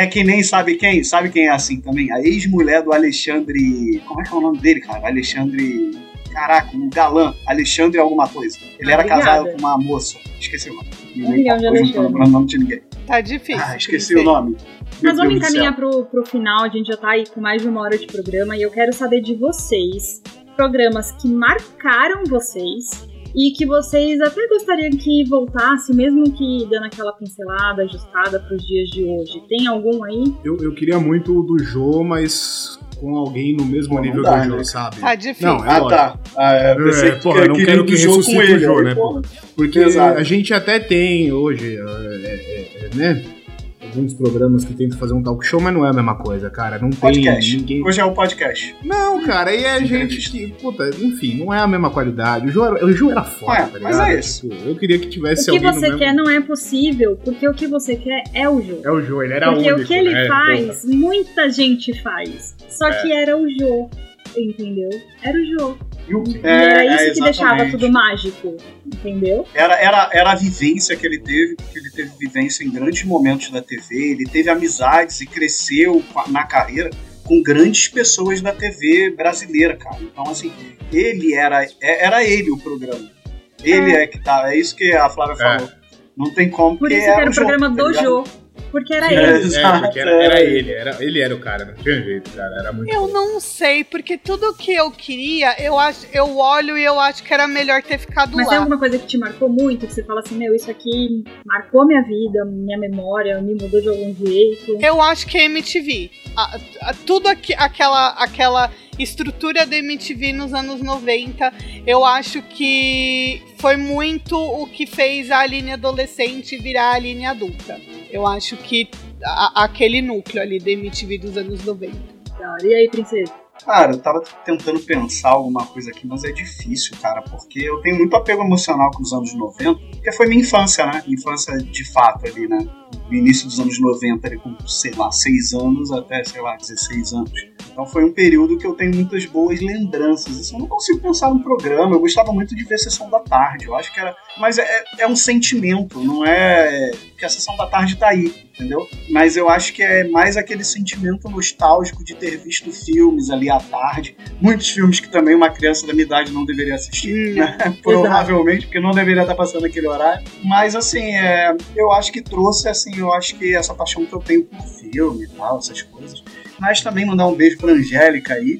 é 0.03 0.07
que 0.07 0.25
nem 0.25 0.43
sabe 0.43 0.77
quem? 0.77 1.05
Sabe 1.05 1.29
quem 1.31 1.49
é 1.49 1.51
assim 1.51 1.81
também? 1.81 2.11
A 2.13 2.21
ex-mulher 2.21 2.83
do 2.83 2.93
Alexandre. 2.93 4.01
Como 4.07 4.21
é 4.21 4.25
que 4.25 4.33
é 4.33 4.37
o 4.37 4.41
nome 4.41 4.59
dele, 4.59 4.81
cara? 4.81 5.07
Alexandre. 5.07 6.12
Caraca, 6.33 6.77
um 6.77 6.89
galã. 6.89 7.35
Alexandre 7.47 7.99
alguma 8.01 8.29
coisa. 8.29 8.59
Ele 8.79 8.91
Ah, 8.91 8.95
era 8.95 9.03
obrigada. 9.03 9.23
casado 9.23 9.51
com 9.53 9.59
uma 9.59 9.79
moça. 9.79 10.17
Esqueci 10.41 10.71
o 10.71 10.75
nome. 10.75 10.89
Milhão 11.15 11.57
de 11.59 11.67
Alexandre. 11.67 12.13
pra 12.13 12.27
nome 12.27 12.47
de 12.47 12.59
ninguém. 12.59 12.81
Tá 13.07 13.21
difícil. 13.21 13.63
Ah, 13.65 13.77
esqueci 13.77 14.15
o 14.17 14.23
nome. 14.23 14.57
Mas 15.03 15.17
vamos 15.17 15.35
encaminhar 15.35 15.75
pro, 15.75 16.05
pro 16.07 16.25
final, 16.25 16.63
a 16.65 16.69
gente 16.69 16.87
já 16.87 16.97
tá 16.97 17.11
aí 17.11 17.25
com 17.27 17.41
mais 17.41 17.61
de 17.61 17.69
uma 17.69 17.81
hora 17.83 17.99
de 17.99 18.07
programa 18.07 18.57
e 18.57 18.63
eu 18.63 18.71
quero 18.71 18.93
saber 18.95 19.21
de 19.21 19.35
vocês, 19.35 20.23
programas 20.57 21.11
que 21.13 21.27
marcaram 21.29 22.23
vocês 22.29 23.09
e 23.35 23.51
que 23.51 23.67
vocês 23.67 24.21
até 24.21 24.47
gostariam 24.49 24.91
que 24.93 25.25
voltasse, 25.25 25.93
mesmo 25.95 26.31
que 26.33 26.67
dando 26.71 26.85
aquela 26.87 27.13
pincelada, 27.15 27.83
ajustada 27.83 28.39
pros 28.41 28.65
dias 28.65 28.89
de 28.91 29.03
hoje. 29.05 29.43
Tem 29.49 29.67
algum 29.67 30.05
aí? 30.05 30.25
Eu, 30.45 30.57
eu 30.59 30.73
queria 30.75 31.01
muito 31.01 31.37
o 31.37 31.43
do 31.43 31.59
Jô, 31.59 32.05
mas 32.05 32.79
com 33.03 33.17
alguém 33.17 33.57
no 33.57 33.65
mesmo 33.65 33.97
não 33.97 34.03
nível 34.03 34.23
dá, 34.23 34.39
do 34.39 34.51
Jô, 34.51 34.57
né? 34.59 34.65
sabe? 34.65 35.01
Tá 35.01 35.15
difícil. 35.17 35.49
Não, 35.49 35.57
é 35.67 35.69
Ah, 35.69 35.79
lógico. 35.79 35.89
tá. 35.91 36.19
Ah, 36.37 36.53
é, 36.55 36.75
pensei 36.77 37.09
É, 37.09 37.13
que 37.17 37.23
porra, 37.23 37.41
eu 37.41 37.49
não 37.49 37.55
queria 37.57 37.67
quero 37.67 37.85
que 37.85 37.93
ressuscite 37.97 38.33
com 38.37 38.39
o 38.39 38.43
ele, 38.45 38.59
Jô, 38.61 38.83
né, 38.83 38.95
pô. 38.95 39.01
porra? 39.09 39.23
Porque 39.57 39.79
Exato. 39.81 40.19
a 40.19 40.23
gente 40.23 40.55
até 40.55 40.79
tem 40.79 41.33
hoje, 41.33 41.77
é, 41.77 41.81
é, 41.81 42.69
é, 42.87 42.97
né? 42.97 43.25
Alguns 43.95 44.15
programas 44.15 44.65
que 44.65 44.73
tentam 44.75 44.99
fazer 44.99 45.13
um 45.13 45.23
talk 45.23 45.45
show, 45.47 45.61
mas 45.61 45.73
não 45.75 45.85
é 45.85 45.91
a 45.91 45.93
mesma 45.93 46.15
coisa, 46.15 46.49
cara. 46.51 46.79
Não 46.79 46.91
tem 46.91 46.99
Podcast. 46.99 47.57
ninguém. 47.57 47.85
Hoje 47.85 48.01
é 48.01 48.05
o 48.05 48.13
podcast. 48.13 48.75
Não, 48.83 49.23
cara, 49.25 49.55
e 49.55 49.65
é 49.65 49.85
gente 49.85 50.31
que, 50.31 50.49
puta, 50.61 50.89
enfim, 51.01 51.39
não 51.45 51.53
é 51.53 51.59
a 51.59 51.67
mesma 51.67 51.91
qualidade. 51.91 52.49
O 52.49 52.51
Joe 52.51 52.67
era, 52.69 52.87
o 52.87 52.93
Joe 52.93 53.11
era 53.13 53.23
foda, 53.23 53.53
Ué, 53.53 53.67
tá 53.67 53.79
mas 53.81 53.99
é 54.01 54.19
isso. 54.19 54.49
Tipo, 54.49 54.69
eu 54.69 54.75
queria 54.77 54.99
que 54.99 55.07
O 55.07 55.11
tivesse 55.11 55.45
que 55.45 55.51
alguém 55.51 55.67
no 55.69 55.75
você 55.75 55.81
mesmo... 55.87 55.99
quer 55.99 56.15
não 56.15 56.29
é 56.31 56.41
possível, 56.41 57.17
porque 57.23 57.47
o 57.47 57.53
que 57.55 57.67
você 57.67 57.97
quer 57.97 58.25
é 58.33 58.49
o 58.49 58.61
jogo. 58.63 58.81
É 58.85 58.91
o 58.91 59.01
Joe, 59.03 59.25
ele 59.27 59.35
era 59.35 59.53
Porque 59.53 59.69
único, 59.73 59.83
o 59.83 59.87
que 59.87 59.95
ele 59.95 60.13
né? 60.13 60.27
faz, 60.27 60.85
muita 60.85 61.51
gente 61.51 62.01
faz. 62.03 62.57
Só 62.69 62.89
É. 62.89 63.03
que 63.03 63.13
era 63.13 63.37
o 63.37 63.47
Jô, 63.49 63.91
entendeu? 64.37 64.89
Era 65.23 65.39
o 65.39 65.45
Jô. 65.45 65.77
E 66.09 66.15
o- 66.15 66.25
e 66.27 66.41
era 66.45 66.85
isso 66.85 67.05
é, 67.05 67.11
que 67.15 67.21
deixava 67.21 67.71
tudo 67.71 67.91
mágico, 67.91 68.57
entendeu? 68.85 69.47
Era, 69.55 69.75
era, 69.81 70.11
era 70.13 70.33
a 70.33 70.35
vivência 70.35 70.97
que 70.97 71.07
ele 71.07 71.19
teve, 71.21 71.55
porque 71.57 71.79
ele 71.79 71.91
teve 71.91 72.11
vivência 72.19 72.65
em 72.65 72.71
grandes 72.71 73.05
momentos 73.05 73.51
da 73.51 73.63
TV, 73.63 74.11
ele 74.13 74.25
teve 74.25 74.51
amizades 74.51 75.21
e 75.21 75.27
cresceu 75.27 76.03
na 76.29 76.45
carreira 76.45 76.91
com 77.25 77.41
grandes 77.43 77.87
pessoas 77.89 78.41
da 78.41 78.53
TV 78.53 79.11
brasileira, 79.17 79.77
cara. 79.77 79.97
Então, 80.01 80.25
assim, 80.29 80.53
ele 80.93 81.35
era, 81.35 81.63
é- 81.65 82.05
era 82.05 82.25
ele 82.25 82.51
o 82.51 82.59
programa. 82.59 83.09
Ele 83.63 83.93
é, 83.93 84.07
que 84.09 84.19
tá, 84.19 84.53
é 84.53 84.57
isso 84.59 84.75
que 84.75 84.93
a 84.93 85.09
Flávia 85.09 85.35
É. 85.35 85.37
falou. 85.59 85.73
Não 86.17 86.35
tem 86.35 86.51
como, 86.51 86.77
Por 86.77 86.91
isso 86.91 87.01
que 87.01 87.07
era 87.07 87.31
o 87.31 87.33
jogo, 87.33 87.47
programa 87.49 87.77
tá 87.77 87.83
do 87.83 87.89
ligado? 87.89 88.25
Porque 88.73 88.93
era 88.95 89.07
É, 89.13 89.15
ele. 89.37 89.55
É, 89.55 89.79
porque 89.81 90.01
era, 90.01 90.11
é. 90.11 90.25
era 90.25 90.41
ele, 90.43 90.73
era, 90.73 91.05
ele 91.05 91.21
era 91.21 91.35
o 91.35 91.39
cara, 91.39 91.65
não 91.67 91.75
tinha 91.75 92.03
jeito, 92.03 92.31
cara, 92.33 92.57
era 92.59 92.73
muito 92.73 92.93
Eu 92.93 93.03
foda. 93.03 93.13
não 93.13 93.39
sei, 93.39 93.85
porque 93.85 94.17
tudo 94.19 94.55
que 94.55 94.73
eu 94.73 94.91
queria, 94.91 95.55
eu 95.63 95.79
acho, 95.79 96.07
eu 96.13 96.37
olho 96.39 96.77
e 96.79 96.83
eu 96.83 96.99
acho 96.99 97.23
que 97.23 97.33
era 97.35 97.47
melhor 97.47 97.83
ter 97.83 97.99
ficado 97.99 98.35
Mas 98.35 98.49
tem 98.49 98.57
lá. 98.57 98.63
alguma 98.65 98.79
coisa 98.79 98.99
que 98.99 99.07
te 99.07 99.19
marcou 99.19 99.49
muito? 99.49 99.87
Que 99.87 99.93
você 99.93 100.03
fala 100.03 100.21
assim, 100.21 100.37
meu, 100.37 100.55
isso 100.55 100.71
aqui 100.71 101.23
marcou 101.45 101.87
minha 101.87 102.03
vida, 102.03 102.45
minha 102.47 102.79
memória, 102.79 103.41
me 103.43 103.53
mudou 103.55 103.81
de 103.81 103.89
algum 103.89 104.15
jeito. 104.15 104.79
Eu 104.81 105.01
acho 105.03 105.27
que 105.27 105.37
é 105.37 105.45
MTV. 105.45 106.11
A- 106.35 106.59
a- 106.81 106.95
tudo 107.07 107.29
aqui, 107.29 107.53
aquela, 107.55 108.09
aquela 108.13 108.71
estrutura 108.99 109.67
da 109.67 109.77
MTV 109.77 110.33
nos 110.33 110.55
anos 110.55 110.81
90, 110.81 111.53
eu 111.87 112.05
acho 112.05 112.41
que 112.43 113.43
foi 113.59 113.77
muito 113.77 114.35
o 114.37 114.67
que 114.67 114.87
fez 114.87 115.31
a 115.31 115.41
Aline 115.41 115.73
adolescente 115.73 116.57
virar 116.57 116.93
a 116.93 116.95
Aline 116.95 117.27
adulta. 117.27 117.79
Eu 118.13 118.27
acho 118.27 118.57
que 118.59 118.89
a- 119.25 119.65
aquele 119.65 120.01
núcleo 120.03 120.43
ali 120.43 120.59
da 120.59 120.71
MTV 120.71 121.19
dos 121.19 121.37
anos 121.37 121.65
90. 121.65 121.97
Tá, 122.39 122.57
E 122.63 122.75
aí, 122.75 122.89
princesa? 122.89 123.33
Cara, 123.65 123.93
eu 123.93 123.99
tava 123.99 124.21
tentando 124.45 124.81
pensar 124.81 125.31
alguma 125.31 125.65
coisa 125.67 125.91
aqui, 125.91 126.07
mas 126.07 126.25
é 126.25 126.33
difícil, 126.33 126.97
cara, 127.01 127.23
porque 127.23 127.61
eu 127.61 127.81
tenho 127.81 127.97
muito 127.97 128.17
apego 128.17 128.43
emocional 128.43 128.91
com 128.91 129.03
os 129.03 129.13
anos 129.13 129.33
90, 129.35 129.79
porque 129.93 130.11
foi 130.13 130.27
minha 130.27 130.41
infância, 130.41 130.85
né? 130.85 131.03
Infância 131.07 131.57
de 131.59 131.93
fato 131.93 132.27
ali, 132.27 132.49
né? 132.49 132.59
No 133.09 133.15
início 133.15 133.47
dos 133.47 133.61
anos 133.61 133.79
90, 133.81 134.27
ali 134.27 134.39
com, 134.39 134.57
sei 134.67 134.93
lá, 134.93 135.11
6 135.11 135.53
anos 135.55 135.93
até, 135.93 136.25
sei 136.25 136.41
lá, 136.41 136.57
16 136.57 137.13
anos. 137.13 137.33
Então 137.71 137.87
foi 137.87 138.05
um 138.05 138.13
período 138.13 138.59
que 138.59 138.67
eu 138.67 138.75
tenho 138.75 138.95
muitas 138.95 139.25
boas 139.27 139.61
lembranças. 139.61 140.39
Assim, 140.39 140.55
eu 140.55 140.61
não 140.61 140.67
consigo 140.67 141.01
pensar 141.01 141.31
num 141.31 141.43
programa, 141.43 141.95
eu 141.95 142.01
gostava 142.01 142.33
muito 142.33 142.55
de 142.55 142.65
ver 142.65 142.79
Sessão 142.79 143.09
da 143.11 143.21
Tarde, 143.21 143.67
eu 143.67 143.75
acho 143.75 143.93
que 143.93 144.01
era... 144.01 144.15
Mas 144.39 144.59
é, 144.59 144.85
é 144.99 145.07
um 145.07 145.17
sentimento, 145.17 146.01
não 146.01 146.25
é... 146.25 146.91
Porque 147.11 147.25
a 147.25 147.29
Sessão 147.29 147.57
da 147.57 147.67
Tarde 147.67 147.97
tá 147.97 148.09
aí, 148.09 148.33
entendeu? 148.55 148.87
Mas 149.11 149.37
eu 149.37 149.49
acho 149.49 149.73
que 149.73 149.83
é 149.83 150.09
mais 150.09 150.37
aquele 150.37 150.65
sentimento 150.65 151.29
nostálgico 151.29 152.05
de 152.05 152.15
ter 152.15 152.37
visto 152.39 152.71
filmes 152.73 153.31
ali 153.31 153.51
à 153.51 153.59
tarde. 153.59 154.17
Muitos 154.41 154.69
filmes 154.69 155.01
que 155.01 155.09
também 155.09 155.35
uma 155.35 155.51
criança 155.51 155.87
da 155.87 155.93
minha 155.93 156.05
idade 156.05 156.33
não 156.33 156.45
deveria 156.45 156.75
assistir, 156.75 157.35
né? 157.35 157.57
Provavelmente, 157.83 158.67
porque 158.67 158.81
não 158.81 158.91
deveria 158.91 159.23
estar 159.23 159.35
passando 159.35 159.65
aquele 159.67 159.87
horário. 159.87 160.25
Mas, 160.45 160.75
assim, 160.75 161.15
é, 161.15 161.55
eu 161.77 161.93
acho 161.93 162.11
que 162.13 162.21
trouxe, 162.23 162.69
assim, 162.89 162.99
eu 162.99 163.13
acho 163.13 163.37
que 163.37 163.55
essa 163.55 163.75
paixão 163.75 164.05
que 164.05 164.13
eu 164.13 164.19
tenho 164.21 164.45
por 164.45 164.61
filme 164.67 165.25
e 165.25 165.29
tal, 165.29 165.59
essas 165.59 165.83
coisas. 165.83 166.23
Mas 166.59 166.81
também 166.81 167.05
mandar 167.05 167.27
um 167.27 167.35
beijo 167.35 167.59
pra 167.59 167.73
Angélica 167.73 168.35
aí, 168.35 168.59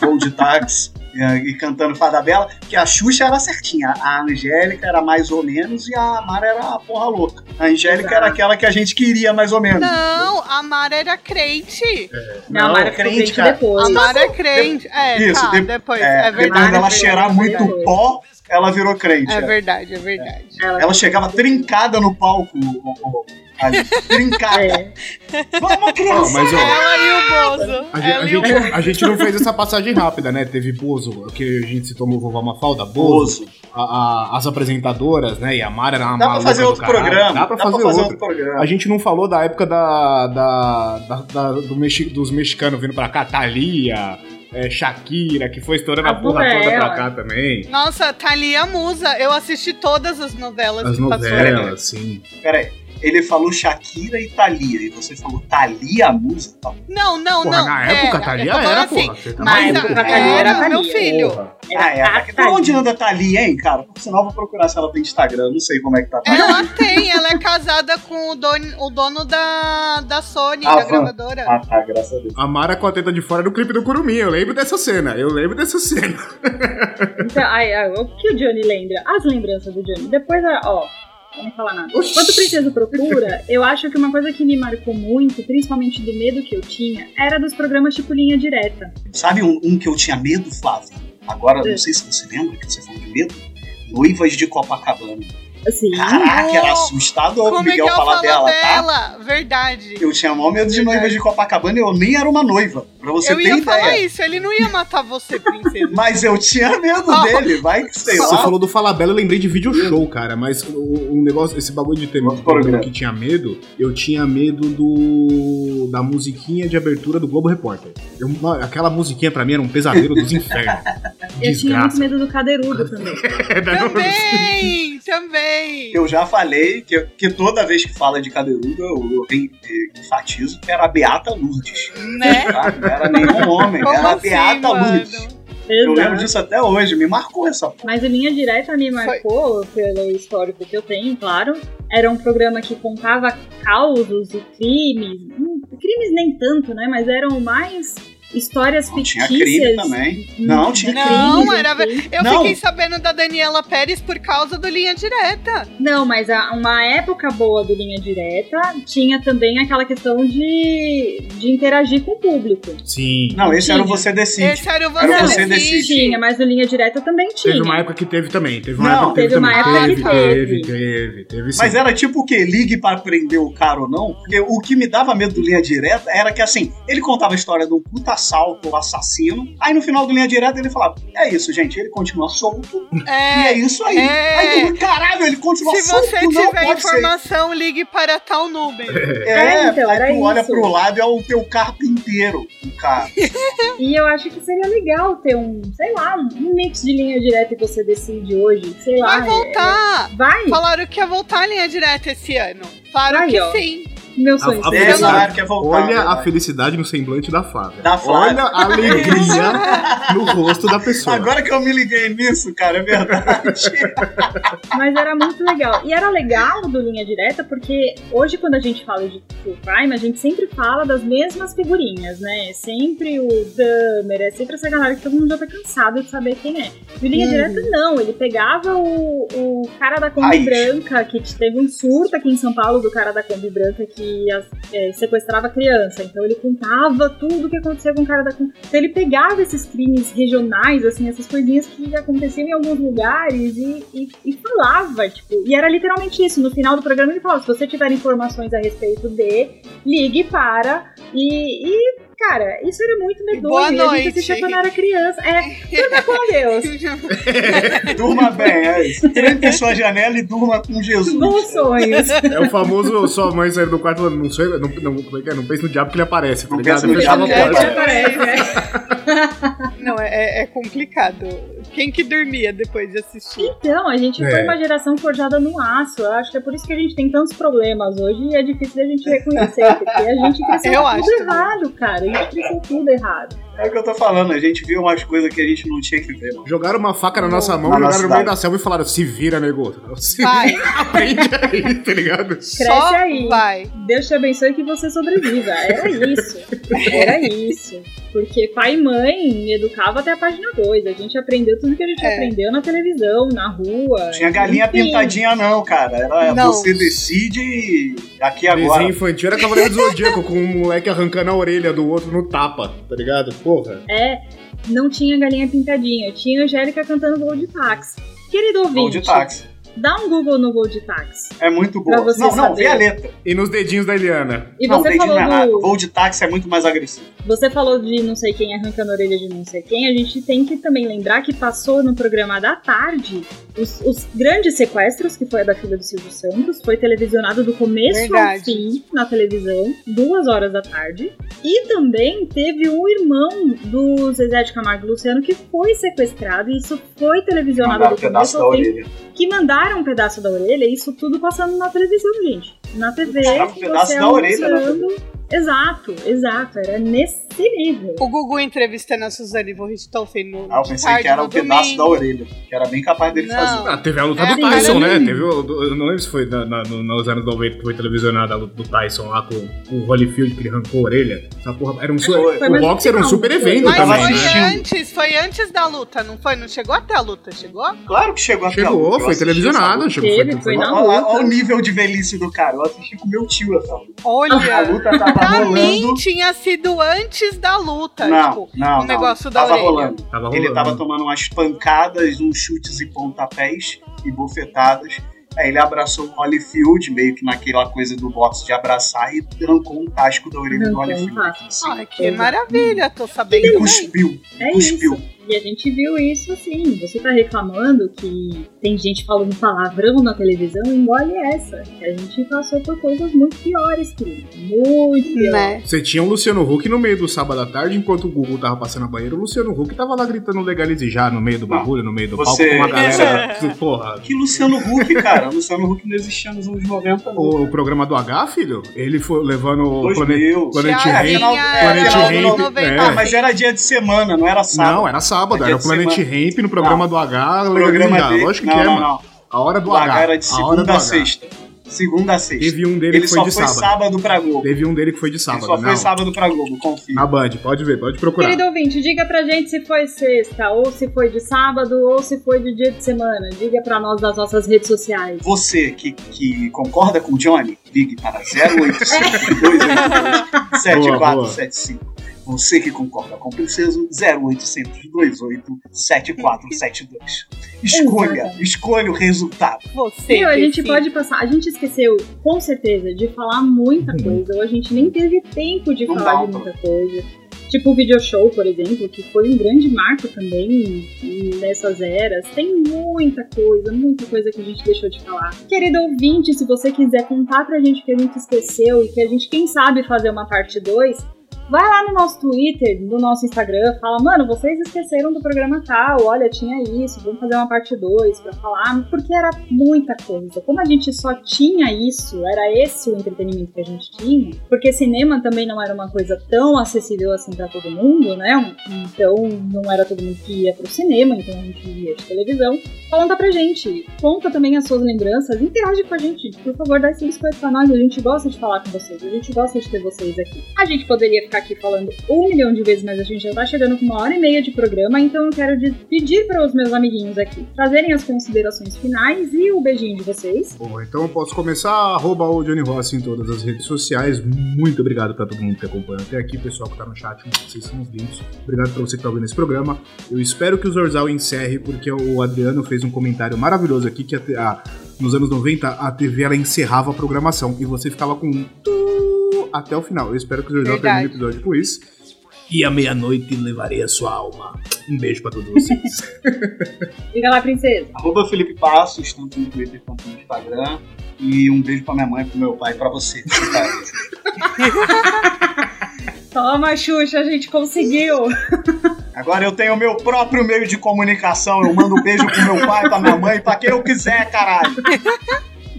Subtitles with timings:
[0.00, 0.90] com voo de táxi.
[1.14, 3.94] E, e cantando Fada Bela, que a Xuxa era certinha.
[4.00, 7.44] A Angélica era mais ou menos e a Mara era a porra louca.
[7.58, 8.14] A Angélica Exato.
[8.14, 9.80] era aquela que a gente queria, mais ou menos.
[9.80, 12.10] Não, a Mara era crente.
[12.48, 13.86] Não, a Mara ficou crente, crente depois.
[13.86, 14.88] A Mara é crente.
[14.88, 16.00] É, Isso, tá, de- depois.
[16.00, 16.72] É, É, depois verdade.
[16.72, 18.20] dela é cheirar muito é pó,
[18.50, 19.32] ela virou crente.
[19.32, 19.40] É é.
[19.40, 20.44] verdade, é verdade.
[20.62, 23.24] Ela chegava trincada no palco, o- o-
[23.60, 24.62] ali, trincada.
[24.62, 24.92] É.
[25.60, 26.38] Vamos, criança!
[26.38, 27.86] Ó, mas, ó, Ela e o Bozo.
[27.92, 28.74] A gente, a, Ela o gente, Bozo.
[28.74, 30.44] a gente não fez essa passagem rápida, né?
[30.44, 33.48] Teve Bozo, que a gente citou no Vovó Mafalda, Bozo, Bozo.
[33.74, 33.82] a-
[34.32, 35.56] a- as apresentadoras, né?
[35.56, 37.04] E a Mara era uma Dá pra fazer outro caralho.
[37.04, 37.32] programa.
[37.32, 37.98] Dá pra fazer, outro.
[38.02, 38.60] outro programa.
[38.60, 42.94] A gente não falou da época da, da, da- da- do mexi, dos mexicanos vindo
[42.94, 44.18] pra cá, Thalia,
[44.52, 47.66] é, Shakira, que foi estourando a As porra toda pra cá também.
[47.68, 49.18] Nossa, Thalia Musa.
[49.18, 51.28] Eu assisti todas as novelas As que passou.
[51.30, 52.22] novelas, sim.
[52.42, 52.70] Peraí,
[53.02, 56.56] ele falou Shakira e Thalia, e você falou Thalia Musa?
[56.60, 56.72] Tá.
[56.88, 57.66] Não, não, Porra, não.
[57.66, 59.14] na é, época, eu Thalia era, assim, porra.
[59.16, 59.86] Você tá na Mas maluco?
[59.86, 61.30] época, a- Thalia era era, meu filho.
[61.30, 61.52] Porra.
[61.76, 62.02] Ah, é.
[62.02, 63.82] a Por onde anda a Thalia, hein, cara?
[63.82, 66.22] Por sinal, vou procurar se ela tem Instagram, não sei como é que tá.
[66.26, 70.82] Ela tem, ela é casada com o dono, o dono da, da Sony, Ah, da
[70.84, 70.88] Van.
[70.88, 71.44] gravadora.
[71.46, 72.34] Ah, tá, graças a Deus.
[72.36, 75.14] A Mara com a teta de fora do clipe do Curumim, eu lembro dessa cena,
[75.16, 76.16] eu lembro dessa cena.
[77.20, 79.02] Então, ai, ai, o que o Johnny lembra?
[79.06, 80.08] As lembranças do Johnny.
[80.08, 80.84] Depois, ó,
[81.44, 81.96] não falar nada.
[81.96, 82.10] Oxi.
[82.10, 86.12] Enquanto o Princesa Procura, eu acho que uma coisa que me marcou muito, principalmente do
[86.12, 88.92] medo que eu tinha, era dos programas tipo Linha Direta.
[89.12, 90.90] Sabe um, um que eu tinha medo, Flávio?
[91.26, 93.34] Agora, não sei se você lembra que você falou de medo.
[93.90, 95.24] Noivas de Copacabana.
[95.66, 98.60] Assim, Caraca, era assustador o Como é que Miguel eu falar falo dela, tá?
[98.74, 99.18] dela?
[99.22, 99.94] Verdade.
[100.00, 102.86] Eu tinha maior medo de noivas de Copacabana e eu nem era uma noiva.
[103.00, 103.64] Pra você Eu ter ia ideia.
[103.64, 105.90] falar isso, ele não ia matar você, princesa.
[105.94, 107.22] Mas eu tinha medo Oh.
[107.22, 108.42] dele, vai que sei Você lá.
[108.42, 111.98] falou do Falabella, eu lembrei de video show, cara, mas o, o negócio, esse bagulho
[111.98, 112.78] de ter programa.
[112.80, 117.92] que tinha medo, eu tinha medo do da musiquinha de abertura do Globo Repórter.
[118.20, 118.28] Eu-
[118.62, 120.80] aquela musiquinha pra mim era um pesadelo dos infernos.
[121.40, 123.14] eu tinha muito medo do Cadeirudo também.
[123.14, 125.47] também, também.
[125.92, 129.26] Eu já falei que, que toda vez que fala de cadeirudo, eu, eu
[129.98, 131.92] enfatizo que era a Beata Lourdes.
[132.18, 132.44] Né?
[132.52, 132.70] tá?
[132.72, 134.86] Não era nenhum homem, Como era a assim, Beata mano?
[134.86, 135.38] Lourdes.
[135.68, 136.16] Eu lembro Exato.
[136.24, 137.84] disso até hoje, me marcou essa porra.
[137.84, 141.60] Mas o Linha Direta me marcou, pelo histórico que eu tenho, claro.
[141.92, 145.20] Era um programa que contava causos e crimes.
[145.38, 146.86] Hum, crimes nem tanto, né?
[146.88, 147.94] Mas eram mais
[148.34, 149.60] histórias Não, tinha fictícias.
[149.60, 150.28] crime também.
[150.38, 151.08] Não, tinha crime.
[151.08, 151.76] Não, era.
[152.12, 152.38] Eu Não.
[152.38, 155.66] fiquei sabendo da Daniela Pérez por causa do Linha Direta.
[155.80, 161.50] Não, mas a- uma época boa do Linha Direta tinha também aquela questão de, de
[161.50, 162.76] interagir com o público.
[162.84, 163.28] Sim.
[163.36, 163.96] Não, esse era o Tinha.
[163.96, 164.46] Você Decide.
[164.48, 165.76] Esse era o Você, Era o Você Decide.
[165.76, 165.86] Decide.
[165.98, 167.52] Tinha, mas no Linha Direta também tinha.
[167.54, 168.60] Teve uma época que teve também.
[168.60, 169.80] Teve uma Não, época que teve, teve uma também.
[169.82, 170.62] época teve, que teve, teve.
[170.62, 171.58] teve, teve, sim.
[171.58, 172.44] Mas era tipo o quê?
[172.44, 174.14] Ligue para prender o cara ou não?
[174.14, 177.36] Porque o que me dava medo do Linha Direta era que, assim, ele contava a
[177.36, 179.46] história um puta assalto, assassino.
[179.60, 182.86] Aí no final do Linha Direta ele falava: É isso, gente, ele continua solto.
[182.92, 183.52] E é É.
[183.52, 183.96] isso aí.
[183.98, 184.38] é.
[184.38, 186.06] Aí tu, caralho, ele continua Se solto.
[186.06, 186.72] você não tiver ser.
[186.72, 188.88] informação, ligue para tal número.
[189.28, 190.50] É, É, então, aí era tu olha isso.
[190.52, 193.08] pro lado e é o teu carpinteiro, o cara.
[193.78, 197.54] E eu acho que seria legal ter um, sei lá, um mix de linha direta
[197.54, 198.74] que você decide hoje.
[198.82, 199.18] Sei lá.
[199.20, 200.10] Vai voltar.
[200.10, 202.62] é- vai, Falaram que ia voltar a linha direta esse ano.
[202.92, 203.52] Falaram Aí, que ó.
[203.52, 203.84] sim.
[204.18, 204.60] Meu A- sonho.
[204.60, 207.82] a seria- felicidade quer voltar, Olha a felicidade no semblante da Flávia.
[207.82, 208.28] Da Flávia.
[208.28, 209.52] Olha a alegria
[210.14, 211.16] no rosto da pessoa.
[211.16, 213.62] Agora que eu me liguei nisso, cara, é verdade.
[214.76, 215.82] Mas era muito legal.
[215.84, 219.94] E era legal do Linha Direta porque hoje, quando a gente fala de True Crime,
[219.94, 222.50] a gente sempre fala das mesmas figurinhas, né?
[222.50, 226.10] É sempre o Dahmer, é sempre essa galera que todo mundo já tá cansado de
[226.10, 226.70] saber quem é.
[227.00, 227.32] E o Linha Uhum.
[227.32, 230.38] Direta não, ele pegava o, o cara da Kombi.
[230.38, 234.07] Branca, que teve um surto aqui em São Paulo do cara da Kombi Branca que
[234.72, 236.02] é, sequestrava criança.
[236.02, 238.30] Então ele contava tudo o que acontecia com o cara da.
[238.30, 243.84] Então ele pegava esses crimes regionais, assim, essas coisinhas que aconteciam em alguns lugares e,
[243.94, 246.40] e, e falava, tipo, e era literalmente isso.
[246.40, 249.48] No final do programa ele falava: se você tiver informações a respeito de,
[249.84, 250.92] ligue para.
[251.14, 253.48] E, e, cara, isso era muito medonho.
[253.48, 253.96] Boa e a noite.
[254.02, 255.20] gente assistia quando era criança.
[255.22, 256.64] É, durma com Deus.
[257.96, 259.08] durma bem, é isso.
[259.10, 261.14] Tranque sua janela e durma com Jesus.
[261.18, 262.10] Bons sonhos.
[262.10, 265.22] É o famoso sua mãe sair do quarto falando, não sei, não, não, como é
[265.22, 265.34] que é?
[265.34, 267.74] Não pense no diabo que ele aparece, tá Não pense no diabo que ele porta.
[267.74, 268.36] Parece, né?
[269.80, 271.26] Não, é, é complicado.
[271.72, 273.44] Quem que dormia depois de assistir?
[273.60, 274.30] Então, a gente É.
[274.30, 276.02] foi uma geração forjada no aço.
[276.02, 278.42] Eu acho que é por isso que a gente tem tantos problemas hoje e é
[278.42, 281.22] difícil da gente reconhecer, porque a gente cresceu Eu tudo acho também.
[281.22, 282.00] errado, cara.
[282.02, 283.36] A gente cresceu tudo errado.
[283.58, 285.80] É o que eu tô falando, a gente viu umas coisas que a gente não
[285.80, 286.44] tinha que ver, mano.
[286.46, 288.84] Jogaram uma faca na nossa mão, Na jogaram nossa no meio da selva e falaram,
[288.84, 289.74] se vira, nego.
[289.96, 290.48] Se Vai.
[290.50, 292.28] vira, aprende aí, tá ligado?
[292.36, 293.26] Cresce Só aí.
[293.28, 293.70] vai.
[293.86, 295.50] Deus te abençoe que você sobreviva.
[295.50, 296.38] Era isso.
[296.92, 297.82] Era isso.
[298.12, 300.86] Porque pai e mãe me educava até a página 2.
[300.86, 302.14] A gente aprendeu tudo que a gente É.
[302.14, 304.10] aprendeu na televisão, na rua.
[304.12, 304.84] Tinha galinha enfim.
[304.84, 305.96] pintadinha não, cara.
[305.96, 306.52] Era Não.
[306.52, 308.84] você decide aqui Desenho agora.
[308.84, 312.72] infantil era Cavaleiro do Zodíaco, com um moleque arrancando a orelha do outro no tapa,
[312.88, 313.34] tá ligado?
[313.48, 313.82] Porra.
[313.88, 314.20] É,
[314.68, 316.12] não tinha galinha pintadinha.
[316.12, 317.98] Tinha Angélica cantando Voo de Táxi.
[318.30, 319.44] Querido ouvinte, de táxi.
[319.80, 321.28] Dá um Google no Voo de Táxi.
[321.40, 322.00] É muito boa.
[322.02, 322.56] você Não, não, saber.
[322.56, 323.10] vê a letra.
[323.24, 324.46] E nos dedinhos da Eliana.
[324.58, 325.50] E não, você dedinho falou não é nada.
[325.50, 327.06] do, Voo de táxi é muito mais agressivo.
[327.26, 329.86] Você falou de não sei quem arrancando a orelha de não sei quem.
[329.88, 333.22] A gente tem que também lembrar que passou no programa da tarde
[333.56, 336.60] os, os grandes sequestros, que foi a da filha do Silvio Santos.
[336.64, 338.44] Foi televisionado do começo ao Verdade.
[338.44, 341.12] fim na televisão, duas horas da tarde.
[341.44, 346.50] E também teve um irmão do Zezé de Camargo Luciano que foi sequestrado.
[346.50, 348.70] E isso foi televisionado Mandaram do pedaço começo da ao fim.
[348.70, 348.86] orelha.
[349.14, 350.64] Que mandaram um pedaço da orelha.
[350.64, 352.58] Isso tudo passando na televisão, gente.
[352.74, 353.20] Na TV.
[353.20, 355.18] Mostrava um pedaço da orelha na almoçando.
[355.30, 356.58] Exato, exato.
[356.58, 357.94] Era nesse nível.
[358.00, 361.28] O Gugu entrevistando a Suzane von Richthofen no Ah, eu pensei tarde, que era um
[361.28, 362.24] pedaço da orelha.
[362.48, 363.36] Que era bem capaz dele Não.
[363.36, 363.68] fazer.
[363.68, 364.98] Ah, teve a luta É, do Tyson, né?
[364.98, 365.42] Teve eu
[365.76, 368.54] não lembro se foi na- na- no- nos anos 90 que foi televisionada a luta
[368.54, 371.28] do Tyson lá com, com o Holyfield que ele arrancou a orelha.
[371.38, 372.38] Essa porra era um su- Foi.
[372.38, 373.36] Foi O boxe era um super foi?
[373.50, 374.54] evento Mas também, foi né?
[374.56, 376.36] antes, foi antes da luta, não foi?
[376.36, 377.64] Não chegou até a luta, chegou?
[377.86, 378.96] Claro que chegou até a Chegou, luta.
[378.96, 379.90] Eu foi televisionado.
[379.90, 380.10] Chegou,
[380.42, 380.82] foi na luta.
[380.88, 381.12] Olha, luta.
[381.12, 382.56] olha o nível de velhice do cara.
[382.58, 384.02] Eu assisti com meu tio essa luta.
[384.04, 385.94] A Olha, luta tava pra mim rolando.
[386.00, 388.86] tinha sido antes da luta, Não, tipo, não, o não.
[388.86, 389.68] negócio da tava orelha.
[389.70, 390.02] rolando.
[390.04, 390.54] Tava Ele rolando.
[390.54, 394.98] tava tomando umas pancadas, uns chutes e pontapés e bofetadas.
[395.36, 399.80] Aí ele abraçou o Holyfield, meio que naquela coisa do boxe de abraçar, e trancou
[399.82, 401.16] um tasco da orelha do um Holyfield.
[401.46, 401.70] assim.
[401.70, 403.46] Ai, que maravilha, tô sabendo.
[403.46, 404.20] E cuspiu.
[404.40, 404.94] É cuspiu.
[404.94, 405.18] isso.
[405.28, 406.80] E a gente viu isso assim.
[406.80, 411.58] Você tá reclamando que tem gente falando palavrão na televisão, engole essa.
[411.78, 414.26] Que a gente passou por coisas muito piores, querido.
[414.36, 415.32] Muito piores.
[415.32, 415.60] Né?
[415.64, 418.56] Você tinha o Luciano Huck no meio do sábado à tarde, enquanto o Google tava
[418.56, 421.56] passando a banheira, o Luciano Huck tava lá gritando legalize já no meio do Não.
[421.58, 423.36] bagulho, no meio do Você- palco, com uma galera.
[423.58, 423.98] Porra.
[424.00, 425.28] Que Luciano Huck, cara.
[425.30, 427.20] Luciano Huck não existia nos anos 90, não.
[427.22, 430.34] O, o programa do H, filho, ele foi levando o Planet.
[430.52, 431.20] Planet Já Ramp.
[431.60, 432.20] Planet já Ramp, é.
[432.22, 432.82] 90.
[432.82, 434.74] Ah, mas era dia de semana, não era sábado.
[434.76, 438.10] Não, era sábado, Dia era o Planet Ramp no programa do H, legalizar.
[438.10, 438.86] dele- Lógico não, que é, não, mano.
[438.86, 439.00] não.
[439.30, 439.84] A hora do O H.
[439.92, 440.80] H era de a hora do segunda a H.
[440.80, 441.26] sexta.
[441.68, 442.44] Segunda a sexta.
[442.50, 443.58] Teve um dele Ele que foi só de foi sábado.
[443.60, 444.40] sábado pra Globo.
[444.42, 445.76] Teve um dele que foi de Ele sábado, só foi não.
[445.76, 446.94] sábado pra Globo, confia.
[446.94, 448.24] Na Band, pode ver, pode procurar.
[448.28, 452.20] Querido ouvinte, diga pra gente se foi sexta, ou se foi de sábado, ou se
[452.20, 453.28] foi de dia de semana.
[453.38, 455.20] Diga pra nós das nossas redes sociais.
[455.22, 458.88] Você que, que concorda com o Johnny, ligue para 0800
[459.40, 461.84] 288 7475.
[462.28, 467.26] Você que concorda com o Princeso, 0800 28 7472.
[467.62, 469.60] Escolha, escolha o resultado.
[469.74, 470.18] Você.
[470.18, 471.20] Meu, a gente pode passar.
[471.22, 474.34] A gente esqueceu, com certeza, de falar muita coisa.
[474.34, 477.02] Ou a gente nem teve tempo de Não falar de muita coisa.
[477.48, 480.86] Tipo o video show, por exemplo, que foi um grande marco também
[481.40, 482.28] nessas eras.
[482.34, 485.30] Tem muita coisa, muita coisa que a gente deixou de falar.
[485.48, 489.00] Querido ouvinte, se você quiser contar pra gente o que a gente esqueceu e que
[489.00, 491.17] a gente, quem sabe, fazer uma parte 2,
[491.50, 496.04] vai lá no nosso Twitter, no nosso Instagram, fala, mano, vocês esqueceram do programa tal,
[496.04, 500.40] olha, tinha isso, vamos fazer uma parte 2 pra falar, porque era muita coisa.
[500.42, 504.72] Como a gente só tinha isso, era esse o entretenimento que a gente tinha, porque
[504.72, 508.54] cinema também não era uma coisa tão acessível assim pra todo mundo, né?
[508.68, 509.14] Então
[509.52, 512.58] não era todo mundo que ia pro cinema, então a gente via de televisão.
[512.90, 516.90] Conta pra gente, conta também as suas lembranças, interage com a gente, por favor, dá
[516.90, 519.68] esse biscoito pra nós, a gente gosta de falar com vocês, a gente gosta de
[519.70, 520.42] ter vocês aqui.
[520.58, 523.44] A gente poderia ficar aqui falando um milhão de vezes, mas a gente já tá
[523.46, 525.58] chegando com uma hora e meia de programa, então eu quero
[525.88, 530.54] pedir para os meus amiguinhos aqui trazerem as considerações finais e o beijinho de vocês.
[530.58, 534.20] Bom, então eu posso começar, arroba o Johnny Rossi em todas as redes sociais.
[534.24, 537.64] Muito obrigado pra todo mundo que acompanha até aqui, pessoal que tá no chat, vocês
[537.64, 538.22] são os lindos.
[538.44, 539.78] Obrigado pra você que tá ouvindo esse programa.
[540.10, 544.16] Eu espero que o Zorzal encerre, porque o Adriano fez um comentário maravilhoso aqui, que
[544.16, 544.62] a, a-
[545.00, 548.44] nos anos 90 a TV ela encerrava a programação e você ficava com um
[549.52, 550.08] até o final.
[550.08, 550.80] Eu espero que o Verdade.
[550.82, 551.80] termine o episódio com isso.
[552.50, 554.58] E à meia-noite levarei a sua alma.
[554.88, 555.82] Um beijo pra todos vocês.
[557.12, 557.88] Diga lá, princesa.
[557.94, 560.78] Arroba Felipe Passos, tanto no Twitter quanto no Instagram.
[561.20, 563.22] E um beijo pra minha mãe, pro meu pai e pra você.
[566.32, 568.16] Toma, Xuxa, a gente conseguiu.
[569.14, 571.62] Agora eu tenho o meu próprio meio de comunicação.
[571.62, 574.74] Eu mando um beijo pro meu pai, pra minha mãe, pra quem eu quiser, caralho.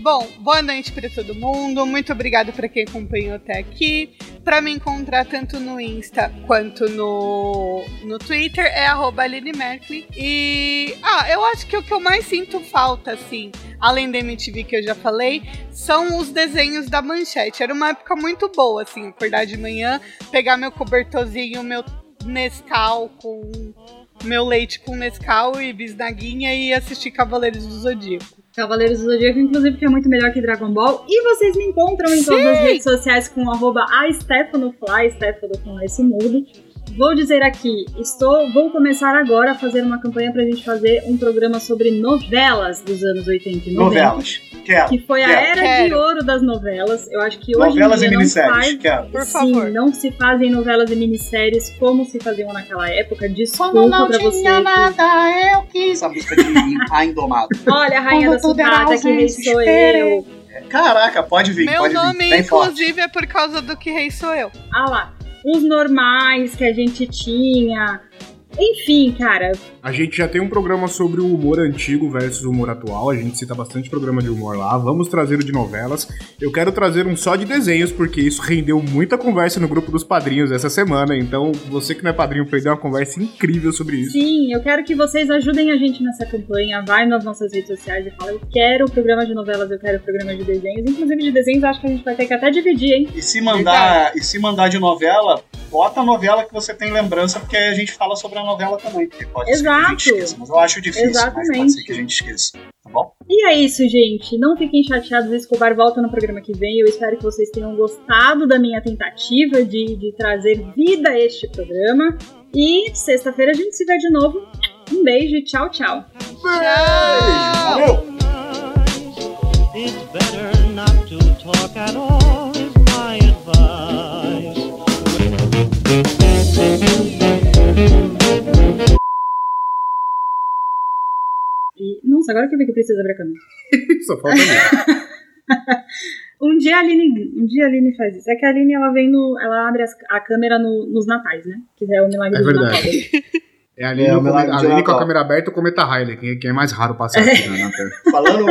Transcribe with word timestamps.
Bom, 0.01 0.25
boa 0.39 0.61
noite 0.61 0.93
pra 0.93 1.09
todo 1.09 1.35
mundo. 1.35 1.85
Muito 1.85 2.13
obrigado 2.13 2.53
pra 2.53 2.69
quem 2.69 2.83
acompanhou 2.83 3.35
até 3.35 3.59
aqui. 3.59 4.15
Pra 4.45 4.61
me 4.61 4.71
encontrar 4.71 5.25
tanto 5.25 5.59
no 5.59 5.79
Insta 5.79 6.31
quanto 6.47 6.87
no, 6.89 7.83
no 8.03 8.17
Twitter 8.17 8.63
é 8.63 8.85
arroba 8.85 9.23
Aline 9.23 9.51
Merkley. 9.51 10.07
E 10.15 10.95
ah, 11.03 11.29
eu 11.29 11.43
acho 11.47 11.67
que 11.67 11.75
o 11.75 11.83
que 11.83 11.93
eu 11.93 11.99
mais 11.99 12.25
sinto 12.25 12.61
falta, 12.61 13.11
assim, 13.11 13.51
além 13.77 14.09
da 14.09 14.19
MTV 14.19 14.63
que 14.63 14.77
eu 14.77 14.83
já 14.83 14.95
falei, 14.95 15.43
são 15.69 16.17
os 16.17 16.29
desenhos 16.29 16.89
da 16.89 17.01
manchete. 17.01 17.61
Era 17.61 17.73
uma 17.73 17.89
época 17.89 18.15
muito 18.15 18.47
boa, 18.47 18.83
assim, 18.83 19.09
acordar 19.09 19.45
de 19.45 19.57
manhã, 19.57 19.99
pegar 20.31 20.55
meu 20.55 20.71
cobertorzinho, 20.71 21.61
meu 21.61 21.83
Nescau 22.23 23.09
com 23.21 23.73
meu 24.23 24.45
leite 24.45 24.79
com 24.79 24.95
Nescau 24.95 25.61
e 25.61 25.73
bisnaguinha 25.73 26.55
e 26.55 26.73
assistir 26.73 27.11
Cavaleiros 27.11 27.65
do 27.65 27.79
Zodíaco. 27.79 28.38
Cavaleiros 28.55 28.99
do 28.99 29.11
Zodíaco, 29.11 29.39
inclusive, 29.39 29.77
que 29.77 29.85
é 29.85 29.89
muito 29.89 30.09
melhor 30.09 30.33
que 30.33 30.41
Dragon 30.41 30.73
Ball. 30.73 31.05
E 31.07 31.23
vocês 31.23 31.55
me 31.55 31.65
encontram 31.65 32.13
em 32.13 32.23
todas 32.23 32.45
as 32.45 32.59
redes 32.59 32.83
sociais 32.83 33.27
com 33.27 33.49
arroba 33.49 33.85
a 33.89 34.09
StefanoFly, 34.09 35.11
Stefano 35.11 35.57
com 35.63 35.81
esse 35.81 36.01
mudo. 36.03 36.45
Vou 36.97 37.15
dizer 37.15 37.41
aqui, 37.43 37.85
estou, 37.97 38.51
vou 38.51 38.69
começar 38.71 39.15
agora 39.15 39.51
a 39.51 39.55
fazer 39.55 39.81
uma 39.83 39.99
campanha 40.01 40.33
pra 40.33 40.43
gente 40.43 40.63
fazer 40.65 41.01
um 41.05 41.17
programa 41.17 41.59
sobre 41.59 41.91
novelas 41.91 42.81
dos 42.81 43.01
anos 43.03 43.25
80 43.27 43.69
e 43.69 43.73
90. 43.73 43.73
Novelas. 43.73 44.41
Quero. 44.65 44.89
Que 44.89 44.99
foi 44.99 45.23
a 45.23 45.27
Quero. 45.27 45.39
era 45.39 45.53
de 45.83 45.89
Quero. 45.89 45.97
ouro 45.97 46.23
das 46.25 46.41
novelas. 46.41 47.09
Eu 47.11 47.21
acho 47.21 47.39
que 47.39 47.55
hoje 47.55 47.69
Novelas 47.69 48.01
em 48.01 48.05
e 48.05 48.09
dia 48.09 48.17
minisséries. 48.17 48.51
não 48.51 48.61
faz... 48.61 48.77
Quero. 48.77 49.05
Por 49.09 49.21
Sim, 49.21 49.31
favor. 49.31 49.69
não 49.71 49.93
se 49.93 50.11
fazem 50.11 50.49
novelas 50.51 50.91
e 50.91 50.95
minisséries 50.95 51.69
como 51.79 52.05
se 52.05 52.19
faziam 52.19 52.51
naquela 52.51 52.89
época. 52.89 53.29
Desculpa 53.29 53.71
pra 54.07 54.07
você. 54.19 54.41
que- 54.43 55.55
eu 55.55 55.61
quis. 55.71 55.91
Essa 55.93 56.09
música 56.09 56.35
de 56.35 56.41
A. 56.91 56.99
Olha 57.71 57.97
a 57.97 58.01
rainha 58.01 58.29
da 58.31 58.39
tudo 58.39 58.59
era 58.59 58.71
sucata, 58.87 58.97
que 59.01 59.11
rei 59.11 59.29
sou 59.29 59.61
eu. 59.61 60.27
Caraca, 60.67 61.23
pode 61.23 61.53
vir, 61.53 61.65
Meu 61.65 61.79
pode 61.81 61.93
nome, 61.93 62.19
vir. 62.25 62.29
Bem 62.31 62.43
forte. 62.43 62.71
inclusive, 62.73 63.01
é 63.01 63.07
por 63.07 63.25
causa 63.25 63.61
do 63.61 63.77
que 63.77 63.89
rei 63.91 64.11
sou 64.11 64.33
eu. 64.35 64.51
Ah 64.73 64.89
lá, 64.89 65.13
os 65.45 65.63
normais 65.63 66.55
que 66.55 66.63
a 66.63 66.73
gente 66.73 67.07
tinha. 67.07 68.01
Enfim, 68.57 69.15
cara, 69.17 69.51
A 69.81 69.91
gente 69.91 70.17
já 70.17 70.27
tem 70.27 70.41
um 70.41 70.49
programa 70.49 70.87
sobre 70.87 71.21
o 71.21 71.33
humor 71.33 71.59
antigo 71.59 72.09
versus 72.09 72.43
o 72.43 72.49
humor 72.49 72.69
atual. 72.69 73.09
A 73.09 73.15
gente 73.15 73.37
cita 73.37 73.53
bastante 73.53 73.89
programa 73.89 74.21
de 74.21 74.29
humor 74.29 74.57
lá. 74.57 74.77
Vamos 74.77 75.07
trazer 75.07 75.35
o 75.35 75.43
de 75.43 75.51
novelas. 75.51 76.07
Eu 76.41 76.51
quero 76.51 76.71
trazer 76.71 77.07
um 77.07 77.15
só 77.15 77.35
de 77.35 77.45
desenhos, 77.45 77.91
porque 77.91 78.19
isso 78.19 78.41
rendeu 78.41 78.81
muita 78.81 79.17
conversa 79.17 79.59
no 79.59 79.67
grupo 79.67 79.91
dos 79.91 80.03
padrinhos 80.03 80.51
essa 80.51 80.69
semana. 80.69 81.15
Então, 81.17 81.51
você 81.69 81.93
que 81.93 82.03
não 82.03 82.09
é 82.09 82.13
padrinho 82.13 82.45
perdeu 82.45 82.71
uma 82.71 82.77
conversa 82.77 83.21
incrível 83.21 83.71
sobre 83.71 83.97
isso. 83.97 84.11
sim, 84.11 84.51
eu 84.53 84.61
quero 84.61 84.83
que 84.83 84.95
vocês 84.95 85.29
ajudem 85.29 85.71
a 85.71 85.77
gente 85.77 86.03
nessa 86.03 86.25
campanha. 86.25 86.83
Vai 86.85 87.05
nas 87.05 87.23
nossas 87.23 87.53
redes 87.53 87.67
sociais 87.67 88.05
e 88.05 88.11
fala: 88.11 88.31
eu 88.31 88.41
quero 88.51 88.85
o 88.85 88.91
programa 88.91 89.25
de 89.25 89.33
novelas, 89.33 89.69
eu 89.69 89.79
quero 89.79 89.97
o 89.97 90.01
programa 90.01 90.35
de 90.35 90.43
desenhos. 90.43 90.89
Inclusive, 90.89 91.23
de 91.23 91.31
desenhos, 91.31 91.63
acho 91.63 91.81
que 91.81 91.87
a 91.87 91.89
gente 91.89 92.03
vai 92.03 92.15
ter 92.15 92.25
que 92.25 92.33
até 92.33 92.49
dividir, 92.49 92.93
hein? 92.93 93.07
E 93.15 93.21
se 93.21 93.39
mandar, 93.41 94.15
e 94.15 94.23
se 94.23 94.39
mandar 94.39 94.69
de 94.69 94.79
novela, 94.79 95.41
bota 95.69 96.01
a 96.01 96.03
novela 96.03 96.43
que 96.43 96.53
você 96.53 96.73
tem 96.73 96.91
lembrança, 96.91 97.39
porque 97.39 97.55
aí 97.55 97.69
a 97.69 97.73
gente 97.73 97.91
fala 97.91 98.15
sobre 98.15 98.39
a 98.39 98.43
novela 98.51 98.77
também. 98.77 99.07
Porque 99.07 99.25
pode 99.27 99.55
ser 99.55 99.61
que 99.61 99.67
a 99.67 99.71
Exato. 99.71 99.89
gente 99.89 100.07
esqueça, 100.09 100.35
mas 100.39 100.49
eu 100.49 100.59
acho 100.59 100.81
difícil, 100.81 101.11
mas 101.13 101.23
pode 101.23 101.39
Exatamente. 101.39 101.73
ser 101.73 101.83
que 101.83 101.91
a 101.91 101.95
gente 101.95 102.11
esqueça. 102.11 102.51
Tá 102.83 102.89
bom? 102.91 103.13
E 103.29 103.45
é 103.47 103.53
isso, 103.53 103.87
gente. 103.87 104.37
Não 104.37 104.57
fiquem 104.57 104.83
chateados. 104.83 105.31
Escobar 105.31 105.75
volta 105.75 106.01
no 106.01 106.09
programa 106.09 106.41
que 106.41 106.53
vem. 106.53 106.79
Eu 106.79 106.87
espero 106.87 107.17
que 107.17 107.23
vocês 107.23 107.49
tenham 107.51 107.75
gostado 107.75 108.47
da 108.47 108.57
minha 108.57 108.81
tentativa 108.81 109.63
de, 109.63 109.95
de 109.95 110.13
trazer 110.17 110.65
vida 110.75 111.09
a 111.11 111.19
este 111.19 111.47
programa. 111.49 112.17
E 112.55 112.89
sexta-feira 112.95 113.51
a 113.51 113.55
gente 113.55 113.75
se 113.75 113.85
vê 113.85 113.97
de 113.97 114.09
novo. 114.09 114.41
Um 114.91 115.03
beijo 115.03 115.35
e 115.35 115.43
tchau, 115.43 115.69
tchau. 115.69 116.03
Tchau! 116.41 116.41
Valeu! 116.41 118.09
It's 119.75 119.93
better 120.11 120.49
not 120.73 121.07
to 121.07 121.19
talk 121.43 121.77
at 121.77 121.95
all, 121.95 122.51
is 122.55 122.73
my 122.91 123.17
advice. 123.17 124.69
Nossa, 132.29 132.31
agora 132.31 132.47
que 132.47 132.55
eu 132.55 132.59
vi 132.59 132.65
que 132.65 132.73
precisa 132.73 132.99
abrir 132.99 133.13
a 133.13 133.17
câmera. 133.17 133.39
Só 134.05 134.17
falta 134.17 134.37
mesmo. 134.37 135.09
Um 136.41 136.57
dia 136.57 136.77
a 136.77 136.79
Aline, 136.79 137.33
um 137.35 137.45
dia 137.45 137.65
a 137.65 137.67
Aline 137.67 137.93
faz 137.97 138.15
isso. 138.15 138.31
É 138.31 138.35
que 138.35 138.45
a 138.45 138.49
Aline 138.49 138.73
ela 138.73 138.91
vem 138.93 139.11
no, 139.11 139.37
ela 139.41 139.67
abre 139.67 139.83
as- 139.83 139.93
a 140.09 140.21
câmera 140.21 140.57
no- 140.57 140.87
nos 140.87 141.05
natais, 141.05 141.45
né? 141.45 141.57
Que 141.75 141.83
é 141.93 142.01
o 142.01 142.07
milagre 142.07 142.37
É 142.37 142.41
do 142.41 142.45
verdade. 142.45 142.71
Natal. 142.71 142.81
dele. 142.83 143.09
É 143.77 143.85
ali, 143.85 144.03
É, 144.05 144.11
no 144.13 144.19
o 144.19 144.23
milagre 144.23 144.51
come- 144.51 144.61
de 144.67 144.71
ali 144.73 144.83
com 144.85 144.91
a 144.91 144.99
câmera 144.99 145.19
aberta, 145.21 145.49
o 145.51 145.53
cometa 145.53 145.83
Riley, 145.85 146.15
que 146.17 146.27
é- 146.29 146.35
que 146.37 146.47
é 146.47 146.53
mais 146.53 146.71
raro 146.71 146.95
passar 146.95 147.19
aqui 147.21 147.45
na, 147.49 147.57
na 147.57 147.71
tela. 147.71 147.89
Falando, 148.09 148.45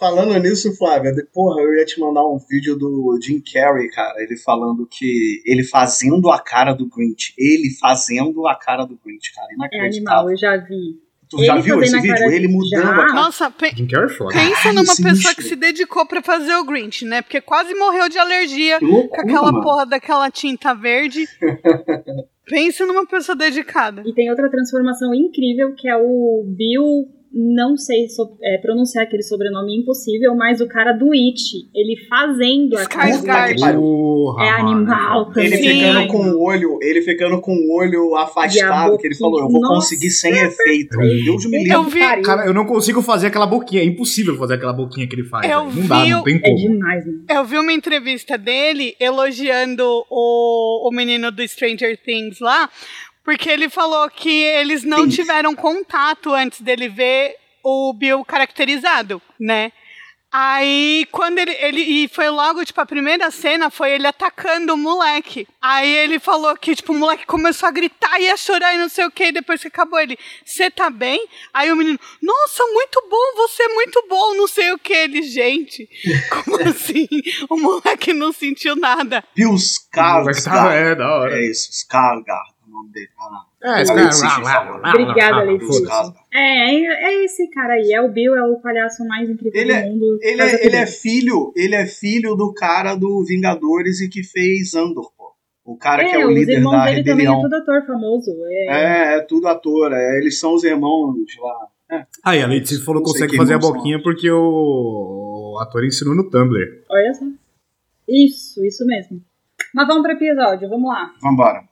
falando 0.00 0.38
nisso, 0.40 0.76
Flávia, 0.76 1.12
de- 1.12 1.24
porra, 1.32 1.62
eu 1.62 1.72
ia 1.74 1.84
te 1.84 2.00
mandar 2.00 2.22
um 2.26 2.38
vídeo 2.50 2.76
do 2.76 3.16
Jim 3.22 3.40
Carrey, 3.52 3.88
cara, 3.90 4.20
ele 4.20 4.36
falando 4.36 4.84
que. 4.90 5.42
Ele 5.46 5.62
fazendo 5.62 6.28
a 6.28 6.42
cara 6.42 6.72
do 6.72 6.88
Grinch. 6.88 7.34
Ele 7.38 7.70
fazendo 7.80 8.44
a 8.48 8.56
cara 8.56 8.84
do 8.84 8.98
Grinch, 9.04 9.32
cara. 9.32 9.46
É 9.48 9.54
Inacreditável. 9.54 10.18
animal, 10.18 10.30
eu 10.32 10.36
já 10.36 10.56
vi. 10.56 11.00
Tu 11.36 11.44
já 11.44 11.54
Ele 11.54 11.62
viu 11.62 11.78
fazendo 11.78 11.96
esse 12.04 12.12
vídeo? 12.12 12.30
Ele 12.30 12.48
mudando 12.48 12.82
Já. 12.82 12.90
a 12.92 12.94
cara. 12.96 13.12
Nossa, 13.14 13.50
pe- 13.50 13.72
Jim 13.74 13.86
Carrey 13.86 14.06
é 14.06 14.08
foda. 14.10 14.32
pensa 14.34 14.54
Caralho, 14.62 14.74
numa 14.74 14.96
pessoa 14.96 15.34
que 15.34 15.42
se 15.42 15.56
dedicou 15.56 16.06
pra 16.06 16.22
fazer 16.22 16.54
o 16.56 16.64
Grinch, 16.64 17.04
né? 17.06 17.22
Porque 17.22 17.40
quase 17.40 17.74
morreu 17.74 18.08
de 18.08 18.18
alergia 18.18 18.78
Que 18.78 18.86
com 18.86 18.92
loucura, 18.92 19.22
aquela 19.22 19.50
mano. 19.50 19.62
porra 19.64 19.86
daquela 19.86 20.30
tinta 20.30 20.74
verde. 20.74 21.24
pensa 22.46 22.84
numa 22.86 23.06
pessoa 23.06 23.34
dedicada. 23.36 24.02
E 24.04 24.12
tem 24.12 24.28
outra 24.30 24.50
transformação 24.50 25.14
incrível 25.14 25.74
que 25.74 25.88
é 25.88 25.96
o 25.96 26.44
Bill. 26.46 27.08
Não 27.34 27.76
sei 27.78 28.08
so- 28.08 28.36
é, 28.42 28.58
pronunciar 28.58 29.04
aquele 29.04 29.22
sobrenome 29.22 29.74
impossível, 29.80 30.34
mas 30.36 30.60
o 30.60 30.68
cara 30.68 30.92
do 30.92 31.12
It, 31.12 31.40
ele 31.74 31.96
fazendo 32.06 32.76
a 32.76 32.82
Skarsgård. 32.82 33.56
É 33.56 33.58
mano. 33.58 34.36
animal 34.38 35.26
também. 35.32 35.46
Ele 35.46 35.56
ficando 35.56 36.06
com 36.08 36.30
o 36.30 36.42
olho, 36.44 36.78
ele 36.82 37.02
ficando 37.02 37.40
com 37.40 37.52
o 37.52 37.74
olho 37.78 38.14
afastado, 38.16 38.98
que 38.98 39.06
ele 39.06 39.14
falou, 39.16 39.38
eu 39.40 39.44
vou 39.48 39.60
boquinha. 39.60 39.74
conseguir 39.76 40.10
sem 40.10 40.32
efeito. 40.32 40.98
Deus 40.98 41.46
me 41.46 41.58
livre. 41.58 41.72
Eu 41.72 41.84
vi. 41.84 42.00
Cara, 42.22 42.44
eu 42.46 42.52
não 42.54 42.66
consigo 42.66 43.00
fazer 43.00 43.28
aquela 43.28 43.46
boquinha. 43.46 43.82
É 43.82 43.84
impossível 43.86 44.36
fazer 44.36 44.54
aquela 44.54 44.72
boquinha 44.72 45.06
que 45.08 45.14
ele 45.14 45.24
faz. 45.24 45.50
Eu. 45.50 45.64
Não 45.72 45.86
dá, 45.86 46.04
vi 46.04 46.10
não 46.10 46.22
tem 46.22 46.36
É 46.36 46.40
como. 46.40 46.56
demais, 46.56 47.06
mano. 47.06 47.24
eu 47.30 47.44
vi 47.44 47.56
uma 47.58 47.72
entrevista 47.72 48.36
dele 48.36 48.94
elogiando 49.00 49.82
o, 50.10 50.88
o 50.88 50.90
menino 50.94 51.30
do 51.32 51.46
Stranger 51.48 51.98
Things 52.04 52.40
lá, 52.40 52.68
porque 53.24 53.48
ele 53.50 53.68
falou 53.68 54.08
que 54.10 54.30
eles 54.44 54.82
não 54.84 55.02
Things. 55.04 55.14
tiveram 55.14 55.54
contato 55.54 56.32
antes 56.32 56.60
dele 56.60 56.88
ver 56.88 57.36
o 57.64 57.92
Bill 57.92 58.24
caracterizado, 58.24 59.20
né? 59.38 59.72
Aí, 60.34 61.06
quando 61.12 61.38
ele, 61.38 61.50
ele. 61.60 61.80
E 61.82 62.08
foi 62.08 62.30
logo, 62.30 62.64
tipo, 62.64 62.80
a 62.80 62.86
primeira 62.86 63.30
cena 63.30 63.68
foi 63.68 63.92
ele 63.92 64.06
atacando 64.06 64.72
o 64.72 64.78
moleque. 64.78 65.46
Aí 65.60 65.94
ele 65.94 66.18
falou 66.18 66.56
que, 66.56 66.74
tipo, 66.74 66.94
o 66.94 66.98
moleque 66.98 67.26
começou 67.26 67.68
a 67.68 67.70
gritar 67.70 68.18
e 68.18 68.30
a 68.30 68.36
chorar 68.38 68.74
e 68.74 68.78
não 68.78 68.88
sei 68.88 69.04
o 69.04 69.10
que. 69.10 69.24
E 69.24 69.32
depois 69.32 69.60
que 69.60 69.68
acabou, 69.68 70.00
ele, 70.00 70.18
você 70.42 70.70
tá 70.70 70.88
bem? 70.88 71.22
Aí 71.52 71.70
o 71.70 71.76
menino, 71.76 72.00
nossa, 72.22 72.64
muito 72.72 73.06
bom, 73.10 73.36
você 73.46 73.62
é 73.62 73.74
muito 73.74 74.06
bom, 74.08 74.34
não 74.34 74.48
sei 74.48 74.72
o 74.72 74.78
que. 74.78 74.94
Ele, 74.94 75.20
gente, 75.22 75.86
como 76.30 76.56
assim? 76.66 77.06
O 77.50 77.58
moleque 77.58 78.14
não 78.14 78.32
sentiu 78.32 78.74
nada. 78.74 79.22
Vai 79.36 80.32
ficar- 80.34 80.72
Skarsgård. 80.72 80.72
É, 80.74 80.94
da 80.94 81.14
hora. 81.14 81.38
É 81.38 81.44
isso, 81.46 81.68
Skarsgård, 81.72 82.22
o 82.22 82.51
nome 82.82 82.92
dele. 82.92 83.08
Ah, 83.18 83.30
não. 83.30 83.74
É, 83.76 83.82
esse 83.82 83.92
cara. 83.94 84.04
lá, 84.04 84.10
por 84.10 84.44
lá, 84.44 84.52
favor. 84.52 84.80
lá, 84.80 84.90
Obrigada, 84.90 85.42
Letícia. 85.42 85.86
É, 86.32 86.74
é, 86.74 87.04
é 87.04 87.24
esse 87.24 87.48
cara 87.50 87.74
aí. 87.74 87.92
É 87.92 88.00
o 88.02 88.08
Bill, 88.10 88.36
é 88.36 88.42
o 88.42 88.56
palhaço 88.60 89.04
mais 89.06 89.28
incrível 89.30 89.60
Ele 89.60 89.72
do 89.72 89.78
é- 89.78 89.86
mundo. 89.88 90.18
Ele 90.20 90.38
Faz 90.38 90.54
é, 90.54 90.66
ele 90.66 90.76
é 90.76 90.86
filho, 90.86 91.52
ele 91.56 91.74
é 91.74 91.86
filho 91.86 92.34
do 92.34 92.52
cara 92.52 92.94
do 92.94 93.24
Vingadores 93.24 94.00
e 94.00 94.08
que 94.08 94.22
fez 94.22 94.74
Andor, 94.74 95.10
pô. 95.16 95.32
O 95.64 95.76
cara 95.76 96.04
que 96.04 96.10
é 96.16 96.26
o 96.26 96.28
os 96.28 96.34
líder 96.34 96.54
irmãos 96.54 96.72
da 96.72 96.84
dele 96.86 97.04
também 97.04 97.24
é 97.26 97.28
rebelião. 97.28 97.42
tudo 97.42 97.54
ator 97.54 97.86
famoso. 97.86 98.30
É, 98.46 98.66
É, 98.66 99.16
é 99.16 99.20
tudo 99.20 99.46
ator, 99.46 99.92
é, 99.92 100.18
eles 100.18 100.38
são 100.38 100.54
os 100.54 100.64
irmãos 100.64 101.14
lá. 101.40 102.06
Aí, 102.24 102.42
a 102.42 102.46
Letícia 102.46 102.82
falou 102.84 103.02
que 103.02 103.10
consegue 103.12 103.36
fazer 103.36 103.52
a 103.52 103.56
irmãos 103.56 103.66
são. 103.68 103.76
boquinha 103.76 104.02
porque 104.02 104.28
o... 104.30 105.52
o 105.54 105.58
ator 105.60 105.84
ensinou 105.84 106.14
no 106.16 106.28
Tumblr. 106.30 106.82
Olha 106.90 107.14
só. 107.14 107.24
Isso, 108.08 108.64
isso 108.64 108.84
mesmo. 108.86 109.22
Mas 109.74 109.86
vamos 109.86 110.02
pro 110.02 110.12
episódio, 110.12 110.68
vamos 110.68 110.88
lá. 110.90 111.12
Vambora. 111.22 111.64